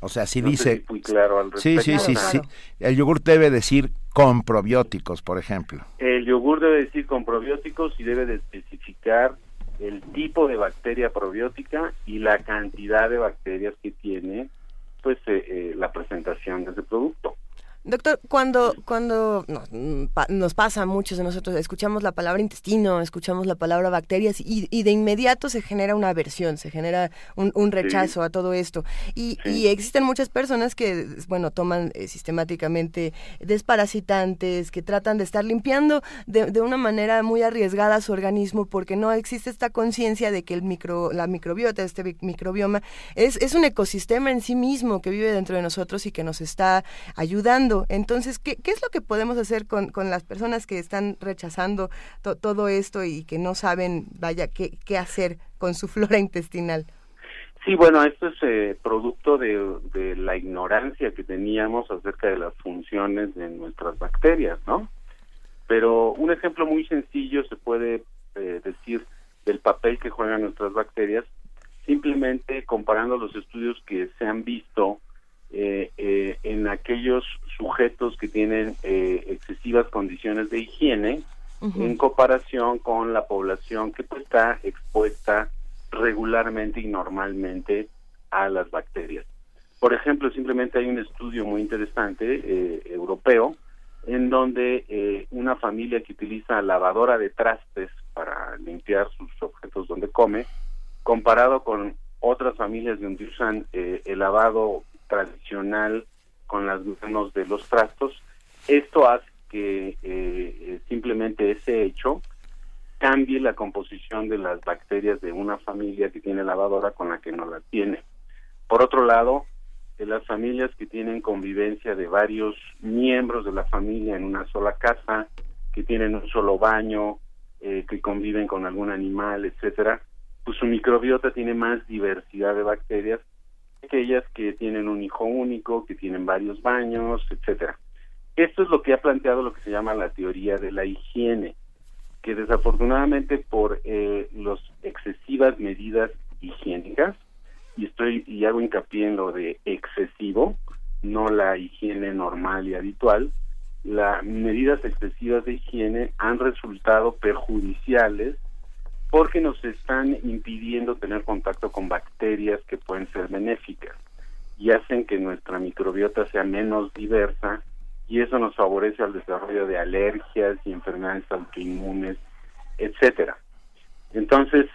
O 0.06 0.10
sea, 0.10 0.26
si 0.28 0.42
dice... 0.42 0.84
muy 0.88 1.02
claro 1.02 1.40
al 1.40 1.52
sí, 1.56 1.80
sí, 1.80 1.98
sí, 1.98 2.16
sí. 2.16 2.40
El 2.80 2.96
yogur 2.96 3.22
debe 3.22 3.50
decir 3.50 3.90
con 4.14 4.44
probióticos, 4.44 5.22
por 5.22 5.40
ejemplo. 5.40 5.84
El 5.98 6.26
yogur 6.26 6.60
debe 6.60 6.84
decir 6.84 7.08
con 7.08 7.26
probióticos 7.26 8.00
y 8.00 8.04
debe 8.04 8.28
de 8.28 8.36
especificar 8.36 9.36
el 9.80 10.02
tipo 10.14 10.48
de 10.48 10.56
bacteria 10.56 11.10
probiótica 11.10 11.92
y 12.06 12.20
la 12.20 12.38
cantidad 12.38 13.10
de 13.10 13.18
bacterias 13.18 13.74
que 13.82 13.92
tiene 13.92 14.50
pues 15.02 15.18
eh, 15.28 15.44
eh, 15.48 15.74
la 15.76 15.92
presentación 15.92 16.66
de 16.66 16.72
ese 16.72 16.84
producto. 16.84 17.36
Doctor, 17.86 18.20
cuando, 18.28 18.74
cuando 18.84 19.46
nos, 20.28 20.54
pasa 20.56 20.82
a 20.82 20.86
muchos 20.88 21.20
de 21.20 21.24
nosotros, 21.24 21.56
escuchamos 21.56 22.02
la 22.02 22.12
palabra 22.12 22.42
intestino, 22.42 23.00
escuchamos 23.00 23.46
la 23.46 23.54
palabra 23.54 23.92
bacterias 23.92 24.38
y, 24.40 24.82
de 24.82 24.90
inmediato 24.90 25.50
se 25.50 25.62
genera 25.62 25.96
una 25.96 26.10
aversión, 26.10 26.58
se 26.58 26.72
genera 26.72 27.12
un, 27.36 27.72
rechazo 27.72 28.24
a 28.24 28.32
todo 28.32 28.54
esto. 28.54 28.84
Y, 29.14 29.38
existen 29.68 30.04
muchas 30.04 30.30
personas 30.30 30.74
que, 30.74 31.08
bueno, 31.28 31.52
toman 31.52 31.92
eh, 31.94 32.08
sistemáticamente 32.08 33.14
desparasitantes, 33.40 34.72
que 34.72 34.82
tratan 34.82 35.20
de 35.20 35.24
estar 35.24 35.46
limpiando 35.46 36.02
de, 36.26 36.62
una 36.62 36.78
manera 36.78 37.22
muy 37.22 37.44
arriesgada 37.44 38.02
su 38.02 38.14
organismo 38.14 38.66
porque 38.66 38.96
no 38.96 39.12
existe 39.12 39.52
esta 39.52 39.70
conciencia 39.70 40.32
de 40.32 40.44
que 40.44 40.56
el 40.56 40.64
micro, 40.64 41.12
la 41.12 41.28
microbiota, 41.28 41.84
este 41.84 42.16
microbioma, 42.22 42.82
es, 43.14 43.38
es 43.38 43.54
un 43.54 43.64
ecosistema 43.64 44.32
en 44.32 44.42
sí 44.42 44.56
mismo 44.56 45.04
que 45.04 45.12
vive 45.12 45.32
dentro 45.32 45.56
de 45.56 45.62
nosotros 45.62 46.08
y 46.08 46.12
que 46.12 46.24
nos 46.24 46.42
está 46.42 46.84
ayudando 47.16 47.75
entonces, 47.90 48.40
¿qué, 48.40 48.58
es 48.64 48.82
lo 48.82 48.90
que 48.90 49.02
podemos 49.02 49.38
hacer 49.38 49.68
con, 49.68 49.92
las 49.96 50.24
personas 50.24 50.68
que 50.68 50.80
están 50.80 51.18
rechazando 51.20 51.90
todo 52.42 52.68
esto 52.68 53.04
y 53.04 53.24
que 53.24 53.40
no 53.40 53.56
saben, 53.56 54.06
vaya, 54.20 54.48
qué, 54.48 54.78
qué 54.86 54.98
hacer 54.98 55.38
con 55.58 55.74
su 55.74 55.88
flora 55.96 56.18
intestinal? 56.18 56.86
Sí, 57.66 57.74
bueno, 57.74 58.04
esto 58.04 58.28
es 58.28 58.36
eh, 58.44 58.78
producto 58.84 59.40
de, 59.40 60.16
la 60.18 60.38
ignorancia 60.38 61.12
que 61.12 61.24
teníamos 61.24 61.90
acerca 61.90 62.28
de 62.30 62.38
las 62.38 62.54
funciones 62.58 63.34
de 63.34 63.50
nuestras 63.50 63.98
bacterias, 63.98 64.60
¿no? 64.68 64.88
Pero 65.68 66.12
un 66.12 66.32
ejemplo 66.32 66.68
muy 66.68 66.86
sencillo 66.86 67.44
se 67.46 67.56
puede 67.56 68.04
eh, 68.36 68.62
decir 68.64 69.04
del 69.46 69.60
papel 69.60 69.98
que 69.98 70.12
juegan 70.12 70.42
nuestras 70.42 70.74
bacterias, 70.74 71.26
simplemente 71.88 72.64
comparando 72.66 73.18
los 73.18 73.36
estudios 73.36 73.82
que 73.88 74.10
se 74.20 74.26
han 74.26 74.44
visto 74.44 75.00
eh, 75.58 75.92
eh, 75.98 76.38
en 76.44 76.68
aquellos 76.68 77.24
sujetos 77.58 78.18
que 78.18 78.28
tienen 78.28 78.76
eh, 78.84 79.24
excesivas 79.28 79.88
condiciones 79.88 80.50
de 80.50 80.60
higiene 80.60 81.24
en 81.62 81.98
comparación 81.98 82.78
con 82.78 83.14
la 83.14 83.26
población 83.26 83.94
que 83.94 84.04
pues, 84.04 84.24
está 84.24 84.60
expuesta 84.62 85.50
regularmente 85.90 86.82
y 86.82 86.88
normalmente 86.88 87.88
a 88.30 88.50
las 88.50 88.70
bacterias. 88.70 89.26
Por 89.80 89.94
ejemplo, 89.94 90.30
simplemente 90.32 90.78
hay 90.78 90.90
un 90.90 91.00
estudio 91.00 91.46
muy 91.46 91.62
interesante 91.62 92.42
eh, 92.44 92.84
europeo 92.86 93.56
en 94.06 94.30
donde 94.30 95.26
una 95.32 95.56
familia 95.56 96.04
que 96.04 96.14
utiliza 96.14 96.62
lavadora 96.62 97.18
de 97.18 97.30
trastes 97.30 97.90
para 98.14 98.58
limpiar 98.58 99.08
sus 99.18 99.32
objetos 99.42 99.88
donde 99.88 100.10
come, 100.10 100.46
comparado 101.02 101.64
con 101.64 101.96
otras 102.26 102.56
familias 102.56 103.00
donde 103.00 103.26
usan 103.26 103.68
eh, 103.72 104.02
el 104.06 104.20
lavado 104.20 104.84
tradicional 105.08 106.06
con 106.48 106.66
las 106.68 106.82
manos 107.02 107.34
de 107.34 107.46
los 107.46 107.68
trastos, 107.68 108.22
esto 108.68 109.08
hace 109.08 109.26
que 109.50 109.98
eh, 110.02 110.80
simplemente 110.90 111.52
ese 111.52 111.84
hecho 111.84 112.22
cambie 112.98 113.40
la 113.40 113.54
composición 113.54 114.30
de 114.30 114.38
las 114.38 114.62
bacterias 114.62 115.22
de 115.22 115.32
una 115.32 115.58
familia 115.58 116.10
que 116.10 116.22
tiene 116.22 116.44
lavadora 116.44 116.92
con 116.92 117.10
la 117.10 117.20
que 117.20 117.32
no 117.32 117.46
la 117.46 117.62
tiene. 117.70 118.02
Por 118.68 118.82
otro 118.82 119.06
lado, 119.06 119.46
de 119.98 120.06
las 120.06 120.26
familias 120.26 120.72
que 120.76 120.86
tienen 120.86 121.22
convivencia 121.22 121.96
de 121.96 122.08
varios 122.08 122.56
miembros 122.80 123.46
de 123.46 123.52
la 123.52 123.64
familia 123.66 124.16
en 124.16 124.24
una 124.24 124.46
sola 124.48 124.74
casa, 124.74 125.28
que 125.74 125.84
tienen 125.84 126.16
un 126.16 126.28
solo 126.28 126.58
baño, 126.58 127.20
eh, 127.62 127.86
que 127.88 128.02
conviven 128.02 128.48
con 128.48 128.66
algún 128.66 128.92
animal, 128.92 129.46
etcétera, 129.46 130.02
pues 130.44 130.58
su 130.58 130.66
microbiota 130.66 131.32
tiene 131.32 131.54
más 131.54 131.86
diversidad 131.88 132.56
de 132.56 132.64
bacterias 132.64 133.20
aquellas 133.86 134.24
que 134.34 134.54
tienen 134.54 134.88
un 134.88 135.02
hijo 135.02 135.24
único, 135.24 135.86
que 135.86 135.96
tienen 135.96 136.26
varios 136.26 136.62
baños, 136.62 137.26
etcétera. 137.30 137.78
Esto 138.36 138.64
es 138.64 138.70
lo 138.70 138.82
que 138.82 138.94
ha 138.94 138.98
planteado 138.98 139.42
lo 139.42 139.54
que 139.54 139.62
se 139.62 139.72
llama 139.72 139.94
la 139.94 140.10
teoría 140.10 140.58
de 140.58 140.72
la 140.72 140.84
higiene, 140.84 141.56
que 142.22 142.36
desafortunadamente 142.36 143.38
por 143.38 143.80
eh, 143.86 144.30
las 144.34 144.60
excesivas 144.84 145.58
medidas 145.60 146.12
higiénicas 146.42 147.16
y 147.78 147.86
estoy 147.86 148.24
y 148.28 148.46
hago 148.46 148.62
hincapié 148.62 149.08
en 149.08 149.16
lo 149.16 149.32
de 149.32 149.60
excesivo, 149.66 150.58
no 151.02 151.30
la 151.30 151.58
higiene 151.58 152.14
normal 152.14 152.68
y 152.68 152.76
habitual, 152.76 153.32
las 153.84 154.24
medidas 154.24 154.84
excesivas 154.84 155.46
de 155.46 155.54
higiene 155.54 156.12
han 156.18 156.40
resultado 156.40 157.16
perjudiciales 157.16 158.36
porque 159.16 159.40
nos 159.40 159.64
están 159.64 160.18
impidiendo 160.24 160.96
tener 160.96 161.24
contacto 161.24 161.72
con 161.72 161.88
bacterias 161.88 162.60
que 162.68 162.76
pueden 162.76 163.10
ser 163.14 163.30
benéficas 163.30 163.96
y 164.58 164.72
hacen 164.72 165.06
que 165.06 165.18
nuestra 165.18 165.58
microbiota 165.58 166.26
sea 166.26 166.44
menos 166.44 166.94
diversa 166.94 167.62
y 168.10 168.20
eso 168.20 168.38
nos 168.40 168.54
favorece 168.58 169.02
al 169.04 169.14
desarrollo 169.14 169.68
de 169.68 169.78
alergias 169.78 170.58
y 170.66 170.74
enfermedades 170.74 171.24
autoinmunes, 171.30 172.18
etcétera. 172.78 173.38
Entonces, 174.14 174.66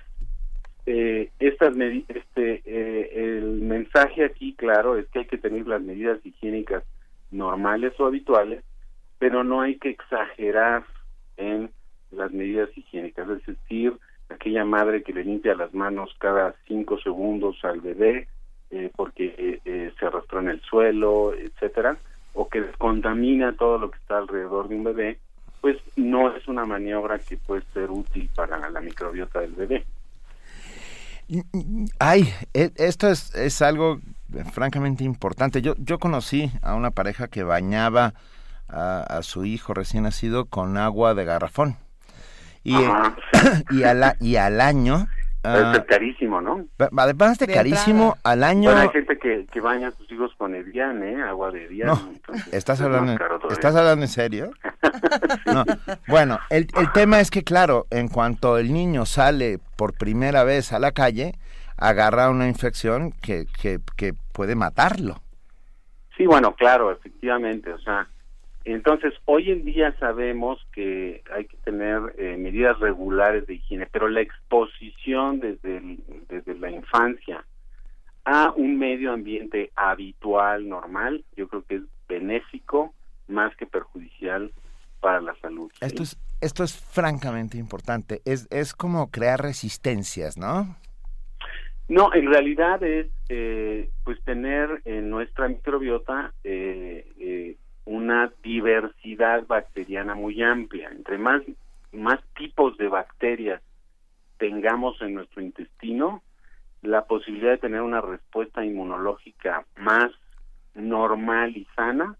eh, 0.87 1.29
estas 1.39 1.75
este 2.09 2.63
eh, 2.65 3.11
el 3.37 3.61
mensaje 3.61 4.25
aquí 4.25 4.55
claro 4.55 4.97
es 4.97 5.07
que 5.09 5.19
hay 5.19 5.27
que 5.27 5.37
tener 5.37 5.67
las 5.67 5.83
medidas 5.83 6.19
higiénicas 6.25 6.83
normales 7.31 7.93
o 7.99 8.07
habituales 8.07 8.65
pero 9.19 9.45
no 9.45 9.61
hay 9.61 9.77
que 9.77 9.91
exagerar 9.91 10.87
en 11.37 11.71
las 12.11 12.33
medidas 12.33 12.71
higiénicas 12.75 13.29
es 13.29 13.45
decir 13.45 13.99
aquella 14.31 14.65
madre 14.65 15.03
que 15.03 15.13
le 15.13 15.25
limpia 15.25 15.55
las 15.55 15.75
manos 15.75 16.15
cada 16.19 16.55
cinco 16.67 16.99
segundos 17.01 17.57
al 17.63 17.81
bebé 17.81 18.29
eh, 18.71 18.91
porque 18.95 19.61
eh, 19.65 19.93
se 19.99 20.07
arrastró 20.07 20.41
en 20.41 20.49
el 20.49 20.61
suelo 20.63 21.35
etcétera 21.35 21.99
o 22.35 22.49
que 22.49 22.61
descontamina 22.61 23.57
todo 23.57 23.79
lo 23.79 23.91
que 23.91 23.99
está 23.99 24.19
alrededor 24.19 24.69
de 24.69 24.77
un 24.77 24.85
bebé 24.85 25.19
pues 25.61 25.77
no 25.97 26.35
es 26.35 26.47
una 26.49 26.65
maniobra 26.65 27.19
que 27.19 27.37
puede 27.37 27.63
ser 27.75 27.91
útil 27.91 28.31
para 28.35 28.71
la 28.71 28.81
microbiota 28.81 29.41
del 29.41 29.53
bebé 29.53 29.85
Ay, 32.01 32.25
e, 32.55 32.73
esto 32.77 33.09
es, 33.09 33.35
es 33.37 33.63
algo 33.63 34.01
francamente 34.53 35.05
importante. 35.05 35.63
Yo, 35.63 35.75
yo 35.79 35.99
conocí 35.99 36.51
a 36.63 36.75
una 36.75 36.91
pareja 36.91 37.29
que 37.29 37.45
bañaba 37.45 38.15
a, 38.69 39.21
su 39.23 39.45
hijo 39.45 39.75
recién 39.75 40.05
nacido 40.05 40.47
con 40.47 40.77
agua 40.77 41.15
de 41.15 41.25
garrafón. 41.25 41.77
Y, 42.63 42.75
y, 43.71 43.83
al, 43.83 44.17
y 44.21 44.37
al 44.37 44.61
año 44.61 45.07
es 45.43 45.51
ah, 45.51 45.85
carísimo, 45.89 46.43
¿no? 46.43 46.67
Además 46.99 47.39
de, 47.39 47.47
carísimo, 47.47 48.19
al 48.25 48.45
año... 48.45 48.71
Bueno, 48.71 48.83
hay 48.83 48.91
gente 48.91 49.19
que, 49.19 49.47
que 49.51 49.61
baña 49.63 49.89
a 49.89 49.91
sus 49.93 50.11
hijos 50.13 50.35
con 50.37 50.55
Evian, 50.55 51.03
¿eh? 51.03 51.23
Agua 51.23 51.51
de 51.51 51.65
Evian. 51.65 51.89
No, 51.89 52.13
¿estás, 52.53 52.83
hablando, 52.83 53.17
¿estás 53.49 53.75
hablando 53.75 54.05
en 54.05 54.11
serio? 54.11 54.51
no. 55.47 55.65
Bueno, 56.07 56.39
el, 56.51 56.69
el 56.77 56.93
tema 56.93 57.21
es 57.21 57.31
que, 57.31 57.43
claro, 57.43 57.87
en 57.89 58.09
cuanto 58.09 58.59
el 58.59 58.71
niño 58.71 59.07
sale 59.07 59.59
por 59.77 59.97
primera 59.97 60.45
vez 60.45 60.75
a 60.75 60.79
la 60.79 60.93
calle, 60.93 61.33
agarra 61.79 62.29
una 62.29 62.47
infección 62.47 63.13
que, 63.13 63.47
que, 63.63 63.79
que 63.97 64.13
puede 64.35 64.57
matarlo. 64.57 65.23
Sí, 66.19 66.27
bueno, 66.27 66.55
claro, 66.55 66.93
efectivamente, 66.93 67.73
o 67.73 67.79
sea 67.79 68.07
entonces, 68.73 69.15
hoy 69.25 69.51
en 69.51 69.65
día 69.65 69.97
sabemos 69.99 70.59
que 70.73 71.23
hay 71.33 71.47
que 71.47 71.57
tener 71.59 72.15
eh, 72.19 72.37
medidas 72.37 72.79
regulares 72.79 73.47
de 73.47 73.55
higiene, 73.55 73.87
pero 73.91 74.09
la 74.09 74.21
exposición 74.21 75.41
desde, 75.41 75.99
desde 76.29 76.59
la 76.59 76.71
infancia 76.71 77.45
a 78.25 78.53
un 78.55 78.79
medio 78.79 79.13
ambiente 79.13 79.73
habitual, 79.77 80.69
normal, 80.69 81.25
yo 81.37 81.49
creo 81.49 81.65
que 81.65 81.77
es 81.77 81.83
benéfico 82.09 82.95
más 83.29 83.55
que 83.57 83.67
perjudicial 83.67 84.53
para 85.01 85.21
la 85.21 85.35
salud. 85.37 85.73
Esto 85.81 86.03
es 86.03 86.19
esto 86.41 86.65
es 86.65 86.79
francamente 86.79 87.59
importante. 87.59 88.21
Es 88.25 88.47
es 88.51 88.75
como 88.75 89.11
crear 89.11 89.41
resistencias, 89.43 90.37
¿no? 90.37 90.77
No, 91.89 92.15
en 92.15 92.27
realidad 92.27 92.83
es 92.83 93.09
eh, 93.29 93.91
pues 94.05 94.23
tener 94.23 94.81
en 94.85 95.11
nuestra 95.11 95.49
microbiota 95.49 96.33
eh, 96.45 97.07
eh 97.19 97.57
una 97.85 98.33
diversidad 98.43 99.47
bacteriana 99.47 100.15
muy 100.15 100.43
amplia. 100.43 100.89
Entre 100.91 101.19
más, 101.19 101.43
más 101.93 102.21
tipos 102.37 102.77
de 102.79 102.89
bacterias 102.89 103.63
tengamos 104.39 105.01
en 105.03 105.15
nuestro 105.15 105.43
intestino, 105.43 106.23
la 106.83 107.05
posibilidad 107.05 107.53
de 107.53 107.59
tener 107.59 107.83
una 107.83 108.01
respuesta 108.01 108.65
inmunológica 108.65 109.67
más 109.77 110.11
normal 110.75 111.57
y 111.57 111.67
sana 111.77 112.17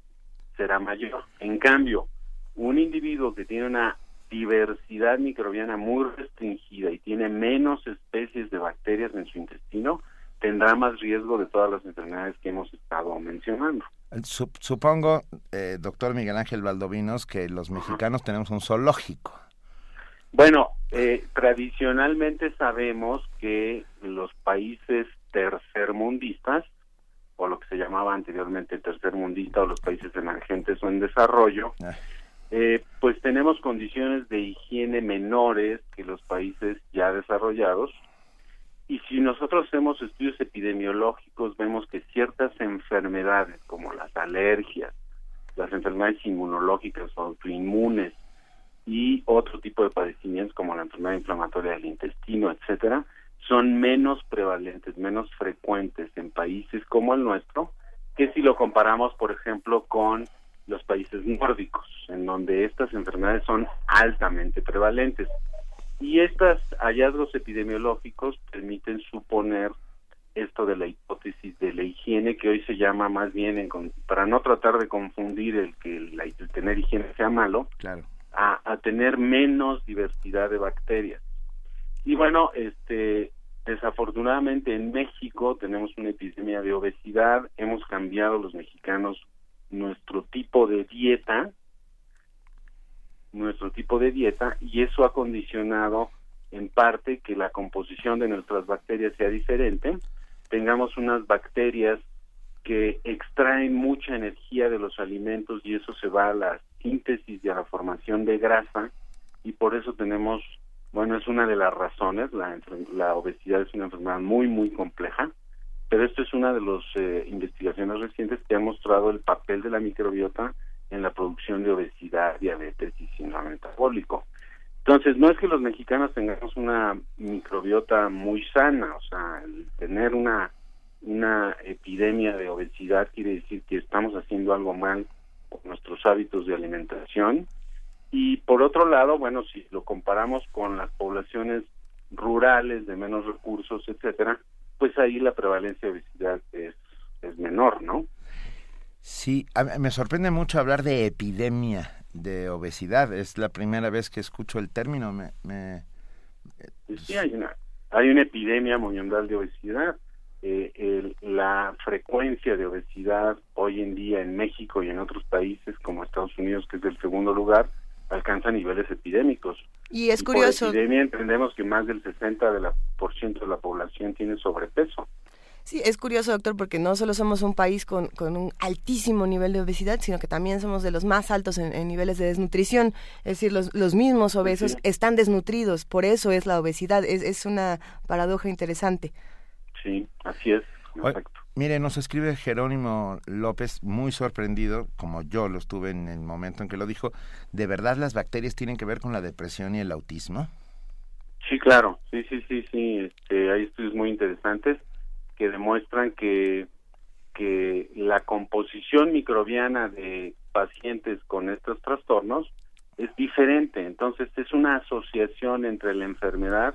será 0.57 0.79
mayor. 0.79 1.25
En 1.39 1.59
cambio, 1.59 2.09
un 2.57 2.79
individuo 2.79 3.35
que 3.35 3.47
tiene 3.47 3.67
una 3.67 3.97
diversidad 4.31 5.19
microbiana 5.19 5.77
muy 5.77 6.05
restringida 6.17 6.91
y 6.91 6.99
tiene 6.99 7.29
menos 7.29 7.85
especies 7.87 8.51
de 8.51 8.59
bacterias 8.59 9.15
en 9.15 9.27
su 9.27 9.39
intestino, 9.39 10.03
tendrá 10.41 10.75
más 10.75 10.99
riesgo 11.01 11.39
de 11.39 11.47
todas 11.47 11.71
las 11.71 11.85
enfermedades 11.85 12.37
que 12.39 12.49
hemos 12.49 12.73
estado 12.73 13.19
mencionando. 13.21 13.85
Supongo, 14.25 15.23
eh, 15.53 15.77
doctor 15.79 16.15
Miguel 16.15 16.37
Ángel 16.37 16.63
Valdovinos, 16.63 17.27
que 17.27 17.49
los 17.49 17.71
mexicanos 17.71 18.25
tenemos 18.25 18.51
un 18.51 18.61
zoológico. 18.61 19.39
Bueno, 20.33 20.71
eh, 20.91 21.25
tradicionalmente 21.35 22.53
sabemos 22.57 23.23
que 23.39 23.85
los 24.03 24.33
países 24.43 25.07
tercermundistas, 25.33 26.65
o 27.37 27.47
lo 27.47 27.61
que 27.61 27.69
se 27.69 27.77
llamaba 27.77 28.15
anteriormente 28.15 28.79
tercermundista, 28.79 29.63
o 29.63 29.67
los 29.67 29.81
países 29.81 30.15
emergentes 30.17 30.83
o 30.83 30.89
en 30.89 31.01
desarrollo, 31.01 31.75
ah. 31.85 31.95
eh, 32.51 32.83
pues 33.01 33.21
tenemos 33.21 33.61
condiciones 33.61 34.29
de 34.29 34.41
higiene 34.41 35.01
menores 35.01 35.81
que 35.95 36.05
los 36.05 36.21
países 36.23 36.79
ya 36.93 37.13
desarrollados, 37.13 37.93
y 38.91 38.99
si 39.09 39.21
nosotros 39.21 39.69
hacemos 39.69 40.03
estudios 40.03 40.35
epidemiológicos, 40.41 41.57
vemos 41.57 41.87
que 41.87 42.01
ciertas 42.13 42.51
enfermedades 42.61 43.63
como 43.69 43.93
las 43.93 44.15
alergias, 44.17 44.93
las 45.55 45.73
enfermedades 45.73 46.19
inmunológicas 46.27 47.09
o 47.15 47.23
autoinmunes 47.23 48.13
y 48.87 49.23
otro 49.27 49.61
tipo 49.61 49.85
de 49.85 49.91
padecimientos 49.91 50.57
como 50.57 50.75
la 50.75 50.83
enfermedad 50.83 51.15
inflamatoria 51.15 51.71
del 51.71 51.85
intestino, 51.85 52.51
etcétera, 52.51 53.05
son 53.47 53.79
menos 53.79 54.25
prevalentes, 54.29 54.99
menos 54.99 55.33
frecuentes 55.39 56.11
en 56.17 56.33
países 56.33 56.85
como 56.87 57.15
el 57.15 57.23
nuestro, 57.23 57.71
que 58.17 58.33
si 58.33 58.43
lo 58.43 58.57
comparamos, 58.57 59.15
por 59.15 59.31
ejemplo, 59.31 59.85
con 59.85 60.25
los 60.67 60.83
países 60.83 61.25
nórdicos, 61.25 61.87
en 62.09 62.27
donde 62.27 62.65
estas 62.65 62.93
enfermedades 62.93 63.45
son 63.45 63.69
altamente 63.87 64.63
prevalentes. 64.63 65.29
Y 66.01 66.21
estos 66.21 66.59
hallazgos 66.79 67.35
epidemiológicos 67.35 68.39
permiten 68.51 69.01
suponer 69.01 69.71
esto 70.35 70.67
de 70.67 70.77
la 70.77 70.87
hipótesis 70.87 71.59
de 71.59 71.73
la 71.73 71.83
higiene 71.83 72.37
que 72.37 72.49
hoy 72.49 72.63
se 72.63 72.77
llama 72.77 73.09
más 73.09 73.33
bien 73.33 73.59
en, 73.59 73.69
para 74.07 74.27
no 74.27 74.41
tratar 74.41 74.79
de 74.79 74.89
confundir 74.89 75.57
el 75.57 75.77
que 75.77 75.97
el 75.97 76.21
tener 76.53 76.79
higiene 76.79 77.13
sea 77.17 77.31
malo 77.31 77.69
claro. 77.79 78.05
a, 78.33 78.61
a, 78.65 78.77
tener 78.79 79.19
menos 79.19 79.85
diversidad 79.87 80.49
de 80.51 80.59
bacterias 80.59 81.21
y 82.05 82.15
bueno 82.15 82.53
este 82.55 83.33
desafortunadamente 83.67 84.75
en 84.75 84.93
México 84.93 85.57
tenemos 85.57 85.91
una 85.97 86.11
epidemia 86.11 86.63
de 86.63 86.73
obesidad 86.73 87.51
hemos 87.57 87.85
cambiado 87.87 88.39
los 88.39 88.55
mexicanos 88.55 89.21
nuestro 89.71 90.23
tipo 90.31 90.67
de 90.67 90.85
dieta 90.85 91.51
nuestro 93.33 93.71
tipo 93.71 93.99
de 93.99 94.11
dieta 94.11 94.57
y 94.61 94.83
eso 94.83 95.05
ha 95.05 95.13
condicionado 95.13 96.11
en 96.51 96.69
parte 96.69 97.19
que 97.19 97.37
la 97.37 97.51
composición 97.51 98.19
de 98.19 98.29
nuestras 98.29 98.67
bacterias 98.67 99.15
sea 99.17 99.29
diferente, 99.29 99.99
tengamos 100.49 100.97
unas 100.97 101.27
bacterias 101.27 102.01
que 102.65 103.01
extraen 103.05 103.75
mucha 103.75 104.17
energía 104.17 104.69
de 104.69 104.79
los 104.79 104.99
alimentos 104.99 105.63
y 105.65 105.77
eso 105.77 105.95
se 105.95 106.09
va 106.09 106.31
a 106.31 106.35
la 106.35 106.61
síntesis 106.83 107.43
y 107.43 107.49
a 107.49 107.55
la 107.55 107.65
formación 107.65 108.25
de 108.25 108.39
grasa 108.39 108.91
y 109.45 109.53
por 109.53 109.75
eso 109.75 109.95
tenemos, 109.95 110.43
bueno, 110.93 111.17
es 111.17 111.27
una 111.27 111.47
de 111.47 111.57
las 111.57 111.73
razones, 111.73 112.33
la, 112.33 112.59
la 112.93 113.15
obesidad 113.15 113.63
es 113.63 113.73
una 113.75 113.85
enfermedad 113.85 114.21
muy, 114.21 114.49
muy 114.49 114.71
compleja, 114.71 115.31
pero 115.89 116.05
esto 116.05 116.23
es 116.23 116.33
una 116.35 116.53
de 116.53 116.61
las 116.61 116.85
eh, 116.97 117.25
investigaciones 117.29 118.01
recientes 118.01 118.41
que 118.49 118.55
ha 118.55 118.61
mostrado 118.61 119.11
el 119.11 119.21
papel 119.21 119.63
de 119.63 119.71
la 119.71 119.81
microbiota 119.81 120.55
en 120.91 121.03
la 121.03 121.11
producción 121.11 121.63
de 121.63 121.73
obesidad, 121.73 122.39
diabetes 122.41 122.93
y 122.99 123.07
síndrome 123.17 123.51
metabólico. 123.51 124.25
Entonces, 124.79 125.17
no 125.17 125.31
es 125.31 125.39
que 125.39 125.47
los 125.47 125.61
mexicanos 125.61 126.13
tengamos 126.15 126.57
una 126.57 126.99
microbiota 127.19 128.09
muy 128.09 128.45
sana, 128.53 128.97
o 128.97 129.01
sea, 129.03 129.43
el 129.45 129.67
tener 129.79 130.15
una 130.15 130.51
una 131.03 131.57
epidemia 131.65 132.37
de 132.37 132.49
obesidad 132.49 133.09
quiere 133.15 133.37
decir 133.37 133.63
que 133.63 133.79
estamos 133.79 134.15
haciendo 134.15 134.53
algo 134.53 134.75
mal 134.75 135.07
con 135.49 135.61
nuestros 135.65 136.05
hábitos 136.05 136.47
de 136.47 136.55
alimentación 136.55 137.47
y 138.11 138.39
por 138.39 138.63
otro 138.63 138.89
lado, 138.89 139.19
bueno, 139.19 139.45
si 139.45 139.67
lo 139.71 139.83
comparamos 139.83 140.43
con 140.51 140.77
las 140.77 140.91
poblaciones 140.93 141.63
rurales 142.11 142.87
de 142.87 142.97
menos 142.97 143.25
recursos, 143.25 143.85
etcétera, 143.87 144.39
pues 144.79 144.99
ahí 144.99 145.21
la 145.21 145.33
prevalencia 145.33 145.89
de 145.89 145.93
obesidad 145.93 146.41
es, 146.53 146.75
es 147.23 147.39
menor, 147.39 147.83
¿no? 147.83 148.07
Sí, 149.01 149.47
me 149.79 149.91
sorprende 149.91 150.31
mucho 150.31 150.59
hablar 150.59 150.83
de 150.83 151.07
epidemia 151.07 152.05
de 152.13 152.51
obesidad. 152.51 153.13
Es 153.13 153.39
la 153.39 153.49
primera 153.49 153.91
vez 153.91 154.11
que 154.11 154.21
escucho 154.21 154.59
el 154.59 154.69
término. 154.69 155.13
Me, 155.13 155.33
me... 155.43 155.85
Sí, 156.99 157.17
hay 157.17 157.33
una, 157.33 157.57
hay 157.91 158.11
una 158.11 158.23
epidemia 158.23 158.79
mundial 158.79 159.29
de 159.29 159.37
obesidad 159.37 159.97
eh, 160.43 161.13
la 161.21 161.75
frecuencia 161.85 162.57
de 162.57 162.65
obesidad 162.65 163.37
hoy 163.55 163.83
en 163.83 163.95
día 163.95 164.23
en 164.23 164.37
México 164.37 164.83
y 164.83 164.89
en 164.89 164.99
otros 164.99 165.23
países 165.25 165.79
como 165.81 166.03
Estados 166.03 166.37
Unidos, 166.39 166.67
que 166.71 166.79
es 166.79 166.85
el 166.85 166.99
segundo 166.99 167.35
lugar, 167.35 167.69
alcanza 168.09 168.51
niveles 168.51 168.91
epidémicos. 168.91 169.59
Y 169.91 170.11
es 170.11 170.23
curioso. 170.23 170.67
Por 170.67 170.75
epidemia 170.75 171.03
entendemos 171.03 171.55
que 171.55 171.65
más 171.65 171.87
del 171.87 172.03
60% 172.03 172.53
de 172.53 172.61
la, 172.61 172.73
por 172.97 173.15
ciento 173.15 173.41
de 173.41 173.49
la 173.49 173.59
población 173.59 174.15
tiene 174.15 174.37
sobrepeso. 174.39 175.09
Sí, 175.71 175.81
es 175.85 175.97
curioso, 175.97 176.33
doctor, 176.33 176.57
porque 176.57 176.81
no 176.81 176.97
solo 176.97 177.15
somos 177.15 177.43
un 177.43 177.55
país 177.55 177.87
con, 177.87 178.09
con 178.09 178.37
un 178.37 178.51
altísimo 178.59 179.29
nivel 179.29 179.53
de 179.53 179.61
obesidad, 179.61 180.01
sino 180.01 180.19
que 180.19 180.27
también 180.27 180.61
somos 180.61 180.83
de 180.83 180.91
los 180.91 181.05
más 181.05 181.31
altos 181.31 181.59
en, 181.59 181.87
niveles 181.87 182.19
de 182.19 182.25
desnutrición. 182.25 182.89
Es 183.19 183.39
decir, 183.39 183.53
los, 183.53 183.73
los 183.73 183.95
mismos 183.95 184.35
obesos 184.35 184.77
están 184.83 185.15
desnutridos, 185.15 185.85
por 185.85 186.05
eso 186.05 186.33
es 186.33 186.45
la 186.45 186.59
obesidad. 186.59 187.05
Es, 187.05 187.23
es 187.23 187.47
una 187.47 187.79
paradoja 188.09 188.49
interesante. 188.49 189.13
Sí, 189.81 190.09
así 190.25 190.51
es. 190.51 190.65
mire, 191.55 191.79
nos 191.79 191.99
escribe 191.99 192.35
Jerónimo 192.35 193.21
López, 193.27 193.81
muy 193.85 194.11
sorprendido, 194.11 194.89
como 194.97 195.23
yo 195.23 195.49
lo 195.49 195.59
estuve 195.59 195.91
en 195.91 196.09
el 196.09 196.19
momento 196.19 196.65
en 196.65 196.69
que 196.69 196.79
lo 196.79 196.87
dijo, 196.87 197.13
¿de 197.53 197.69
verdad 197.69 197.97
las 197.97 198.13
bacterias 198.13 198.57
tienen 198.57 198.77
que 198.77 198.87
ver 198.87 198.99
con 198.99 199.13
la 199.13 199.21
depresión 199.21 199.77
y 199.77 199.79
el 199.79 199.93
autismo? 199.93 200.49
Sí, 201.49 201.61
claro, 201.61 202.01
sí, 202.11 202.25
sí, 202.29 202.45
sí, 202.49 202.65
sí. 202.73 202.99
Este, 202.99 203.53
hay 203.53 203.63
estudios 203.67 203.95
muy 203.95 204.11
interesantes 204.11 204.81
que 205.41 205.49
demuestran 205.49 206.11
que, 206.11 206.67
que 207.33 207.89
la 207.97 208.21
composición 208.21 209.11
microbiana 209.11 209.89
de 209.89 210.35
pacientes 210.53 211.19
con 211.25 211.49
estos 211.49 211.81
trastornos 211.81 212.53
es 212.99 213.09
diferente. 213.17 213.87
Entonces, 213.87 214.29
es 214.37 214.53
una 214.53 214.77
asociación 214.77 215.65
entre 215.65 215.95
la 215.95 216.05
enfermedad 216.05 216.75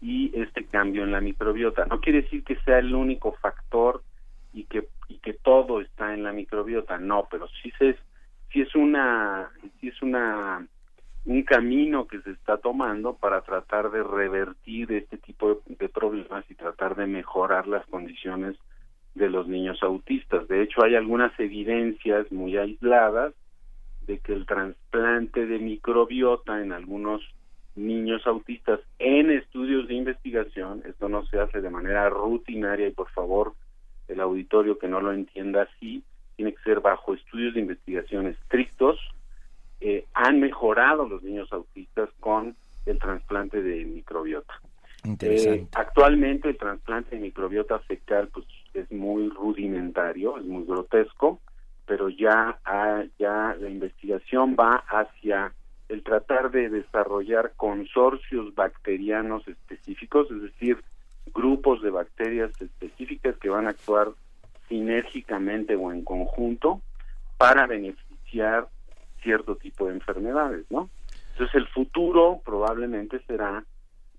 y 0.00 0.30
este 0.40 0.64
cambio 0.66 1.02
en 1.02 1.10
la 1.10 1.20
microbiota. 1.20 1.84
No 1.86 1.98
quiere 1.98 2.22
decir 2.22 2.44
que 2.44 2.54
sea 2.60 2.78
el 2.78 2.94
único 2.94 3.32
factor 3.32 4.04
y 4.54 4.66
que 4.66 4.86
y 5.08 5.18
que 5.18 5.32
todo 5.32 5.80
está 5.80 6.14
en 6.14 6.22
la 6.22 6.30
microbiota, 6.30 6.98
no, 6.98 7.26
pero 7.28 7.48
sí 7.60 7.72
es 7.80 7.96
sí 8.52 8.60
es 8.60 8.72
una 8.76 9.50
sí 9.80 9.88
es 9.88 10.00
una 10.00 10.64
un 11.26 11.42
camino 11.42 12.06
que 12.06 12.20
se 12.22 12.30
está 12.30 12.56
tomando 12.56 13.16
para 13.16 13.42
tratar 13.42 13.90
de 13.90 14.02
revertir 14.02 14.92
este 14.92 15.18
tipo 15.18 15.60
de, 15.66 15.88
problemas 15.88 16.44
y 16.48 16.54
tratar 16.54 16.94
de 16.94 17.06
mejorar 17.06 17.66
las 17.66 17.84
condiciones 17.86 18.56
de 19.16 19.28
los 19.28 19.48
niños 19.48 19.82
autistas. 19.82 20.46
De 20.46 20.62
hecho, 20.62 20.84
hay 20.84 20.94
algunas 20.94 21.38
evidencias 21.40 22.30
muy 22.30 22.56
aisladas 22.56 23.34
de 24.06 24.18
que 24.18 24.34
el 24.34 24.46
trasplante 24.46 25.46
de 25.46 25.58
microbiota 25.58 26.62
en 26.62 26.72
algunos 26.72 27.22
niños 27.74 28.24
autistas 28.26 28.78
en 29.00 29.30
estudios 29.30 29.88
de 29.88 29.94
investigación. 29.94 30.82
Esto 30.86 31.08
no 31.08 31.26
se 31.26 31.40
hace 31.40 31.60
de 31.60 31.70
manera 31.70 32.08
rutinaria 32.08 32.86
y 32.86 32.92
por 32.92 33.10
favor 33.10 33.54
el 34.06 34.20
auditorio 34.20 34.78
que 34.78 34.86
no 34.86 35.00
lo 35.00 35.12
entienda 35.12 35.62
así, 35.62 36.04
tiene 36.36 36.52
que 36.52 36.62
ser 36.62 36.80
bajo 36.80 37.14
estudios 37.14 37.54
de 37.54 37.60
investigación 37.60 38.28
estrictos. 38.28 39.00
Eh, 39.80 40.06
han 40.14 40.40
mejorado 40.40 41.08
los 41.08 41.22
niños 41.22 41.52
autistas 41.52 42.08
con 42.20 42.56
el 42.86 42.98
trasplante 42.98 43.62
de 43.62 43.84
microbiota. 43.84 44.54
Eh, 45.20 45.66
actualmente 45.74 46.48
el 46.48 46.56
trasplante 46.56 47.14
de 47.14 47.22
microbiota 47.22 47.78
fecal 47.80 48.28
pues 48.28 48.46
es 48.74 48.90
muy 48.90 49.28
rudimentario, 49.28 50.38
es 50.38 50.44
muy 50.44 50.64
grotesco, 50.64 51.40
pero 51.86 52.08
ya, 52.08 52.58
ya 53.18 53.56
la 53.58 53.68
investigación 53.68 54.56
va 54.58 54.82
hacia 54.88 55.52
el 55.88 56.02
tratar 56.02 56.50
de 56.50 56.68
desarrollar 56.68 57.52
consorcios 57.56 58.54
bacterianos 58.54 59.46
específicos, 59.46 60.28
es 60.30 60.42
decir, 60.42 60.82
grupos 61.32 61.82
de 61.82 61.90
bacterias 61.90 62.50
específicas 62.60 63.36
que 63.36 63.48
van 63.48 63.66
a 63.66 63.70
actuar 63.70 64.08
sinérgicamente 64.68 65.76
o 65.76 65.92
en 65.92 66.02
conjunto 66.02 66.80
para 67.38 67.66
beneficiar 67.66 68.68
cierto 69.26 69.56
tipo 69.56 69.86
de 69.86 69.94
enfermedades, 69.94 70.66
¿no? 70.70 70.88
Entonces 71.32 71.56
el 71.56 71.66
futuro 71.66 72.40
probablemente 72.44 73.20
será 73.26 73.64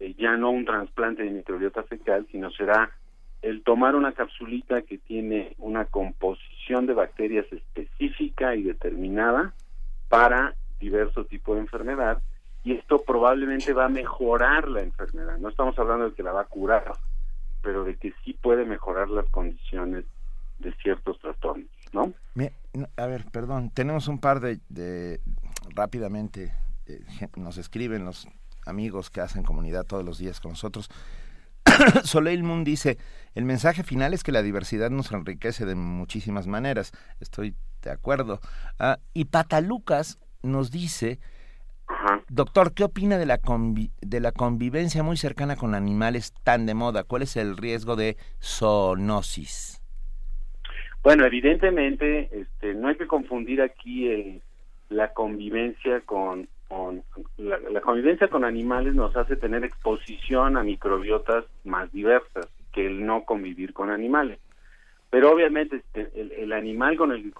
eh, 0.02 0.14
ya 0.18 0.36
no 0.36 0.52
un 0.52 0.66
trasplante 0.66 1.24
de 1.24 1.32
microbiota 1.32 1.84
fecal, 1.84 2.28
sino 2.30 2.52
será 2.52 2.92
el 3.42 3.64
tomar 3.64 3.96
una 3.96 4.12
capsulita 4.12 4.82
que 4.82 4.98
tiene 4.98 5.56
una 5.60 5.86
composición 5.86 6.88
de 6.88 6.94
bacterias 6.94 7.46
específica 7.54 8.54
y 8.56 8.64
determinada 8.64 9.54
para 10.10 10.56
diverso 10.78 11.24
tipo 11.24 11.56
de 11.56 11.62
enfermedad 11.62 12.22
y 12.66 12.74
esto 12.74 13.02
probablemente 13.04 13.72
va 13.72 13.86
a 13.86 13.90
mejorar 13.90 14.68
la 14.68 14.82
enfermedad. 14.82 15.38
No 15.38 15.48
estamos 15.48 15.80
hablando 15.80 16.10
de 16.10 16.16
que 16.16 16.24
la 16.24 16.34
va 16.34 16.42
a 16.42 16.46
curar, 16.46 16.92
pero 17.62 17.86
de 17.86 17.96
que 17.96 18.14
sí 18.26 18.34
puede 18.34 18.66
mejorar 18.66 19.10
las 19.10 19.26
condiciones 19.30 20.04
de 20.60 20.74
ciertos 20.74 21.18
trastornos, 21.20 21.70
¿no? 21.93 22.14
A 22.97 23.05
ver, 23.05 23.26
perdón, 23.31 23.72
tenemos 23.72 24.07
un 24.07 24.19
par 24.19 24.39
de, 24.39 25.22
rápidamente, 25.76 26.53
eh, 26.85 27.03
nos 27.35 27.57
escriben 27.57 28.05
los 28.05 28.27
amigos 28.65 29.09
que 29.09 29.22
hacen 29.22 29.43
comunidad 29.43 29.85
todos 29.85 30.03
los 30.03 30.18
días 30.18 30.39
con 30.39 30.51
nosotros. 30.51 30.89
Soleil 32.03 32.43
Moon 32.43 32.64
dice, 32.64 32.97
el 33.34 33.45
mensaje 33.45 33.84
final 33.84 34.14
es 34.14 34.23
que 34.23 34.31
la 34.31 34.41
diversidad 34.41 34.89
nos 34.89 35.11
enriquece 35.11 35.65
de 35.65 35.76
muchísimas 35.76 36.47
maneras. 36.47 36.91
Estoy 37.19 37.55
de 37.81 37.91
acuerdo. 37.91 38.39
Ah, 38.80 38.99
y 39.14 39.26
Patalucas 39.26 40.19
nos 40.43 40.72
dice, 40.72 41.19
doctor, 42.30 42.73
¿qué 42.73 42.84
opina 42.84 43.18
de 43.18 43.26
la, 43.26 43.39
de 44.01 44.19
la 44.19 44.31
convivencia 44.31 45.03
muy 45.03 45.18
cercana 45.18 45.55
con 45.55 45.76
animales 45.76 46.34
tan 46.43 46.65
de 46.65 46.73
moda? 46.73 47.03
¿Cuál 47.03 47.23
es 47.23 47.35
el 47.35 47.57
riesgo 47.57 47.95
de 47.95 48.18
zoonosis? 48.41 49.77
Bueno, 51.08 51.24
evidentemente, 51.24 52.28
este, 52.34 52.74
no 52.74 52.90
hay 52.90 52.98
que 52.98 53.08
confundir 53.08 53.62
aquí 53.62 54.42
la 54.90 55.14
convivencia 55.14 56.02
con, 56.02 56.50
la, 57.38 57.80
convivencia 57.80 58.28
con 58.28 58.44
animales 58.44 58.94
nos 58.94 59.16
hace 59.16 59.38
tener 59.38 59.64
exposición 59.64 60.58
a 60.58 60.64
microbiotas 60.64 61.46
más 61.64 61.90
diversas 61.94 62.50
que 62.74 62.88
el 62.88 63.06
no 63.06 63.24
convivir 63.24 63.72
con 63.72 63.90
animales. 63.90 64.40
Pero 65.10 65.32
obviamente 65.32 65.78
este, 65.78 66.12
el, 66.44 66.52
animal 66.52 66.98
con 66.98 67.14
el 67.14 67.24
que, 67.24 67.32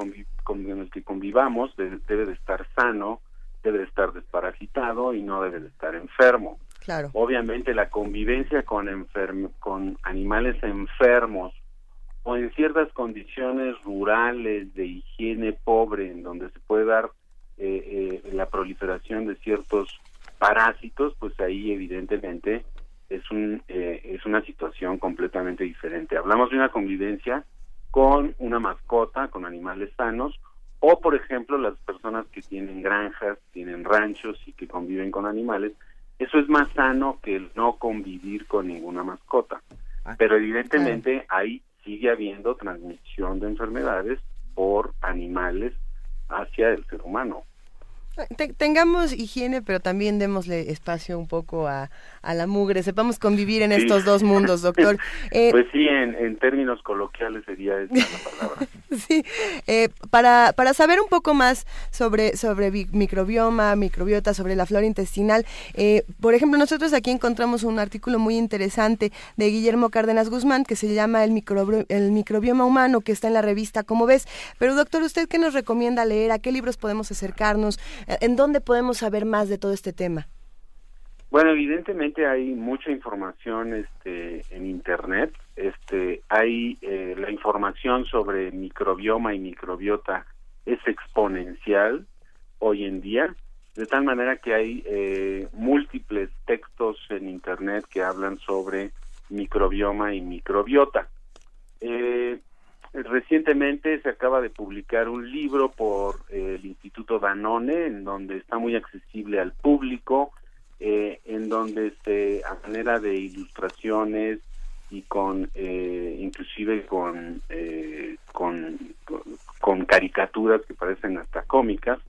con 0.45 0.65
el 0.65 0.89
que 0.89 1.03
convivamos 1.03 1.76
debe, 1.76 2.26
de 2.26 2.31
estar 2.31 2.65
sano, 2.73 3.19
debe 3.64 3.80
de 3.80 3.84
estar 3.84 4.14
desparasitado 4.14 5.14
y 5.14 5.22
no 5.22 5.44
debe 5.44 5.60
de 5.60 5.68
estar 5.68 5.94
enfermo. 5.94 6.57
Claro. 6.85 7.10
Obviamente 7.11 7.73
la 7.73 7.89
convivencia 7.89 8.64
con, 8.64 9.10
con 9.60 9.98
animales 10.03 10.56
enfermos 10.64 11.53
o 12.27 12.35
en 12.35 12.51
ciertas 12.55 12.91
condiciones 12.91 13.81
rurales 13.85 14.73
de 14.73 14.85
higiene 14.85 15.53
pobre 15.53 16.11
en 16.11 16.23
donde 16.23 16.49
se 16.49 16.59
puede 16.59 16.83
dar 16.83 17.09
eh, 17.57 18.21
eh, 18.25 18.33
la 18.33 18.47
proliferación 18.47 19.27
de 19.27 19.37
ciertos 19.37 19.97
parásitos, 20.37 21.15
pues 21.19 21.39
ahí 21.39 21.71
evidentemente 21.71 22.65
es 23.07 23.31
un 23.31 23.63
eh, 23.69 24.01
es 24.03 24.25
una 24.25 24.41
situación 24.41 24.97
completamente 24.97 25.63
diferente. 25.63 26.17
Hablamos 26.17 26.49
de 26.49 26.57
una 26.57 26.67
convivencia 26.67 27.45
con 27.91 28.35
una 28.39 28.59
mascota, 28.59 29.29
con 29.29 29.45
animales 29.45 29.89
sanos, 29.95 30.37
o 30.81 30.99
por 30.99 31.15
ejemplo 31.15 31.57
las 31.57 31.77
personas 31.77 32.27
que 32.27 32.41
tienen 32.41 32.81
granjas, 32.81 33.37
tienen 33.53 33.85
ranchos 33.85 34.37
y 34.45 34.51
que 34.51 34.67
conviven 34.67 35.11
con 35.11 35.25
animales, 35.25 35.71
Eso 36.19 36.39
es 36.39 36.49
más 36.49 36.67
sano 36.73 37.19
que 37.23 37.37
el 37.37 37.51
no 37.55 37.77
convivir 37.77 38.47
con 38.47 38.67
ninguna 38.67 39.01
mascota. 39.03 39.61
Ah, 40.03 40.15
Pero 40.17 40.35
evidentemente 40.35 41.25
ahí 41.29 41.61
sigue 41.88 42.11
habiendo 42.11 42.55
transmisión 42.57 43.39
de 43.39 43.47
enfermedades 43.47 44.19
por 44.53 44.93
animales 45.01 45.72
hacia 46.27 46.69
el 46.72 46.85
ser 46.88 47.01
humano. 47.01 47.43
Te- 48.35 48.51
tengamos 48.51 49.14
higiene, 49.14 49.61
pero 49.61 49.80
también 49.80 50.18
démosle 50.19 50.72
espacio 50.72 51.18
un 51.19 51.27
poco 51.27 51.68
a, 51.68 51.89
a 52.23 52.34
la 52.34 52.45
mugre. 52.47 52.81
Sepamos 52.84 53.19
convivir 53.19 53.61
en 53.61 53.72
Sí. 53.72 53.81
estos 53.84 54.03
dos 54.05 54.23
mundos, 54.23 54.64
doctor. 54.64 54.97
Eh, 55.31 55.49
Pues 55.51 55.68
sí, 55.72 55.88
en, 55.88 56.15
en 56.15 56.35
términos 56.38 56.81
coloquiales 56.81 57.45
sería 57.45 57.80
esa 57.80 57.93
la 57.93 58.31
palabra. 58.31 58.68
Sí, 59.07 59.23
eh, 59.68 59.89
para, 60.09 60.53
para 60.53 60.73
saber 60.73 60.99
un 60.99 61.07
poco 61.07 61.34
más 61.34 61.65
sobre, 61.91 62.38
sobre 62.38 62.72
microbioma, 62.72 63.76
microbiota, 63.76 64.34
sobre 64.34 64.55
la 64.55 64.65
flora 64.65 64.85
intestinal, 64.85 65.45
eh, 65.73 66.03
por 66.19 66.34
ejemplo, 66.34 66.57
nosotros 66.57 66.93
aquí 66.93 67.11
encontramos 67.11 67.64
un 67.64 67.80
artículo 67.80 68.19
muy 68.19 68.38
interesante 68.38 69.11
de 69.35 69.49
Guillermo 69.49 69.89
Cárdenas 69.89 70.30
Guzmán 70.30 70.64
que 70.64 70.76
se 70.76 70.93
llama 70.93 71.23
el, 71.23 71.43
el 71.89 72.11
microbioma 72.11 72.65
humano, 72.65 73.01
que 73.01 73.11
está 73.11 73.27
en 73.27 73.34
la 73.34 73.41
revista 73.41 73.84
Como 73.84 74.05
ves. 74.05 74.27
Pero 74.57 74.76
doctor, 74.76 75.03
¿usted 75.03 75.27
qué 75.27 75.38
nos 75.38 75.53
recomienda 75.53 76.05
leer? 76.05 76.31
¿A 76.31 76.39
qué 76.39 76.51
libros 76.51 76.77
podemos 76.77 77.11
acercarnos? 77.11 77.80
¿En 78.07 78.35
dónde 78.35 78.61
podemos 78.61 78.97
saber 78.97 79.26
más 79.26 79.49
de 79.49 79.57
todo 79.57 79.73
este 79.73 79.93
tema? 79.93 80.27
Bueno, 81.29 81.51
evidentemente 81.51 82.25
hay 82.25 82.53
mucha 82.53 82.89
información 82.89 83.73
este, 83.73 84.43
en 84.49 84.65
Internet. 84.65 85.33
Este, 85.55 86.21
hay 86.29 86.77
eh, 86.81 87.15
la 87.17 87.29
información 87.31 88.05
sobre 88.05 88.51
microbioma 88.51 89.35
y 89.35 89.39
microbiota 89.39 90.25
es 90.65 90.79
exponencial 90.85 92.05
hoy 92.59 92.85
en 92.85 93.01
día, 93.01 93.35
de 93.75 93.85
tal 93.85 94.03
manera 94.03 94.37
que 94.37 94.53
hay 94.53 94.83
eh, 94.85 95.47
múltiples 95.53 96.29
textos 96.45 96.97
en 97.09 97.29
Internet 97.29 97.85
que 97.89 98.03
hablan 98.03 98.37
sobre 98.39 98.91
microbioma 99.29 100.13
y 100.13 100.21
microbiota. 100.21 101.07
Eh, 101.79 102.39
recientemente 102.93 104.01
se 104.01 104.09
acaba 104.09 104.41
de 104.41 104.49
publicar 104.49 105.07
un 105.07 105.31
libro 105.31 105.69
por 105.69 106.15
eh, 106.29 106.57
el 106.59 106.65
Instituto 106.65 107.19
Danone, 107.19 107.85
en 107.85 108.03
donde 108.03 108.37
está 108.37 108.57
muy 108.57 108.75
accesible 108.75 109.39
al 109.39 109.53
público, 109.53 110.31
eh, 110.79 111.19
en 111.25 111.49
donde 111.49 111.93
se 112.03 112.41
a 112.45 112.55
manera 112.67 112.99
de 112.99 113.15
ilustraciones 113.15 114.39
y 114.89 115.01
con 115.03 115.49
eh, 115.53 116.17
inclusive 116.19 116.85
con, 116.85 117.41
eh, 117.49 118.15
con 118.31 119.85
caricaturas 119.85 120.61
que 120.65 120.73
parecen 120.73 121.17
hasta 121.17 121.41
cómicas 121.43 121.99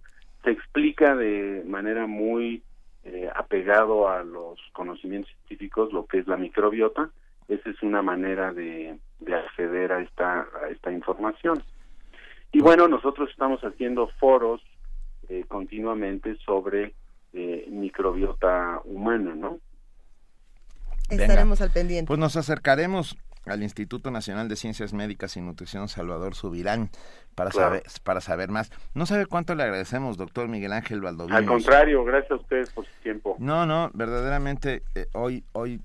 se 0.44 0.50
explica 0.50 1.16
de 1.16 1.64
manera 1.66 2.06
muy 2.06 2.62
eh, 3.04 3.28
apegado 3.34 4.08
a 4.08 4.22
los 4.22 4.58
conocimientos 4.72 5.32
científicos 5.46 5.92
lo 5.92 6.06
que 6.06 6.18
es 6.18 6.26
la 6.26 6.36
microbiota. 6.36 7.10
Esa 7.48 7.70
es 7.70 7.82
una 7.82 8.02
manera 8.02 8.52
de, 8.52 8.98
de 9.20 9.34
acceder 9.34 9.92
a 9.92 10.00
esta 10.00 10.46
a 10.62 10.68
esta 10.70 10.92
información. 10.92 11.62
Y 12.52 12.60
bueno 12.60 12.88
nosotros 12.88 13.30
estamos 13.30 13.60
haciendo 13.62 14.08
foros 14.20 14.60
eh, 15.28 15.44
continuamente 15.48 16.36
sobre 16.44 16.92
eh, 17.32 17.66
microbiota 17.70 18.80
humana, 18.84 19.34
¿no? 19.34 19.58
Estaremos 21.10 21.60
al 21.60 21.70
pendiente. 21.70 22.06
Pues 22.06 22.18
nos 22.18 22.36
acercaremos 22.36 23.16
al 23.46 23.62
Instituto 23.62 24.10
Nacional 24.10 24.48
de 24.48 24.56
Ciencias 24.56 24.92
Médicas 24.92 25.36
y 25.36 25.40
Nutrición 25.40 25.88
Salvador 25.88 26.34
Subirán 26.34 26.90
para 27.34 27.50
Claro. 27.50 27.68
saber 27.68 27.82
para 28.02 28.20
saber 28.20 28.50
más. 28.50 28.70
No 28.94 29.06
sabe 29.06 29.26
cuánto 29.26 29.54
le 29.54 29.62
agradecemos, 29.62 30.16
doctor 30.16 30.48
Miguel 30.48 30.72
Ángel 30.72 31.00
Valdovinos. 31.00 31.38
Al 31.38 31.46
contrario, 31.46 32.04
gracias 32.04 32.32
a 32.32 32.34
ustedes 32.36 32.70
por 32.70 32.84
su 32.84 32.92
tiempo. 33.02 33.36
No, 33.38 33.64
no, 33.64 33.90
verdaderamente 33.94 34.82
eh, 34.94 35.06
hoy 35.14 35.44
hoy 35.52 35.80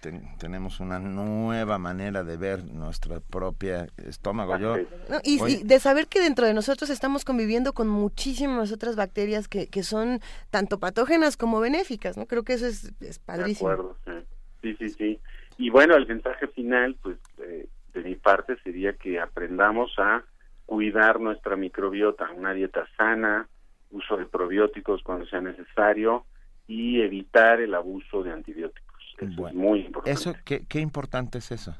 ten- 0.00 0.36
tenemos 0.38 0.80
una 0.80 0.98
nueva 0.98 1.78
manera 1.78 2.22
de 2.24 2.36
ver 2.36 2.64
nuestra 2.64 3.20
propia 3.20 3.88
estómago. 3.96 4.56
Yo 4.58 4.76
No, 5.08 5.18
y, 5.24 5.40
hoy- 5.40 5.52
y 5.60 5.64
de 5.64 5.80
saber 5.80 6.06
que 6.06 6.20
dentro 6.20 6.46
de 6.46 6.54
nosotros 6.54 6.90
estamos 6.90 7.24
conviviendo 7.24 7.72
con 7.72 7.88
muchísimas 7.88 8.72
otras 8.72 8.96
bacterias 8.96 9.48
que, 9.48 9.66
que 9.68 9.82
son 9.82 10.20
tanto 10.50 10.78
patógenas 10.78 11.36
como 11.36 11.60
benéficas, 11.60 12.16
¿no? 12.16 12.26
Creo 12.26 12.42
que 12.44 12.54
eso 12.54 12.66
es, 12.66 12.84
es 13.00 13.18
De 13.18 13.24
padrísimo. 13.24 13.70
acuerdo, 13.70 13.96
sí. 14.06 14.12
sí, 14.62 14.76
sí, 14.78 14.88
sí. 14.90 15.20
Y 15.58 15.70
bueno, 15.70 15.96
el 15.96 16.06
mensaje 16.06 16.46
final, 16.48 16.96
pues, 17.02 17.18
eh, 17.38 17.66
de 17.94 18.02
mi 18.02 18.14
parte 18.14 18.56
sería 18.62 18.92
que 18.92 19.18
aprendamos 19.20 19.92
a 19.98 20.22
cuidar 20.66 21.18
nuestra 21.20 21.56
microbiota, 21.56 22.30
una 22.30 22.52
dieta 22.52 22.86
sana, 22.96 23.48
uso 23.90 24.16
de 24.18 24.26
probióticos 24.26 25.02
cuando 25.02 25.26
sea 25.26 25.40
necesario 25.40 26.24
y 26.66 27.00
evitar 27.00 27.60
el 27.60 27.74
abuso 27.74 28.22
de 28.22 28.30
antibióticos. 28.32 28.87
Eso 29.20 29.48
es 29.48 29.54
muy 29.54 29.80
importante. 29.80 30.10
eso 30.10 30.34
qué, 30.44 30.64
qué 30.68 30.80
importante 30.80 31.38
es 31.38 31.50
eso. 31.52 31.74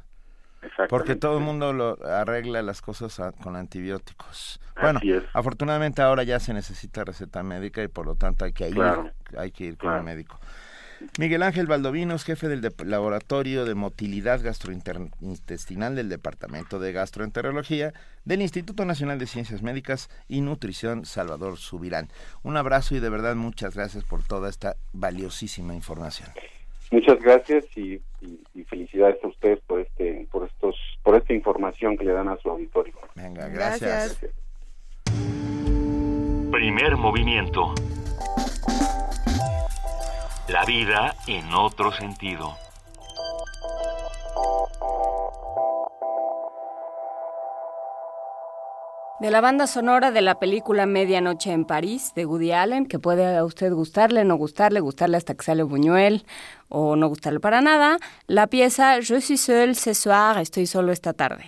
Porque 0.88 1.14
todo 1.14 1.38
el 1.38 1.44
mundo 1.44 1.72
lo 1.72 1.96
arregla 2.04 2.62
las 2.62 2.82
cosas 2.82 3.20
a- 3.20 3.30
con 3.32 3.54
antibióticos. 3.54 4.60
Bueno, 4.80 5.00
afortunadamente 5.32 6.02
ahora 6.02 6.24
ya 6.24 6.40
se 6.40 6.52
necesita 6.52 7.04
receta 7.04 7.42
médica 7.44 7.82
y 7.82 7.88
por 7.88 8.06
lo 8.06 8.16
tanto 8.16 8.44
hay 8.44 8.52
que 8.52 8.68
ir, 8.68 8.74
Claro. 8.74 9.10
hay 9.36 9.52
que 9.52 9.64
ir 9.64 9.76
con 9.76 9.88
Claro. 9.90 9.98
el 9.98 10.04
médico. 10.04 10.38
Miguel 11.16 11.44
Ángel 11.44 11.68
Valdovinos, 11.68 12.24
jefe 12.24 12.48
del 12.48 12.60
dep- 12.60 12.84
Laboratorio 12.84 13.64
de 13.64 13.76
Motilidad 13.76 14.42
Gastrointestinal 14.42 15.94
del 15.94 16.08
Departamento 16.08 16.80
de 16.80 16.92
Gastroenterología 16.92 17.92
del 18.24 18.42
Instituto 18.42 18.84
Nacional 18.84 19.20
de 19.20 19.26
Ciencias 19.28 19.62
Médicas 19.62 20.10
y 20.26 20.40
Nutrición 20.40 21.04
Salvador 21.04 21.56
Subirán. 21.56 22.08
Un 22.42 22.56
abrazo 22.56 22.96
y 22.96 23.00
de 23.00 23.10
verdad 23.10 23.36
muchas 23.36 23.76
gracias 23.76 24.02
por 24.02 24.24
toda 24.24 24.48
esta 24.50 24.74
valiosísima 24.92 25.72
información. 25.72 26.30
Muchas 26.90 27.18
gracias 27.20 27.64
y, 27.76 28.00
y- 28.20 28.40
y 28.54 28.64
felicidades 28.64 29.22
a 29.22 29.28
ustedes 29.28 29.60
por 29.66 29.80
este, 29.80 30.26
por 30.30 30.46
estos, 30.46 30.74
por 31.02 31.14
esta 31.16 31.32
información 31.34 31.96
que 31.96 32.04
le 32.04 32.12
dan 32.12 32.28
a 32.28 32.36
su 32.38 32.48
auditorio. 32.50 32.94
Venga, 33.14 33.48
gracias. 33.48 34.18
Primer 36.50 36.96
movimiento. 36.96 37.74
La 40.48 40.64
vida 40.64 41.14
en 41.26 41.52
otro 41.52 41.92
sentido. 41.92 42.56
De 49.20 49.32
la 49.32 49.40
banda 49.40 49.66
sonora 49.66 50.12
de 50.12 50.22
la 50.22 50.38
película 50.38 50.86
Medianoche 50.86 51.50
en 51.50 51.64
París 51.64 52.12
de 52.14 52.24
Woody 52.24 52.52
Allen, 52.52 52.86
que 52.86 53.00
puede 53.00 53.36
a 53.36 53.44
usted 53.44 53.72
gustarle, 53.72 54.24
no 54.24 54.36
gustarle, 54.36 54.78
gustarle 54.78 55.16
hasta 55.16 55.34
que 55.34 55.44
sale 55.44 55.64
Buñuel 55.64 56.24
o 56.68 56.94
no 56.94 57.08
gustarle 57.08 57.40
para 57.40 57.60
nada, 57.60 57.98
la 58.28 58.46
pieza 58.46 59.00
Je 59.00 59.20
suis 59.20 59.40
seul 59.40 59.74
ce 59.74 59.94
soir, 59.94 60.38
estoy 60.38 60.66
solo 60.66 60.92
esta 60.92 61.14
tarde. 61.14 61.46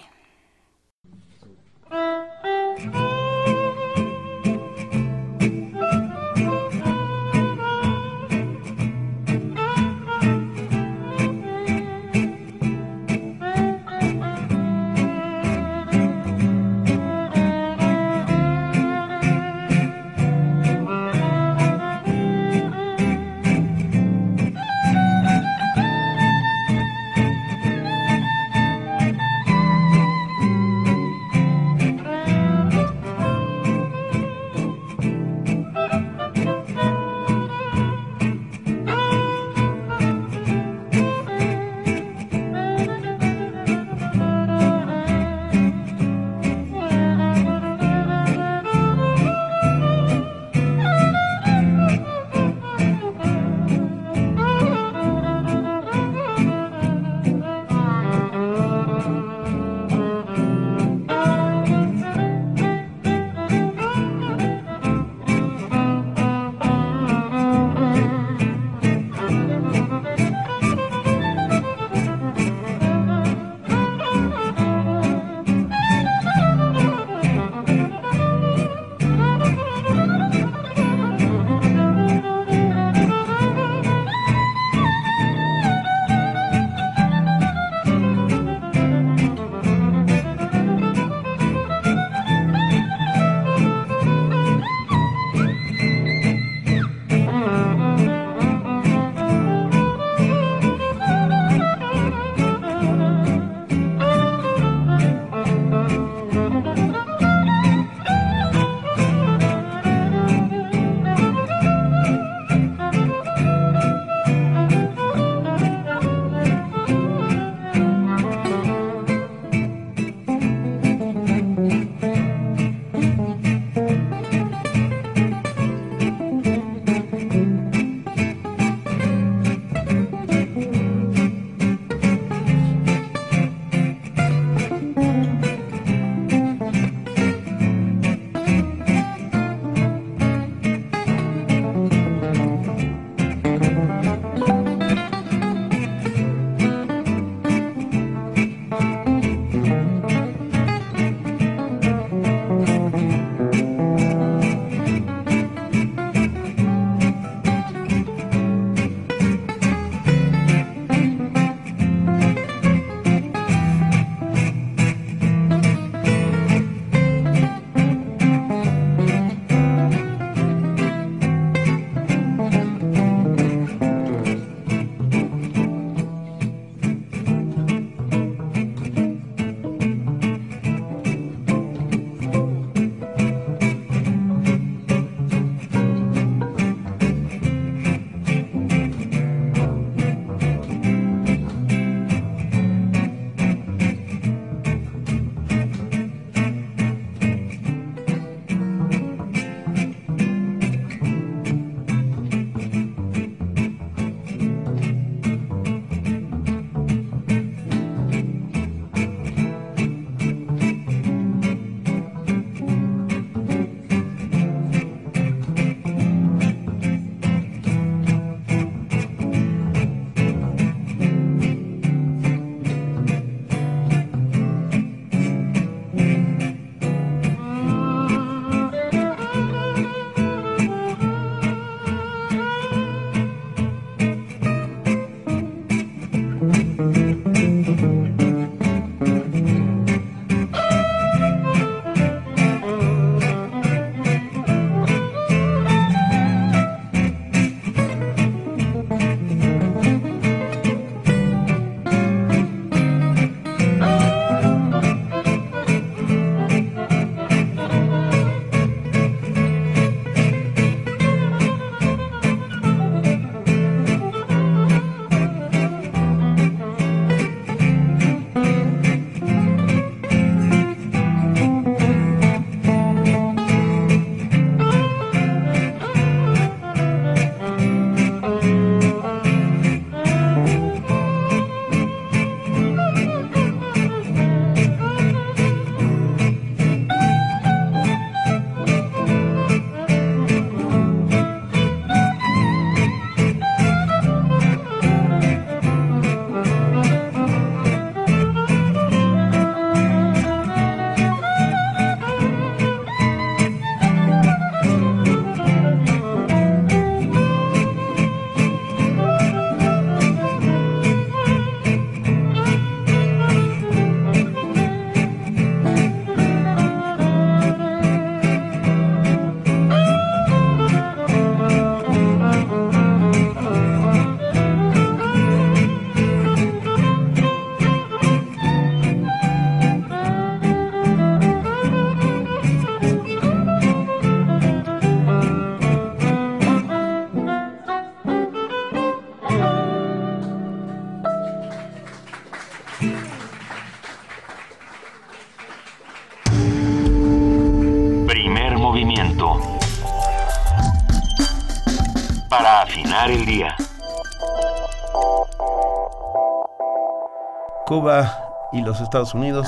Cuba 357.81 358.25
y 358.53 358.63
los 358.63 358.81
Estados 358.81 359.15
Unidos, 359.15 359.47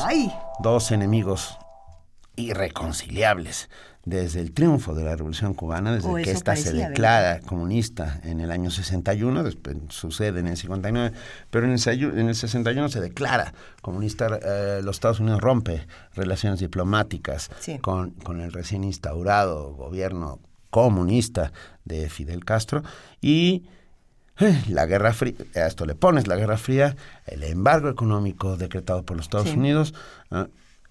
dos 0.61 0.93
enemigos 0.93 1.59
irreconciliables 2.37 3.69
desde 4.05 4.39
el 4.41 4.53
triunfo 4.53 4.95
de 4.95 5.03
la 5.03 5.17
Revolución 5.17 5.55
Cubana, 5.55 5.93
desde 5.93 6.09
O 6.09 6.15
que 6.15 6.31
ésta 6.31 6.55
se 6.55 6.73
declara 6.73 7.41
comunista 7.41 8.21
en 8.23 8.39
el 8.41 8.53
año 8.53 8.71
61, 8.71 9.43
después 9.43 9.77
sucede 9.89 10.39
en 10.39 10.47
el 10.47 10.57
59, 10.57 11.17
pero 11.51 11.67
en 11.67 11.73
el, 11.73 11.79
seyu- 11.81 12.17
en 12.17 12.29
el 12.29 12.37
61 12.37 12.89
se 12.91 13.01
declara 13.01 13.53
comunista, 13.81 14.29
eh, 14.41 14.81
los 14.85 14.95
Estados 14.99 15.19
Unidos 15.19 15.41
rompe 15.41 15.85
relaciones 16.15 16.61
diplomáticas 16.61 17.51
Sí. 17.59 17.81
con, 17.81 18.11
con 18.13 18.41
el 18.41 18.53
recién 18.53 18.85
instaurado 18.85 19.75
gobierno 19.75 20.39
comunista 20.71 21.53
de 21.85 22.09
Fidel 22.09 22.45
Castro 22.45 22.85
y 23.21 23.65
la 24.69 24.87
Guerra 24.87 25.13
Fría, 25.13 25.35
a 25.55 25.67
esto 25.67 25.87
le 25.87 25.95
pones 25.95 26.27
la 26.27 26.37
Guerra 26.37 26.59
Fría, 26.59 26.97
el 27.27 27.43
embargo 27.45 27.89
económico 27.89 28.57
decretado 28.57 29.05
por 29.05 29.17
los 29.17 29.27
Estados 29.27 29.49
Sí. 29.51 29.57
Unidos, 29.57 29.95
eh, 30.31 30.47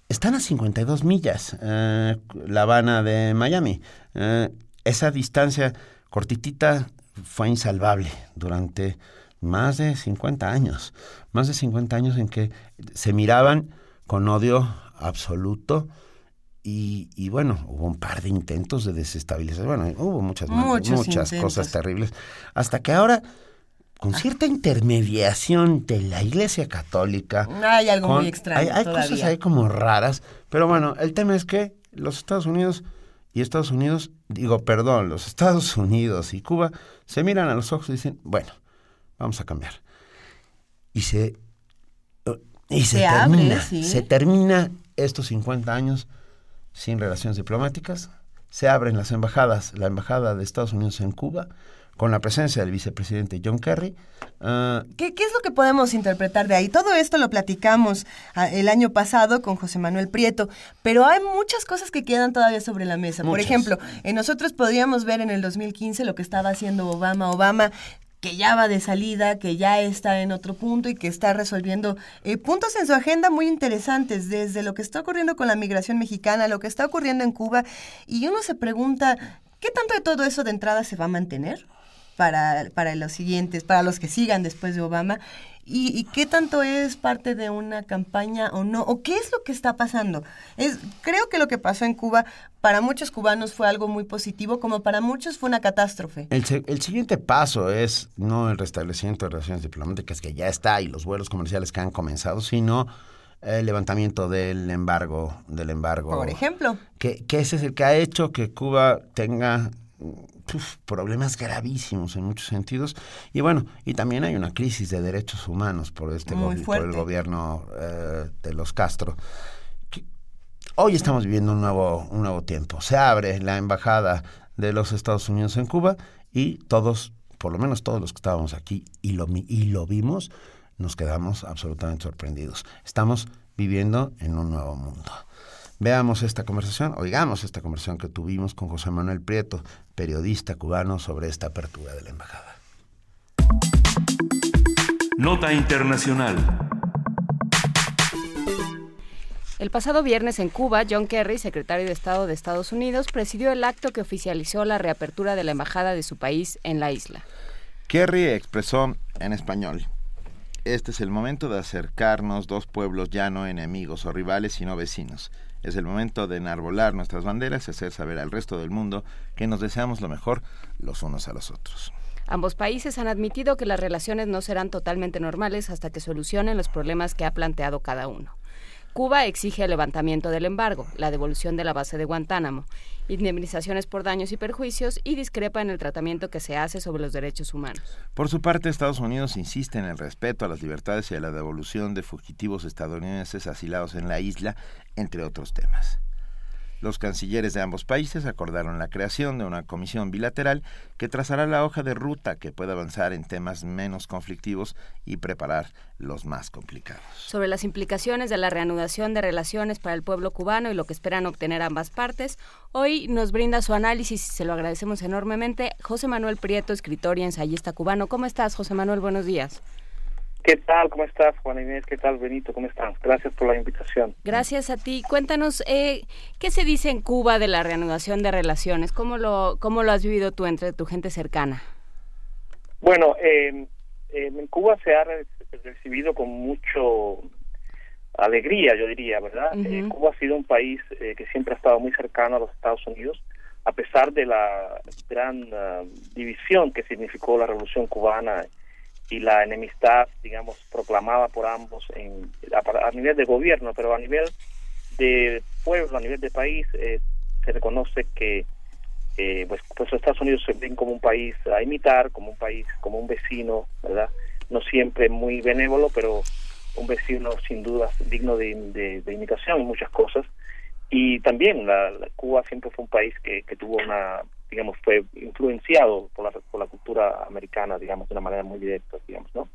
están 0.08 0.34
a 0.34 0.40
52 0.40 1.04
millas, 1.04 1.56
eh, 1.62 2.16
La 2.46 2.62
Habana 2.62 3.02
de 3.02 3.34
Miami. 3.34 3.80
Eh, 4.14 4.50
esa 4.84 5.10
distancia 5.10 5.72
cortitita 6.10 6.88
fue 7.24 7.48
insalvable 7.48 8.10
durante 8.34 8.98
más 9.40 9.76
de 9.78 9.96
50 9.96 10.50
años, 10.50 10.92
más 11.32 11.48
de 11.48 11.54
50 11.54 11.96
años 11.96 12.16
en 12.18 12.28
que 12.28 12.50
se 12.94 13.12
miraban 13.12 13.70
con 14.06 14.28
odio 14.28 14.68
absoluto 14.98 15.88
y, 16.62 17.10
y 17.16 17.28
bueno, 17.28 17.64
hubo 17.68 17.86
un 17.86 17.96
par 17.96 18.22
de 18.22 18.28
intentos 18.28 18.84
de 18.84 18.92
desestabilizar, 18.92 19.66
bueno, 19.66 19.92
hubo 19.98 20.20
muchas, 20.20 20.48
Muchos 20.48 20.96
muchas 20.96 21.32
intentos. 21.32 21.54
cosas 21.56 21.72
terribles, 21.72 22.12
hasta 22.54 22.80
que 22.80 22.92
ahora, 22.92 23.22
con 23.98 24.14
cierta 24.14 24.46
intermediación 24.46 25.86
de 25.86 26.00
la 26.02 26.22
Iglesia 26.22 26.68
Católica, 26.68 27.48
Hay 27.64 27.88
algo 27.88 28.08
con- 28.08 28.16
muy 28.18 28.28
extraño 28.28 28.60
Hay, 28.60 28.68
hay 28.68 28.84
todavía. 28.84 29.08
cosas 29.10 29.24
ahí 29.24 29.38
como 29.38 29.68
raras, 29.68 30.22
pero 30.48 30.66
bueno, 30.68 30.94
el 31.00 31.14
tema 31.14 31.34
es 31.34 31.44
que 31.44 31.74
los 31.92 32.18
Estados 32.18 32.46
Unidos 32.46 32.84
y 33.32 33.40
Estados 33.40 33.70
Unidos, 33.70 34.10
digo, 34.28 34.64
perdón, 34.64 35.08
los 35.08 35.26
Estados 35.26 35.76
Unidos 35.76 36.34
y 36.34 36.42
Cuba 36.42 36.70
se 37.06 37.24
miran 37.24 37.48
a 37.48 37.54
los 37.54 37.72
ojos 37.72 37.88
y 37.88 37.92
dicen, 37.92 38.20
bueno, 38.22 38.52
vamos 39.18 39.40
a 39.40 39.44
cambiar. 39.44 39.74
Y 40.94 41.00
se, 41.02 41.36
y 42.68 42.82
se, 42.84 42.98
Se 42.98 43.06
abre, 43.06 43.36
termina, 43.36 43.60
sí. 43.62 43.82
se 43.84 44.02
termina 44.02 44.70
estos 44.96 45.26
50 45.28 45.74
años 45.74 46.06
sin 46.72 46.98
relaciones 46.98 47.36
diplomáticas, 47.36 48.10
se 48.50 48.68
abren 48.68 48.96
las 48.96 49.12
embajadas, 49.12 49.72
la 49.78 49.86
embajada 49.86 50.34
de 50.34 50.44
Estados 50.44 50.72
Unidos 50.72 51.00
en 51.00 51.12
Cuba, 51.12 51.48
con 51.96 52.10
la 52.10 52.20
presencia 52.20 52.62
del 52.62 52.70
vicepresidente 52.70 53.40
John 53.44 53.58
Kerry, 53.58 53.94
ah, 54.40 54.84
¿Qué, 54.96 55.14
qué 55.14 55.22
es 55.24 55.32
lo 55.32 55.40
que 55.40 55.50
podemos 55.50 55.94
interpretar 55.94 56.48
de 56.48 56.54
ahí? 56.54 56.68
Todo 56.68 56.94
esto 56.94 57.18
lo 57.18 57.30
platicamos 57.30 58.06
ah, 58.34 58.48
el 58.48 58.68
año 58.68 58.90
pasado 58.90 59.42
con 59.42 59.56
José 59.56 59.78
Manuel 59.78 60.08
Prieto, 60.08 60.48
pero 60.82 61.04
hay 61.04 61.20
muchas 61.20 61.64
cosas 61.64 61.90
que 61.90 62.02
quedan 62.02 62.32
todavía 62.32 62.60
sobre 62.60 62.86
la 62.86 62.96
mesa. 62.96 63.22
Por 63.22 63.40
ejemplo, 63.40 63.78
eh, 64.04 64.12
nosotros 64.12 64.52
podríamos 64.52 65.04
ver 65.04 65.20
en 65.20 65.30
el 65.30 65.42
2015 65.42 66.04
lo 66.04 66.14
que 66.14 66.22
estaba 66.22 66.48
haciendo 66.48 66.88
Obama. 66.88 67.30
Obama 67.30 67.72
que 68.22 68.36
ya 68.36 68.54
va 68.54 68.68
de 68.68 68.78
salida, 68.78 69.40
que 69.40 69.56
ya 69.56 69.80
está 69.80 70.20
en 70.22 70.30
otro 70.30 70.54
punto 70.54 70.88
y 70.88 70.94
que 70.94 71.08
está 71.08 71.32
resolviendo 71.32 71.96
eh, 72.22 72.38
puntos 72.38 72.76
en 72.76 72.86
su 72.86 72.94
agenda 72.94 73.30
muy 73.30 73.48
interesantes, 73.48 74.28
desde 74.30 74.62
lo 74.62 74.74
que 74.74 74.82
está 74.82 75.00
ocurriendo 75.00 75.34
con 75.34 75.48
la 75.48 75.56
migración 75.56 75.98
mexicana, 75.98 76.46
lo 76.46 76.60
que 76.60 76.68
está 76.68 76.86
ocurriendo 76.86 77.24
en 77.24 77.32
Cuba, 77.32 77.64
y 78.06 78.28
uno 78.28 78.40
se 78.42 78.54
pregunta, 78.54 79.18
¿qué 79.58 79.70
tanto 79.70 79.94
de 79.94 80.00
todo 80.02 80.22
eso 80.22 80.44
de 80.44 80.52
entrada 80.52 80.84
se 80.84 80.94
va 80.94 81.06
a 81.06 81.08
mantener? 81.08 81.66
para, 82.16 82.70
para 82.74 82.94
los 82.94 83.12
siguientes, 83.12 83.64
para 83.64 83.82
los 83.82 83.98
que 83.98 84.08
sigan 84.08 84.42
después 84.42 84.74
de 84.74 84.82
Obama, 84.82 85.18
y, 85.64 85.96
y 85.96 86.04
qué 86.04 86.26
tanto 86.26 86.62
es 86.62 86.96
parte 86.96 87.34
de 87.34 87.50
una 87.50 87.84
campaña 87.84 88.50
o 88.52 88.64
no, 88.64 88.82
o 88.82 89.02
qué 89.02 89.16
es 89.16 89.30
lo 89.30 89.42
que 89.44 89.52
está 89.52 89.76
pasando. 89.76 90.22
Es, 90.56 90.78
creo 91.02 91.28
que 91.28 91.38
lo 91.38 91.48
que 91.48 91.58
pasó 91.58 91.84
en 91.84 91.94
Cuba 91.94 92.24
para 92.60 92.80
muchos 92.80 93.10
cubanos 93.10 93.52
fue 93.52 93.68
algo 93.68 93.88
muy 93.88 94.04
positivo, 94.04 94.60
como 94.60 94.82
para 94.82 95.00
muchos 95.00 95.38
fue 95.38 95.48
una 95.48 95.60
catástrofe. 95.60 96.26
El, 96.30 96.64
el 96.66 96.82
siguiente 96.82 97.18
paso 97.18 97.70
es 97.70 98.08
no 98.16 98.50
el 98.50 98.58
restablecimiento 98.58 99.26
de 99.26 99.30
relaciones 99.30 99.62
diplomáticas 99.62 100.20
que 100.20 100.34
ya 100.34 100.48
está 100.48 100.80
y 100.80 100.88
los 100.88 101.04
vuelos 101.04 101.28
comerciales 101.28 101.72
que 101.72 101.80
han 101.80 101.90
comenzado, 101.90 102.40
sino 102.40 102.86
el 103.42 103.66
levantamiento 103.66 104.28
del 104.28 104.70
embargo, 104.70 105.42
del 105.48 105.70
embargo. 105.70 106.10
Por 106.12 106.30
ejemplo. 106.30 106.78
Que, 106.98 107.24
que 107.24 107.40
ese 107.40 107.56
es 107.56 107.62
el 107.62 107.74
que 107.74 107.84
ha 107.84 107.94
hecho 107.94 108.30
que 108.30 108.52
Cuba 108.52 109.00
tenga 109.14 109.70
uf, 110.02 110.76
problemas 110.84 111.36
gravísimos 111.36 112.16
en 112.16 112.24
muchos 112.24 112.46
sentidos. 112.48 112.94
Y 113.32 113.40
bueno, 113.40 113.64
y 113.84 113.94
también 113.94 114.24
hay 114.24 114.34
una 114.36 114.52
crisis 114.52 114.90
de 114.90 115.00
derechos 115.00 115.48
humanos 115.48 115.90
por 115.92 116.12
este 116.12 116.34
por 116.64 116.76
el 116.78 116.92
gobierno 116.92 117.66
eh, 117.78 118.30
de 118.42 118.52
los 118.54 118.72
Castro. 118.72 119.16
Que- 119.90 120.04
Hoy 120.74 120.94
estamos 120.94 121.24
viviendo 121.24 121.52
un 121.52 121.60
nuevo, 121.60 122.06
un 122.10 122.22
nuevo 122.22 122.42
tiempo. 122.42 122.80
Se 122.80 122.96
abre 122.96 123.38
la 123.40 123.56
embajada 123.56 124.22
de 124.56 124.72
los 124.72 124.92
Estados 124.92 125.28
Unidos 125.28 125.56
en 125.56 125.66
Cuba 125.66 125.96
y 126.32 126.58
todos, 126.68 127.12
por 127.38 127.52
lo 127.52 127.58
menos 127.58 127.82
todos 127.82 128.00
los 128.00 128.12
que 128.12 128.18
estábamos 128.18 128.54
aquí 128.54 128.84
y 129.00 129.12
lo, 129.12 129.26
y 129.28 129.64
lo 129.64 129.86
vimos, 129.86 130.30
nos 130.78 130.96
quedamos 130.96 131.44
absolutamente 131.44 132.02
sorprendidos. 132.04 132.64
Estamos 132.84 133.28
viviendo 133.56 134.12
en 134.18 134.36
un 134.38 134.50
nuevo 134.50 134.74
mundo. 134.74 135.10
Veamos 135.84 136.22
esta 136.22 136.44
conversación, 136.44 136.94
oigamos 136.96 137.42
esta 137.42 137.60
conversación 137.60 137.98
que 137.98 138.08
tuvimos 138.08 138.54
con 138.54 138.68
José 138.68 138.92
Manuel 138.92 139.20
Prieto, 139.20 139.64
periodista 139.96 140.54
cubano, 140.54 141.00
sobre 141.00 141.26
esta 141.26 141.48
apertura 141.48 141.92
de 141.92 142.02
la 142.02 142.10
embajada. 142.10 142.54
Nota 145.18 145.52
Internacional. 145.52 146.36
El 149.58 149.70
pasado 149.72 150.04
viernes 150.04 150.38
en 150.38 150.50
Cuba, 150.50 150.84
John 150.88 151.08
Kerry, 151.08 151.38
secretario 151.38 151.86
de 151.86 151.92
Estado 151.92 152.28
de 152.28 152.34
Estados 152.34 152.70
Unidos, 152.70 153.08
presidió 153.12 153.50
el 153.50 153.64
acto 153.64 153.90
que 153.90 154.02
oficializó 154.02 154.64
la 154.64 154.78
reapertura 154.78 155.34
de 155.34 155.42
la 155.42 155.50
embajada 155.50 155.94
de 155.94 156.04
su 156.04 156.16
país 156.16 156.60
en 156.62 156.78
la 156.78 156.92
isla. 156.92 157.24
Kerry 157.88 158.26
expresó 158.26 158.94
en 159.18 159.32
español, 159.32 159.88
este 160.64 160.92
es 160.92 161.00
el 161.00 161.10
momento 161.10 161.48
de 161.48 161.58
acercarnos 161.58 162.46
dos 162.46 162.68
pueblos 162.68 163.10
ya 163.10 163.30
no 163.30 163.48
enemigos 163.48 164.06
o 164.06 164.12
rivales, 164.12 164.52
sino 164.52 164.76
vecinos. 164.76 165.32
Es 165.62 165.76
el 165.76 165.84
momento 165.84 166.26
de 166.26 166.38
enarbolar 166.38 166.94
nuestras 166.94 167.24
banderas 167.24 167.68
y 167.68 167.70
hacer 167.70 167.92
saber 167.92 168.18
al 168.18 168.30
resto 168.30 168.58
del 168.58 168.70
mundo 168.70 169.04
que 169.36 169.46
nos 169.46 169.60
deseamos 169.60 170.00
lo 170.00 170.08
mejor 170.08 170.42
los 170.78 171.02
unos 171.02 171.28
a 171.28 171.32
los 171.32 171.50
otros. 171.50 171.92
Ambos 172.26 172.54
países 172.54 172.98
han 172.98 173.08
admitido 173.08 173.56
que 173.56 173.66
las 173.66 173.80
relaciones 173.80 174.26
no 174.26 174.40
serán 174.40 174.70
totalmente 174.70 175.20
normales 175.20 175.70
hasta 175.70 175.90
que 175.90 176.00
solucionen 176.00 176.56
los 176.56 176.68
problemas 176.68 177.14
que 177.14 177.24
ha 177.24 177.34
planteado 177.34 177.80
cada 177.80 178.08
uno. 178.08 178.36
Cuba 178.92 179.24
exige 179.24 179.64
el 179.64 179.70
levantamiento 179.70 180.28
del 180.28 180.44
embargo, 180.44 180.86
la 180.96 181.10
devolución 181.10 181.56
de 181.56 181.64
la 181.64 181.72
base 181.72 181.96
de 181.96 182.04
Guantánamo, 182.04 182.66
indemnizaciones 183.08 183.86
por 183.86 184.02
daños 184.02 184.32
y 184.32 184.36
perjuicios 184.36 185.00
y 185.02 185.14
discrepa 185.14 185.62
en 185.62 185.70
el 185.70 185.78
tratamiento 185.78 186.28
que 186.28 186.40
se 186.40 186.58
hace 186.58 186.78
sobre 186.78 187.02
los 187.02 187.14
derechos 187.14 187.54
humanos. 187.54 187.98
Por 188.12 188.28
su 188.28 188.42
parte, 188.42 188.68
Estados 188.68 189.00
Unidos 189.00 189.38
insiste 189.38 189.78
en 189.78 189.86
el 189.86 189.96
respeto 189.96 190.44
a 190.44 190.48
las 190.48 190.60
libertades 190.60 191.10
y 191.10 191.14
a 191.14 191.20
la 191.20 191.30
devolución 191.30 191.94
de 191.94 192.02
fugitivos 192.02 192.64
estadounidenses 192.64 193.46
asilados 193.46 193.94
en 193.94 194.08
la 194.08 194.20
isla, 194.20 194.56
entre 194.94 195.24
otros 195.24 195.54
temas. 195.54 195.98
Los 196.82 196.98
cancilleres 196.98 197.54
de 197.54 197.60
ambos 197.60 197.84
países 197.84 198.26
acordaron 198.26 198.80
la 198.80 198.88
creación 198.88 199.38
de 199.38 199.44
una 199.44 199.62
comisión 199.62 200.10
bilateral 200.10 200.64
que 200.96 201.08
trazará 201.08 201.46
la 201.46 201.64
hoja 201.64 201.84
de 201.84 201.94
ruta 201.94 202.34
que 202.34 202.50
pueda 202.50 202.72
avanzar 202.72 203.12
en 203.12 203.22
temas 203.22 203.62
menos 203.62 204.08
conflictivos 204.08 204.74
y 205.04 205.18
preparar 205.18 205.72
los 205.98 206.24
más 206.24 206.50
complicados. 206.50 207.04
Sobre 207.16 207.46
las 207.46 207.62
implicaciones 207.62 208.30
de 208.30 208.36
la 208.36 208.50
reanudación 208.50 209.14
de 209.14 209.20
relaciones 209.20 209.78
para 209.78 209.94
el 209.94 210.02
pueblo 210.02 210.32
cubano 210.32 210.72
y 210.72 210.74
lo 210.74 210.84
que 210.84 210.92
esperan 210.92 211.26
obtener 211.26 211.62
ambas 211.62 211.90
partes, 211.90 212.36
hoy 212.72 213.06
nos 213.06 213.30
brinda 213.30 213.62
su 213.62 213.74
análisis 213.74 214.28
y 214.28 214.32
se 214.32 214.44
lo 214.44 214.52
agradecemos 214.52 215.02
enormemente 215.02 215.70
José 215.84 216.08
Manuel 216.08 216.36
Prieto, 216.36 216.72
escritor 216.72 217.16
y 217.16 217.22
ensayista 217.22 217.72
cubano. 217.72 218.08
¿Cómo 218.08 218.26
estás, 218.26 218.56
José 218.56 218.74
Manuel? 218.74 218.98
Buenos 218.98 219.24
días. 219.24 219.62
¿Qué 220.44 220.56
tal? 220.56 220.90
¿Cómo 220.90 221.04
estás, 221.04 221.38
Juana 221.38 221.62
Inés? 221.62 221.86
¿Qué 221.86 221.96
tal, 221.96 222.18
Benito? 222.18 222.52
¿Cómo 222.52 222.66
están? 222.66 222.94
Gracias 223.02 223.32
por 223.34 223.48
la 223.48 223.56
invitación. 223.56 224.14
Gracias 224.24 224.70
a 224.70 224.76
ti. 224.76 225.02
Cuéntanos, 225.08 225.62
eh, 225.68 226.02
¿qué 226.40 226.50
se 226.50 226.64
dice 226.64 226.90
en 226.90 227.00
Cuba 227.00 227.38
de 227.38 227.46
la 227.48 227.62
reanudación 227.62 228.22
de 228.22 228.32
relaciones? 228.32 228.92
¿Cómo 228.92 229.18
lo, 229.18 229.56
cómo 229.60 229.82
lo 229.84 229.92
has 229.92 230.02
vivido 230.02 230.32
tú 230.32 230.46
entre 230.46 230.72
tu 230.72 230.84
gente 230.84 231.10
cercana? 231.10 231.62
Bueno, 232.80 233.14
eh, 233.22 233.66
eh, 234.12 234.26
en 234.26 234.46
Cuba 234.48 234.76
se 234.82 234.94
ha 234.94 235.04
re- 235.04 235.26
recibido 235.62 236.12
con 236.12 236.28
mucho 236.28 237.20
alegría, 238.18 238.74
yo 238.74 238.86
diría, 238.88 239.20
¿verdad? 239.20 239.52
Eh, 239.64 239.84
Cuba 239.88 240.10
ha 240.10 240.18
sido 240.18 240.34
un 240.34 240.44
país 240.44 240.80
eh, 241.00 241.14
que 241.16 241.26
siempre 241.26 241.54
ha 241.54 241.56
estado 241.56 241.78
muy 241.78 241.92
cercano 241.92 242.36
a 242.36 242.40
los 242.40 242.50
Estados 242.50 242.84
Unidos, 242.86 243.22
a 243.64 243.72
pesar 243.72 244.12
de 244.12 244.26
la 244.26 244.80
gran 245.08 245.48
ah, 245.52 245.82
división 246.14 246.72
que 246.72 246.82
significó 246.82 247.38
la 247.38 247.46
Revolución 247.46 247.86
Cubana 247.86 248.44
y 249.12 249.20
la 249.20 249.44
enemistad, 249.44 250.08
digamos, 250.22 250.56
proclamada 250.72 251.28
por 251.28 251.44
ambos 251.44 251.84
en, 251.94 252.32
a, 252.54 252.90
nivel 252.92 253.14
de 253.14 253.26
gobierno, 253.26 253.74
pero 253.74 253.94
a 253.94 253.98
nivel 253.98 254.24
de 254.96 255.42
pueblo, 255.62 255.98
a 255.98 256.00
nivel 256.00 256.18
de 256.18 256.30
país, 256.30 256.66
eh, 256.72 256.98
se 257.44 257.52
reconoce 257.52 258.06
que 258.14 258.46
eh, 259.18 259.44
pues, 259.46 259.60
pues 259.76 259.92
Estados 259.92 260.22
Unidos 260.22 260.42
se 260.46 260.54
ven 260.54 260.74
como 260.74 260.92
un 260.92 261.00
país 261.00 261.36
a 261.54 261.62
imitar, 261.62 262.10
como 262.10 262.30
un 262.30 262.38
país, 262.38 262.66
como 262.80 262.98
un 262.98 263.06
vecino, 263.06 263.66
¿verdad? 263.82 264.08
No 264.48 264.62
siempre 264.62 265.10
muy 265.10 265.42
benévolo, 265.42 265.90
pero 265.94 266.22
un 266.76 266.86
vecino 266.86 267.32
sin 267.46 267.62
duda 267.62 267.90
digno 268.06 268.38
de, 268.38 269.02
imitación 269.06 269.60
en 269.60 269.66
muchas 269.66 269.90
cosas. 269.90 270.24
Y 270.88 271.20
también 271.20 271.66
la, 271.66 271.92
Cuba 272.16 272.42
siempre 272.48 272.70
fue 272.70 272.84
un 272.84 272.88
país 272.88 273.14
que 273.20 273.44
tuvo 273.58 273.76
una, 273.76 274.22
digamos, 274.52 274.76
fue 274.84 275.02
influenciado 275.14 276.10
por 276.14 276.26
la, 276.26 276.30
por 276.30 276.60
la 276.60 276.66
cultura 276.66 277.24
americana, 277.26 277.78
digamos, 277.78 278.06
de 278.06 278.14
una 278.14 278.20
manera 278.20 278.42
muy 278.42 278.58
directa, 278.58 278.98
digamos, 279.08 279.34
¿no? 279.34 279.48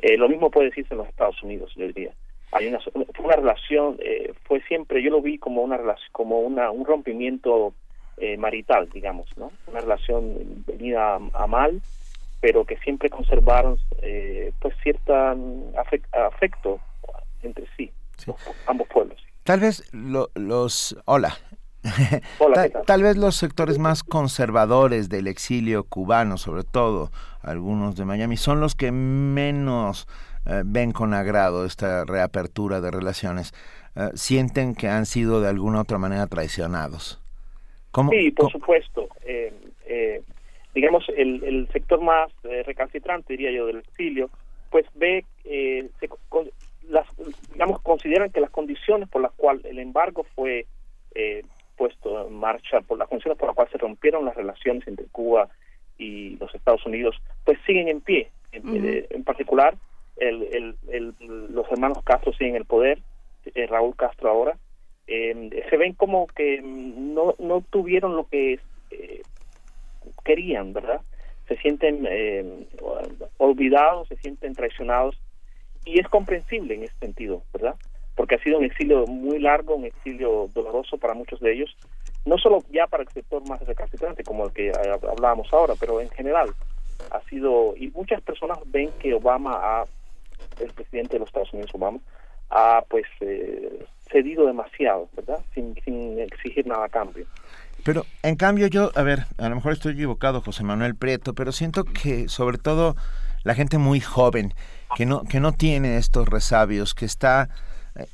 Eh, 0.00 0.16
lo 0.16 0.30
mismo 0.30 0.50
puede 0.50 0.70
decirse 0.70 0.94
en 0.94 0.98
los 0.98 1.08
Estados 1.08 1.42
Unidos, 1.42 1.70
yo 1.76 1.86
diría. 1.86 2.12
Hay 2.52 2.66
una, 2.66 2.80
fue 2.80 3.24
una 3.26 3.36
relación, 3.36 3.98
eh, 4.00 4.32
fue 4.44 4.62
siempre, 4.62 5.02
yo 5.02 5.10
lo 5.10 5.20
vi 5.20 5.36
como 5.36 5.60
una 5.60 5.78
como 6.10 6.40
una, 6.40 6.70
un 6.70 6.86
rompimiento 6.86 7.74
eh, 8.16 8.38
marital, 8.38 8.88
digamos, 8.88 9.26
¿no? 9.36 9.52
Una 9.66 9.80
relación 9.80 10.64
venida 10.66 11.20
a, 11.34 11.46
mal, 11.46 11.82
pero 12.40 12.64
que 12.64 12.78
siempre 12.78 13.10
conservaron 13.10 13.76
eh, 14.00 14.52
pues 14.58 14.74
cierta 14.82 15.34
mm, 15.34 15.74
afecto 16.12 16.80
entre 17.42 17.66
sí, 17.76 17.92
ambos 18.66 18.88
pueblos. 18.88 19.18
Tal 19.44 19.60
vez 19.60 19.84
los... 19.92 20.96
Hola. 21.04 21.36
tal, 22.86 23.02
vez 23.02 23.16
los 23.16 23.36
sectores 23.36 23.78
más 23.78 24.02
conservadores 24.02 25.08
del 25.08 25.26
exilio 25.26 25.84
cubano, 25.84 26.36
sobre 26.36 26.64
todo 26.64 27.10
algunos 27.42 27.96
de 27.96 28.04
Miami, 28.04 28.36
son 28.36 28.60
los 28.60 28.74
que 28.74 28.92
menos 28.92 30.06
eh, 30.46 30.62
ven 30.64 30.92
con 30.92 31.14
agrado 31.14 31.64
esta 31.64 32.04
reapertura 32.04 32.80
de 32.80 32.90
relaciones. 32.90 33.52
sienten 34.14 34.74
que 34.74 34.88
han 34.88 35.04
sido 35.04 35.40
de 35.40 35.48
alguna 35.48 35.80
otra 35.80 35.98
manera 35.98 36.26
traicionados 36.26 37.20
sí, 38.10 38.30
por 38.30 38.50
supuesto. 38.50 39.08
Eh, 39.24 39.52
eh, 39.86 40.22
digamos, 40.74 41.04
el, 41.16 41.42
el 41.44 41.68
sector 41.72 42.00
más 42.00 42.30
eh, 42.44 42.62
recalcitrante, 42.64 43.32
diría 43.32 43.50
yo, 43.50 43.66
del 43.66 43.78
exilio, 43.78 44.30
pues 44.70 44.86
ve, 44.94 45.24
se, 45.44 46.08
las, 46.88 47.06
digamos, 47.52 47.82
consideran 47.82 48.30
que 48.30 48.40
las 48.40 48.50
condiciones 48.50 49.08
por 49.08 49.22
las 49.22 49.32
cuales 49.32 49.64
el 49.64 49.78
embargo 49.78 50.24
fue 50.34 50.66
puesto 51.80 52.26
en 52.26 52.34
marcha, 52.34 52.82
por 52.82 52.98
las 52.98 53.08
condiciones 53.08 53.38
por 53.38 53.48
las 53.48 53.56
cuales 53.56 53.72
se 53.72 53.78
rompieron 53.78 54.26
las 54.26 54.36
relaciones 54.36 54.86
entre 54.86 55.06
Cuba 55.06 55.48
y 55.96 56.36
los 56.36 56.54
Estados 56.54 56.84
Unidos, 56.84 57.16
pues 57.44 57.58
siguen 57.66 57.88
en 57.88 58.02
pie. 58.02 58.30
En, 58.52 59.24
particular, 59.24 59.78
el, 60.18 60.76
el, 60.90 61.14
los 61.54 61.66
hermanos 61.70 62.04
Castro 62.04 62.34
siguen 62.34 62.50
en 62.50 62.56
el 62.56 62.66
poder, 62.66 62.98
Raúl 63.70 63.96
Castro 63.96 64.28
ahora, 64.28 64.58
eh, 65.06 65.64
se 65.70 65.76
ven 65.78 65.94
como 65.94 66.26
que 66.26 66.60
no, 66.62 67.34
no 67.38 67.62
tuvieron 67.70 68.14
lo 68.14 68.28
que 68.28 68.60
eh, 68.90 69.22
querían, 70.22 70.74
¿verdad? 70.74 71.00
Se 71.48 71.56
sienten 71.56 72.06
eh, 72.06 72.66
olvidados, 73.38 74.08
se 74.08 74.16
sienten 74.18 74.54
traicionados 74.54 75.18
y 75.86 75.98
es 75.98 76.06
comprensible 76.08 76.74
en 76.74 76.84
ese 76.84 76.94
sentido, 77.00 77.42
¿verdad? 77.54 77.76
Porque 78.20 78.34
ha 78.34 78.42
sido 78.42 78.58
un 78.58 78.66
exilio 78.66 79.06
muy 79.06 79.38
largo, 79.38 79.76
un 79.76 79.86
exilio 79.86 80.50
doloroso 80.52 80.98
para 80.98 81.14
muchos 81.14 81.40
de 81.40 81.54
ellos, 81.54 81.74
no 82.26 82.36
solo 82.36 82.62
ya 82.70 82.86
para 82.86 83.02
el 83.02 83.08
sector 83.08 83.42
más 83.48 83.58
recalcitrante 83.66 84.24
como 84.24 84.44
el 84.44 84.52
que 84.52 84.70
hablábamos 85.10 85.50
ahora, 85.54 85.72
pero 85.80 86.02
en 86.02 86.10
general 86.10 86.50
ha 87.12 87.22
sido, 87.30 87.74
y 87.78 87.88
muchas 87.92 88.20
personas 88.20 88.58
ven 88.66 88.90
que 88.98 89.14
Obama 89.14 89.86
el 90.60 90.70
presidente 90.74 91.14
de 91.14 91.20
los 91.20 91.28
Estados 91.30 91.50
Unidos, 91.54 91.70
Obama, 91.72 91.98
ha 92.50 92.84
pues 92.90 93.06
eh, 93.22 93.86
cedido 94.12 94.44
demasiado, 94.44 95.08
¿verdad? 95.16 95.38
Sin, 95.54 95.74
sin 95.82 96.20
exigir 96.20 96.66
nada 96.66 96.84
a 96.84 96.88
cambio. 96.90 97.24
Pero 97.86 98.04
en 98.22 98.36
cambio 98.36 98.66
yo, 98.66 98.90
a 98.96 99.02
ver, 99.02 99.20
a 99.38 99.48
lo 99.48 99.54
mejor 99.54 99.72
estoy 99.72 99.94
equivocado, 99.94 100.42
José 100.42 100.62
Manuel 100.62 100.94
Prieto, 100.94 101.34
pero 101.34 101.52
siento 101.52 101.84
que 101.84 102.28
sobre 102.28 102.58
todo 102.58 102.96
la 103.44 103.54
gente 103.54 103.78
muy 103.78 104.00
joven, 104.00 104.52
que 104.94 105.06
no, 105.06 105.22
que 105.24 105.40
no 105.40 105.52
tiene 105.52 105.96
estos 105.96 106.28
resabios, 106.28 106.94
que 106.94 107.06
está, 107.06 107.48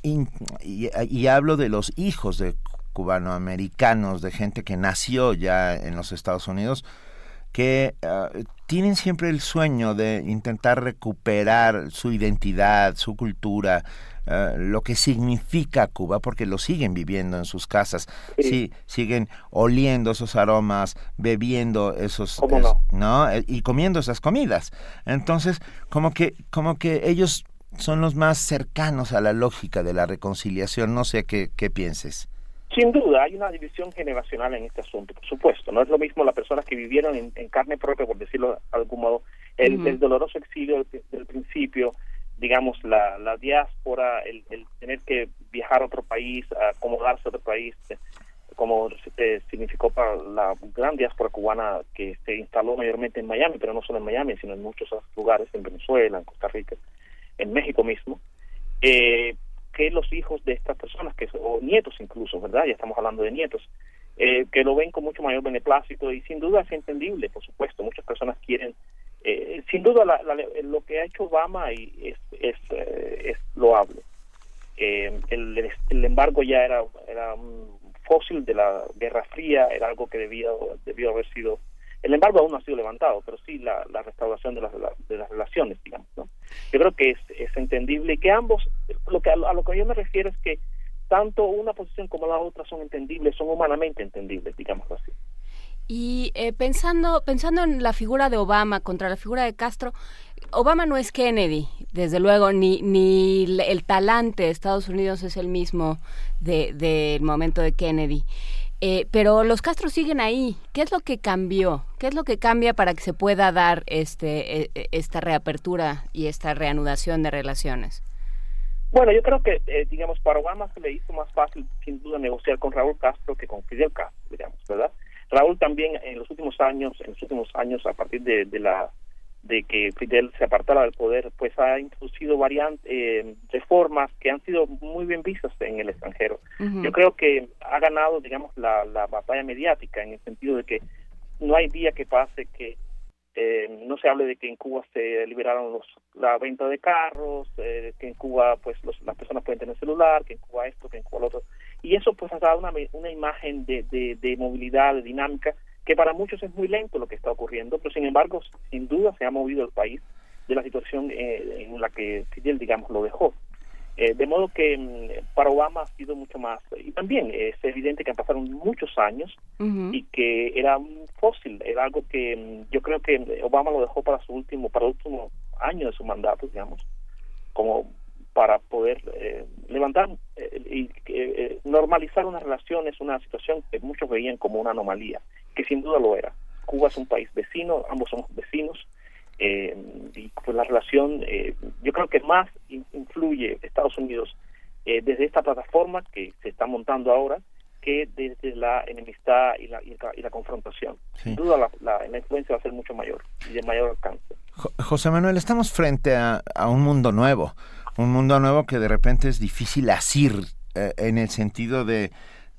y, 0.01 0.27
y, 0.63 1.27
hablo 1.27 1.57
de 1.57 1.69
los 1.69 1.93
hijos 1.95 2.37
de 2.37 2.55
cubanoamericanos, 2.93 4.21
de 4.21 4.31
gente 4.31 4.63
que 4.63 4.75
nació 4.75 5.33
ya 5.33 5.75
en 5.75 5.95
los 5.95 6.11
Estados 6.11 6.47
Unidos, 6.47 6.83
que 7.51 7.95
ah, 8.03 8.29
tienen 8.65 8.95
siempre 8.95 9.29
el 9.29 9.41
sueño 9.41 9.93
de 9.93 10.23
intentar 10.25 10.83
recuperar 10.83 11.91
su 11.91 12.11
identidad, 12.11 12.95
su 12.95 13.15
cultura, 13.15 13.83
ah, 14.25 14.53
lo 14.57 14.81
que 14.81 14.95
significa 14.95 15.87
Cuba, 15.87 16.19
porque 16.19 16.45
lo 16.45 16.57
siguen 16.57 16.93
viviendo 16.93 17.37
en 17.37 17.45
sus 17.45 17.67
casas, 17.67 18.07
sí. 18.37 18.71
siguen 18.85 19.29
oliendo 19.51 20.11
esos 20.11 20.35
aromas, 20.35 20.95
bebiendo 21.17 21.93
esos, 21.95 22.41
no? 22.91 23.29
Eh, 23.29 23.43
y 23.47 23.61
comiendo 23.61 23.99
esas 23.99 24.21
comidas. 24.21 24.71
Entonces, 25.05 25.59
como 25.89 26.11
que, 26.11 26.33
como 26.49 26.77
que 26.77 27.09
ellos 27.09 27.45
son 27.77 28.01
los 28.01 28.15
más 28.15 28.37
cercanos 28.37 29.13
a 29.13 29.21
la 29.21 29.33
lógica 29.33 29.83
de 29.83 29.93
la 29.93 30.05
reconciliación. 30.05 30.93
No 30.93 31.03
sé 31.03 31.25
qué, 31.25 31.49
qué 31.55 31.69
pienses. 31.69 32.29
Sin 32.75 32.91
duda, 32.91 33.23
hay 33.23 33.35
una 33.35 33.49
división 33.49 33.91
generacional 33.91 34.53
en 34.53 34.65
este 34.65 34.81
asunto, 34.81 35.13
por 35.13 35.25
supuesto. 35.25 35.71
No 35.71 35.81
es 35.81 35.89
lo 35.89 35.97
mismo 35.97 36.23
las 36.23 36.35
personas 36.35 36.65
que 36.65 36.75
vivieron 36.75 37.15
en, 37.15 37.49
carne 37.49 37.77
propia, 37.77 38.05
por 38.05 38.17
decirlo 38.17 38.51
de 38.51 38.57
algún 38.71 39.01
modo, 39.01 39.21
el, 39.57 39.99
doloroso 39.99 40.37
exilio 40.37 40.85
del, 41.11 41.25
principio, 41.25 41.93
digamos, 42.37 42.77
la, 42.83 43.17
la 43.17 43.37
diáspora, 43.37 44.19
el, 44.21 44.43
tener 44.79 44.99
que 44.99 45.29
viajar 45.51 45.81
a 45.81 45.85
otro 45.85 46.03
país, 46.03 46.45
acomodarse 46.75 47.23
a 47.25 47.29
otro 47.29 47.41
país, 47.41 47.73
como 48.55 48.89
eh, 49.17 49.41
significó 49.49 49.89
para 49.89 50.15
la 50.15 50.53
gran 50.75 50.97
diáspora 50.97 51.29
cubana 51.29 51.79
que 51.95 52.17
se 52.25 52.35
instaló 52.35 52.75
mayormente 52.75 53.19
en 53.19 53.27
Miami, 53.27 53.57
pero 53.59 53.73
no 53.73 53.81
solo 53.81 53.99
en 53.99 54.05
Miami, 54.05 54.35
sino 54.37 54.53
en 54.53 54.61
muchos 54.61 54.91
otros 54.91 55.09
lugares, 55.15 55.47
en 55.53 55.63
Venezuela, 55.63 56.17
en 56.17 56.23
Costa 56.25 56.47
Rica, 56.47 56.75
en 57.37 57.53
México 57.53 57.83
mismo. 57.83 58.19
Eh, 58.81 59.35
que 59.77 59.91
los 59.91 60.11
hijos 60.11 60.43
de 60.43 60.53
estas 60.53 60.75
personas, 60.75 61.15
que 61.15 61.29
o 61.39 61.59
nietos 61.61 61.95
incluso, 61.99 62.41
¿verdad? 62.41 62.65
Ya 62.65 62.73
estamos 62.73 62.97
hablando 62.97 63.21
de 63.21 63.31
nietos, 63.31 63.61
eh, 64.17 64.47
que 64.51 64.63
lo 64.63 64.75
ven 64.75 64.91
con 64.91 65.03
mucho 65.03 65.21
mayor 65.21 65.43
beneplácito 65.43 66.11
y 66.11 66.21
sin 66.21 66.39
duda 66.39 66.61
es 66.61 66.71
entendible, 66.71 67.29
por 67.29 67.43
supuesto, 67.43 67.83
muchas 67.83 68.03
personas 68.03 68.35
quieren, 68.43 68.73
eh, 69.23 69.61
sin 69.69 69.83
duda 69.83 70.03
lo 70.63 70.81
que 70.81 70.99
ha 70.99 71.05
hecho 71.05 71.25
Obama 71.25 71.71
y 71.71 71.93
es, 72.01 72.17
es, 72.41 72.55
eh, 72.71 73.35
loable. 73.55 74.01
el, 74.77 75.71
el 75.89 76.05
embargo 76.05 76.41
ya 76.41 76.65
era, 76.65 76.83
era 77.07 77.35
un 77.35 77.77
fósil 78.07 78.43
de 78.45 78.55
la 78.55 78.83
Guerra 78.95 79.23
Fría, 79.25 79.67
era 79.67 79.89
algo 79.89 80.07
que 80.07 80.17
debía, 80.17 80.49
debió 80.85 81.11
haber 81.11 81.27
sido 81.33 81.59
el 82.07 82.13
embargo 82.13 82.39
aún 82.39 82.51
no 82.51 82.57
ha 82.57 82.61
sido 82.61 82.77
levantado, 82.77 83.21
pero 83.25 83.37
sí 83.45 83.57
la, 83.59 83.83
restauración 84.01 84.55
de 84.55 84.61
las, 84.61 84.71
relaciones, 85.29 85.77
digamos. 85.83 86.07
¿no? 86.15 86.29
Yo 86.71 86.79
creo 86.79 86.91
que 86.93 87.11
es, 87.11 87.57
entendible 87.57 88.13
y 88.13 88.17
que 88.17 88.31
ambos, 88.31 88.63
lo 89.09 89.19
que, 89.19 89.29
a, 89.29 89.35
lo 89.35 89.63
que 89.63 89.77
yo 89.77 89.85
me 89.85 89.93
refiero 89.93 90.29
es 90.29 90.37
que 90.37 90.59
tanto 91.09 91.43
una 91.43 91.73
posición 91.73 92.07
como 92.07 92.27
la 92.27 92.37
otra 92.37 92.63
son 92.65 92.81
entendibles, 92.81 93.35
son 93.35 93.49
humanamente 93.49 94.03
entendibles, 94.03 94.55
digamos 94.55 94.89
así. 94.89 95.11
Y 95.89 96.31
eh, 96.33 96.53
pensando, 96.53 97.23
pensando 97.25 97.63
en 97.63 97.83
la 97.83 97.91
figura 97.91 98.29
de 98.29 98.37
Obama 98.37 98.79
contra 98.79 99.09
la 99.09 99.17
figura 99.17 99.43
de 99.43 99.55
Castro, 99.55 99.93
Obama 100.51 100.85
no 100.85 100.95
es 100.95 101.11
Kennedy, 101.11 101.67
desde 101.91 102.21
luego, 102.21 102.53
ni, 102.53 102.81
ni 102.81 103.59
el 103.67 103.83
talante 103.83 104.43
de 104.43 104.49
Estados 104.49 104.87
Unidos 104.87 105.23
es 105.23 105.35
el 105.35 105.49
mismo 105.49 105.99
del 106.39 106.77
de, 106.77 107.19
momento 107.21 107.61
de 107.61 107.73
Kennedy. 107.73 108.23
Eh, 108.79 109.07
pero 109.11 109.43
los 109.43 109.61
Castro 109.61 109.89
siguen 109.89 110.19
ahí. 110.19 110.55
¿Qué 110.71 110.81
es 110.81 110.91
lo 110.91 110.99
que 110.99 111.17
cambió? 111.17 111.83
¿Qué 111.97 112.07
es 112.07 112.13
lo 112.13 112.23
que 112.23 112.37
cambia 112.37 112.73
para 112.73 112.93
que 112.93 113.01
se 113.01 113.13
pueda 113.13 113.51
dar 113.51 113.83
este, 113.87 114.61
e, 114.61 114.69
e, 114.75 114.87
esta 114.91 115.19
reapertura 115.19 116.03
y 116.13 116.27
esta 116.27 116.53
reanudación 116.53 117.23
de 117.23 117.31
relaciones? 117.31 118.03
Bueno, 118.91 119.11
yo 119.11 119.21
creo 119.23 119.41
que, 119.41 119.61
eh, 119.67 119.85
digamos, 119.89 120.19
para 120.19 120.39
Obama 120.39 120.71
se 120.73 120.79
le 120.79 120.91
hizo 120.91 121.11
más 121.13 121.31
fácil, 121.33 121.65
sin 121.83 122.01
duda, 122.01 122.19
negociar 122.19 122.59
con 122.59 122.71
Raúl 122.71 122.97
Castro 122.99 123.35
que 123.35 123.47
con 123.47 123.63
Fidel 123.63 123.91
Castro, 123.91 124.21
digamos, 124.29 124.57
¿verdad? 124.67 124.91
Raúl 125.29 125.57
también 125.57 125.99
en 126.03 126.19
los 126.19 126.29
últimos 126.29 126.59
años, 126.61 126.95
en 127.01 127.11
los 127.11 127.21
últimos 127.21 127.49
años, 127.55 127.85
a 127.85 127.93
partir 127.93 128.21
de 128.21 128.59
la 128.59 128.89
de 129.43 129.63
que 129.63 129.91
Fidel 129.97 130.31
se 130.37 130.43
apartara 130.43 130.81
del 130.81 130.91
poder, 130.91 131.31
pues 131.37 131.57
ha 131.57 131.79
introducido 131.79 132.37
variantes, 132.37 132.85
eh, 132.85 133.35
reformas 133.49 134.11
que 134.19 134.29
han 134.29 134.41
sido 134.41 134.67
muy 134.67 135.05
bien 135.05 135.21
vistas 135.23 135.53
en 135.61 135.79
el 135.79 135.89
extranjero. 135.89 136.39
Yo 136.59 136.91
creo 136.91 137.15
que 137.15 137.47
ha 137.61 137.79
ganado, 137.79 138.19
digamos, 138.19 138.51
la, 138.57 138.83
la 138.85 139.07
batalla 139.07 139.43
mediática 139.43 140.03
en 140.03 140.13
el 140.13 140.19
sentido 140.19 140.57
de 140.57 140.63
que 140.63 140.81
no 141.39 141.55
hay 141.55 141.67
día 141.69 141.91
que 141.91 142.05
pase 142.05 142.45
que 142.57 142.77
eh, 143.35 143.83
no 143.87 143.97
se 143.97 144.09
hable 144.09 144.25
de 144.25 144.35
que 144.35 144.49
en 144.49 144.55
Cuba 144.55 144.83
se 144.93 145.25
liberaron 145.27 145.71
los, 145.71 145.85
la 146.15 146.39
venta 146.39 146.67
de 146.67 146.79
carros, 146.79 147.47
eh, 147.57 147.93
que 147.99 148.07
en 148.07 148.15
Cuba 148.15 148.57
pues 148.57 148.77
las 149.05 149.15
personas 149.15 149.43
pueden 149.43 149.59
tener 149.59 149.77
celular, 149.77 150.25
que 150.25 150.33
en 150.33 150.39
Cuba 150.39 150.67
esto, 150.67 150.89
que 150.89 150.97
en 150.97 151.03
Cuba 151.03 151.21
lo 151.21 151.27
otro. 151.27 151.43
Y 151.83 151.95
eso 151.95 152.13
pues 152.13 152.33
ha 152.33 152.39
dado 152.39 152.57
una, 152.57 152.73
una 152.93 153.11
imagen 153.11 153.65
de, 153.65 153.83
de, 153.83 154.15
de 154.15 154.35
movilidad, 154.37 154.95
de 154.95 155.03
dinámica, 155.03 155.53
que 155.87 155.95
para 155.95 156.11
muchos 156.11 156.43
es 156.43 156.53
muy 156.53 156.67
lento 156.67 156.99
lo 156.99 157.07
que 157.07 157.15
está 157.15 157.31
ocurriendo, 157.31 157.77
pero 157.77 157.93
sin 157.93 158.05
embargo, 158.05 158.41
sin 158.69 158.89
duda 158.89 159.15
se 159.17 159.23
ha 159.23 159.31
movido 159.31 159.63
el 159.63 159.71
país, 159.71 160.01
de 160.49 160.55
la 160.55 160.61
situación 160.61 161.09
eh, 161.11 161.65
en 161.65 161.79
la 161.79 161.89
que 161.89 162.25
Fidel, 162.31 162.59
digamos, 162.59 162.89
lo 162.89 163.03
dejó. 163.03 163.33
Eh, 163.95 164.13
de 164.13 164.27
modo 164.27 164.49
que 164.49 164.77
mm, 164.77 165.33
para 165.33 165.49
Obama 165.49 165.81
ha 165.81 165.87
sido 165.95 166.13
mucho 166.13 166.37
más, 166.39 166.59
y 166.75 166.91
también 166.91 167.31
es 167.33 167.55
evidente 167.63 168.03
que 168.03 168.11
han 168.11 168.17
pasado 168.17 168.39
muchos 168.39 168.97
años 168.97 169.33
y 169.59 170.03
que 170.11 170.59
era 170.59 170.77
un 170.77 171.07
fósil, 171.19 171.59
era 171.65 171.85
algo 171.85 172.03
que 172.09 172.35
mm, 172.35 172.69
yo 172.69 172.81
creo 172.81 172.99
que 172.99 173.41
Obama 173.41 173.71
lo 173.71 173.79
dejó 173.79 174.03
para 174.03 174.19
su 174.19 174.33
último, 174.33 174.69
para 174.69 174.85
el 174.85 174.91
último 174.91 175.31
año 175.61 175.87
de 175.87 175.93
su 175.93 176.03
mandato, 176.03 176.47
digamos, 176.47 176.85
como 177.53 177.89
para 178.37 178.59
poder 178.59 179.01
eh, 179.15 179.47
levantar 179.67 180.09
eh, 180.35 180.61
y 180.69 180.91
eh, 181.07 181.57
normalizar 181.63 182.23
una 182.23 182.39
relación 182.39 182.87
es 182.87 183.01
una 183.01 183.17
situación 183.17 183.63
que 183.71 183.79
muchos 183.79 184.07
veían 184.07 184.37
como 184.37 184.59
una 184.59 184.69
anomalía, 184.69 185.21
que 185.55 185.63
sin 185.63 185.81
duda 185.81 185.97
lo 185.97 186.15
era. 186.15 186.33
Cuba 186.67 186.87
es 186.87 186.97
un 186.97 187.07
país 187.07 187.33
vecino, 187.33 187.83
ambos 187.89 188.11
somos 188.11 188.27
vecinos, 188.35 188.77
y 189.39 190.31
pues 190.45 190.55
la 190.55 190.65
relación, 190.65 191.21
yo 191.81 191.93
creo 191.93 192.07
que 192.07 192.19
más 192.19 192.47
influye 192.69 193.57
Estados 193.63 193.97
Unidos 193.97 194.35
desde 194.85 195.25
esta 195.25 195.41
plataforma 195.41 196.03
que 196.11 196.33
se 196.43 196.49
está 196.49 196.67
montando 196.67 197.11
ahora 197.11 197.39
que 197.81 198.07
desde 198.15 198.55
la 198.55 198.83
enemistad 198.85 199.53
y 199.59 199.67
la, 199.67 199.81
y 199.81 200.21
la, 200.21 200.29
confrontación. 200.29 200.97
Sin 201.15 201.35
duda 201.35 201.57
la, 201.57 201.99
la, 202.07 202.17
influencia 202.17 202.55
va 202.55 202.59
a 202.59 202.63
ser 202.63 202.73
mucho 202.73 202.93
mayor 202.93 203.23
y 203.49 203.53
de 203.53 203.61
mayor 203.61 203.91
alcance. 203.91 204.35
José 204.79 205.09
Manuel, 205.09 205.37
estamos 205.37 205.71
frente 205.71 206.15
a, 206.15 206.41
a 206.55 206.69
un 206.69 206.81
mundo 206.81 207.11
nuevo 207.11 207.53
un 207.97 208.11
mundo 208.11 208.39
nuevo 208.39 208.65
que 208.65 208.79
de 208.79 208.87
repente 208.87 209.27
es 209.27 209.39
difícil 209.39 209.89
asir 209.89 210.45
eh, 210.75 210.93
en 210.97 211.17
el 211.17 211.29
sentido 211.29 211.83
de 211.83 212.11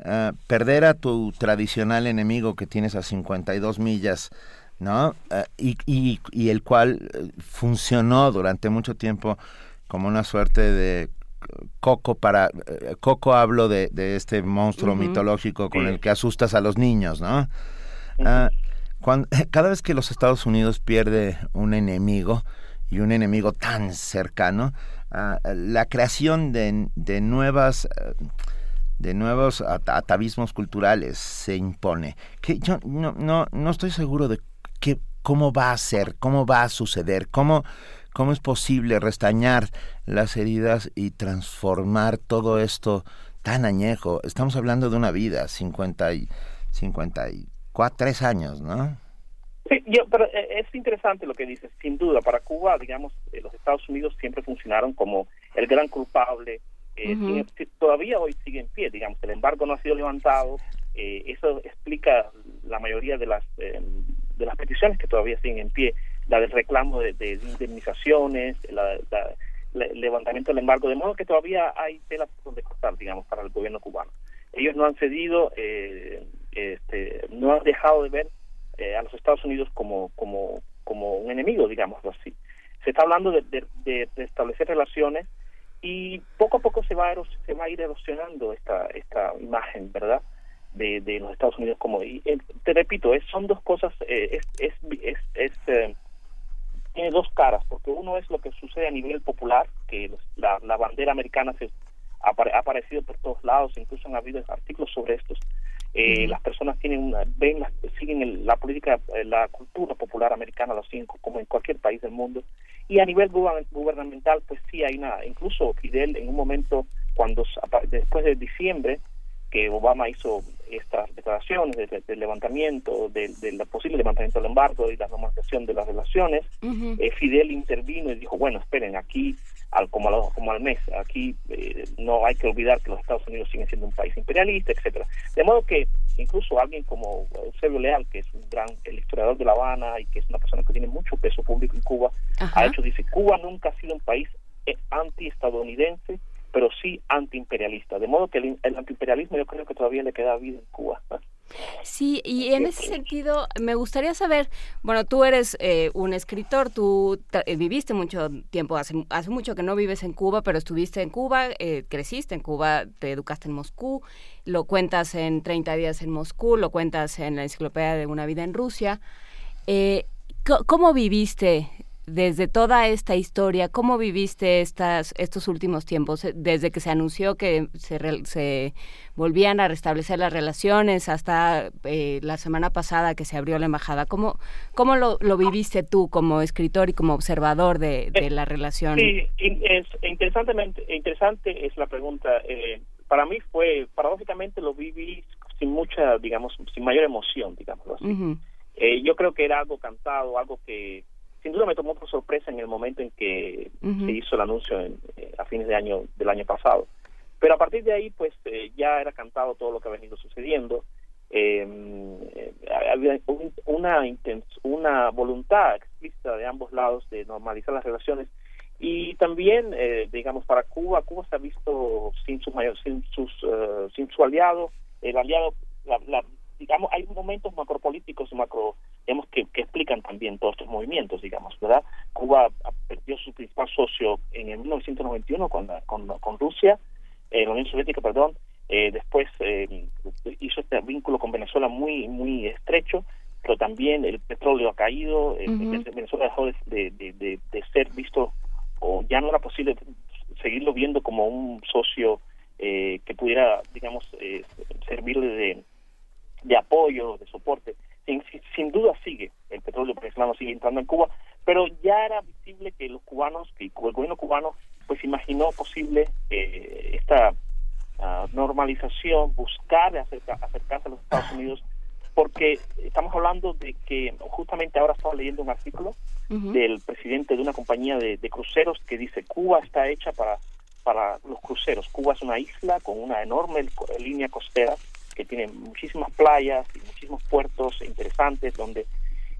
eh, 0.04 0.32
perder 0.46 0.84
a 0.84 0.94
tu 0.94 1.32
tradicional 1.32 2.06
enemigo 2.06 2.54
que 2.54 2.66
tienes 2.66 2.94
a 2.94 3.02
52 3.02 3.78
millas, 3.78 4.30
¿no? 4.78 5.14
Eh, 5.30 5.44
y, 5.56 5.76
y, 5.86 6.20
y, 6.32 6.50
el 6.50 6.62
cual 6.62 7.32
funcionó 7.38 8.30
durante 8.32 8.68
mucho 8.68 8.96
tiempo 8.96 9.38
como 9.86 10.08
una 10.08 10.24
suerte 10.24 10.60
de 10.60 11.10
coco 11.80 12.16
para 12.16 12.50
coco 13.00 13.32
hablo 13.34 13.68
de, 13.68 13.88
de 13.92 14.16
este 14.16 14.42
monstruo 14.42 14.96
mitológico 14.96 15.70
con 15.70 15.86
el 15.86 16.00
que 16.00 16.10
asustas 16.10 16.52
a 16.52 16.60
los 16.60 16.76
niños 16.76 17.20
no 17.20 17.48
ah, 18.24 18.50
cuando, 19.00 19.28
cada 19.50 19.68
vez 19.70 19.80
que 19.80 19.94
los 19.94 20.10
Estados 20.10 20.46
Unidos 20.46 20.80
pierde 20.80 21.38
un 21.52 21.74
enemigo 21.74 22.44
y 22.90 23.00
un 23.00 23.12
enemigo 23.12 23.52
tan 23.52 23.94
cercano 23.94 24.72
la 25.10 25.86
creación 25.86 26.52
de, 26.52 26.88
de 26.94 27.20
nuevas 27.20 27.88
de 28.98 29.14
nuevos 29.14 29.60
atavismos 29.62 30.52
culturales 30.52 31.18
se 31.18 31.56
impone. 31.56 32.16
Que 32.40 32.58
yo 32.58 32.78
no, 32.84 33.12
no, 33.12 33.46
no 33.52 33.70
estoy 33.70 33.90
seguro 33.90 34.28
de 34.28 34.40
que, 34.80 35.00
cómo 35.22 35.52
va 35.52 35.72
a 35.72 35.78
ser, 35.78 36.16
cómo 36.18 36.46
va 36.46 36.62
a 36.62 36.68
suceder, 36.68 37.28
cómo, 37.28 37.64
cómo 38.12 38.32
es 38.32 38.40
posible 38.40 38.98
restañar 38.98 39.70
las 40.04 40.36
heridas 40.36 40.90
y 40.94 41.10
transformar 41.10 42.18
todo 42.18 42.58
esto 42.58 43.04
tan 43.42 43.64
añejo. 43.64 44.20
Estamos 44.24 44.56
hablando 44.56 44.90
de 44.90 44.96
una 44.96 45.10
vida, 45.10 45.48
50 45.48 46.12
y 46.14 46.28
54, 46.72 47.96
tres 47.96 48.22
años, 48.22 48.60
¿no? 48.60 48.96
Sí, 49.68 49.82
yo, 49.86 50.06
pero 50.10 50.24
eh, 50.26 50.60
es 50.60 50.74
interesante 50.74 51.26
lo 51.26 51.34
que 51.34 51.46
dices, 51.46 51.70
sin 51.80 51.98
duda. 51.98 52.20
Para 52.20 52.40
Cuba, 52.40 52.78
digamos, 52.78 53.12
eh, 53.32 53.40
los 53.42 53.52
Estados 53.52 53.86
Unidos 53.88 54.16
siempre 54.18 54.42
funcionaron 54.42 54.94
como 54.94 55.28
el 55.54 55.66
gran 55.66 55.88
culpable. 55.88 56.60
Eh, 56.96 57.44
todavía 57.78 58.18
hoy 58.18 58.34
sigue 58.44 58.60
en 58.60 58.68
pie, 58.68 58.90
digamos, 58.90 59.18
el 59.22 59.30
embargo 59.30 59.66
no 59.66 59.74
ha 59.74 59.82
sido 59.82 59.94
levantado. 59.94 60.56
eso 60.94 61.60
explica 61.62 62.30
la 62.64 62.80
mayoría 62.80 63.16
de 63.16 63.26
las 63.26 63.44
de 63.56 64.46
las 64.46 64.56
peticiones 64.56 64.98
que 64.98 65.06
todavía 65.06 65.38
siguen 65.40 65.58
en 65.58 65.70
pie, 65.70 65.94
la 66.26 66.40
del 66.40 66.50
reclamo 66.50 67.00
de, 67.00 67.38
indemnizaciones, 67.40 68.56
la, 68.70 68.98
el 69.74 70.00
levantamiento 70.00 70.50
del 70.50 70.58
embargo, 70.58 70.88
de 70.88 70.96
modo 70.96 71.14
que 71.14 71.24
todavía 71.24 71.72
hay 71.76 72.00
tela 72.08 72.26
donde 72.44 72.62
cortar, 72.64 72.96
digamos, 72.96 73.26
para 73.26 73.42
el 73.42 73.50
gobierno 73.50 73.78
cubano. 73.78 74.10
Ellos 74.52 74.74
no 74.74 74.84
han 74.84 74.96
cedido, 74.96 75.52
este, 76.50 77.26
no 77.30 77.52
han 77.52 77.62
dejado 77.62 78.02
de 78.02 78.08
ver 78.08 78.26
eh, 78.78 78.96
a 78.96 79.02
los 79.02 79.12
Estados 79.14 79.44
Unidos 79.44 79.68
como, 79.74 80.10
como, 80.14 80.62
como 80.84 81.16
un 81.16 81.30
enemigo, 81.30 81.68
digámoslo 81.68 82.10
así. 82.10 82.34
Se 82.84 82.90
está 82.90 83.02
hablando 83.02 83.32
de, 83.32 83.42
de, 83.84 84.08
establecer 84.16 84.68
relaciones 84.68 85.26
y 85.82 86.20
poco 86.36 86.58
a 86.58 86.60
poco 86.60 86.82
se 86.84 86.94
va 86.94 87.10
a, 87.10 87.14
se 87.44 87.54
va 87.54 87.64
a 87.64 87.68
ir 87.68 87.80
erosionando 87.80 88.52
esta, 88.52 88.86
esta 88.86 89.32
imagen, 89.40 89.92
¿verdad? 89.92 90.22
De, 90.74 91.00
de 91.00 91.18
los 91.18 91.32
Estados 91.32 91.58
Unidos 91.58 91.76
como... 91.78 92.02
Y, 92.02 92.22
eh, 92.24 92.38
te 92.62 92.72
repito, 92.72 93.14
es, 93.14 93.24
son 93.24 93.46
dos 93.46 93.60
cosas, 93.62 93.92
eh, 94.06 94.38
es, 94.58 94.74
es, 95.02 95.18
es, 95.34 95.52
tiene 96.94 97.10
dos 97.10 97.28
caras, 97.34 97.64
porque 97.68 97.90
uno 97.90 98.16
es 98.16 98.30
lo 98.30 98.38
que 98.38 98.52
sucede 98.52 98.88
a 98.88 98.92
nivel 98.92 99.20
popular, 99.20 99.66
que 99.88 100.10
la, 100.36 100.58
la 100.62 100.76
bandera 100.76 101.12
americana 101.12 101.52
se 101.54 101.70
ha 102.20 102.58
aparecido 102.58 103.02
por 103.02 103.16
todos 103.18 103.42
lados, 103.44 103.72
incluso 103.76 104.08
han 104.08 104.16
habido 104.16 104.42
artículos 104.48 104.90
sobre 104.92 105.14
estos, 105.14 105.38
eh, 105.94 106.28
las 106.28 106.40
personas 106.40 106.78
tienen 106.78 107.00
una, 107.00 107.24
ven 107.36 107.64
siguen 107.98 108.44
la 108.46 108.56
política 108.56 109.00
eh, 109.14 109.24
la 109.24 109.48
cultura 109.48 109.94
popular 109.94 110.32
americana 110.32 110.74
los 110.74 110.86
cinco 110.88 111.18
como 111.20 111.40
en 111.40 111.46
cualquier 111.46 111.78
país 111.78 112.00
del 112.00 112.12
mundo. 112.12 112.42
Y 112.88 113.00
a 113.00 113.04
nivel 113.04 113.28
gubernamental 113.28 114.42
pues 114.46 114.60
sí 114.70 114.82
hay 114.82 114.96
una 114.96 115.24
incluso 115.26 115.72
Fidel 115.74 116.16
en 116.16 116.28
un 116.28 116.36
momento 116.36 116.86
cuando 117.14 117.44
después 117.88 118.24
de 118.24 118.34
diciembre 118.36 119.00
que 119.50 119.68
Obama 119.68 120.08
hizo 120.08 120.42
estas 120.70 121.14
declaraciones 121.14 121.76
del 122.06 122.20
levantamiento, 122.20 123.08
del 123.08 123.34
posible 123.70 123.96
levantamiento 123.96 124.38
del 124.38 124.50
embargo 124.50 124.90
y 124.90 124.96
la 124.96 125.08
normalización 125.08 125.64
de 125.64 125.74
las 125.74 125.86
relaciones, 125.86 126.44
eh, 126.62 127.10
Fidel 127.18 127.50
intervino 127.50 128.12
y 128.12 128.16
dijo, 128.16 128.36
bueno, 128.36 128.58
esperen, 128.58 128.96
aquí 128.96 129.34
al, 129.70 129.90
como, 129.90 130.08
al, 130.08 130.32
como 130.34 130.52
al 130.52 130.60
mes, 130.60 130.78
aquí 130.98 131.36
eh, 131.48 131.84
no 131.98 132.24
hay 132.24 132.34
que 132.34 132.48
olvidar 132.48 132.80
que 132.80 132.90
los 132.90 133.00
Estados 133.00 133.26
Unidos 133.28 133.48
siguen 133.50 133.66
siendo 133.68 133.86
un 133.86 133.92
país 133.92 134.16
imperialista, 134.16 134.72
etcétera 134.72 135.06
De 135.36 135.44
modo 135.44 135.62
que 135.62 135.86
incluso 136.16 136.58
alguien 136.58 136.82
como 136.84 137.26
Eusebio 137.44 137.78
Leal, 137.78 138.06
que 138.06 138.20
es 138.20 138.34
un 138.34 138.48
gran 138.50 138.68
el 138.84 138.98
historiador 138.98 139.36
de 139.36 139.44
La 139.44 139.52
Habana 139.52 140.00
y 140.00 140.06
que 140.06 140.20
es 140.20 140.28
una 140.28 140.38
persona 140.38 140.62
que 140.62 140.72
tiene 140.72 140.88
mucho 140.88 141.16
peso 141.16 141.42
público 141.42 141.76
en 141.76 141.82
Cuba, 141.82 142.10
ha 142.54 142.66
hecho, 142.66 142.82
dice, 142.82 143.04
Cuba 143.10 143.38
nunca 143.38 143.68
ha 143.68 143.80
sido 143.80 143.94
un 143.94 144.00
país 144.00 144.28
eh, 144.66 144.76
anti-estadounidense 144.90 146.18
pero 146.52 146.68
sí 146.82 147.00
antiimperialista. 147.08 147.98
De 147.98 148.06
modo 148.06 148.28
que 148.28 148.38
el, 148.38 148.76
antiimperialismo 148.76 149.36
yo 149.36 149.46
creo 149.46 149.66
que 149.66 149.74
todavía 149.74 150.02
le 150.02 150.12
queda 150.12 150.36
vida 150.36 150.58
en 150.58 150.64
Cuba. 150.70 151.00
Sí, 151.82 152.20
y 152.24 152.52
en 152.52 152.66
ese 152.66 152.86
sentido 152.86 153.48
me 153.60 153.74
gustaría 153.74 154.14
saber, 154.14 154.50
bueno, 154.82 155.04
tú 155.04 155.24
eres 155.24 155.56
eh, 155.60 155.90
un 155.94 156.12
escritor, 156.12 156.70
tú 156.70 157.20
eh, 157.32 157.56
viviste 157.56 157.94
mucho 157.94 158.30
tiempo, 158.50 158.76
hace, 158.76 159.06
hace 159.08 159.30
mucho 159.30 159.54
que 159.54 159.62
no 159.62 159.74
vives 159.74 160.02
en 160.02 160.12
Cuba, 160.12 160.42
pero 160.42 160.58
estuviste 160.58 161.02
en 161.02 161.10
Cuba, 161.10 161.48
eh, 161.58 161.84
creciste 161.88 162.34
en 162.34 162.40
Cuba, 162.40 162.84
te 162.98 163.12
educaste 163.12 163.48
en 163.48 163.54
Moscú, 163.54 164.02
lo 164.44 164.64
cuentas 164.64 165.14
en 165.14 165.42
30 165.42 165.74
días 165.76 166.02
en 166.02 166.10
Moscú, 166.10 166.56
lo 166.56 166.70
cuentas 166.70 167.18
en 167.18 167.36
la 167.36 167.42
enciclopedia 167.42 167.94
de 167.94 168.06
una 168.06 168.26
vida 168.26 168.44
en 168.44 168.54
Rusia. 168.54 169.00
¿Cómo 170.66 170.94
viviste 170.94 171.70
desde 172.08 172.48
toda 172.48 172.88
esta 172.88 173.16
historia, 173.16 173.68
¿cómo 173.68 173.98
viviste 173.98 174.60
estas, 174.60 175.14
estos 175.18 175.48
últimos 175.48 175.84
tiempos? 175.84 176.24
Eh, 176.24 176.32
desde 176.34 176.70
que 176.70 176.80
se 176.80 176.90
anunció 176.90 177.36
que 177.36 177.68
se, 177.74 177.98
se 178.24 178.74
volvían 179.14 179.60
a 179.60 179.68
restablecer 179.68 180.18
las 180.18 180.32
relaciones 180.32 181.08
hasta 181.08 181.70
eh, 181.84 182.20
la 182.22 182.36
semana 182.36 182.70
pasada 182.70 183.14
que 183.14 183.24
se 183.24 183.36
abrió 183.36 183.58
la 183.58 183.66
embajada. 183.66 184.06
¿Cómo, 184.06 184.38
cómo 184.74 184.96
lo, 184.96 185.18
lo 185.20 185.36
viviste 185.36 185.82
tú 185.82 186.08
como 186.08 186.40
escritor 186.40 186.88
y 186.88 186.94
como 186.94 187.14
observador 187.14 187.78
de, 187.78 188.10
de 188.10 188.30
la 188.30 188.44
relación? 188.44 188.98
Sí, 188.98 189.26
es, 189.38 189.86
interesantemente, 190.02 190.84
interesante 190.94 191.66
es 191.66 191.76
la 191.76 191.86
pregunta. 191.86 192.28
Eh, 192.48 192.82
para 193.06 193.26
mí 193.26 193.38
fue, 193.52 193.86
paradójicamente 193.94 194.60
lo 194.60 194.74
viví 194.74 195.24
sin 195.58 195.70
mucha, 195.70 196.18
digamos, 196.18 196.56
sin 196.74 196.84
mayor 196.84 197.04
emoción, 197.04 197.56
digámoslo 197.56 197.94
así. 197.96 199.02
yo 199.02 199.16
creo 199.16 199.32
que 199.32 199.44
era 199.44 199.60
algo 199.60 199.78
cantado, 199.78 200.38
algo 200.38 200.60
que 200.66 201.04
sin 201.48 201.54
duda 201.54 201.64
me 201.64 201.74
tomó 201.74 201.94
por 201.94 202.10
sorpresa 202.10 202.50
en 202.50 202.58
el 202.58 202.66
momento 202.66 203.00
en 203.00 203.10
que 203.12 203.70
se 203.80 204.12
hizo 204.12 204.34
el 204.34 204.42
anuncio 204.42 204.78
eh, 205.16 205.32
a 205.38 205.46
fines 205.46 205.66
de 205.66 205.74
año 205.74 206.02
del 206.16 206.28
año 206.28 206.44
pasado. 206.44 206.86
Pero 207.40 207.54
a 207.54 207.56
partir 207.56 207.82
de 207.84 207.94
ahí, 207.94 208.10
pues 208.10 208.34
eh, 208.44 208.70
ya 208.76 209.00
era 209.00 209.12
cantado 209.12 209.54
todo 209.54 209.72
lo 209.72 209.80
que 209.80 209.88
ha 209.88 209.92
venido 209.92 210.18
sucediendo. 210.18 210.84
Em, 211.30 212.18
eh, 212.34 212.52
había 212.92 213.18
una 213.64 214.04
una 214.62 215.10
voluntad 215.10 215.76
explícita 215.76 216.36
de 216.36 216.44
ambos 216.44 216.70
lados 216.70 217.08
de 217.08 217.24
normalizar 217.24 217.72
las 217.72 217.84
relaciones 217.84 218.28
y 218.78 219.14
también, 219.14 219.74
digamos, 220.12 220.44
para 220.44 220.62
Cuba, 220.62 221.02
Cuba 221.02 221.26
se 221.28 221.34
ha 221.34 221.38
visto 221.38 222.12
sin 222.24 222.40
su 222.40 222.52
mayor, 222.52 222.78
sin 222.82 223.02
sus, 223.10 223.32
sin 223.96 224.08
su 224.10 224.22
aliado, 224.22 224.70
el 225.02 225.16
aliado, 225.16 225.54
la 225.84 226.22
digamos, 226.58 226.90
hay 226.92 227.06
momentos 227.06 227.54
macropolíticos, 227.54 228.32
macro, 228.32 228.74
digamos, 229.06 229.26
que, 229.28 229.46
que, 229.46 229.62
explican 229.62 230.02
también 230.02 230.38
todos 230.38 230.54
estos 230.54 230.68
movimientos, 230.68 231.22
digamos, 231.22 231.58
¿verdad? 231.60 231.82
Cuba 232.12 232.48
perdió 232.86 233.16
su 233.18 233.32
principal 233.32 233.68
socio 233.68 234.20
en 234.32 234.50
el 234.50 234.58
1991 234.58 235.48
con, 235.48 235.68
con, 235.86 236.06
con 236.18 236.38
Rusia, 236.38 236.78
eh, 237.30 237.44
la 237.44 237.50
Unión 237.52 237.66
Soviética, 237.66 238.00
perdón, 238.00 238.36
eh, 238.68 238.90
después 238.92 239.28
eh, 239.40 239.86
hizo 240.40 240.60
este 240.60 240.80
vínculo 240.80 241.18
con 241.18 241.30
Venezuela 241.30 241.68
muy, 241.68 242.08
muy 242.08 242.46
estrecho, 242.46 243.04
pero 243.42 243.56
también 243.56 244.04
el 244.04 244.20
petróleo 244.20 244.70
ha 244.70 244.74
caído, 244.74 245.36
Venezuela 245.36 246.24
dejó 246.26 246.46
de, 246.46 246.90
de, 246.90 247.12
de, 247.50 247.62
ser 247.72 247.88
visto, 247.90 248.32
o 248.80 249.02
ya 249.08 249.20
no 249.20 249.28
era 249.28 249.38
posible 249.38 249.76
seguirlo 250.42 250.72
viendo 250.72 251.02
como 251.02 251.26
un 251.26 251.62
socio 251.70 252.20
eh, 252.58 253.00
que 253.04 253.14
pudiera, 253.14 253.62
digamos, 253.72 254.04
eh, 254.20 254.42
servirle 254.88 255.26
de, 255.26 255.64
de 256.42 256.56
apoyo, 256.56 257.16
de 257.18 257.26
soporte. 257.26 257.74
Sin, 258.06 258.22
sin, 258.56 258.72
duda 258.72 258.92
sigue, 259.04 259.30
el 259.50 259.60
petróleo 259.60 259.94
venezolano 259.94 260.34
sigue 260.34 260.52
entrando 260.52 260.80
en 260.80 260.86
Cuba, 260.86 261.08
pero 261.44 261.66
ya 261.82 262.06
era 262.06 262.22
visible 262.22 262.72
que 262.72 262.88
los 262.88 263.02
cubanos, 263.02 263.52
que 263.56 263.64
el 263.64 263.70
gobierno 263.70 264.16
cubano, 264.16 264.54
pues 264.86 265.04
imaginó 265.04 265.50
posible 265.50 266.08
eh, 266.30 266.92
esta 266.94 267.34
ah, 267.98 268.26
normalización, 268.32 269.34
buscar 269.34 269.96
acercarse 269.96 270.88
a 270.88 270.90
los 270.90 271.00
Estados 271.00 271.32
Unidos 271.32 271.62
porque 272.18 272.58
estamos 272.78 273.14
hablando 273.14 273.52
de 273.52 273.76
que 273.86 274.12
justamente 274.18 274.80
ahora 274.80 274.92
estaba 274.94 275.14
leyendo 275.14 275.40
un 275.40 275.50
artículo 275.50 275.94
del 276.28 276.80
presidente 276.80 277.36
de 277.36 277.42
una 277.42 277.52
compañía 277.52 277.96
de, 277.96 278.18
cruceros 278.28 278.80
que 278.88 278.98
dice 278.98 279.22
Cuba 279.22 279.60
está 279.60 279.88
hecha 279.88 280.10
para 280.10 280.36
para 280.82 281.18
los 281.28 281.38
cruceros. 281.40 281.88
Cuba 281.90 282.14
es 282.14 282.22
una 282.22 282.40
isla 282.40 282.80
con 282.80 283.00
una 283.00 283.22
enorme 283.22 283.64
línea 284.00 284.28
costera 284.28 284.74
que 285.18 285.24
tiene 285.24 285.48
muchísimas 285.48 286.12
playas 286.12 286.64
y 286.76 286.78
muchísimos 286.78 287.20
puertos 287.24 287.76
interesantes 287.82 288.56
donde 288.56 288.86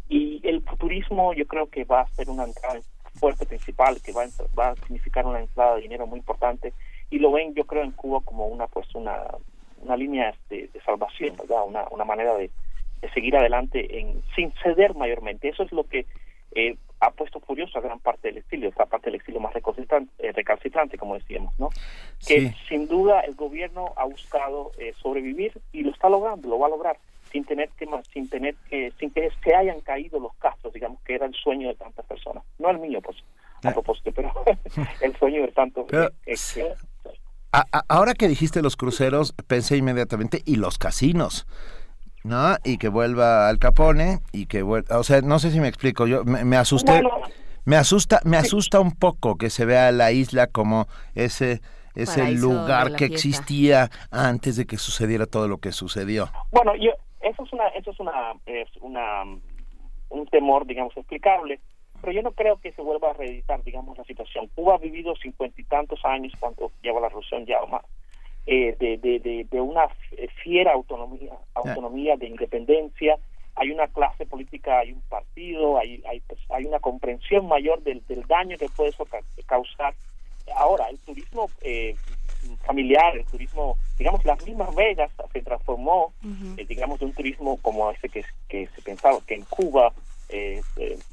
y 0.09 0.41
el 0.43 0.65
turismo 0.77 1.33
yo 1.35 1.47
creo 1.47 1.71
que 1.71 1.85
va 1.85 2.01
a 2.01 2.09
ser 2.09 2.29
una 2.29 2.45
entrada 2.45 2.81
fuerte 3.21 3.47
principal 3.47 4.03
que 4.03 4.11
va 4.13 4.25
a, 4.25 4.29
va 4.59 4.71
a 4.71 4.77
significar 4.87 5.25
una 5.25 5.39
entrada 5.39 5.77
de 5.77 5.83
dinero 5.83 6.09
muy 6.09 6.19
importante 6.19 6.73
y 7.11 7.21
lo 7.21 7.31
ven 7.31 7.55
yo 7.55 7.65
creo 7.65 7.85
en 7.85 7.93
Cuba 7.93 8.21
como 8.25 8.49
una 8.49 8.67
pues 8.67 8.93
una 8.97 9.23
una 9.81 9.97
línea 9.97 10.35
de, 10.51 10.67
de 10.67 10.81
salvación 10.81 11.37
verdad 11.37 11.63
una, 11.65 11.87
una 11.93 12.05
manera 12.05 12.35
de, 12.35 12.51
de 13.01 13.11
seguir 13.11 13.37
adelante 13.37 13.87
sin 14.35 14.53
ceder 14.63 14.97
mayormente. 14.97 15.49
Eso 15.49 15.63
es 15.63 15.71
lo 15.71 15.85
que 15.85 16.07
eh, 16.57 16.77
ha 17.01 17.11
puesto 17.11 17.41
furioso 17.41 17.79
a 17.79 17.83
gran 17.83 17.99
parte 18.01 18.29
del 18.29 18.39
exilio, 18.39 18.69
esta 18.69 18.87
parte 18.87 19.07
del 19.07 19.17
exilio 19.17 19.41
más 19.41 19.55
recalcitrante, 19.55 20.13
eh, 20.19 20.33
recalcitrante 20.33 20.99
como 20.99 21.15
decíamos, 21.15 21.59
¿no? 21.59 21.71
Que 22.27 22.55
sin 22.69 22.89
duda 22.89 23.21
el 23.21 23.35
gobierno 23.35 23.93
ha 23.97 24.05
buscado 24.05 24.73
eh, 24.79 24.93
sobrevivir 25.01 25.53
y 25.73 25.83
lo 25.83 25.91
está 25.93 26.09
logrando, 26.09 26.49
lo 26.49 26.59
va 26.59 26.67
a 26.67 26.71
lograr 26.71 26.99
sin 27.31 27.45
tener 27.45 27.69
que 27.71 27.87
sin 28.13 28.29
tener 28.29 28.55
que 28.71 28.93
sin 28.99 29.11
que 29.11 29.31
se 29.45 29.55
hayan 29.55 29.81
caído 29.81 30.19
los 30.19 30.35
castros, 30.37 30.73
digamos 30.73 31.01
que 31.03 31.15
era 31.15 31.27
el 31.27 31.35
sueño 31.35 31.69
de 31.69 31.75
tantas 31.75 32.05
personas, 32.07 32.43
no 32.59 32.71
el 32.71 32.79
mío, 32.79 33.01
pues 33.01 33.19
a 33.63 33.73
propósito, 33.73 34.13
pero 34.13 34.33
el 35.01 35.17
sueño 35.17 35.43
de 35.43 35.49
tantos. 35.49 35.87
ahora 37.89 38.15
que 38.15 38.29
dijiste 38.29 38.63
los 38.63 38.77
cruceros, 38.77 39.35
pensé 39.47 39.77
inmediatamente 39.77 40.43
y 40.45 40.57
los 40.57 40.79
casinos. 40.79 41.47
¿No? 42.29 42.57
Y 42.63 42.79
que 42.79 42.89
vuelva 42.89 43.49
al 43.49 43.59
Capone 43.59 44.21
y 44.33 44.47
que 44.47 44.63
vuelva, 44.63 44.99
o 44.99 45.03
sea, 45.03 45.21
no 45.23 45.39
sé 45.39 45.51
si 45.51 45.61
me 45.61 45.69
explico, 45.69 46.07
yo 46.07 46.25
me, 46.25 46.57
asusté, 46.57 47.03
me 47.65 47.77
asusta, 47.77 48.21
me 48.25 48.37
asusta 48.37 48.81
un 48.81 48.93
poco 48.93 49.37
que 49.37 49.51
se 49.51 49.65
vea 49.65 49.91
la 49.91 50.13
isla 50.13 50.47
como 50.47 50.87
ese 51.15 51.61
ese 51.95 52.31
lugar 52.31 52.95
que 52.95 53.07
existía 53.07 53.91
antes 54.13 54.57
de 54.57 54.67
que 54.67 54.77
sucediera 54.77 55.27
todo 55.27 55.49
lo 55.49 55.59
que 55.59 55.73
sucedió. 55.73 56.29
Bueno, 56.53 56.77
yo 56.77 56.93
eso 57.21 57.43
es 57.43 57.53
una 57.53 57.67
eso 57.69 57.91
es 57.91 57.99
una 57.99 58.35
es 58.47 58.69
una 58.81 59.25
un 60.11 60.27
temor, 60.27 60.65
digamos, 60.65 60.97
explicable, 60.97 61.59
pero 62.01 62.13
yo 62.13 62.23
no 62.23 62.31
creo 62.33 62.59
que 62.61 62.73
se 62.73 62.83
vuelva 62.83 63.11
a 63.11 63.15
reeditar, 63.15 63.63
digamos, 63.65 63.99
la 63.99 64.05
situación. 64.05 64.49
Cuba 64.55 64.77
ha 64.77 64.79
vivido 64.79 65.17
cincuenta 65.17 65.61
y 65.61 65.65
tantos 65.65 66.05
años 66.05 66.33
cuando 66.39 66.71
lleva 66.83 67.01
la 67.01 67.09
revolución 67.09 67.45
ya 67.47 67.61
o 67.61 67.67
más 67.67 67.83
eh, 68.51 68.75
de, 68.81 68.97
de, 68.97 69.45
de, 69.45 69.61
una 69.61 69.89
fiera 70.43 70.73
autonomía, 70.73 71.35
autonomía 71.53 72.17
de 72.17 72.29
independencia. 72.29 73.19
Hay 73.57 73.71
una 73.71 73.87
clase 73.89 74.25
política, 74.25 74.79
hay 74.79 74.93
un 74.93 75.03
partido, 75.03 75.79
hay, 75.79 76.03
hay, 76.09 76.21
pues, 76.21 76.41
hay 76.49 76.65
una 76.65 76.79
comprensión 76.79 77.47
mayor 77.47 77.83
del, 77.83 78.03
del 78.07 78.23
daño 78.23 78.57
que 78.57 78.71
puede 78.71 78.89
eso 78.89 79.07
causar. 79.45 79.93
Ahora, 80.57 80.89
el 80.89 80.99
turismo 81.01 81.51
eh, 81.61 81.95
familiar, 82.65 83.19
el 83.19 83.27
turismo, 83.27 83.77
digamos, 83.99 84.25
las 84.25 84.43
mismas 84.47 84.75
Vegas 84.75 85.11
se 85.31 85.43
transformó, 85.43 86.15
eh, 86.57 86.65
digamos, 86.65 87.01
de 87.01 87.05
un 87.05 87.13
turismo 87.13 87.59
como 87.61 87.91
ese 87.91 88.09
que, 88.09 88.25
que 88.49 88.67
se 88.69 88.81
pensaba 88.81 89.19
que 89.27 89.35
en 89.35 89.43
Cuba 89.43 89.93
eh, 90.31 90.63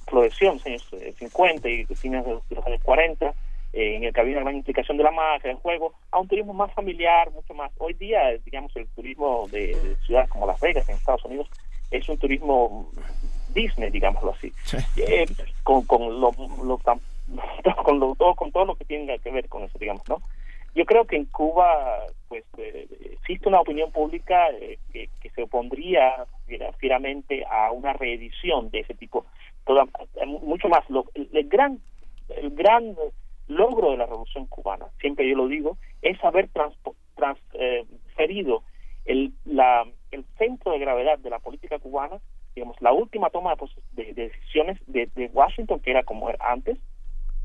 floreció 0.08 0.52
en 0.52 0.54
los 0.54 0.66
años 0.66 0.90
50 1.20 1.68
y 1.68 1.86
fines 1.96 2.26
de 2.26 2.32
los 2.32 2.66
años 2.66 2.82
40, 2.82 3.34
en 3.76 4.06
el 4.06 4.14
que 4.14 4.22
había 4.22 4.38
una 4.38 4.44
gran 4.44 4.56
implicación 4.56 4.98
de 4.98 5.04
la 5.04 5.12
magia, 5.12 5.50
del 5.50 5.58
juego, 5.58 5.94
a 6.12 6.20
un 6.20 6.28
turismo 6.30 6.54
más 6.54 6.74
familiar, 6.74 7.30
mucho 7.32 7.54
más. 7.54 7.72
Hoy 7.78 7.94
día, 7.94 8.22
digamos, 8.46 8.74
el 8.78 8.88
turismo 8.88 9.48
de, 9.52 9.98
ciudades 10.06 10.30
como 10.30 10.48
Las 10.48 10.62
Vegas, 10.62 10.88
en 10.88 10.96
Estados 10.96 11.26
Unidos, 11.26 11.50
es 11.92 12.08
un 12.08 12.18
turismo 12.18 12.90
Disney, 13.54 13.90
digámoslo 13.90 14.32
así, 14.32 14.52
eh, 14.96 15.26
con, 15.64 15.86
con, 15.86 16.22
lo, 16.22 16.32
con, 17.84 18.00
lo, 18.00 18.16
todo, 18.16 18.34
con 18.36 18.52
todo 18.54 18.66
lo 18.66 18.76
que 18.76 18.86
tiene 18.86 19.20
que 19.20 19.32
ver 19.32 19.50
con 19.50 19.64
eso, 19.64 19.78
digamos, 19.78 20.08
¿no? 20.08 20.22
Yo 20.74 20.86
creo 20.86 21.06
que 21.06 21.18
en 21.18 21.26
Cuba, 21.26 22.00
pues, 22.30 22.44
eh, 22.58 22.88
existe 23.12 23.48
una 23.50 23.62
opinión 23.62 23.92
pública 23.92 24.50
eh, 24.52 24.78
que, 24.92 25.10
que, 25.22 25.30
se 25.30 25.44
opondría 25.44 26.26
fieramente 26.80 27.46
a 27.50 27.72
una 27.72 27.94
reedición 27.94 28.70
de 28.72 28.80
ese 28.82 28.94
tipo, 28.94 29.26
toda, 29.66 29.86
mucho 30.26 30.68
más. 30.68 30.90
Lo, 30.90 31.06
el 31.14 31.48
gran 31.48 31.80
el 32.30 32.52
gran 32.52 32.96
logro 33.48 33.92
de 33.92 33.98
la 33.98 34.06
revolución 34.06 34.48
cubana, 34.48 34.88
siempre 35.00 35.28
yo 35.30 35.36
lo 35.36 35.48
digo, 35.48 35.78
es 36.02 36.24
haber 36.24 36.50
transferido 37.16 38.64
el, 39.06 39.34
la, 39.46 39.86
el 40.12 40.26
centro 40.38 40.72
de 40.72 40.80
gravedad 40.80 41.20
de 41.20 41.30
la 41.30 41.40
política 41.40 41.80
cubana, 41.80 42.20
digamos, 42.56 42.76
la 42.82 42.92
última 42.92 43.30
toma 43.30 43.56
de, 43.94 44.14
decisiones 44.14 44.80
de, 44.88 45.10
de, 45.16 45.28
Washington, 45.28 45.80
que 45.80 45.92
era 45.92 46.04
como 46.04 46.30
era 46.30 46.40
antes, 46.52 46.78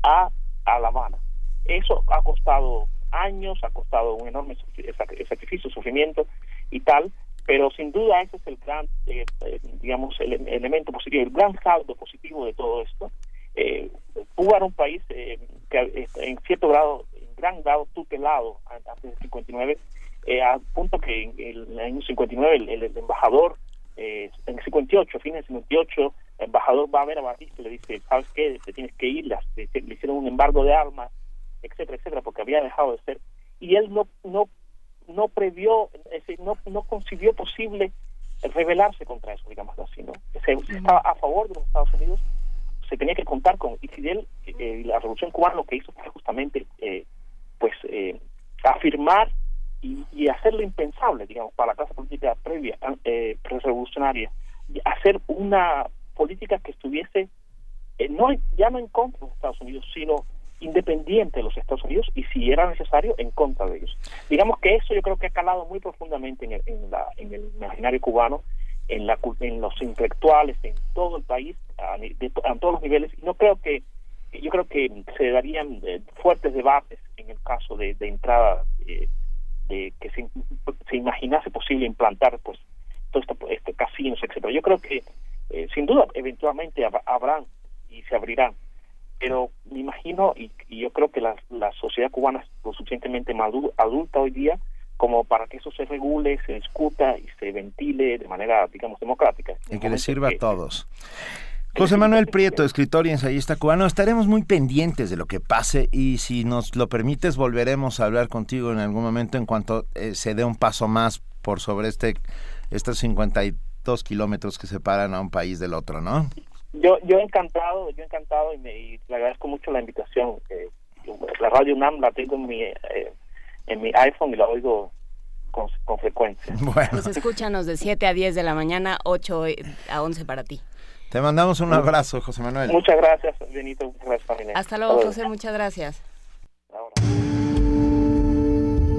a, 0.03 0.29
a 0.65 0.79
La 0.79 0.87
Habana. 0.87 1.17
Eso 1.65 2.03
ha 2.07 2.21
costado 2.21 2.87
años, 3.11 3.59
ha 3.63 3.69
costado 3.69 4.15
un 4.15 4.27
enorme 4.27 4.57
sacrificio, 5.27 5.69
sufrimiento 5.69 6.25
y 6.71 6.79
tal, 6.79 7.11
pero 7.45 7.69
sin 7.71 7.91
duda 7.91 8.21
ese 8.21 8.37
es 8.37 8.47
el 8.47 8.57
gran, 8.57 8.87
eh, 9.07 9.25
eh, 9.45 9.59
digamos, 9.81 10.15
el, 10.19 10.47
elemento 10.47 10.91
positivo, 10.91 11.23
el 11.23 11.31
gran 11.31 11.53
saldo 11.61 11.95
positivo 11.95 12.45
de 12.45 12.53
todo 12.53 12.81
esto. 12.81 13.11
Eh, 13.55 13.91
Cuba 14.35 14.57
era 14.57 14.65
un 14.65 14.73
país 14.73 15.01
eh, 15.09 15.39
que 15.71 16.07
en 16.17 16.37
cierto 16.45 16.67
grado, 16.67 17.05
en 17.13 17.35
gran 17.37 17.63
grado 17.63 17.87
tutelado 17.95 18.59
antes 18.85 19.01
del 19.03 19.17
59, 19.19 19.77
eh, 20.27 20.41
al 20.41 20.61
punto 20.73 20.99
que 20.99 21.23
en 21.23 21.33
el 21.39 21.79
año 21.79 22.01
59 22.01 22.55
el, 22.55 22.97
embajador, 22.97 23.57
eh, 23.97 24.29
en 24.45 24.59
el 24.59 24.63
58, 24.63 25.19
fines 25.19 25.47
del 25.47 25.63
58, 25.63 26.13
el 26.37 26.45
embajador 26.45 26.93
va 26.93 27.01
a 27.01 27.05
ver 27.05 27.17
a 27.17 27.21
Batista 27.21 27.55
y 27.59 27.63
le 27.63 27.69
dice, 27.71 28.01
¿sabes 28.07 28.27
qué? 28.35 28.59
Te 28.63 28.73
tienes 28.73 28.93
que 28.95 29.07
ir, 29.07 29.25
le, 29.25 29.39
hicieron 29.55 30.17
un 30.17 30.27
embargo 30.27 30.63
de 30.63 30.73
armas, 30.73 31.09
etcétera, 31.63 31.97
etcétera, 31.97 32.21
porque 32.21 32.41
había 32.41 32.61
dejado 32.61 32.91
de 32.91 33.01
ser. 33.03 33.19
Y 33.59 33.75
él 33.75 33.91
no 33.93 34.07
no 34.23 34.49
no 35.07 35.27
previó, 35.27 35.89
no, 36.39 36.57
no 36.65 36.83
concibió 36.83 37.33
posible 37.33 37.91
rebelarse 38.53 39.05
contra 39.05 39.33
eso, 39.33 39.49
digamos 39.49 39.77
así, 39.77 40.03
¿no? 40.03 40.13
Se, 40.45 40.53
estaba 40.53 40.99
a 40.99 41.15
favor 41.15 41.47
de 41.47 41.55
los 41.55 41.65
Estados 41.65 41.93
Unidos 41.93 42.19
se 42.91 42.97
tenía 42.97 43.15
que 43.15 43.23
contar 43.23 43.57
con 43.57 43.77
y 43.81 43.87
Fidel 43.87 44.27
eh, 44.45 44.83
la 44.85 44.99
revolución 44.99 45.31
cubana 45.31 45.55
lo 45.55 45.63
que 45.63 45.77
hizo 45.77 45.93
fue 45.93 46.09
justamente 46.09 46.67
eh, 46.79 47.05
pues 47.57 47.73
eh, 47.83 48.19
afirmar 48.65 49.31
y, 49.81 50.03
y, 50.11 50.27
hacer 50.27 50.53
lo 50.53 50.61
impensable 50.61 51.25
digamos 51.25 51.53
para 51.53 51.71
la 51.71 51.75
clase 51.75 51.93
política 51.93 52.35
previa 52.43 52.77
eh, 53.05 53.37
revolucionaria 53.43 54.29
hacer 54.83 55.21
una 55.27 55.87
política 56.15 56.59
que 56.59 56.71
estuviese 56.71 57.29
eh, 57.97 58.09
no 58.09 58.27
ya 58.57 58.69
no 58.69 58.77
en 58.77 58.87
contra 58.87 59.21
de 59.21 59.27
los 59.27 59.35
Estados 59.35 59.61
Unidos 59.61 59.85
sino 59.93 60.25
independiente 60.59 61.39
de 61.39 61.43
los 61.43 61.57
Estados 61.57 61.83
Unidos 61.85 62.07
y 62.13 62.23
si 62.25 62.51
era 62.51 62.69
necesario 62.69 63.15
en 63.17 63.31
contra 63.31 63.65
de 63.65 63.77
ellos. 63.77 63.97
Digamos 64.29 64.59
que 64.59 64.75
eso 64.75 64.93
yo 64.93 65.01
creo 65.01 65.17
que 65.17 65.27
ha 65.27 65.31
calado 65.31 65.65
muy 65.65 65.79
profundamente 65.79 66.45
en 66.45 66.51
el, 66.51 66.91
la, 66.91 67.07
en 67.17 67.33
el 67.33 67.51
imaginario 67.55 67.99
cubano 67.99 68.43
en, 68.87 69.07
la, 69.07 69.17
en 69.39 69.61
los 69.61 69.81
intelectuales, 69.81 70.57
en 70.63 70.75
todo 70.93 71.17
el 71.17 71.23
país, 71.23 71.55
a, 71.77 71.97
todos 72.55 72.73
los 72.73 72.81
niveles. 72.81 73.11
Y 73.17 73.25
no 73.25 73.33
creo 73.35 73.55
que, 73.57 73.83
yo 74.33 74.49
creo 74.49 74.65
que 74.65 75.03
se 75.17 75.31
darían 75.31 75.81
eh, 75.83 76.01
fuertes 76.21 76.53
debates 76.53 76.99
en 77.17 77.29
el 77.29 77.41
caso 77.41 77.75
de, 77.77 77.95
entrada, 77.99 78.63
eh, 78.85 79.07
de 79.67 79.93
que 79.99 80.09
se, 80.11 80.27
se, 80.89 80.97
imaginase 80.97 81.49
posible 81.49 81.85
implantar 81.85 82.39
pues 82.39 82.59
todo 83.11 83.21
esto, 83.21 83.37
este 83.49 83.73
casinos, 83.73 84.19
etcétera. 84.21 84.53
Yo 84.53 84.61
creo 84.61 84.79
que 84.79 85.03
eh, 85.49 85.67
sin 85.73 85.85
duda 85.85 86.05
eventualmente 86.13 86.85
habrán 87.05 87.45
y 87.89 88.03
se 88.03 88.15
abrirán, 88.15 88.53
pero 89.19 89.51
me 89.69 89.79
imagino 89.79 90.33
y, 90.35 90.51
y 90.69 90.79
yo 90.79 90.91
creo 90.91 91.11
que 91.11 91.21
la, 91.21 91.35
la 91.49 91.71
sociedad 91.73 92.09
cubana 92.09 92.39
es 92.39 92.49
lo 92.63 92.73
suficientemente 92.73 93.33
adulta 93.77 94.19
hoy 94.19 94.31
día 94.31 94.57
como 95.01 95.23
para 95.23 95.47
que 95.47 95.57
eso 95.57 95.71
se 95.71 95.83
regule, 95.85 96.37
se 96.45 96.53
discuta 96.53 97.17
y 97.17 97.25
se 97.39 97.51
ventile 97.51 98.19
de 98.19 98.27
manera, 98.27 98.67
digamos, 98.67 98.99
democrática. 98.99 99.53
Y 99.71 99.79
que 99.79 99.89
le 99.89 99.97
sirva 99.97 100.27
a 100.27 100.37
todos. 100.39 100.87
José 101.75 101.97
Manuel 101.97 102.27
Prieto, 102.27 102.63
escritor 102.63 103.07
y 103.07 103.09
ensayista 103.09 103.55
cubano, 103.55 103.87
estaremos 103.87 104.27
muy 104.27 104.43
pendientes 104.43 105.09
de 105.09 105.17
lo 105.17 105.25
que 105.25 105.39
pase 105.39 105.89
y 105.91 106.19
si 106.19 106.43
nos 106.43 106.75
lo 106.75 106.87
permites 106.87 107.35
volveremos 107.35 107.99
a 107.99 108.05
hablar 108.05 108.27
contigo 108.27 108.71
en 108.71 108.77
algún 108.77 109.01
momento 109.01 109.39
en 109.39 109.47
cuanto 109.47 109.85
eh, 109.95 110.13
se 110.13 110.35
dé 110.35 110.43
un 110.43 110.55
paso 110.55 110.87
más 110.87 111.23
por 111.41 111.61
sobre 111.61 111.87
este 111.87 112.13
estos 112.69 112.99
cincuenta 112.99 113.43
y 113.43 113.55
dos 113.83 114.03
kilómetros 114.03 114.59
que 114.59 114.67
separan 114.67 115.15
a 115.15 115.19
un 115.19 115.31
país 115.31 115.59
del 115.59 115.73
otro, 115.73 115.99
¿no? 115.99 116.29
Yo, 116.73 116.99
yo 117.05 117.17
encantado, 117.17 117.89
yo 117.89 118.03
encantado 118.03 118.53
y, 118.53 118.59
me, 118.59 118.77
y 118.77 118.99
le 119.07 119.15
agradezco 119.15 119.47
mucho 119.47 119.71
la 119.71 119.79
invitación. 119.79 120.35
Eh, 120.51 120.69
la 121.39 121.49
radio 121.49 121.73
UNAM 121.73 121.99
la 121.99 122.11
tengo 122.11 122.35
en 122.35 122.45
mi, 122.45 122.61
eh, 122.61 122.75
en 123.71 123.81
mi 123.81 123.91
iPhone 123.95 124.33
y 124.33 124.35
la 124.35 124.47
oigo 124.47 124.91
con, 125.51 125.67
con 125.85 125.97
frecuencia. 125.99 126.53
Bueno. 126.61 126.89
Pues 126.91 127.07
escúchanos 127.07 127.65
de 127.65 127.77
7 127.77 128.05
a 128.05 128.13
10 128.13 128.35
de 128.35 128.43
la 128.43 128.53
mañana, 128.53 128.99
8 129.05 129.45
a 129.89 130.01
11 130.01 130.25
para 130.25 130.43
ti. 130.43 130.61
Te 131.09 131.19
mandamos 131.21 131.59
un 131.59 131.73
abrazo, 131.73 132.21
José 132.21 132.41
Manuel. 132.41 132.71
Muchas 132.71 132.95
gracias, 132.95 133.35
Benito. 133.53 133.85
Muchas 133.85 134.05
gracias, 134.05 134.27
familia. 134.27 134.53
Hasta 134.55 134.77
luego, 134.77 135.01
José. 135.01 135.27
Muchas 135.27 135.53
gracias. 135.53 136.01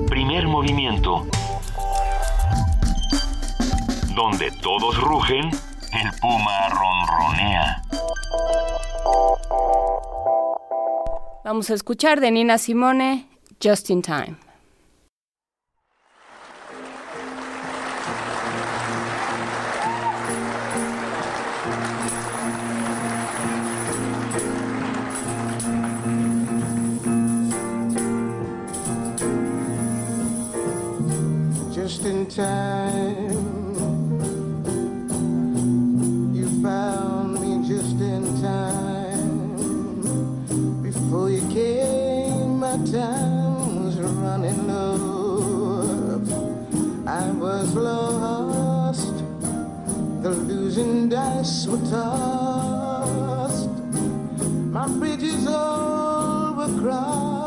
Primer 0.08 0.46
movimiento. 0.46 1.24
Donde 4.14 4.50
todos 4.60 5.00
rugen, 5.00 5.48
el 5.48 6.20
puma 6.20 6.68
ronronea. 6.68 7.82
Vamos 11.44 11.70
a 11.70 11.74
escuchar 11.74 12.20
de 12.20 12.30
Nina 12.30 12.58
Simone, 12.58 13.26
Just 13.62 13.88
in 13.88 14.02
Time. 14.02 14.36
Just 31.92 32.06
in 32.06 32.24
time. 32.26 33.34
You 36.34 36.46
found 36.62 37.34
me 37.34 37.68
just 37.68 38.00
in 38.00 38.24
time. 38.40 39.52
Before 40.82 41.28
you 41.28 41.46
came, 41.50 42.60
my 42.60 42.78
time 42.90 43.84
was 43.84 43.96
running 44.00 44.66
low. 44.66 46.22
I 47.06 47.30
was 47.32 47.74
lost. 47.74 49.14
The 50.22 50.30
losing 50.30 51.10
dice 51.10 51.66
were 51.66 51.84
tossed. 51.90 53.68
My 54.72 54.88
bridges 54.88 55.46
all 55.46 56.54
were 56.54 56.80
crossed. 56.80 57.41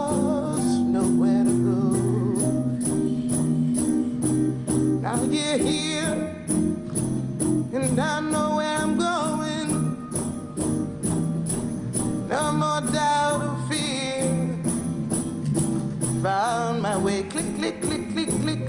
Here, 5.58 6.36
and 7.74 7.98
I 7.98 8.20
know 8.20 8.58
where 8.58 8.78
I'm 8.78 8.98
going. 8.98 9.70
No 12.28 12.52
more 12.52 12.82
doubt 12.92 13.42
or 13.42 13.70
fear. 13.70 14.60
Found 16.22 16.82
my 16.82 16.98
way, 16.98 17.24
click, 17.24 17.56
click, 17.56 17.82
click, 17.82 18.12
click, 18.12 18.30
click, 18.42 18.68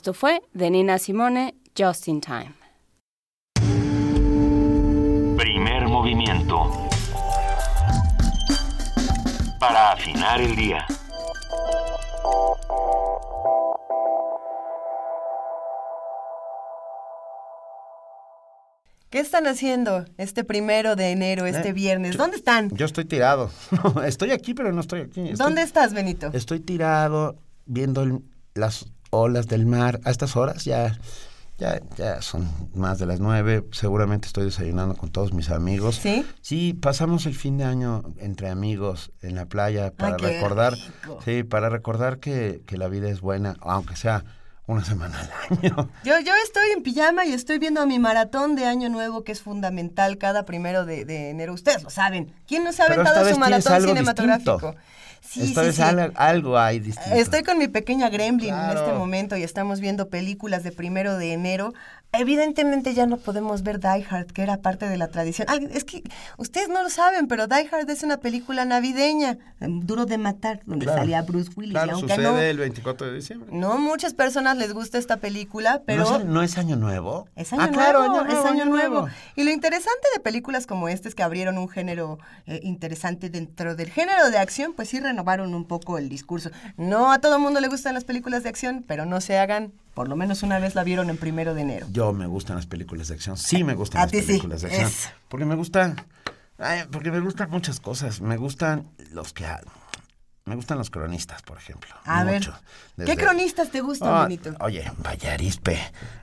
Esto 0.00 0.14
fue 0.14 0.40
de 0.54 0.70
Nina 0.70 0.98
Simone, 0.98 1.56
Just 1.76 2.08
in 2.08 2.22
Time. 2.22 2.54
Primer 5.36 5.88
movimiento. 5.88 6.70
Para 9.60 9.92
afinar 9.92 10.40
el 10.40 10.56
día. 10.56 10.86
¿Qué 19.10 19.18
están 19.18 19.46
haciendo 19.48 20.04
este 20.18 20.44
primero 20.44 20.94
de 20.94 21.10
enero, 21.10 21.44
este 21.46 21.70
Eh, 21.70 21.72
viernes? 21.72 22.16
¿Dónde 22.16 22.36
están? 22.36 22.70
Yo 22.70 22.86
estoy 22.86 23.04
tirado. 23.04 23.50
estoy 24.06 24.30
aquí, 24.30 24.54
pero 24.54 24.72
no 24.72 24.80
estoy 24.80 25.00
aquí. 25.00 25.20
Estoy- 25.20 25.34
¿Dónde 25.46 25.62
estás, 25.62 25.92
Benito? 25.92 26.30
Estoy 26.32 26.60
tirado 26.60 27.36
viendo 27.66 28.02
el- 28.02 28.22
las 28.54 28.86
olas 29.10 29.46
del 29.46 29.66
mar. 29.66 30.00
A 30.04 30.10
estas 30.10 30.36
horas 30.36 30.64
ya, 30.64 30.98
ya, 31.58 31.80
ya 31.96 32.22
son 32.22 32.48
más 32.74 32.98
de 32.98 33.06
las 33.06 33.20
nueve. 33.20 33.64
Seguramente 33.72 34.26
estoy 34.26 34.44
desayunando 34.44 34.96
con 34.96 35.10
todos 35.10 35.32
mis 35.32 35.50
amigos. 35.50 35.96
¿Sí? 35.96 36.24
Sí, 36.40 36.74
pasamos 36.74 37.26
el 37.26 37.34
fin 37.34 37.58
de 37.58 37.64
año 37.64 38.04
entre 38.18 38.48
amigos 38.48 39.12
en 39.22 39.36
la 39.36 39.46
playa 39.46 39.92
para 39.92 40.16
recordar, 40.16 40.74
sí, 41.24 41.42
para 41.42 41.68
recordar 41.68 42.18
que, 42.18 42.62
que 42.66 42.76
la 42.76 42.88
vida 42.88 43.08
es 43.10 43.20
buena, 43.20 43.56
aunque 43.60 43.96
sea 43.96 44.24
una 44.70 44.84
semana 44.84 45.18
al 45.18 45.58
año. 45.58 45.90
Yo, 46.04 46.18
yo 46.20 46.32
estoy 46.44 46.70
en 46.76 46.82
pijama 46.82 47.24
y 47.26 47.32
estoy 47.32 47.58
viendo 47.58 47.84
mi 47.86 47.98
maratón 47.98 48.54
de 48.54 48.66
Año 48.66 48.88
Nuevo, 48.88 49.24
que 49.24 49.32
es 49.32 49.42
fundamental 49.42 50.16
cada 50.16 50.44
primero 50.44 50.84
de, 50.84 51.04
de 51.04 51.30
enero. 51.30 51.52
Ustedes 51.54 51.82
lo 51.82 51.90
saben. 51.90 52.32
¿Quién 52.46 52.62
no 52.62 52.72
se 52.72 52.82
ha 52.82 52.86
aventado 52.86 53.28
su 53.28 53.38
maratón 53.38 53.82
cinematográfico? 53.82 54.52
distinto. 54.52 54.76
Sí, 55.30 55.42
Esta 55.42 55.60
sí, 55.60 55.66
vez 55.68 55.76
sí. 55.76 55.82
al- 55.82 56.12
algo 56.16 56.58
hay 56.58 56.80
distinto. 56.80 57.14
Estoy 57.16 57.44
con 57.44 57.56
mi 57.56 57.68
pequeña 57.68 58.08
Gremlin 58.08 58.52
en 58.52 58.76
este 58.76 58.92
momento 58.92 59.36
y 59.36 59.44
estamos 59.44 59.78
viendo 59.78 60.08
películas 60.08 60.64
de 60.64 60.72
primero 60.72 61.16
de 61.16 61.32
enero. 61.32 61.72
Evidentemente 62.12 62.92
ya 62.92 63.06
no 63.06 63.18
podemos 63.18 63.62
ver 63.62 63.78
Die 63.78 64.04
Hard, 64.10 64.26
que 64.32 64.42
era 64.42 64.56
parte 64.56 64.88
de 64.88 64.96
la 64.96 65.08
tradición. 65.08 65.46
Es 65.72 65.84
que 65.84 66.02
ustedes 66.38 66.68
no 66.68 66.82
lo 66.82 66.90
saben, 66.90 67.28
pero 67.28 67.46
Die 67.46 67.68
Hard 67.70 67.88
es 67.88 68.02
una 68.02 68.16
película 68.16 68.64
navideña, 68.64 69.38
em, 69.60 69.80
duro 69.80 70.06
de 70.06 70.18
matar, 70.18 70.60
donde 70.66 70.86
Claro. 70.86 71.02
salía 71.02 71.22
Bruce 71.22 71.50
Willis. 71.54 71.70
y 71.70 71.74
Claro, 71.74 71.92
aunque 71.92 72.08
sucede 72.08 72.24
no, 72.24 72.36
el 72.38 72.58
24 72.58 73.06
de 73.06 73.14
diciembre. 73.14 73.48
no 73.52 73.78
muchas 73.78 74.12
personas 74.14 74.56
les 74.56 74.72
gusta 74.72 74.98
esta 74.98 75.18
película, 75.18 75.82
pero... 75.86 76.02
¿No, 76.02 76.16
es, 76.18 76.24
no 76.24 76.42
es 76.42 76.58
año 76.58 76.74
nuevo? 76.74 77.28
Es 77.36 77.52
año 77.52 77.62
ah, 77.62 77.68
claro, 77.68 78.02
año 78.02 78.24
nuevo, 78.24 78.40
es 78.40 78.44
año 78.44 78.64
nuevo. 78.64 79.08
Y 79.36 79.44
lo 79.44 79.50
interesante 79.52 80.08
de 80.12 80.18
películas 80.20 80.66
como 80.66 80.88
esta 80.88 81.08
es 81.08 81.14
que 81.14 81.22
abrieron 81.22 81.58
un 81.58 81.68
género 81.68 82.18
eh, 82.46 82.58
interesante 82.64 83.30
dentro 83.30 83.76
del 83.76 83.88
género 83.90 84.30
de 84.30 84.38
acción, 84.38 84.72
pues 84.74 84.88
sí 84.88 84.98
renovaron 84.98 85.54
un 85.54 85.64
poco 85.64 85.96
el 85.96 86.08
discurso. 86.08 86.50
No 86.76 87.12
a 87.12 87.20
todo 87.20 87.36
el 87.36 87.42
mundo 87.42 87.60
le 87.60 87.68
gustan 87.68 87.94
las 87.94 88.02
películas 88.04 88.42
de 88.42 88.48
acción, 88.48 88.84
pero 88.86 89.06
no 89.06 89.20
se 89.20 89.38
hagan, 89.38 89.72
por 90.00 90.08
lo 90.08 90.16
menos 90.16 90.42
una 90.42 90.58
vez 90.58 90.74
la 90.74 90.82
vieron 90.82 91.10
en 91.10 91.18
primero 91.18 91.52
de 91.52 91.60
enero. 91.60 91.86
Yo 91.92 92.14
me 92.14 92.26
gustan 92.26 92.56
las 92.56 92.64
películas 92.64 93.08
de 93.08 93.14
acción. 93.16 93.36
Sí 93.36 93.64
me 93.64 93.74
gustan 93.74 94.00
A 94.00 94.04
las 94.06 94.12
sí, 94.12 94.22
películas 94.22 94.62
de 94.62 94.68
acción. 94.68 94.90
Porque 95.28 95.44
me 95.44 95.54
gustan. 95.56 96.02
ay, 96.56 96.84
porque 96.90 97.10
me 97.10 97.20
gustan 97.20 97.50
muchas 97.50 97.80
cosas. 97.80 98.22
Me 98.22 98.38
gustan 98.38 98.88
los 99.12 99.34
que. 99.34 99.44
Me 100.46 100.54
gustan 100.56 100.78
los 100.78 100.88
cronistas, 100.88 101.42
por 101.42 101.58
ejemplo. 101.58 101.94
A 102.06 102.24
ver, 102.24 102.36
mucho. 102.36 102.58
¿qué 102.96 103.02
Desde- 103.04 103.16
cronistas 103.18 103.70
te 103.70 103.82
gustan, 103.82 104.08
Ah, 104.10 104.22
Benito? 104.22 104.54
Oye, 104.60 104.90
Vallarispe, 105.04 105.78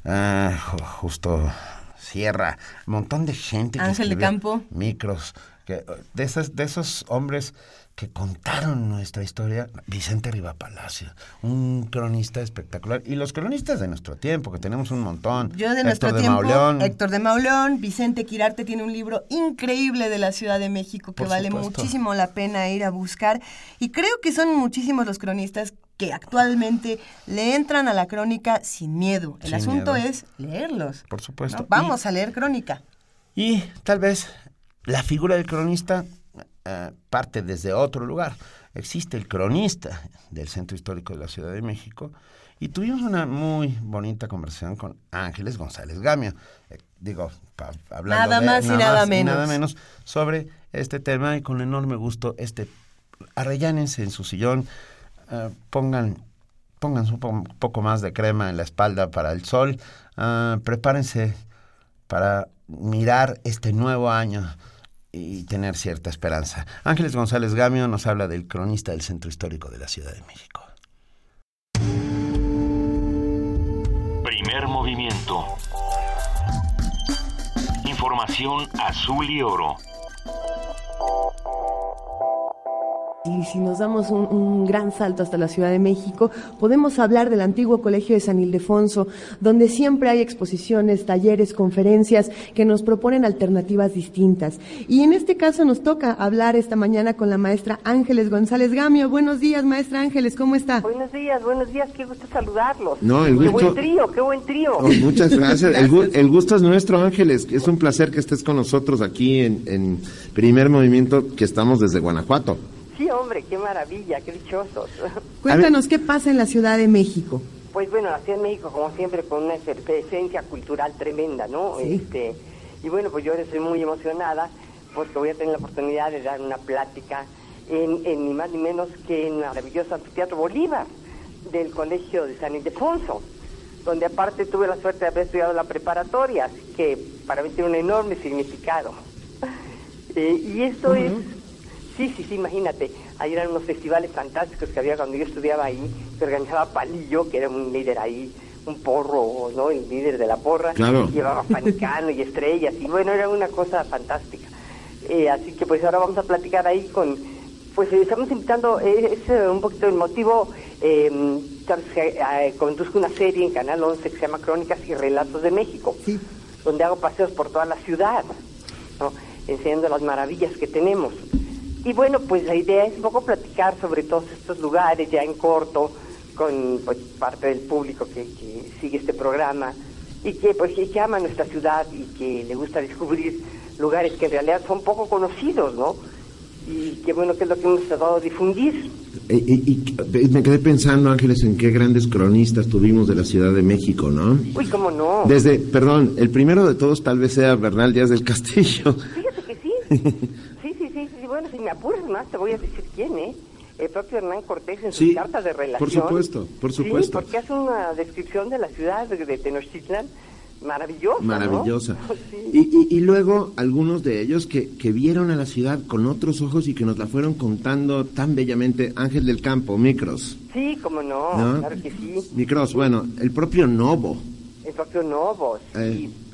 ah, 0.06 0.54
ju- 0.60 0.84
justo 0.84 1.54
Sierra, 2.00 2.58
un 2.88 2.94
montón 2.94 3.28
de 3.28 3.34
gente. 3.36 3.78
que 3.78 3.86
Ángel 3.86 4.10
de 4.10 4.16
escribió 4.16 4.28
Campo. 4.28 4.62
Micros, 4.72 5.36
que, 5.68 5.86
de, 6.16 6.24
esas, 6.24 6.56
de 6.56 6.64
esos 6.64 7.06
hombres 7.10 7.54
que 7.98 8.10
contaron 8.10 8.90
nuestra 8.90 9.24
historia. 9.24 9.70
Vicente 9.88 10.30
Riva 10.30 10.54
Palacio, 10.54 11.08
un 11.42 11.88
cronista 11.90 12.42
espectacular. 12.42 13.02
Y 13.08 13.16
los 13.16 13.34
cronistas 13.34 13.80
de 13.80 13.88
nuestro 13.88 14.16
tiempo, 14.18 14.52
que 14.52 14.60
tenemos 14.60 14.92
un 14.92 15.00
montón. 15.00 15.52
Yo 15.58 15.70
de 15.72 15.78
Héctor 15.78 15.84
nuestro 15.86 16.14
de 16.14 16.20
tiempo, 16.20 16.44
Mauleón. 16.44 16.82
Héctor 16.84 17.10
de 17.10 17.18
Mauleón, 17.18 17.82
Vicente 17.82 18.24
Quirarte 18.24 18.66
tiene 18.66 18.84
un 18.84 18.94
libro 18.94 19.26
increíble 19.30 20.10
de 20.10 20.20
la 20.20 20.32
Ciudad 20.32 20.60
de 20.60 20.70
México 20.70 21.14
que 21.14 21.24
Por 21.24 21.30
vale 21.30 21.48
supuesto. 21.50 21.82
muchísimo 21.82 22.14
la 22.14 22.28
pena 22.28 22.70
ir 22.70 22.84
a 22.84 22.92
buscar. 22.92 23.42
Y 23.80 23.90
creo 23.90 24.22
que 24.22 24.32
son 24.32 24.56
muchísimos 24.56 25.08
los 25.08 25.18
cronistas 25.18 25.74
que 25.98 26.14
actualmente 26.14 27.00
le 27.26 27.56
entran 27.56 27.88
a 27.88 27.96
la 27.96 28.06
crónica 28.06 28.64
sin 28.64 29.00
miedo. 29.00 29.40
El 29.42 29.48
Sin 29.48 29.56
asunto 29.56 29.94
miedo. 29.96 30.08
es 30.08 30.26
leerlos. 30.38 31.04
Por 31.10 31.20
supuesto. 31.22 31.64
¿no? 31.64 31.66
Vamos 31.68 32.06
a 32.06 32.12
leer 32.12 32.32
crónica. 32.32 32.84
Y 33.34 33.64
tal 33.84 33.98
vez 33.98 34.28
la 34.86 35.02
figura 35.02 35.36
del 35.36 35.48
cronista 35.48 36.06
eh, 36.68 36.92
parte 37.10 37.42
desde 37.42 37.72
otro 37.74 38.06
lugar. 38.06 38.34
Existe 38.74 39.16
el 39.18 39.28
cronista 39.28 40.02
del 40.30 40.48
Centro 40.50 40.76
Histórico 40.76 41.14
de 41.14 41.20
la 41.20 41.28
Ciudad 41.28 41.54
de 41.54 41.62
México 41.62 42.12
y 42.60 42.70
tuvimos 42.70 43.02
una 43.02 43.26
muy 43.26 43.78
bonita 43.82 44.28
conversación 44.28 44.76
con 44.76 44.98
Ángeles 45.12 45.58
González 45.58 46.00
Gamio. 46.02 46.34
Eh, 46.70 46.78
digo, 47.00 47.32
pa- 47.56 47.72
hablando 47.90 48.26
Nada 48.30 48.40
de- 48.42 48.46
más 48.46 48.66
y 48.66 48.70
nada 48.70 49.06
y 49.06 49.10
menos. 49.10 49.36
nada 49.36 49.48
menos 49.48 49.78
sobre 50.04 50.48
este 50.74 51.00
tema 51.00 51.38
y 51.38 51.42
con 51.42 51.62
enorme 51.62 51.96
gusto 51.96 52.36
este 52.38 52.68
arrellánense 53.36 54.04
en 54.04 54.12
su 54.12 54.24
sillón, 54.24 54.68
eh, 55.32 55.50
pongan 55.70 56.18
pónganse 56.80 57.12
un 57.14 57.20
po- 57.20 57.44
poco 57.58 57.82
más 57.82 58.02
de 58.02 58.14
crema 58.14 58.52
en 58.52 58.58
la 58.58 58.62
espalda 58.64 59.10
para 59.10 59.32
el 59.32 59.44
sol, 59.44 59.80
ah, 60.16 60.60
prepárense 60.64 61.34
para 62.06 62.50
mirar 62.68 63.40
este 63.44 63.74
nuevo 63.74 64.12
año 64.12 64.46
y 65.18 65.44
tener 65.46 65.76
cierta 65.76 66.10
esperanza. 66.10 66.66
Ángeles 66.84 67.16
González 67.16 67.54
Gamio 67.54 67.88
nos 67.88 68.08
habla 68.08 68.28
del 68.28 68.48
cronista 68.48 68.92
del 68.92 69.02
Centro 69.02 69.30
Histórico 69.30 69.70
de 69.70 69.78
la 69.80 69.88
Ciudad 69.88 70.14
de 70.14 70.22
México. 70.22 70.64
Primer 74.24 74.68
movimiento. 74.68 75.46
Información 77.86 78.68
azul 78.80 79.30
y 79.30 79.42
oro. 79.42 79.76
Y 83.28 83.44
si 83.46 83.60
nos 83.60 83.80
damos 83.80 84.10
un, 84.10 84.22
un 84.26 84.66
gran 84.66 84.92
salto 84.92 85.24
hasta 85.24 85.38
la 85.38 85.48
Ciudad 85.48 85.70
de 85.72 85.80
México, 85.80 86.32
podemos 86.60 86.98
hablar 87.00 87.30
del 87.30 87.42
antiguo 87.42 87.82
Colegio 87.82 88.16
de 88.16 88.22
San 88.22 88.40
Ildefonso, 88.40 89.08
donde 89.42 89.68
siempre 89.70 90.10
hay 90.10 90.20
exposiciones, 90.22 91.06
talleres, 91.06 91.54
conferencias 91.54 92.32
que 92.56 92.66
nos 92.66 92.84
proponen 92.84 93.26
alternativas 93.26 93.94
distintas. 93.94 94.60
Y 94.88 95.02
en 95.02 95.14
este 95.14 95.36
caso 95.36 95.66
nos 95.66 95.82
toca 95.84 96.12
hablar 96.14 96.56
esta 96.56 96.76
mañana 96.76 97.14
con 97.16 97.30
la 97.30 97.38
maestra 97.38 97.80
Ángeles 97.84 98.30
González 98.30 98.72
Gamio. 98.72 99.10
Buenos 99.10 99.40
días, 99.40 99.64
maestra 99.64 100.02
Ángeles, 100.02 100.36
¿cómo 100.36 100.56
está? 100.56 100.80
Buenos 100.82 101.12
días, 101.12 101.44
buenos 101.44 101.72
días, 101.74 101.90
qué 101.96 102.06
gusto 102.06 102.26
saludarlos. 102.32 103.02
No, 103.02 103.26
el 103.26 103.38
Qué 103.38 103.48
gusto- 103.50 103.72
buen 103.74 103.76
trío, 103.76 104.12
qué 104.12 104.22
buen 104.22 104.42
trío. 104.42 104.78
Oh, 104.80 104.88
muchas 105.02 105.36
gracias. 105.38 105.76
El, 105.76 105.92
gu- 105.92 106.10
el 106.14 106.30
gusto 106.30 106.56
es 106.56 106.62
nuestro, 106.62 107.00
Ángeles. 107.00 107.48
Es 107.52 107.68
un 107.68 107.78
placer 107.78 108.12
que 108.12 108.20
estés 108.20 108.44
con 108.44 108.56
nosotros 108.56 109.02
aquí 109.02 109.40
en, 109.42 109.64
en 109.66 110.00
Primer 110.34 110.70
Movimiento, 110.70 111.36
que 111.36 111.44
estamos 111.44 111.80
desde 111.80 112.00
Guanajuato. 112.00 112.58
Sí, 112.98 113.10
hombre, 113.12 113.44
qué 113.44 113.58
maravilla, 113.60 114.22
qué 114.22 114.32
dichosos. 114.32 114.90
Cuéntanos 115.44 115.88
qué 115.88 116.00
pasa 116.00 116.32
en 116.32 116.38
la 116.38 116.48
Ciudad 116.48 116.78
de 116.78 116.88
México. 116.88 117.42
Pues 117.72 117.92
bueno, 117.92 118.10
la 118.10 118.20
Ciudad 118.20 118.40
de 118.40 118.44
México, 118.44 118.72
como 118.72 118.90
siempre, 118.96 119.22
con 119.24 119.44
una 119.44 119.54
efervescencia 119.54 120.42
cultural 120.42 120.94
tremenda, 120.98 121.48
¿no? 121.48 121.78
Sí. 121.80 121.94
Este, 121.94 122.36
y 122.84 122.90
bueno, 122.90 123.12
pues 123.12 123.24
yo 123.24 123.34
estoy 123.34 123.60
muy 123.60 123.82
emocionada 123.82 124.50
porque 124.96 125.20
voy 125.20 125.30
a 125.30 125.36
tener 125.36 125.50
la 125.50 125.58
oportunidad 125.58 126.10
de 126.10 126.24
dar 126.24 126.42
una 126.42 126.58
plática 126.58 127.26
en, 127.70 128.04
en 128.04 128.26
ni 128.26 128.34
más 128.34 128.50
ni 128.50 128.58
menos 128.58 128.90
que 129.08 129.28
en 129.28 129.36
el 129.36 129.40
maravilloso 129.42 129.94
anfiteatro 129.94 130.36
Bolívar 130.36 130.88
del 131.52 131.70
Colegio 131.70 132.26
de 132.26 132.36
San 132.38 132.56
Ildefonso, 132.56 133.22
donde 133.86 134.08
aparte 134.08 134.48
tuve 134.48 134.68
la 134.68 134.78
suerte 134.78 135.02
de 135.02 135.08
haber 135.08 135.26
estudiado 135.26 135.54
la 135.54 135.66
preparatoria, 135.66 136.50
que 136.76 136.98
para 137.28 137.44
mí 137.44 137.50
tiene 137.50 137.70
un 137.70 137.76
enorme 137.76 138.16
significado. 138.16 138.94
Eh, 140.16 140.34
y 140.34 140.64
esto 140.64 140.96
es 140.96 141.12
Sí, 141.98 142.14
sí, 142.16 142.24
sí, 142.24 142.36
imagínate. 142.36 142.92
Ahí 143.18 143.34
eran 143.34 143.50
unos 143.50 143.64
festivales 143.64 144.12
fantásticos 144.12 144.70
que 144.70 144.80
había 144.80 144.96
cuando 144.96 145.18
yo 145.18 145.26
estudiaba 145.26 145.66
ahí, 145.66 145.92
que 146.18 146.26
organizaba 146.26 146.68
Palillo, 146.68 147.28
que 147.28 147.38
era 147.38 147.50
un 147.50 147.74
líder 147.74 147.98
ahí, 147.98 148.32
un 148.68 148.80
porro, 148.82 149.50
¿no? 149.56 149.72
El 149.72 149.90
líder 149.90 150.20
de 150.20 150.28
la 150.28 150.38
porra. 150.38 150.74
Claro. 150.74 151.10
Llevaba 151.10 151.42
panicano 151.44 152.12
y 152.12 152.22
estrellas, 152.22 152.76
y 152.80 152.86
bueno, 152.86 153.12
era 153.12 153.28
una 153.28 153.48
cosa 153.48 153.84
fantástica. 153.84 154.48
Eh, 155.10 155.30
así 155.30 155.54
que 155.54 155.66
pues 155.66 155.84
ahora 155.84 156.00
vamos 156.00 156.18
a 156.18 156.24
platicar 156.24 156.68
ahí 156.68 156.88
con, 156.90 157.18
pues 157.74 157.92
eh, 157.94 158.02
estamos 158.02 158.30
invitando, 158.30 158.80
eh, 158.80 159.14
es 159.14 159.30
eh, 159.30 159.48
un 159.48 159.62
poquito 159.62 159.88
el 159.88 159.94
motivo, 159.94 160.50
eh, 160.82 161.10
sabes 161.66 161.86
que, 161.94 162.20
eh, 162.20 162.54
conduzco 162.58 163.00
una 163.00 163.10
serie 163.10 163.46
en 163.46 163.54
Canal 163.54 163.82
11 163.84 164.04
que 164.04 164.16
se 164.16 164.22
llama 164.22 164.40
Crónicas 164.40 164.80
y 164.86 164.94
Relatos 164.94 165.42
de 165.42 165.52
México, 165.52 165.96
donde 166.64 166.84
hago 166.84 166.98
paseos 166.98 167.32
por 167.32 167.50
toda 167.50 167.66
la 167.66 167.78
ciudad, 167.78 168.24
¿no? 169.00 169.14
enseñando 169.48 169.88
las 169.90 170.02
maravillas 170.02 170.58
que 170.58 170.68
tenemos. 170.68 171.14
Y 171.88 171.94
bueno, 171.94 172.20
pues 172.20 172.44
la 172.44 172.54
idea 172.56 172.86
es 172.86 172.96
un 172.98 173.02
poco 173.04 173.22
platicar 173.22 173.76
sobre 173.80 174.04
todos 174.04 174.26
estos 174.32 174.60
lugares 174.60 175.10
ya 175.10 175.22
en 175.24 175.34
corto 175.36 175.90
con 176.36 176.80
pues, 176.84 176.98
parte 177.18 177.48
del 177.48 177.60
público 177.60 178.06
que, 178.14 178.24
que 178.24 178.72
sigue 178.82 178.98
este 178.98 179.14
programa 179.14 179.74
y 180.24 180.34
que 180.34 180.54
pues 180.54 180.74
que, 180.74 181.00
ama 181.00 181.18
nuestra 181.20 181.46
ciudad 181.46 181.86
y 181.94 182.04
que 182.18 182.44
le 182.46 182.56
gusta 182.56 182.82
descubrir 182.82 183.42
lugares 183.80 184.14
que 184.14 184.26
en 184.26 184.32
realidad 184.32 184.62
son 184.68 184.84
poco 184.84 185.08
conocidos, 185.08 185.76
¿no? 185.76 185.96
y 186.70 187.02
qué 187.06 187.14
bueno 187.14 187.34
que 187.38 187.46
es 187.46 187.50
lo 187.50 187.56
que 187.56 187.62
hemos 187.64 187.84
tratado 187.88 188.20
de 188.20 188.30
difundir. 188.30 188.92
Y, 189.30 189.36
y- 189.36 189.96
y 190.22 190.28
me 190.28 190.44
quedé 190.44 190.60
pensando, 190.60 191.10
Ángeles, 191.10 191.42
en 191.44 191.56
qué 191.58 191.70
grandes 191.72 192.08
cronistas 192.08 192.68
tuvimos 192.68 193.08
de 193.08 193.16
la 193.16 193.24
Ciudad 193.24 193.54
de 193.54 193.62
México, 193.62 194.10
¿no? 194.12 194.38
Uy, 194.54 194.66
cómo 194.66 194.92
no. 194.92 195.24
Desde, 195.26 195.60
perdón, 195.60 196.16
el 196.18 196.30
primero 196.30 196.68
de 196.68 196.76
todos 196.76 197.02
tal 197.04 197.20
vez 197.20 197.32
sea 197.34 197.56
Bernal 197.56 197.94
Díaz 197.94 198.10
del 198.10 198.24
Castillo. 198.26 198.94
Fíjate 198.94 199.42
que 199.48 199.56
sí. 199.64 200.30
Bueno, 201.40 201.50
si 201.56 201.60
me 201.60 201.70
apuras 201.70 202.04
más, 202.10 202.26
te 202.32 202.38
voy 202.38 202.54
a 202.54 202.58
decir 202.58 202.84
quién, 202.96 203.16
¿eh? 203.20 203.36
El 203.78 203.90
propio 203.92 204.18
Hernán 204.18 204.42
Cortés 204.42 204.84
en 204.84 204.92
Sí, 204.92 205.08
sus 205.10 205.16
cartas 205.18 205.44
de 205.44 205.54
relación. 205.54 205.78
por 205.78 205.92
supuesto, 205.92 206.48
por 206.60 206.74
supuesto. 206.74 207.20
Sí, 207.20 207.24
porque 207.24 207.38
hace 207.38 207.54
una 207.54 207.94
descripción 207.94 208.50
de 208.50 208.58
la 208.58 208.68
ciudad 208.70 209.06
de, 209.08 209.38
Tenochtitlan 209.38 210.08
maravillosa. 210.66 211.22
¿no? 211.22 211.28
Maravillosa. 211.28 211.96
Sí. 212.32 212.38
Y, 212.54 212.60
y- 212.76 212.98
y 212.98 213.00
luego 213.02 213.52
algunos 213.56 214.02
de 214.02 214.20
ellos 214.20 214.48
que, 214.48 214.70
que 214.78 214.92
vieron 214.92 215.30
a 215.30 215.36
la 215.36 215.46
ciudad 215.46 215.78
con 215.86 216.08
otros 216.08 216.42
ojos 216.42 216.68
y 216.68 216.74
que 216.74 216.86
nos 216.86 216.98
la 216.98 217.06
fueron 217.06 217.36
contando 217.36 218.04
tan 218.06 218.34
bellamente. 218.34 218.94
Ángel 218.96 219.28
del 219.28 219.40
Campo, 219.40 219.78
Micros. 219.78 220.40
Sí, 220.54 220.80
cómo 220.82 221.04
no, 221.04 221.38
¿No? 221.38 221.60
claro 221.60 221.76
que 221.84 221.92
sí. 221.92 222.16
Micros, 222.34 222.74
bueno, 222.74 223.06
el 223.22 223.30
propio 223.30 223.68
Novo. 223.68 224.18
El 224.66 224.74
propio 224.74 225.04
Novo, 225.04 225.60
Eh, 225.76 225.94
sí. 225.96 226.02
Donde- 226.04 226.27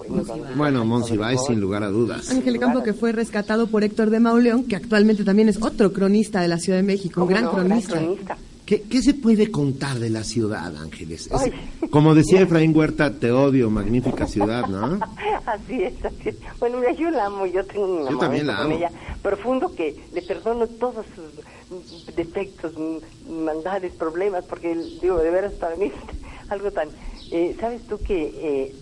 bueno, 0.56 0.86
Monsiváis, 0.86 1.40
sin 1.48 1.60
lugar 1.60 1.84
a 1.84 1.90
dudas. 1.90 2.30
Ángel 2.32 2.60
Campo 2.60 2.84
que 2.84 2.94
fue 2.94 3.12
rescatado 3.12 3.68
por 3.68 3.84
Héctor 3.84 4.10
de 4.10 4.20
Mauleón, 4.20 4.64
que 4.66 4.76
actualmente 4.76 5.24
también 5.24 5.50
es 5.50 5.62
otro 5.62 5.92
cronista 5.94 6.42
de 6.42 6.48
la 6.48 6.58
Ciudad 6.60 6.78
de 6.80 6.84
México, 6.84 7.22
un 7.22 7.28
¿Cómo 7.28 7.30
gran 7.30 7.44
no? 7.46 7.52
Gran 7.54 7.68
cronista. 7.68 7.98
cronista. 8.00 8.38
¿Qué, 8.66 8.82
qué 8.84 9.02
se 9.02 9.14
puede 9.14 9.52
contar 9.52 10.00
de 10.00 10.10
la 10.10 10.24
ciudad, 10.24 10.74
Ángeles? 10.78 11.30
Es- 11.30 11.90
como 11.90 12.16
decía 12.16 12.42
Efraín 12.42 12.76
Huerta, 12.76 13.12
te 13.12 13.30
odio, 13.30 13.70
magnífica 13.70 14.26
ciudad, 14.26 14.68
¿no? 14.68 15.00
Así 15.46 15.84
es, 15.84 15.94
así 16.06 16.30
es. 16.30 16.36
Bueno, 16.60 16.78
mira, 16.80 16.94
yo 16.94 17.12
la 17.12 17.26
amo, 17.26 17.46
yo 17.46 17.64
tengo 17.66 18.06
un 18.06 18.10
Yo 18.10 18.18
también 18.18 18.48
la 18.48 18.56
con 18.56 18.66
amo. 18.68 18.76
ella 18.78 18.90
profundo 19.22 19.76
que 19.76 19.94
le 20.14 20.22
perdono 20.22 20.66
todos 20.68 21.06
sus 21.14 22.16
defectos, 22.16 22.72
maldades, 23.30 23.92
problemas, 23.94 24.46
porque 24.46 24.76
digo, 25.02 25.18
de 25.20 25.30
veras 25.30 25.54
para 25.54 25.76
mí 25.76 25.86
es 25.88 25.94
algo 26.50 26.72
tan... 26.72 26.88
eh, 27.32 27.56
¿Sabes 27.60 27.82
tú 27.88 27.98
que 28.00 28.32
eh, 28.34 28.76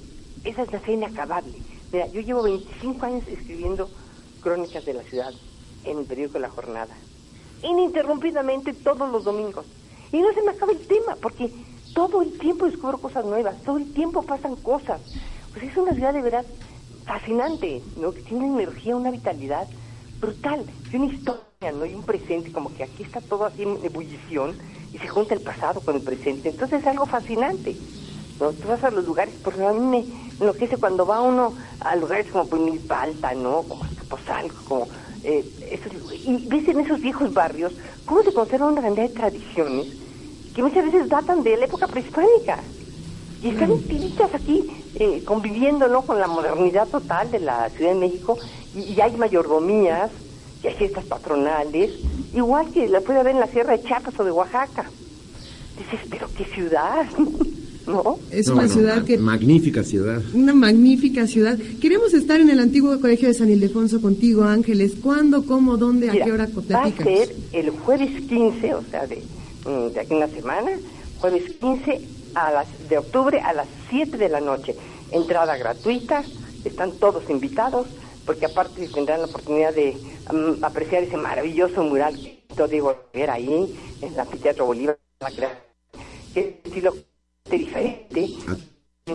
esa 0.43 0.63
es 0.63 0.71
la 0.71 0.79
fe 0.79 0.93
inacabable? 0.93 1.53
Mira, 1.91 2.07
yo 2.07 2.21
llevo 2.21 2.43
25 2.43 3.05
años 3.05 3.27
escribiendo 3.27 3.89
crónicas 4.41 4.85
de 4.85 4.93
la 4.93 5.03
ciudad 5.03 5.33
en 5.83 5.99
el 5.99 6.05
periódico 6.05 6.39
La 6.39 6.49
Jornada, 6.49 6.95
ininterrumpidamente 7.63 8.73
todos 8.73 9.09
los 9.11 9.23
domingos. 9.23 9.65
Y 10.11 10.19
no 10.19 10.33
se 10.33 10.41
me 10.41 10.51
acaba 10.51 10.71
el 10.71 10.85
tema, 10.87 11.15
porque 11.21 11.51
todo 11.93 12.21
el 12.21 12.37
tiempo 12.37 12.65
descubro 12.65 12.97
cosas 12.97 13.25
nuevas, 13.25 13.61
todo 13.63 13.77
el 13.77 13.93
tiempo 13.93 14.21
pasan 14.23 14.55
cosas. 14.57 15.01
Pues 15.53 15.65
es 15.65 15.77
una 15.77 15.93
ciudad 15.93 16.13
de 16.13 16.21
verdad 16.21 16.45
fascinante, 17.05 17.81
¿no? 17.97 18.11
Tiene 18.11 18.45
una 18.45 18.63
energía, 18.63 18.95
una 18.95 19.11
vitalidad 19.11 19.67
brutal, 20.19 20.65
y 20.91 20.95
una 20.95 21.13
historia, 21.13 21.71
¿no? 21.73 21.85
Y 21.85 21.93
un 21.93 22.03
presente, 22.03 22.51
como 22.51 22.73
que 22.73 22.83
aquí 22.83 23.03
está 23.03 23.21
todo 23.21 23.45
así 23.45 23.63
en 23.63 23.79
ebullición 23.83 24.57
y 24.93 24.97
se 24.97 25.07
junta 25.07 25.33
el 25.33 25.41
pasado 25.41 25.81
con 25.81 25.95
el 25.95 26.01
presente. 26.01 26.49
Entonces 26.49 26.81
es 26.81 26.87
algo 26.87 27.05
fascinante. 27.05 27.75
¿No? 28.41 28.53
Tú 28.53 28.67
vas 28.67 28.83
a 28.83 28.89
los 28.91 29.05
lugares, 29.05 29.35
porque 29.43 29.63
a 29.63 29.71
mí 29.71 29.79
me 29.79 30.33
enloquece 30.39 30.77
cuando 30.77 31.05
va 31.05 31.21
uno 31.21 31.55
a 31.79 31.95
lugares 31.95 32.27
como 32.31 32.45
Milpalta, 32.57 33.33
¿no? 33.35 33.63
Como 33.67 33.83
Azcapotzalco, 33.85 34.63
como... 34.67 34.89
Eh, 35.23 35.45
esos- 35.69 35.93
y 36.25 36.37
ves 36.47 36.67
en 36.67 36.79
esos 36.81 36.99
viejos 36.99 37.31
barrios 37.31 37.71
cómo 38.05 38.23
se 38.23 38.33
conserva 38.33 38.65
una 38.67 38.81
cantidad 38.81 39.07
de 39.07 39.13
tradiciones 39.13 39.87
que 40.53 40.63
muchas 40.63 40.83
veces 40.85 41.07
datan 41.07 41.43
de 41.43 41.55
la 41.57 41.65
época 41.65 41.87
prehispánica. 41.87 42.63
Y 43.41 43.49
están 43.49 43.69
tiritas 43.87 44.33
aquí 44.35 44.67
eh, 44.95 45.23
conviviendo 45.23 45.87
¿no? 45.87 46.05
con 46.05 46.19
la 46.19 46.27
modernidad 46.27 46.87
total 46.89 47.31
de 47.31 47.39
la 47.39 47.69
Ciudad 47.71 47.91
de 47.93 47.99
México 47.99 48.37
y, 48.73 48.81
y 48.93 49.01
hay 49.01 49.15
mayordomías, 49.17 50.11
y 50.63 50.67
hay 50.67 50.75
fiestas 50.75 51.05
patronales, 51.05 51.89
igual 52.33 52.71
que 52.71 52.87
la 52.87 53.01
puede 53.01 53.19
haber 53.19 53.33
en 53.33 53.39
la 53.39 53.47
Sierra 53.47 53.77
de 53.77 53.83
Chiapas 53.83 54.19
o 54.19 54.23
de 54.23 54.31
Oaxaca. 54.31 54.91
Dices, 55.77 56.01
pero 56.09 56.31
qué 56.33 56.45
ciudad, 56.53 57.05
¿no? 57.87 58.19
Es 58.31 58.47
No, 58.47 58.53
una 58.53 58.61
bueno, 58.63 58.73
ciudad 58.73 59.03
que 59.05 59.17
Magnífica 59.17 59.83
ciudad. 59.83 60.21
Una 60.33 60.53
magnífica 60.53 61.27
ciudad. 61.27 61.57
Queremos 61.81 62.13
estar 62.13 62.39
en 62.39 62.49
el 62.49 62.59
antiguo 62.59 62.99
colegio 62.99 63.27
de 63.27 63.33
San 63.33 63.49
Ildefonso 63.49 64.01
contigo, 64.01 64.43
Ángeles. 64.43 64.93
¿Cuándo, 65.01 65.45
cómo, 65.45 65.77
dónde, 65.77 66.09
a 66.09 66.13
Mira, 66.13 66.25
qué 66.25 66.31
hora? 66.31 66.47
va 66.73 66.83
a 66.83 66.91
ser 66.91 67.35
el 67.53 67.69
jueves 67.71 68.09
15, 68.27 68.73
o 68.75 68.83
sea, 68.89 69.07
de, 69.07 69.23
mm, 69.65 69.93
de 69.93 69.99
aquí 69.99 70.13
a 70.13 70.17
una 70.17 70.27
semana, 70.27 70.71
jueves 71.19 71.43
15 71.59 72.01
a 72.35 72.51
las, 72.51 72.67
de 72.89 72.97
octubre 72.97 73.39
a 73.39 73.53
las 73.53 73.67
7 73.89 74.17
de 74.17 74.29
la 74.29 74.39
noche. 74.39 74.75
Entrada 75.11 75.57
gratuita, 75.57 76.23
están 76.63 76.91
todos 76.93 77.29
invitados, 77.29 77.87
porque 78.25 78.45
aparte 78.45 78.87
tendrán 78.87 79.19
la 79.21 79.25
oportunidad 79.27 79.73
de 79.73 79.97
mm, 80.31 80.63
apreciar 80.63 81.03
ese 81.03 81.17
maravilloso 81.17 81.83
mural 81.83 82.15
que 82.15 82.43
hizo 82.51 82.67
Diego 82.67 82.95
Rivera 83.13 83.33
ahí, 83.33 83.75
en 84.01 84.13
el 84.13 84.19
Anfiteatro 84.19 84.65
Bolívar, 84.65 84.97
la 85.19 85.31
crea- 85.31 85.59
que 86.33 86.61
estilo 86.63 86.95
diferente. 87.49 88.29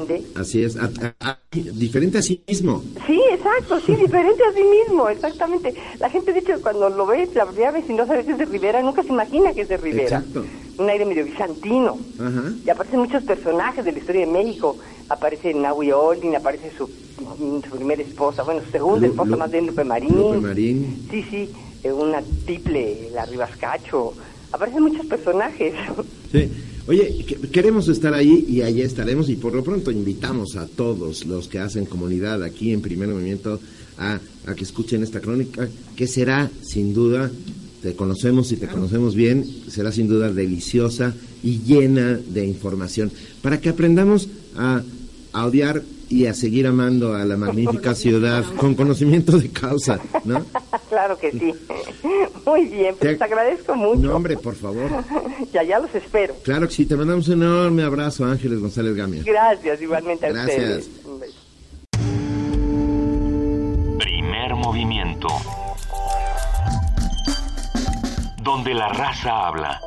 de- 0.09 0.23
Así 0.35 0.63
es. 0.63 0.77
a- 0.77 0.91
a- 1.21 1.31
a- 1.31 1.39
diferente 1.53 2.19
a 2.19 2.23
sí 2.23 2.43
mismo. 2.47 2.83
Sí, 3.07 3.19
exacto, 3.33 3.81
sí, 3.81 3.95
diferente 3.97 4.43
a 4.45 4.53
sí 4.53 4.63
mismo, 4.63 5.09
exactamente. 5.09 5.75
La 6.01 6.11
gente, 6.11 6.33
de 6.33 6.41
hecho, 6.41 6.61
cuando 6.61 6.91
lo 6.91 7.07
ve 7.07 7.29
la 7.35 7.47
primera 7.47 7.71
vez 7.71 7.85
y 7.89 7.95
no 7.95 8.07
sabe 8.07 8.25
que 8.25 8.33
es 8.33 8.39
de 8.39 8.45
Rivera, 8.45 8.83
nunca 8.83 9.03
se 9.03 9.09
imagina 9.09 9.55
que 9.55 9.63
es 9.63 9.69
de 9.69 9.77
Rivera. 9.79 10.03
Exacto. 10.19 10.45
Un 10.79 10.91
aire 10.91 11.07
medio 11.07 11.25
bizantino. 11.25 11.97
Ajá. 12.19 12.53
Y 12.67 12.69
aparecen 12.69 12.99
muchos 13.01 13.23
personajes 13.25 13.85
de 13.85 13.93
la 13.93 13.99
historia 13.99 14.27
de 14.27 14.33
México. 14.33 14.77
Aparece 15.09 15.55
Nahui 15.55 15.93
Olin, 15.93 16.35
aparece 16.37 16.71
su, 16.77 16.91
su 17.65 17.71
primera 17.77 18.03
esposa, 18.03 18.43
bueno, 18.43 18.61
su 18.65 18.71
segunda 18.73 19.07
Lu- 19.07 19.13
esposa 19.13 19.31
Lu- 19.31 19.39
más 19.39 19.51
bien, 19.51 19.67
Lupe 19.67 19.85
Marín. 19.85 20.11
Lupe 20.15 20.39
Marín. 20.39 21.07
Sí, 21.11 21.23
sí, 21.31 21.51
eh, 21.85 21.93
una 21.93 22.21
triple, 22.45 23.09
la 23.15 23.25
Ribascacho. 23.25 24.13
Aparecen 24.53 24.83
muchos 24.83 25.07
personajes. 25.07 25.73
Sí. 26.33 26.51
Oye, 26.89 27.25
que- 27.27 27.37
queremos 27.49 27.89
estar 27.89 28.15
ahí 28.15 28.47
y 28.49 28.63
allí 28.63 28.83
estaremos 28.83 29.29
y 29.29 29.35
por 29.37 29.55
lo 29.55 29.65
pronto 29.65 29.91
invitamos 29.91 30.55
a 30.57 30.67
todos 30.67 31.27
los 31.27 31.49
que 31.49 31.59
hacen 31.59 31.85
comunidad 31.85 32.43
aquí 32.45 32.73
en 32.73 32.81
Primer 32.81 33.09
Movimiento 33.09 33.61
a, 33.99 34.21
a 34.47 34.55
que 34.55 34.63
escuchen 34.65 35.03
esta 35.03 35.21
crónica, 35.21 35.69
que 35.97 36.07
será 36.07 36.49
sin 36.63 36.95
duda, 36.95 37.31
te 37.83 37.95
conocemos 37.95 38.53
y 38.53 38.57
te 38.57 38.69
conocemos 38.69 39.15
bien, 39.17 39.45
será 39.69 39.91
sin 39.91 40.07
duda 40.07 40.33
deliciosa 40.33 41.15
y 41.43 41.59
llena 41.67 42.21
de 42.33 42.47
información, 42.47 43.11
para 43.43 43.61
que 43.61 43.69
aprendamos 43.69 44.29
a, 44.57 44.83
a 45.37 45.45
odiar 45.47 45.83
y 46.09 46.27
a 46.27 46.35
seguir 46.35 46.67
amando 46.67 47.15
a 47.15 47.25
la 47.25 47.37
magnífica 47.37 47.95
ciudad 47.95 48.45
con 48.57 48.75
conocimiento 48.75 49.39
de 49.39 49.51
causa, 49.51 49.99
¿no? 50.25 50.45
claro 50.89 51.19
que 51.19 51.31
sí. 51.33 51.53
Muy 52.47 52.67
bien, 52.67 52.95
pues 52.99 53.13
Te- 53.13 53.17
te 53.17 53.25
agradezco 53.25 53.75
mucho. 53.75 54.01
No, 54.01 54.17
hombre, 54.17 54.37
por 54.37 54.55
favor. 54.55 54.89
ya, 55.53 55.63
ya 55.63 55.79
los 55.79 55.95
espero. 55.95 56.35
Claro 56.45 56.69
que 56.69 56.75
sí, 56.75 56.87
te 56.87 56.97
mandamos 56.97 57.29
un 57.29 57.43
enorme 57.43 57.83
abrazo, 57.83 58.25
Ángeles 58.25 58.61
González 58.61 58.95
Gamia. 58.95 59.23
Gracias, 59.25 59.83
igualmente 59.83 60.27
a 60.27 60.31
Gracias. 60.33 60.87
ustedes. 60.87 60.91
Primer 63.99 64.55
movimiento. 64.55 65.29
Donde 68.43 68.75
la 68.75 68.89
raza 68.91 69.49
habla. 69.49 69.81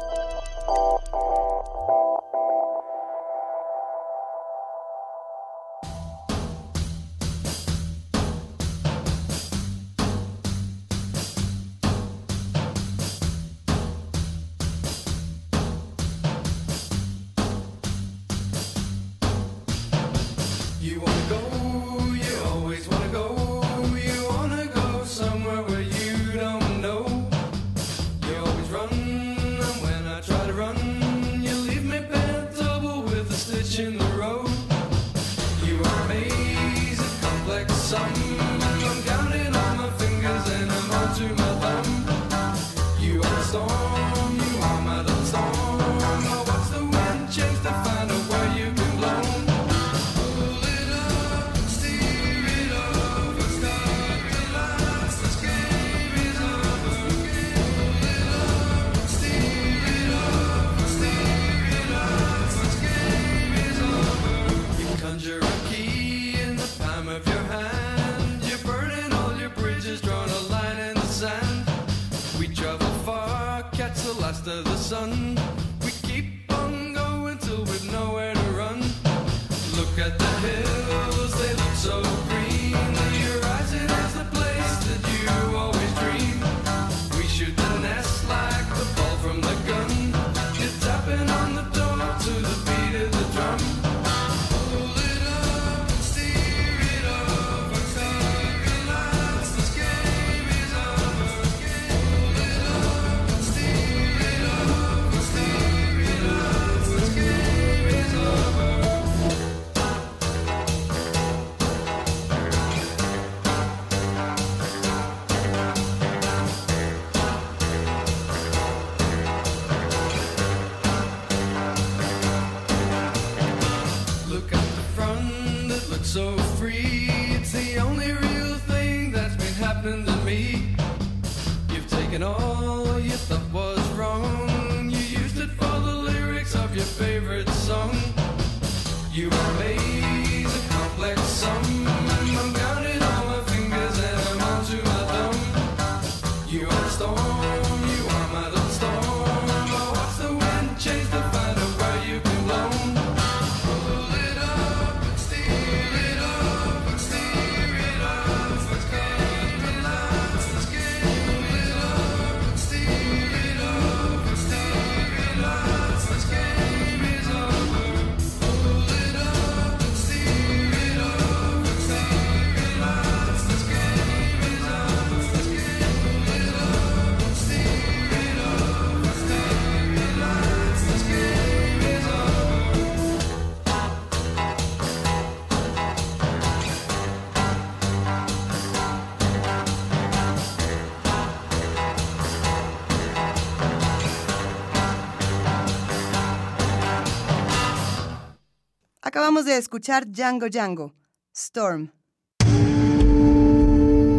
Acabamos 199.29 199.45
de 199.45 199.57
escuchar 199.57 200.07
Django 200.07 200.49
Django, 200.49 200.95
Storm. 201.35 201.91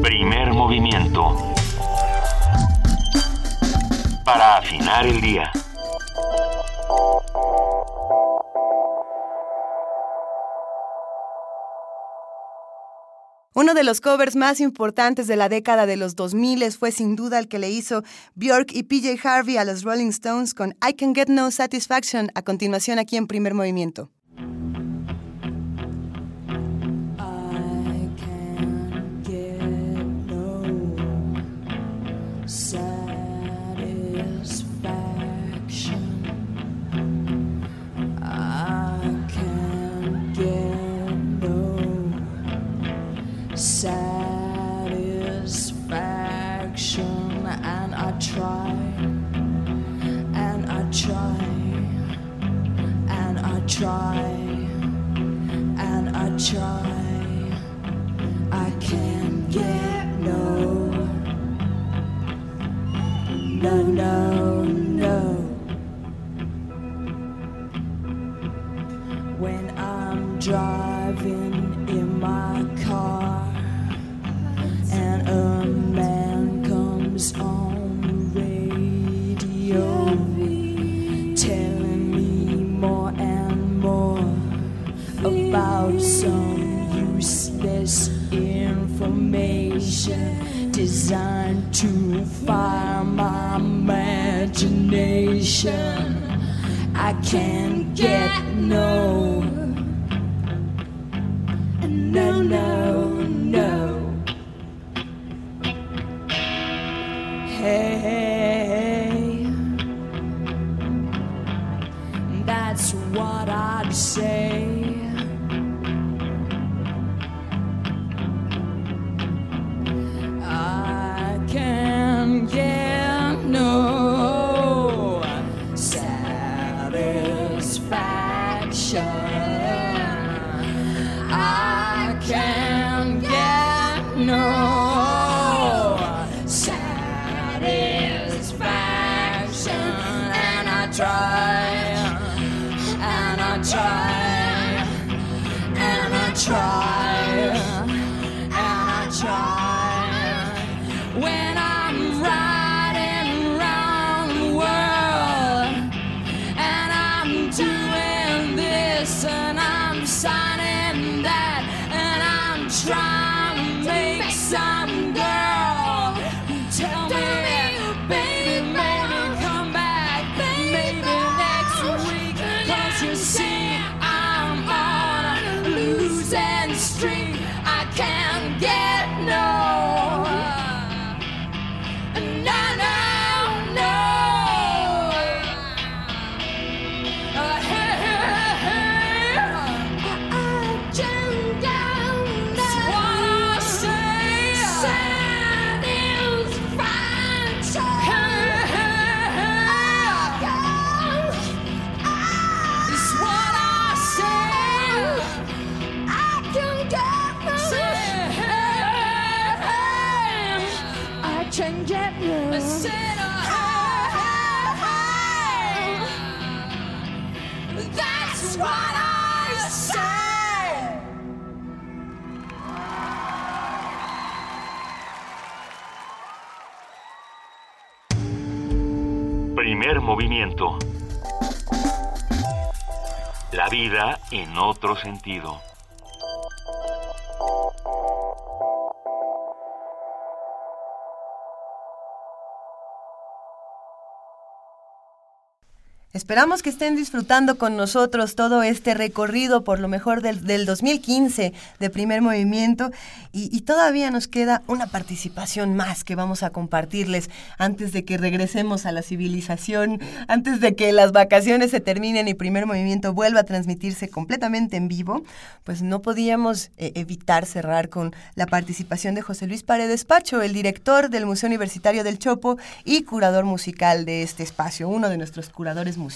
Primer 0.04 0.52
movimiento. 0.52 1.36
Para 4.24 4.58
afinar 4.58 5.04
el 5.08 5.20
día. 5.20 5.50
Uno 13.52 13.74
de 13.74 13.82
los 13.82 14.00
covers 14.00 14.36
más 14.36 14.60
importantes 14.60 15.26
de 15.26 15.34
la 15.34 15.48
década 15.48 15.86
de 15.86 15.96
los 15.96 16.14
2000 16.14 16.70
fue 16.70 16.92
sin 16.92 17.16
duda 17.16 17.40
el 17.40 17.48
que 17.48 17.58
le 17.58 17.68
hizo 17.68 18.04
Björk 18.36 18.72
y 18.72 18.84
PJ 18.84 19.18
Harvey 19.28 19.56
a 19.56 19.64
los 19.64 19.82
Rolling 19.82 20.10
Stones 20.10 20.54
con 20.54 20.76
I 20.88 20.94
Can 20.94 21.16
Get 21.16 21.26
No 21.26 21.50
Satisfaction 21.50 22.30
a 22.36 22.42
continuación 22.42 23.00
aquí 23.00 23.16
en 23.16 23.26
primer 23.26 23.54
movimiento. 23.54 24.08
try 53.80 54.20
and 55.78 56.16
I 56.16 56.36
try. 56.36 56.99
no, 63.60 63.82
no, 63.82 64.64
no. 64.64 65.20
When 69.38 69.70
I'm 69.76 70.38
driving 70.38 71.86
in 71.88 72.20
my 72.20 72.64
car 72.84 73.46
and 74.92 75.28
a 75.28 75.64
man 75.66 76.64
comes 76.64 77.34
on 77.38 78.00
the 78.00 78.14
radio 78.40 80.06
telling 81.34 82.10
me 82.16 82.64
more 82.64 83.10
and 83.10 83.78
more 83.78 84.20
about 85.20 86.00
some 86.00 87.14
useless 87.14 88.08
information 88.32 90.49
designed 90.80 91.74
to 91.74 92.24
fire 92.24 93.04
my 93.04 93.56
imagination. 93.56 94.56
I 96.94 97.12
can't 97.22 97.94
get 97.94 98.32
no, 98.54 99.42
no, 101.82 102.42
no. 102.42 102.99
to 173.00 173.16
see. 173.16 173.59
La 233.52 233.68
vida 233.68 234.18
en 234.30 234.56
otro 234.58 234.96
sentido. 234.96 235.69
Esperamos 246.20 246.62
que 246.62 246.68
estén 246.68 246.96
disfrutando 246.96 247.56
con 247.56 247.78
nosotros 247.78 248.34
todo 248.34 248.62
este 248.62 248.92
recorrido 248.92 249.64
por 249.64 249.80
lo 249.80 249.88
mejor 249.88 250.20
del, 250.20 250.44
del 250.44 250.66
2015 250.66 251.54
de 251.78 251.90
primer 251.90 252.20
movimiento 252.20 252.90
y, 253.32 253.60
todavía 253.62 254.10
nos 254.10 254.26
queda 254.28 254.62
una 254.66 254.88
participación 254.88 255.74
más 255.76 256.04
que 256.04 256.16
vamos 256.16 256.42
a 256.42 256.50
compartirles 256.50 257.30
antes 257.58 257.92
de 257.92 258.04
que 258.04 258.18
regresemos 258.18 258.84
a 258.84 258.92
la 258.92 259.02
civilización, 259.02 260.00
antes 260.26 260.60
de 260.60 260.74
que 260.74 260.92
las 260.92 261.12
vacaciones 261.12 261.70
se 261.70 261.80
terminen 261.80 262.28
y 262.28 262.34
primer 262.34 262.66
movimiento 262.66 263.14
vuelva 263.14 263.40
a 263.40 263.44
transmitirse 263.44 264.08
completamente 264.08 264.76
en 264.76 264.88
vivo, 264.88 265.22
pues 265.62 265.80
no 265.80 266.02
podíamos 266.02 266.70
eh, 266.76 266.92
evitar 266.96 267.46
cerrar 267.46 267.88
con 267.88 268.12
la 268.34 268.46
participación 268.46 269.14
de 269.14 269.22
José 269.22 269.46
Luis 269.46 269.62
Paredes 269.62 270.04
Pacho, 270.04 270.42
el 270.42 270.52
director 270.52 271.08
del 271.08 271.24
Museo 271.24 271.46
Universitario 271.46 272.04
del 272.04 272.18
Chopo 272.18 272.58
y 272.84 273.04
curador 273.04 273.44
musical 273.44 274.04
de 274.04 274.22
este 274.22 274.42
espacio, 274.42 274.88
uno 274.88 275.08
de 275.08 275.16
nuestros 275.16 275.48
curadores 275.48 275.96
musicales. 275.96 276.09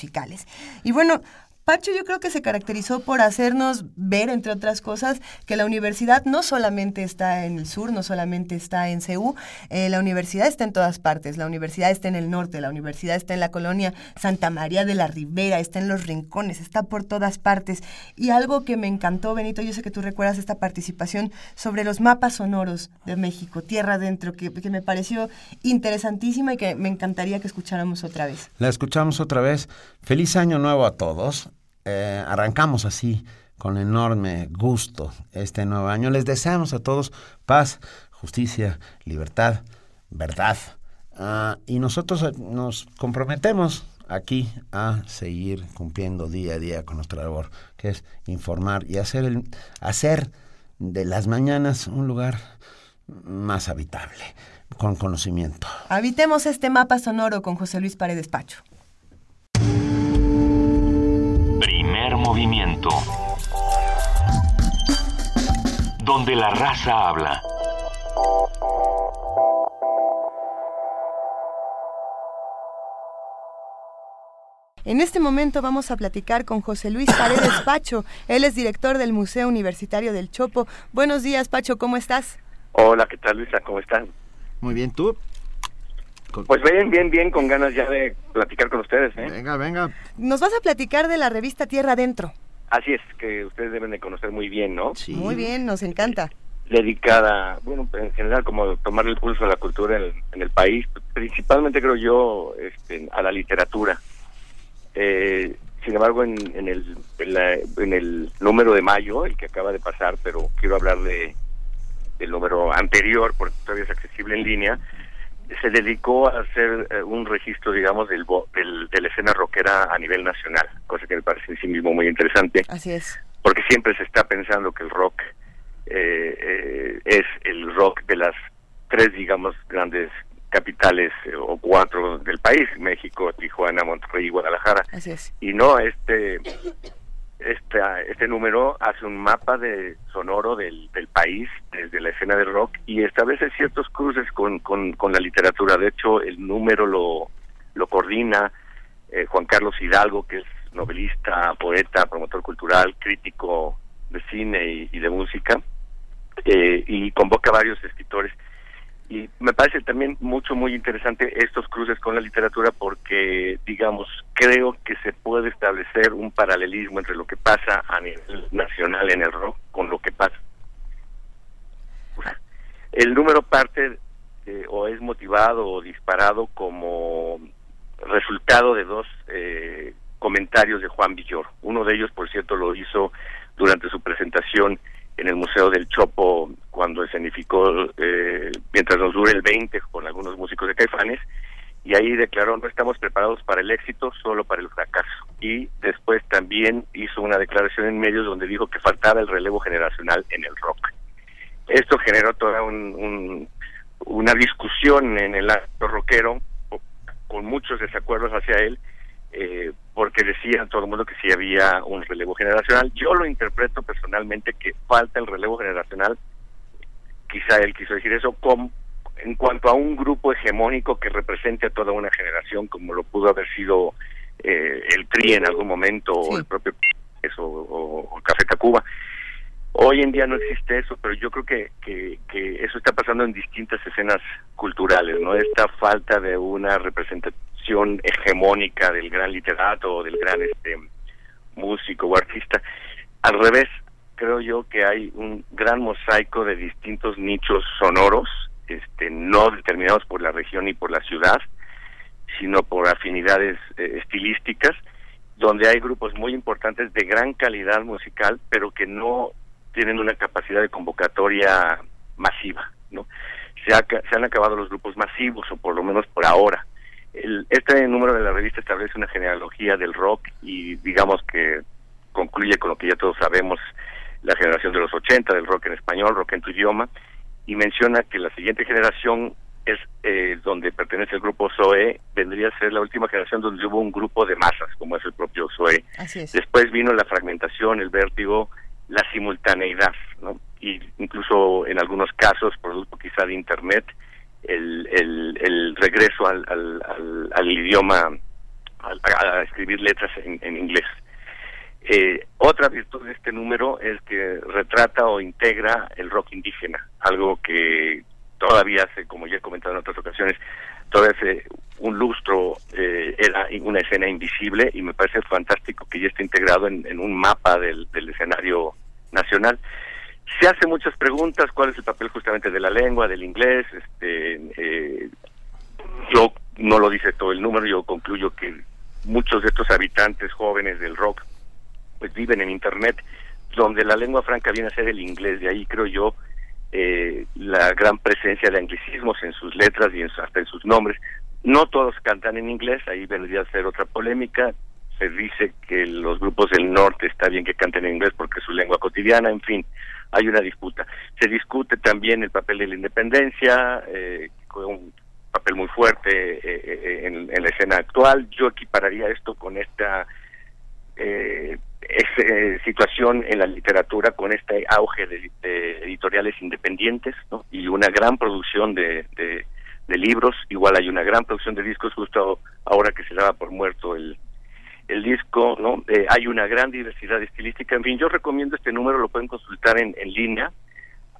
Y 0.82 0.92
bueno, 0.92 1.22
Pacho 1.64 1.92
yo 1.96 2.04
creo 2.04 2.20
que 2.20 2.30
se 2.30 2.42
caracterizó 2.42 3.00
por 3.00 3.22
hacernos 3.22 3.86
ver, 3.96 4.28
entre 4.28 4.52
otras 4.52 4.82
cosas, 4.82 5.22
que 5.46 5.56
la 5.56 5.64
universidad 5.64 6.22
no 6.26 6.42
solamente 6.42 7.02
está 7.02 7.46
en 7.46 7.58
el 7.58 7.66
sur, 7.66 7.90
no 7.90 8.02
solamente 8.02 8.54
está 8.54 8.90
en 8.90 9.00
CEU, 9.00 9.34
eh, 9.70 9.88
la 9.88 9.98
universidad 9.98 10.46
está 10.46 10.64
en 10.64 10.74
todas 10.74 10.98
partes, 10.98 11.38
la 11.38 11.46
universidad 11.46 11.90
está 11.90 12.08
en 12.08 12.16
el 12.16 12.28
norte, 12.28 12.60
la 12.60 12.68
universidad 12.68 13.16
está 13.16 13.32
en 13.32 13.40
la 13.40 13.50
colonia 13.50 13.94
Santa 14.14 14.50
María 14.50 14.84
de 14.84 14.94
la 14.94 15.06
Ribera, 15.06 15.58
está 15.58 15.78
en 15.78 15.88
los 15.88 16.06
rincones, 16.06 16.60
está 16.60 16.82
por 16.82 17.02
todas 17.02 17.38
partes. 17.38 17.82
Y 18.14 18.28
algo 18.28 18.66
que 18.66 18.76
me 18.76 18.86
encantó, 18.86 19.32
Benito, 19.34 19.62
yo 19.62 19.72
sé 19.72 19.80
que 19.80 19.90
tú 19.90 20.02
recuerdas 20.02 20.36
esta 20.36 20.58
participación 20.58 21.32
sobre 21.54 21.82
los 21.82 21.98
mapas 21.98 22.34
sonoros 22.34 22.90
de 23.06 23.16
México, 23.16 23.62
Tierra 23.62 23.94
Adentro, 23.94 24.34
que, 24.34 24.52
que 24.52 24.68
me 24.68 24.82
pareció 24.82 25.30
interesantísima 25.62 26.52
y 26.52 26.56
que 26.58 26.74
me 26.74 26.90
encantaría 26.90 27.40
que 27.40 27.46
escucháramos 27.46 28.04
otra 28.04 28.26
vez. 28.26 28.50
La 28.58 28.68
escuchamos 28.68 29.18
otra 29.18 29.40
vez. 29.40 29.70
Feliz 30.02 30.36
año 30.36 30.58
nuevo 30.58 30.84
a 30.84 30.98
todos. 30.98 31.53
Eh, 31.84 32.24
arrancamos 32.26 32.84
así, 32.84 33.24
con 33.58 33.76
enorme 33.76 34.48
gusto, 34.50 35.12
este 35.32 35.66
nuevo 35.66 35.88
año. 35.88 36.10
Les 36.10 36.24
deseamos 36.24 36.72
a 36.72 36.78
todos 36.78 37.12
paz, 37.46 37.80
justicia, 38.10 38.78
libertad, 39.04 39.60
verdad. 40.10 40.56
Ah, 41.16 41.58
y 41.66 41.78
nosotros 41.78 42.22
eh, 42.22 42.32
nos 42.38 42.86
comprometemos 42.98 43.86
aquí 44.08 44.52
a 44.72 45.02
seguir 45.06 45.66
cumpliendo 45.74 46.28
día 46.28 46.54
a 46.54 46.58
día 46.58 46.84
con 46.84 46.96
nuestra 46.96 47.22
labor, 47.22 47.50
que 47.76 47.88
es 47.90 48.04
informar 48.26 48.84
y 48.88 48.98
hacer, 48.98 49.24
el, 49.24 49.48
hacer 49.80 50.30
de 50.78 51.04
las 51.04 51.26
mañanas 51.26 51.86
un 51.86 52.06
lugar 52.06 52.38
más 53.06 53.68
habitable, 53.68 54.24
con 54.78 54.96
conocimiento. 54.96 55.66
Habitemos 55.88 56.46
este 56.46 56.70
mapa 56.70 56.98
sonoro 56.98 57.42
con 57.42 57.56
José 57.56 57.80
Luis 57.80 57.96
Paredes 57.96 58.28
Pacho. 58.28 58.62
Movimiento. 62.24 62.88
Donde 66.02 66.34
la 66.34 66.48
raza 66.48 67.08
habla. 67.10 67.42
En 74.86 75.02
este 75.02 75.20
momento 75.20 75.60
vamos 75.60 75.90
a 75.90 75.96
platicar 75.98 76.46
con 76.46 76.62
José 76.62 76.90
Luis 76.90 77.12
Paredes 77.12 77.60
Pacho. 77.66 78.06
Él 78.26 78.44
es 78.44 78.54
director 78.54 78.96
del 78.96 79.12
Museo 79.12 79.46
Universitario 79.46 80.14
del 80.14 80.30
Chopo. 80.30 80.66
Buenos 80.92 81.22
días, 81.22 81.48
Pacho, 81.48 81.76
¿cómo 81.76 81.98
estás? 81.98 82.38
Hola, 82.72 83.06
¿qué 83.06 83.18
tal, 83.18 83.36
Luisa? 83.36 83.60
¿Cómo 83.60 83.80
están? 83.80 84.08
Muy 84.62 84.72
bien, 84.72 84.90
¿tú? 84.92 85.14
Pues 86.46 86.62
bien, 86.62 86.90
bien, 86.90 87.10
bien, 87.10 87.30
con 87.30 87.46
ganas 87.48 87.74
ya 87.74 87.88
de 87.88 88.14
platicar 88.32 88.68
con 88.68 88.80
ustedes, 88.80 89.16
¿eh? 89.16 89.26
Venga, 89.30 89.56
venga. 89.56 89.90
Nos 90.18 90.40
vas 90.40 90.52
a 90.52 90.60
platicar 90.60 91.06
de 91.08 91.16
la 91.18 91.28
revista 91.28 91.66
Tierra 91.66 91.92
Adentro. 91.92 92.32
Así 92.70 92.92
es, 92.94 93.00
que 93.18 93.44
ustedes 93.44 93.70
deben 93.72 93.90
de 93.92 94.00
conocer 94.00 94.30
muy 94.32 94.48
bien, 94.48 94.74
¿no? 94.74 94.92
Muy 95.08 95.34
bien, 95.36 95.64
nos 95.66 95.82
encanta. 95.82 96.30
Dedicada, 96.68 97.58
bueno, 97.62 97.88
en 97.92 98.12
general, 98.14 98.42
como 98.42 98.76
tomar 98.78 99.06
el 99.06 99.16
pulso 99.16 99.44
de 99.44 99.50
la 99.50 99.56
cultura 99.56 99.96
en, 99.98 100.12
en 100.32 100.42
el 100.42 100.50
país, 100.50 100.86
principalmente 101.12 101.80
creo 101.80 101.94
yo 101.94 102.54
este, 102.58 103.08
a 103.12 103.22
la 103.22 103.30
literatura. 103.30 104.00
Eh, 104.94 105.56
sin 105.84 105.94
embargo, 105.94 106.24
en, 106.24 106.34
en, 106.56 106.68
el, 106.68 106.96
en, 107.18 107.34
la- 107.34 107.54
en 107.54 107.92
el 107.92 108.30
número 108.40 108.72
de 108.72 108.80
mayo, 108.82 109.26
el 109.26 109.36
que 109.36 109.46
acaba 109.46 109.72
de 109.72 109.78
pasar, 109.80 110.16
pero 110.22 110.48
quiero 110.58 110.76
hablar 110.76 110.98
de 111.00 111.34
del 112.18 112.30
número 112.30 112.72
anterior, 112.72 113.34
porque 113.36 113.54
todavía 113.64 113.84
es 113.84 113.90
accesible 113.90 114.36
en 114.38 114.44
línea, 114.44 114.78
se 115.60 115.70
dedicó 115.70 116.28
a 116.28 116.40
hacer 116.40 116.86
eh, 116.90 117.02
un 117.02 117.26
registro, 117.26 117.72
digamos, 117.72 118.08
del, 118.08 118.24
del- 118.54 118.88
de 118.90 119.00
la 119.00 119.08
escena 119.08 119.32
rockera 119.32 119.84
a 119.92 119.98
nivel 119.98 120.24
nacional, 120.24 120.68
cosa 120.86 121.06
que 121.06 121.16
me 121.16 121.22
parece 121.22 121.52
en 121.52 121.58
sí 121.58 121.66
mismo 121.68 121.92
muy 121.92 122.08
interesante, 122.08 122.62
Así 122.68 122.92
es. 122.92 123.18
porque 123.42 123.62
siempre 123.68 123.96
se 123.96 124.02
está 124.04 124.24
pensando 124.26 124.72
que 124.72 124.82
el 124.84 124.90
rock 124.90 125.20
eh, 125.86 126.38
eh, 126.40 127.00
es 127.04 127.24
el 127.44 127.74
rock 127.74 128.02
de 128.06 128.16
las 128.16 128.34
tres, 128.88 129.12
digamos, 129.12 129.54
grandes 129.68 130.10
capitales 130.48 131.12
eh, 131.26 131.32
o 131.36 131.56
cuatro 131.58 132.18
del 132.18 132.38
país, 132.38 132.68
México, 132.78 133.32
Tijuana, 133.32 133.82
Monterrey 133.84 134.26
y 134.26 134.30
Guadalajara. 134.30 134.82
Así 134.92 135.10
es. 135.10 135.34
Y 135.40 135.52
no, 135.52 135.78
este, 135.78 136.38
este, 137.38 137.78
este 138.08 138.28
número 138.28 138.76
hace 138.80 139.04
un 139.04 139.16
mapa 139.16 139.58
de 139.58 139.96
sonoro 140.12 140.56
del, 140.56 140.90
del 140.92 141.08
país 141.08 141.48
desde 141.72 142.00
la 142.00 142.10
escena 142.10 142.36
del 142.36 142.52
rock 142.52 142.78
y 142.86 143.02
establece 143.02 143.50
ciertos 143.50 143.88
cruces 143.90 144.30
con, 144.32 144.60
con, 144.60 144.92
con 144.94 145.12
la 145.12 145.18
literatura. 145.18 145.76
De 145.76 145.88
hecho, 145.88 146.22
el 146.22 146.44
número 146.46 146.86
lo, 146.86 147.28
lo 147.74 147.86
coordina 147.86 148.50
eh, 149.10 149.26
Juan 149.26 149.46
Carlos 149.46 149.74
Hidalgo, 149.80 150.26
que 150.26 150.38
es 150.38 150.44
novelista, 150.72 151.54
poeta, 151.54 152.06
promotor 152.06 152.42
cultural, 152.42 152.96
crítico 152.98 153.78
de 154.10 154.20
cine 154.30 154.66
y, 154.66 154.88
y 154.92 154.98
de 154.98 155.10
música, 155.10 155.60
eh, 156.44 156.84
y 156.86 157.10
convoca 157.12 157.50
a 157.50 157.54
varios 157.54 157.82
escritores. 157.84 158.32
Y 159.08 159.28
me 159.38 159.52
parece 159.52 159.80
también 159.82 160.16
mucho, 160.20 160.54
muy 160.54 160.74
interesante 160.74 161.32
estos 161.44 161.68
cruces 161.68 162.00
con 162.00 162.14
la 162.14 162.20
literatura 162.20 162.70
porque, 162.70 163.58
digamos, 163.66 164.08
creo 164.32 164.76
que 164.84 164.96
se 165.02 165.12
puede 165.12 165.50
establecer 165.50 166.14
un 166.14 166.30
paralelismo 166.30 166.98
entre 166.98 167.14
lo 167.14 167.26
que 167.26 167.36
pasa 167.36 167.82
a 167.86 168.00
nivel 168.00 168.46
nacional 168.50 169.10
en 169.10 169.22
el 169.22 169.32
rock 169.32 169.58
con 169.70 169.90
lo 169.90 169.98
que 169.98 170.10
pasa. 170.10 170.36
El 172.92 173.12
número 173.12 173.42
parte 173.42 173.98
o 174.68 174.88
es 174.88 175.00
motivado 175.00 175.66
o 175.66 175.80
disparado 175.80 176.46
como 176.54 177.40
resultado 178.06 178.74
de 178.74 178.84
dos 178.84 179.06
eh, 179.28 179.94
comentarios 180.18 180.80
de 180.80 180.88
Juan 180.88 181.14
Villor. 181.14 181.46
Uno 181.62 181.84
de 181.84 181.94
ellos, 181.94 182.10
por 182.12 182.30
cierto, 182.30 182.56
lo 182.56 182.74
hizo 182.74 183.12
durante 183.56 183.88
su 183.88 184.00
presentación 184.00 184.78
en 185.16 185.28
el 185.28 185.36
Museo 185.36 185.70
del 185.70 185.88
Chopo 185.88 186.50
cuando 186.70 187.04
escenificó 187.04 187.70
eh, 187.96 188.50
Mientras 188.72 188.98
nos 188.98 189.12
dure 189.14 189.32
el 189.32 189.42
20 189.42 189.80
con 189.90 190.06
algunos 190.06 190.36
músicos 190.36 190.68
de 190.68 190.74
Caifanes 190.74 191.20
y 191.84 191.94
ahí 191.94 192.12
declaró 192.16 192.56
no 192.56 192.66
estamos 192.66 192.98
preparados 192.98 193.42
para 193.44 193.60
el 193.60 193.70
éxito, 193.70 194.10
solo 194.22 194.42
para 194.44 194.62
el 194.62 194.70
fracaso. 194.70 195.06
Y 195.40 195.68
después 195.82 196.22
también 196.28 196.84
hizo 196.94 197.20
una 197.20 197.36
declaración 197.38 197.86
en 197.86 198.00
medios 198.00 198.24
donde 198.24 198.46
dijo 198.46 198.66
que 198.68 198.80
faltaba 198.80 199.20
el 199.20 199.28
relevo 199.28 199.60
generacional 199.60 200.24
en 200.30 200.44
el 200.44 200.56
rock. 200.56 200.78
Esto 201.68 201.98
generó 201.98 202.32
toda 202.34 202.62
un- 202.62 202.94
un- 202.94 203.48
una 204.06 204.32
discusión 204.34 205.18
en 205.18 205.34
el 205.34 205.50
acto 205.50 205.86
rockero 205.88 206.40
con 207.28 207.44
muchos 207.44 207.78
desacuerdos 207.80 208.32
hacia 208.32 208.56
él 208.64 208.78
eh, 209.34 209.72
porque 209.94 210.24
decían 210.24 210.68
todo 210.68 210.82
el 210.82 210.88
mundo 210.88 211.04
que 211.04 211.14
sí 211.20 211.32
había 211.32 211.82
un 211.84 212.02
relevo 212.02 212.34
generacional. 212.34 212.92
Yo 212.94 213.14
lo 213.14 213.26
interpreto 213.26 213.82
personalmente 213.82 214.54
que 214.58 214.72
falta 214.86 215.18
el 215.18 215.26
relevo 215.26 215.58
generacional, 215.58 216.16
quizá 217.28 217.58
él 217.58 217.74
quiso 217.74 217.94
decir 217.94 218.12
eso, 218.12 218.32
con, 218.32 218.70
en 219.18 219.34
cuanto 219.34 219.68
a 219.68 219.74
un 219.74 219.96
grupo 219.96 220.32
hegemónico 220.32 220.98
que 220.98 221.08
represente 221.08 221.66
a 221.66 221.70
toda 221.70 221.92
una 221.92 222.10
generación, 222.10 222.68
como 222.68 222.94
lo 222.94 223.02
pudo 223.02 223.28
haber 223.28 223.48
sido 223.54 223.94
eh, 224.42 224.82
el 224.96 225.06
PRI 225.06 225.34
en 225.34 225.46
algún 225.46 225.66
momento, 225.66 226.12
o 226.12 226.38
el 226.38 226.44
propio 226.44 226.74
eso, 227.22 227.42
o, 227.44 228.00
o 228.00 228.20
Café 228.22 228.44
Tacuba. 228.44 228.84
Hoy 229.72 230.02
en 230.02 230.12
día 230.12 230.26
no 230.26 230.36
existe 230.36 230.78
eso, 230.78 230.96
pero 231.02 231.14
yo 231.14 231.30
creo 231.32 231.44
que, 231.44 231.72
que, 231.82 232.20
que 232.30 232.64
eso 232.64 232.78
está 232.78 232.92
pasando 232.92 233.24
en 233.24 233.32
distintas 233.32 233.84
escenas 233.84 234.20
culturales, 234.54 235.20
¿no? 235.20 235.34
Esta 235.34 235.66
falta 235.66 236.20
de 236.20 236.36
una 236.36 236.78
representación 236.78 237.42
hegemónica 238.02 238.92
del 238.92 239.10
gran 239.10 239.32
literato 239.32 239.96
o 239.96 240.02
del 240.02 240.16
gran 240.18 240.40
este 240.42 240.76
músico 241.56 242.06
o 242.06 242.16
artista. 242.16 242.60
Al 243.22 243.38
revés, 243.38 243.68
creo 244.16 244.40
yo 244.40 244.68
que 244.68 244.84
hay 244.84 245.10
un 245.14 245.44
gran 245.50 245.80
mosaico 245.80 246.44
de 246.44 246.56
distintos 246.56 247.18
nichos 247.18 247.64
sonoros, 247.78 248.28
este, 248.68 249.10
no 249.10 249.50
determinados 249.50 250.04
por 250.06 250.22
la 250.22 250.32
región 250.32 250.68
y 250.68 250.74
por 250.74 250.90
la 250.90 251.00
ciudad, 251.00 251.38
sino 252.38 252.62
por 252.62 252.88
afinidades 252.88 253.58
eh, 253.76 253.98
estilísticas, 254.02 254.72
donde 255.36 255.68
hay 255.68 255.80
grupos 255.80 256.14
muy 256.14 256.32
importantes 256.32 256.92
de 256.92 257.04
gran 257.04 257.34
calidad 257.34 257.82
musical, 257.82 258.40
pero 258.48 258.70
que 258.70 258.86
no 258.86 259.30
tienen 259.72 259.98
una 259.98 260.14
capacidad 260.14 260.62
de 260.62 260.68
convocatoria 260.68 261.78
masiva, 262.16 262.70
¿no? 262.90 263.06
Se, 263.66 263.74
ha 263.74 263.84
se 263.86 264.16
han 264.16 264.24
acabado 264.24 264.56
los 264.56 264.68
grupos 264.68 264.96
masivos, 264.96 265.50
o 265.50 265.56
por 265.56 265.74
lo 265.74 265.82
menos 265.82 266.06
por 266.08 266.24
ahora. 266.24 266.64
El- 267.14 267.46
este 267.50 267.86
número 267.88 268.12
de 268.12 268.20
la 268.20 268.32
revista 268.32 268.60
establece 268.60 268.98
una 268.98 269.08
genealogía 269.08 269.76
del 269.76 269.94
rock 269.94 270.28
y 270.42 270.74
digamos 270.76 271.22
que 271.24 271.60
concluye 272.12 272.56
con 272.58 272.70
lo 272.70 272.76
que 272.76 272.88
ya 272.88 272.96
todos 272.96 273.16
sabemos, 273.18 273.58
la 274.22 274.36
generación 274.36 274.72
de 274.72 274.80
los 274.80 274.92
80 274.94 275.34
del 275.34 275.46
rock 275.46 275.66
en 275.66 275.72
español, 275.74 276.14
rock 276.14 276.32
en 276.32 276.40
tu 276.40 276.50
idioma, 276.50 276.88
y 277.46 277.56
menciona 277.56 278.02
que 278.02 278.18
la 278.18 278.30
siguiente 278.34 278.64
generación 278.64 279.34
es 279.66 279.78
eh, 280.02 280.38
donde 280.44 280.72
pertenece 280.72 281.14
el 281.14 281.20
grupo 281.22 281.48
Zoe, 281.56 282.00
vendría 282.14 282.48
a 282.48 282.58
ser 282.58 282.72
la 282.72 282.80
última 282.80 283.08
generación 283.08 283.40
donde 283.40 283.64
hubo 283.66 283.78
un 283.80 283.90
grupo 283.92 284.26
de 284.26 284.36
masas, 284.36 284.68
como 284.78 284.96
es 284.96 285.04
el 285.04 285.12
propio 285.12 285.48
es. 285.56 285.84
Después 286.32 286.70
vino 286.70 286.92
la 286.92 287.04
fragmentación, 287.04 287.80
el 287.80 287.88
vértigo, 287.90 288.50
la 288.88 289.02
simultaneidad, 289.12 289.92
¿no? 290.20 290.38
Y 290.60 290.80
incluso 290.98 291.66
en 291.66 291.78
algunos 291.78 292.10
casos, 292.16 292.54
producto 292.60 292.96
quizá 292.98 293.24
de 293.26 293.34
Internet, 293.34 293.84
el, 294.48 294.88
el, 294.92 295.38
el 295.40 295.76
regreso 295.76 296.26
al, 296.26 296.44
al, 296.48 296.82
al, 296.86 297.30
al 297.34 297.50
idioma, 297.50 298.10
a, 298.80 299.42
escribir 299.42 299.80
letras 299.80 300.10
en, 300.24 300.38
en 300.42 300.56
inglés. 300.56 300.84
Eh, 301.82 302.26
otra 302.38 302.68
virtud 302.68 303.04
de 303.04 303.12
este 303.12 303.30
número 303.32 303.78
es 303.80 304.00
que 304.02 304.40
retrata 304.46 305.06
o 305.06 305.20
integra 305.20 305.88
el 305.96 306.10
rock 306.10 306.32
indígena, 306.32 306.88
algo 307.00 307.38
que 307.42 308.02
todavía 308.38 308.84
hace, 308.84 309.06
como 309.06 309.26
ya 309.26 309.36
he 309.36 309.40
comentado 309.40 309.74
en 309.74 309.80
otras 309.80 309.98
ocasiones, 309.98 310.36
todavía 310.90 311.16
hace 311.16 311.44
un 311.78 311.98
lustro 311.98 312.56
eh, 312.72 313.14
era 313.18 313.48
una 313.60 313.80
escena 313.80 314.08
invisible 314.08 314.70
y 314.72 314.80
me 314.80 314.94
parece 314.94 315.20
fantástico 315.22 315.86
que 315.90 316.00
ya 316.00 316.08
esté 316.08 316.22
integrado 316.22 316.68
en, 316.68 316.98
un 316.98 317.14
mapa 317.14 317.58
del 317.58 317.88
escenario 317.92 318.74
nacional. 319.12 319.58
Se 320.40 320.48
hace 320.48 320.66
muchas 320.66 320.96
preguntas, 320.96 321.50
cuál 321.52 321.70
es 321.70 321.78
el 321.78 321.84
papel 321.84 322.08
justamente 322.08 322.50
de 322.50 322.60
la 322.60 322.70
lengua, 322.70 323.06
del 323.06 323.22
inglés, 323.22 323.66
este, 323.72 324.34
eh, 324.56 325.08
yo 326.14 326.32
no 326.58 326.78
lo 326.78 326.90
dice 326.90 327.12
todo 327.12 327.32
el 327.32 327.40
número, 327.40 327.66
yo 327.66 327.82
concluyo 327.82 328.30
que 328.34 328.62
muchos 329.04 329.42
de 329.42 329.48
estos 329.48 329.70
habitantes 329.70 330.32
jóvenes 330.32 330.80
del 330.80 330.96
rock 330.96 331.22
pues 331.98 332.12
viven 332.14 332.40
en 332.40 332.50
internet 332.50 332.96
donde 333.54 333.84
la 333.84 333.96
lengua 333.96 334.22
franca 334.22 334.50
viene 334.52 334.68
a 334.68 334.74
ser 334.74 334.88
el 334.88 334.98
inglés, 334.98 335.40
de 335.40 335.48
ahí 335.48 335.64
creo 335.66 335.86
yo 335.86 336.14
eh, 336.72 337.26
la 337.36 337.72
gran 337.72 337.98
presencia 337.98 338.50
de 338.50 338.58
anglicismos 338.58 339.16
en 339.22 339.32
sus 339.32 339.54
letras 339.54 339.94
y 339.94 340.02
en 340.02 340.10
hasta 340.10 340.40
en 340.40 340.46
sus 340.46 340.64
nombres. 340.64 341.00
No 341.44 341.66
todos 341.66 341.94
cantan 342.02 342.36
en 342.36 342.50
inglés, 342.50 342.82
ahí 342.88 343.06
vendría 343.06 343.42
a 343.42 343.50
ser 343.52 343.64
otra 343.66 343.84
polémica. 343.84 344.52
Se 344.98 345.08
dice 345.08 345.52
que 345.68 345.86
los 345.86 346.18
grupos 346.18 346.50
del 346.50 346.72
norte 346.72 347.06
está 347.06 347.28
bien 347.28 347.44
que 347.44 347.54
canten 347.54 347.84
en 347.84 347.94
inglés 347.94 348.12
porque 348.16 348.40
es 348.40 348.44
su 348.44 348.52
lengua 348.52 348.78
cotidiana, 348.78 349.30
en 349.30 349.40
fin, 349.40 349.64
hay 350.12 350.28
una 350.28 350.40
disputa. 350.40 350.86
Se 351.20 351.28
discute 351.28 351.76
también 351.76 352.22
el 352.22 352.30
papel 352.30 352.58
de 352.58 352.66
la 352.68 352.74
independencia, 352.74 353.82
eh, 353.88 354.28
un 354.54 354.92
papel 355.32 355.54
muy 355.56 355.68
fuerte 355.68 356.36
eh, 356.36 356.40
eh, 356.44 357.00
en, 357.06 357.26
la 357.42 357.48
escena 357.48 357.76
actual. 357.76 358.28
Yo 358.30 358.48
equipararía 358.48 359.08
esto 359.08 359.34
con 359.34 359.56
esta 359.56 360.06
eh, 360.96 361.58
eh, 361.82 362.58
situación 362.64 363.24
en 363.28 363.38
la 363.40 363.46
literatura 363.46 364.12
con 364.12 364.32
este 364.32 364.64
auge 364.68 365.06
de, 365.06 365.30
de 365.42 365.78
editoriales 365.84 366.34
independientes 366.40 367.14
¿no? 367.30 367.44
y 367.50 367.66
una 367.66 367.88
gran 367.88 368.16
producción 368.16 368.74
de, 368.74 369.06
de- 369.16 369.44
de 369.86 369.98
libros, 369.98 370.34
igual 370.48 370.76
hay 370.78 370.88
una 370.88 371.02
gran 371.02 371.26
producción 371.26 371.54
de 371.54 371.62
discos 371.62 371.92
justo 371.92 372.38
ahora 372.64 372.90
que 372.92 373.04
se 373.04 373.14
daba 373.14 373.34
por 373.34 373.50
muerto 373.50 373.94
el, 373.94 374.16
el 374.94 375.02
disco, 375.02 375.56
¿no? 375.60 375.82
Eh, 375.88 376.06
hay 376.08 376.26
una 376.26 376.46
gran 376.46 376.70
diversidad 376.70 377.22
estilística, 377.22 377.74
en 377.74 377.82
fin, 377.82 377.98
yo 377.98 378.08
recomiendo 378.08 378.56
este 378.56 378.72
número, 378.72 378.98
lo 378.98 379.08
pueden 379.08 379.28
consultar 379.28 379.78
en, 379.78 379.94
línea, 380.12 380.52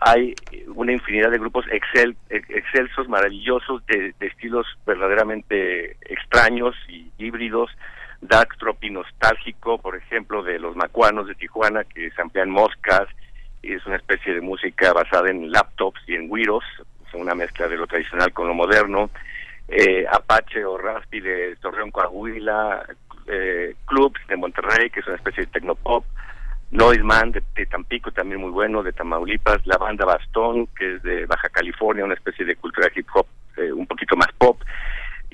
hay 0.01 0.35
una 0.75 0.93
infinidad 0.93 1.31
de 1.31 1.39
grupos 1.39 1.65
excel, 1.71 2.17
ex- 2.31 2.49
excelsos, 2.51 3.09
maravillosos, 3.09 3.85
de, 3.87 4.15
estilos 4.21 4.67
verdaderamente 4.87 5.97
extraños 6.03 6.75
y 6.89 7.11
híbridos, 7.19 7.71
dark 8.21 8.57
tropi 8.59 8.91
nostálgico, 8.91 9.79
por 9.79 9.97
ejemplo, 9.97 10.43
de 10.43 10.59
los 10.59 10.77
macuanos 10.77 11.27
de 11.27 11.35
Tijuana, 11.35 11.85
que 11.85 12.11
se 12.11 12.23
amplían 12.23 12.51
moscas, 12.51 13.09
y 13.63 13.73
es 13.73 13.85
una 13.87 13.97
especie 13.97 14.35
de 14.35 14.41
música 14.41 14.93
basada 14.93 15.31
en 15.31 15.51
laptops 15.51 16.01
y 16.07 16.15
en 16.15 16.29
güiros, 16.29 16.65
es 17.09 17.15
una 17.15 17.35
mezcla 17.35 17.67
de 17.67 17.77
lo 17.77 17.87
tradicional 17.87 18.33
con 18.33 18.47
lo 18.47 18.55
moderno, 18.55 19.11
eh, 19.69 20.05
Apache 20.13 20.65
o 20.65 20.77
Raspi 20.77 21.21
de 21.21 21.57
Torreón 21.57 21.91
Coahuila, 21.91 22.85
eh, 23.27 23.75
Clubs 23.87 24.21
de 24.29 24.37
Monterrey, 24.37 24.91
que 24.91 25.01
es 25.01 25.07
una 25.07 25.17
especie 25.17 25.45
de 25.45 25.51
tecnopop, 25.53 26.05
Noiseman 26.71 27.31
de, 27.33 27.43
de 27.55 27.67
Tampico, 27.67 28.11
también 28.11 28.41
muy 28.41 28.51
bueno, 28.51 28.83
de 28.83 28.93
Tamaulipas, 28.93 29.65
la 29.67 29.79
banda 29.79 30.05
Bastón, 30.05 30.67
que 30.77 30.97
es 30.97 31.03
de 31.03 31.27
Baja 31.27 31.49
California, 31.51 32.05
una 32.05 32.15
especie 32.15 32.45
de 32.45 32.57
cultura 32.57 32.89
hip 32.95 33.07
hop 33.15 33.27
eh, 33.57 33.73
un 33.73 33.87
poquito 33.87 34.17
más 34.17 34.29
pop. 34.37 34.61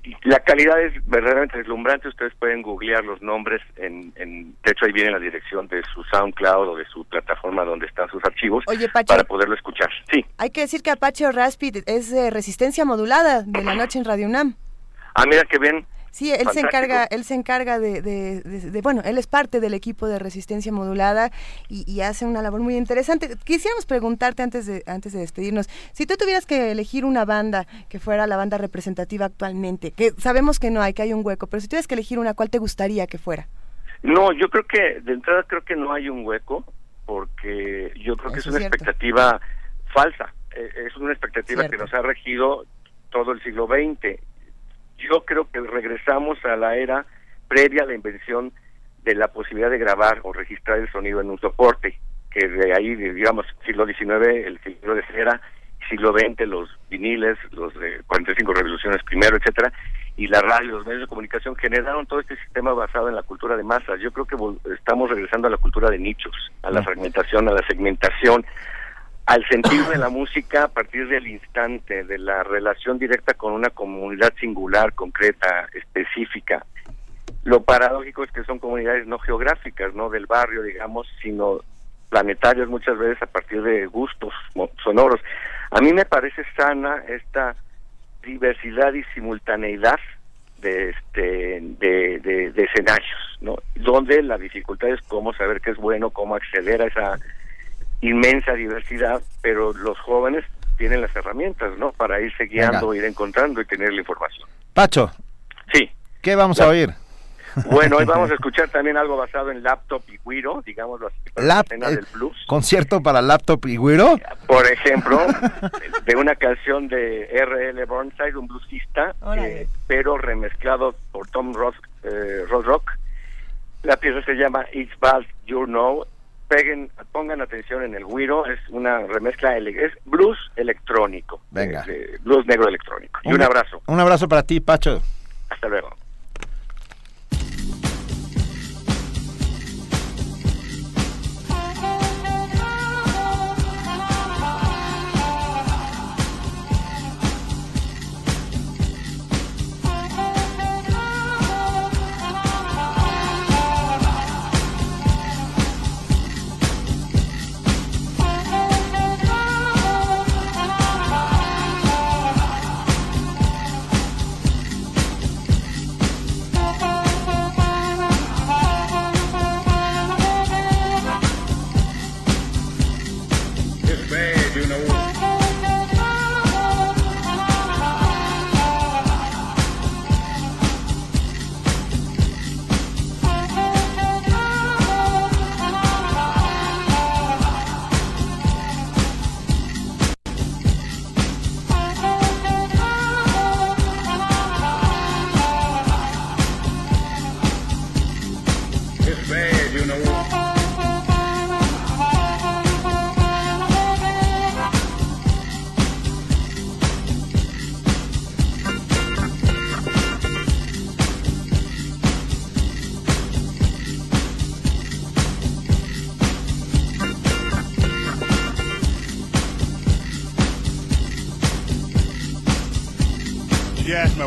Y 0.02 0.16
la 0.22 0.40
calidad 0.40 0.80
es 0.80 0.94
verdaderamente 1.06 1.58
deslumbrante, 1.58 2.08
ustedes 2.08 2.32
pueden 2.38 2.62
googlear 2.62 3.04
los 3.04 3.20
nombres, 3.20 3.60
en, 3.76 4.12
en, 4.16 4.54
de 4.62 4.70
hecho 4.72 4.86
ahí 4.86 4.92
viene 4.92 5.10
la 5.10 5.18
dirección 5.18 5.68
de 5.68 5.82
su 5.94 6.02
SoundCloud 6.04 6.68
o 6.68 6.76
de 6.76 6.86
su 6.86 7.04
plataforma 7.04 7.64
donde 7.64 7.86
están 7.86 8.08
sus 8.08 8.24
archivos 8.24 8.64
Oye, 8.66 8.88
para 8.88 9.24
poderlo 9.24 9.54
escuchar. 9.54 9.90
Sí, 10.10 10.24
Hay 10.38 10.50
que 10.50 10.62
decir 10.62 10.82
que 10.82 10.90
Apache 10.90 11.26
o 11.26 11.32
Raspi 11.32 11.70
es 11.86 12.10
de 12.10 12.30
resistencia 12.30 12.86
modulada 12.86 13.42
de 13.42 13.62
la 13.62 13.74
noche 13.74 13.98
en 13.98 14.06
Radio 14.06 14.26
UNAM. 14.26 14.54
ah 15.14 15.24
mira 15.26 15.44
qué 15.44 15.58
bien. 15.58 15.84
Sí, 16.10 16.32
él 16.32 16.48
se 16.52 16.60
encarga, 16.60 17.04
él 17.04 17.24
se 17.24 17.34
encarga 17.34 17.78
de, 17.78 18.02
de- 18.02 18.40
de- 18.42 18.70
de- 18.72 18.80
bueno, 18.82 19.00
él 19.04 19.16
es 19.16 19.26
parte 19.26 19.60
del 19.60 19.74
equipo 19.74 20.08
de 20.08 20.18
resistencia 20.18 20.72
modulada 20.72 21.30
y, 21.68 21.90
y 21.90 22.00
hace 22.00 22.26
una 22.26 22.42
labor 22.42 22.60
muy 22.60 22.76
interesante. 22.76 23.30
Quisiéramos 23.44 23.86
preguntarte 23.86 24.42
antes 24.42 24.66
de, 24.66 24.82
antes 24.86 25.12
de 25.12 25.20
despedirnos, 25.20 25.68
si 25.92 26.06
tú 26.06 26.16
tuvieras 26.16 26.46
que 26.46 26.72
elegir 26.72 27.04
una 27.04 27.24
banda 27.24 27.66
que 27.88 28.00
fuera 28.00 28.26
la 28.26 28.36
banda 28.36 28.58
representativa 28.58 29.26
actualmente, 29.26 29.92
que 29.92 30.10
sabemos 30.18 30.58
que 30.58 30.70
no 30.70 30.82
hay, 30.82 30.94
que 30.94 31.02
hay 31.02 31.12
un 31.12 31.24
hueco, 31.24 31.46
pero 31.46 31.60
si 31.60 31.68
tuvieras 31.68 31.86
que 31.86 31.94
elegir 31.94 32.18
una, 32.18 32.34
¿cuál 32.34 32.50
te 32.50 32.58
gustaría 32.58 33.06
que 33.06 33.18
fuera? 33.18 33.46
No, 34.02 34.32
yo 34.32 34.48
creo 34.48 34.64
que 34.66 35.00
de 35.02 35.12
entrada 35.12 35.44
creo 35.44 35.62
que 35.62 35.76
no 35.76 35.92
hay 35.92 36.08
un 36.08 36.26
hueco 36.26 36.64
porque 37.06 37.92
yo 38.02 38.16
creo 38.16 38.32
que 38.32 38.38
es 38.38 38.46
una 38.46 38.58
cierto. 38.58 38.76
expectativa 38.76 39.40
falsa. 39.92 40.32
Eh, 40.56 40.86
es 40.88 40.96
una 40.96 41.12
expectativa 41.12 41.62
Cierto. 41.62 41.76
que 41.76 41.82
nos 41.84 41.94
ha 41.94 42.02
regido 42.02 42.64
todo 43.10 43.32
el 43.32 43.42
siglo 43.42 43.66
XX. 43.66 44.18
Yo 45.00 45.24
creo 45.24 45.50
que 45.50 45.60
regresamos 45.60 46.42
a 46.44 46.56
la 46.56 46.76
era 46.76 47.04
previa 47.48 47.82
a 47.82 47.86
la 47.86 47.94
invención 47.94 48.52
de 49.02 49.14
la 49.14 49.28
posibilidad 49.28 49.70
de 49.70 49.78
grabar 49.78 50.20
o 50.22 50.32
registrar 50.32 50.78
el 50.78 50.90
sonido 50.92 51.20
en 51.20 51.30
un 51.30 51.38
soporte, 51.40 51.98
que 52.30 52.46
de 52.46 52.72
ahí, 52.74 52.94
digamos, 52.94 53.46
siglo 53.64 53.86
XIX, 53.86 54.46
el 54.46 54.60
siglo 54.62 54.94
de 54.94 55.04
cera, 55.06 55.40
siglo 55.88 56.12
XX, 56.12 56.46
los 56.46 56.68
viniles, 56.88 57.38
los 57.52 57.74
de 57.74 58.02
45 58.06 58.54
revoluciones 58.54 59.02
primero, 59.02 59.36
etcétera, 59.36 59.72
y 60.16 60.26
la 60.26 60.40
radio, 60.40 60.72
los 60.72 60.86
medios 60.86 61.02
de 61.02 61.06
comunicación 61.08 61.56
generaron 61.56 62.06
todo 62.06 62.20
este 62.20 62.36
sistema 62.36 62.72
basado 62.72 63.08
en 63.08 63.16
la 63.16 63.22
cultura 63.22 63.56
de 63.56 63.64
masas. 63.64 63.98
Yo 64.00 64.12
creo 64.12 64.26
que 64.26 64.36
estamos 64.74 65.10
regresando 65.10 65.48
a 65.48 65.50
la 65.50 65.56
cultura 65.56 65.90
de 65.90 65.98
nichos, 65.98 66.34
a 66.62 66.70
la 66.70 66.82
fragmentación, 66.82 67.48
a 67.48 67.52
la 67.52 67.66
segmentación, 67.66 68.44
al 69.30 69.46
sentido 69.46 69.88
de 69.90 69.96
la 69.96 70.08
música 70.08 70.64
a 70.64 70.68
partir 70.68 71.06
del 71.06 71.28
instante, 71.28 72.02
de 72.02 72.18
la 72.18 72.42
relación 72.42 72.98
directa 72.98 73.34
con 73.34 73.52
una 73.52 73.70
comunidad 73.70 74.34
singular, 74.40 74.92
concreta, 74.92 75.68
específica. 75.72 76.66
Lo 77.44 77.62
paradójico 77.62 78.24
es 78.24 78.32
que 78.32 78.42
son 78.42 78.58
comunidades 78.58 79.06
no 79.06 79.20
geográficas, 79.20 79.94
no 79.94 80.10
del 80.10 80.26
barrio, 80.26 80.64
digamos, 80.64 81.06
sino 81.22 81.60
planetarias 82.08 82.66
muchas 82.66 82.98
veces 82.98 83.22
a 83.22 83.26
partir 83.26 83.62
de 83.62 83.86
gustos 83.86 84.34
sonoros. 84.82 85.20
A 85.70 85.80
mí 85.80 85.92
me 85.92 86.06
parece 86.06 86.42
sana 86.56 87.04
esta 87.06 87.54
diversidad 88.24 88.92
y 88.94 89.04
simultaneidad 89.14 90.00
de 90.60 90.90
este 90.90 91.60
de, 91.78 92.18
de, 92.18 92.50
de 92.50 92.64
escenarios, 92.64 93.38
¿no? 93.40 93.58
Donde 93.76 94.24
la 94.24 94.38
dificultad 94.38 94.88
es 94.88 95.00
cómo 95.02 95.32
saber 95.34 95.60
qué 95.60 95.70
es 95.70 95.76
bueno, 95.76 96.10
cómo 96.10 96.34
acceder 96.34 96.82
a 96.82 96.86
esa 96.86 97.16
inmensa 98.00 98.52
diversidad, 98.54 99.20
pero 99.42 99.72
los 99.72 99.98
jóvenes 100.00 100.44
tienen 100.78 101.00
las 101.02 101.14
herramientas, 101.14 101.76
¿no? 101.78 101.92
Para 101.92 102.20
irse 102.20 102.44
guiando, 102.44 102.94
ir 102.94 103.04
encontrando 103.04 103.60
y 103.60 103.66
tener 103.66 103.92
la 103.92 104.00
información. 104.00 104.48
Pacho, 104.72 105.10
Sí. 105.72 105.90
¿qué 106.22 106.34
vamos 106.34 106.60
a 106.60 106.68
oír? 106.68 106.90
Bueno, 107.66 107.96
hoy 107.98 108.04
vamos 108.04 108.30
a 108.30 108.34
escuchar 108.40 108.68
también 108.68 108.96
algo 108.96 109.16
basado 109.16 109.50
en 109.50 109.62
laptop 109.62 110.02
y 110.08 110.16
güiro, 110.18 110.62
digámoslo 110.64 111.08
así, 111.08 111.16
para 111.34 111.46
Lap- 111.46 111.66
la 111.70 111.76
escena 111.76 111.88
eh, 111.88 111.96
del 111.96 112.06
blues. 112.14 112.36
concierto 112.46 113.02
para 113.02 113.20
laptop 113.20 113.66
y 113.66 113.76
güiro. 113.76 114.18
Por 114.46 114.66
ejemplo, 114.66 115.18
de 116.06 116.16
una 116.16 116.34
canción 116.36 116.88
de 116.88 117.24
R.L. 117.24 117.84
Burnside, 117.86 118.36
un 118.36 118.46
bluesista, 118.46 119.14
eh, 119.36 119.66
pero 119.86 120.16
remezclado 120.16 120.94
por 121.12 121.28
Tom 121.28 121.52
Ross, 121.52 121.74
eh, 122.04 122.44
Ross 122.48 122.64
Rock. 122.64 122.92
La 123.82 123.96
pieza 123.96 124.22
se 124.24 124.34
llama 124.34 124.64
It's 124.72 124.98
Bad 125.00 125.22
You 125.46 125.64
Know. 125.66 126.06
Peguen, 126.50 126.90
pongan 127.12 127.40
atención 127.40 127.84
en 127.84 127.94
el 127.94 128.04
güiro, 128.04 128.44
es 128.44 128.58
una 128.70 128.98
remezcla, 129.06 129.56
es 129.56 129.92
blues 130.04 130.36
electrónico. 130.56 131.40
Venga. 131.52 131.84
eh, 131.86 132.18
blues 132.22 132.44
negro 132.44 132.66
electrónico. 132.66 133.20
Y 133.22 133.32
un 133.32 133.40
abrazo. 133.40 133.80
Un 133.86 134.00
abrazo 134.00 134.26
para 134.26 134.42
ti, 134.42 134.58
Pacho. 134.58 135.00
Hasta 135.48 135.68
luego. 135.68 135.90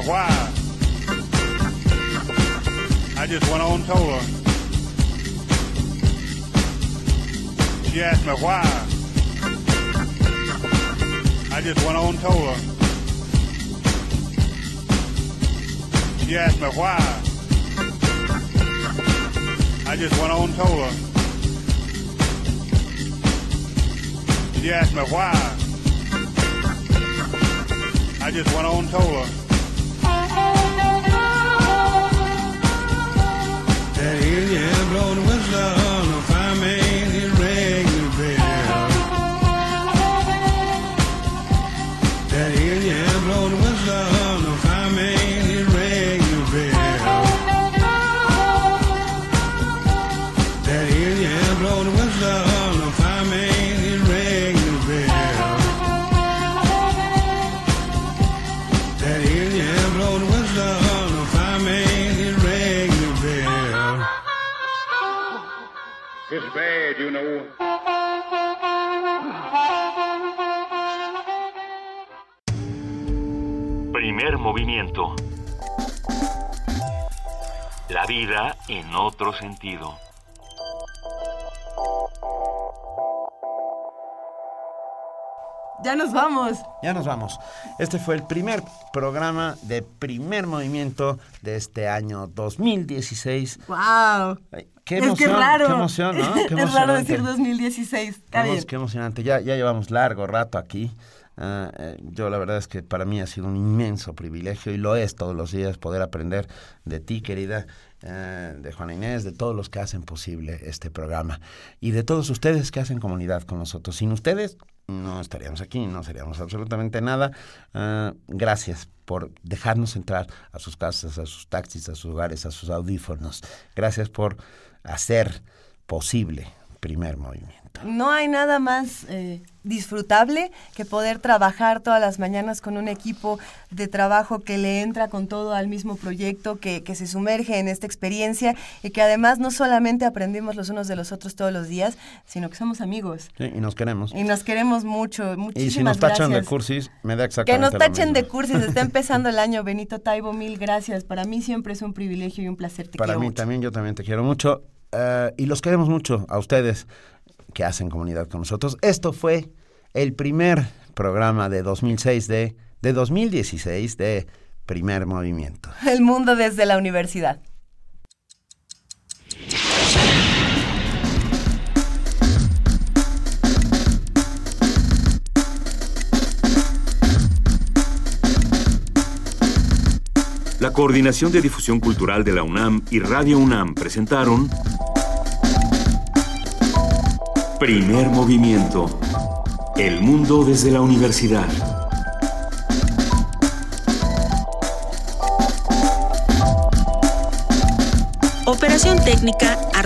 Why. 0.06 0.28
I 3.18 3.28
just 3.28 3.50
went 3.50 3.64
on 3.64 3.80
and 3.80 3.86
told 3.86 4.10
her. 4.14 4.22
She 7.90 8.02
asked 8.02 8.26
me 8.26 8.34
why. 8.34 8.63
Ya 86.84 86.94
nos 86.94 87.06
vamos. 87.06 87.40
Este 87.80 87.98
fue 87.98 88.16
el 88.16 88.24
primer 88.28 88.62
programa 88.92 89.56
de 89.64 89.82
primer 89.82 90.46
movimiento 90.48 91.18
de 91.42 91.56
este 91.56 91.88
año 91.88 92.28
2016. 92.28 93.60
¡Wow! 93.68 94.38
Qué 94.84 94.98
es 94.98 95.02
que 95.02 95.08
emoción, 95.08 95.32
raro. 95.32 95.68
qué 95.68 95.74
emoción, 95.74 96.18
¿no? 96.18 96.34
Qué 96.34 96.42
es 96.44 96.50
raro 96.52 96.94
emocionante. 96.94 97.00
decir 97.14 97.24
2016. 97.24 98.10
Está 98.10 98.44
Qué, 98.44 98.50
bien. 98.50 98.60
emo- 98.62 98.66
qué 98.68 98.76
emocionante. 98.76 99.24
Ya, 99.24 99.40
ya 99.40 99.56
llevamos 99.56 99.92
largo 99.92 100.28
rato 100.28 100.58
aquí. 100.58 100.92
Ah, 101.38 101.72
eh, 101.80 101.98
yo 102.12 102.30
la 102.30 102.38
verdad 102.38 102.58
es 102.58 102.68
que 102.68 102.84
para 102.84 103.06
mí 103.06 103.20
ha 103.22 103.26
sido 103.28 103.48
un 103.48 103.56
inmenso 103.56 104.14
privilegio 104.14 104.72
y 104.72 104.78
lo 104.78 104.96
es 104.96 105.16
todos 105.16 105.36
los 105.36 105.52
días 105.52 105.78
poder 105.80 106.02
aprender 106.04 106.48
de 106.86 107.00
ti, 107.00 107.22
querida, 107.22 107.66
eh, 108.04 108.56
de 108.60 108.72
Juana 108.72 108.94
Inés, 108.94 109.24
de 109.24 109.32
todos 109.32 109.56
los 109.56 109.70
que 109.70 109.80
hacen 109.80 110.04
posible 110.04 110.60
este 110.64 110.92
programa 110.92 111.40
y 111.80 111.90
de 111.92 112.04
todos 112.04 112.30
ustedes 112.30 112.70
que 112.70 112.82
hacen 112.82 113.00
comunidad 113.00 113.44
con 113.44 113.58
nosotros. 113.58 113.96
Sin 113.96 114.12
ustedes 114.12 114.58
no 114.88 115.22
estaríamos 115.22 115.62
aquí, 115.62 115.86
no 115.86 116.04
seríamos 116.04 116.40
absolutamente 116.40 117.02
nada. 117.02 117.32
Ah, 117.74 118.14
gracias 118.28 118.90
por 119.06 119.32
dejarnos 119.44 119.96
entrar 119.96 120.28
a 120.52 120.60
sus 120.60 120.78
casas, 120.78 121.18
a 121.18 121.26
sus 121.26 121.48
taxis, 121.48 121.90
a 121.90 121.96
sus 121.96 122.14
hogares, 122.14 122.46
a 122.46 122.52
sus 122.52 122.70
audífonos. 122.70 123.42
Gracias 123.76 124.10
por 124.10 124.38
hacer 124.84 125.42
posible 125.86 126.48
primer 126.80 127.18
movimiento. 127.18 127.63
No 127.84 128.12
hay 128.12 128.28
nada 128.28 128.60
más 128.60 129.06
eh, 129.10 129.42
disfrutable 129.64 130.52
que 130.76 130.86
poder 130.86 131.18
trabajar 131.20 131.82
todas 131.82 132.00
las 132.00 132.20
mañanas 132.20 132.62
con 132.62 132.78
un 132.78 132.88
equipo 132.88 133.40
de 133.72 133.88
trabajo 133.88 134.40
que 134.40 134.58
le 134.58 134.82
entra 134.82 135.08
con 135.10 135.28
todo 135.28 135.54
al 135.54 135.68
mismo 135.68 135.96
proyecto, 135.98 136.60
que, 136.60 136.84
que 136.84 136.94
se 136.96 137.08
sumerge 137.08 137.58
en 137.60 137.68
esta 137.68 137.86
experiencia 137.88 138.56
y 138.84 138.92
que 138.92 139.02
además 139.02 139.40
no 139.40 139.50
solamente 139.52 140.06
aprendimos 140.06 140.56
los 140.56 140.70
unos 140.70 140.88
de 140.88 140.96
los 140.96 141.12
otros 141.12 141.36
todos 141.36 141.52
los 141.52 141.68
días, 141.68 141.98
sino 142.26 142.50
que 142.50 142.56
somos 142.56 142.80
amigos 142.80 143.30
Sí, 143.38 143.46
y 143.54 143.60
nos 143.60 143.74
queremos. 143.76 144.14
y 144.14 144.24
nos 144.24 144.44
queremos 144.44 144.86
mucho. 144.86 145.34
Y 145.34 145.38
Muchísimas 145.38 145.74
si 145.74 145.84
nos 145.84 146.00
tachan 146.00 146.32
de 146.32 146.44
cursis, 146.44 146.92
me 147.02 147.16
da 147.16 147.24
Que 147.24 147.26
exactamente 147.26 147.62
nos 147.66 147.74
lo 147.74 147.80
tachen 147.80 148.10
mismo. 148.14 148.22
de 148.22 148.28
cursis, 148.28 148.56
está 148.58 148.82
empezando 148.90 149.30
el 149.30 149.40
año. 149.40 149.64
Benito 149.64 150.00
Taibo, 150.00 150.32
mil 150.32 150.58
gracias. 150.58 151.04
Para 151.04 151.26
mí 151.26 151.42
siempre 151.42 151.74
es 151.74 151.82
un 151.82 151.94
privilegio 151.94 152.44
y 152.44 152.48
un 152.48 152.56
placer. 152.56 152.88
Te 152.88 152.98
Para 152.98 153.08
quiero 153.14 153.20
mí 153.20 153.26
mucho. 153.28 153.36
también, 153.36 153.62
yo 153.62 153.72
también 153.72 153.96
te 153.96 154.04
quiero 154.04 154.24
mucho. 154.24 154.64
eh, 154.92 155.34
y 155.38 155.48
los 155.48 155.62
queremos 155.62 155.90
mucho 155.90 156.26
a 156.30 156.38
ustedes 156.38 156.86
que 157.54 157.64
hacen 157.64 157.90
comunidad 157.90 158.28
con 158.28 158.42
nosotros. 158.42 158.78
Esto 158.82 159.14
fue 159.14 159.50
el 159.94 160.14
primer 160.14 160.66
programa 160.94 161.50
de 161.50 161.64
2006 161.64 162.28
de, 162.28 162.56
de 162.82 162.94
2016 162.94 163.98
de 163.98 164.28
Primer 164.66 165.06
Movimiento. 165.06 165.70
El 165.88 166.02
mundo 166.02 166.36
desde 166.36 166.66
la 166.66 166.78
universidad. 166.78 167.42
La 180.64 180.72
Coordinación 180.72 181.34
de 181.34 181.42
Difusión 181.42 181.82
Cultural 181.82 182.24
de 182.24 182.32
la 182.32 182.42
UNAM 182.42 182.86
y 182.90 183.00
Radio 183.00 183.38
UNAM 183.38 183.76
presentaron 183.76 184.50
Primer 187.64 188.10
Movimiento. 188.10 188.90
El 189.78 190.02
mundo 190.02 190.44
desde 190.44 190.70
la 190.70 190.82
universidad. 190.82 191.48
Operación 198.46 199.02
técnica 199.06 199.58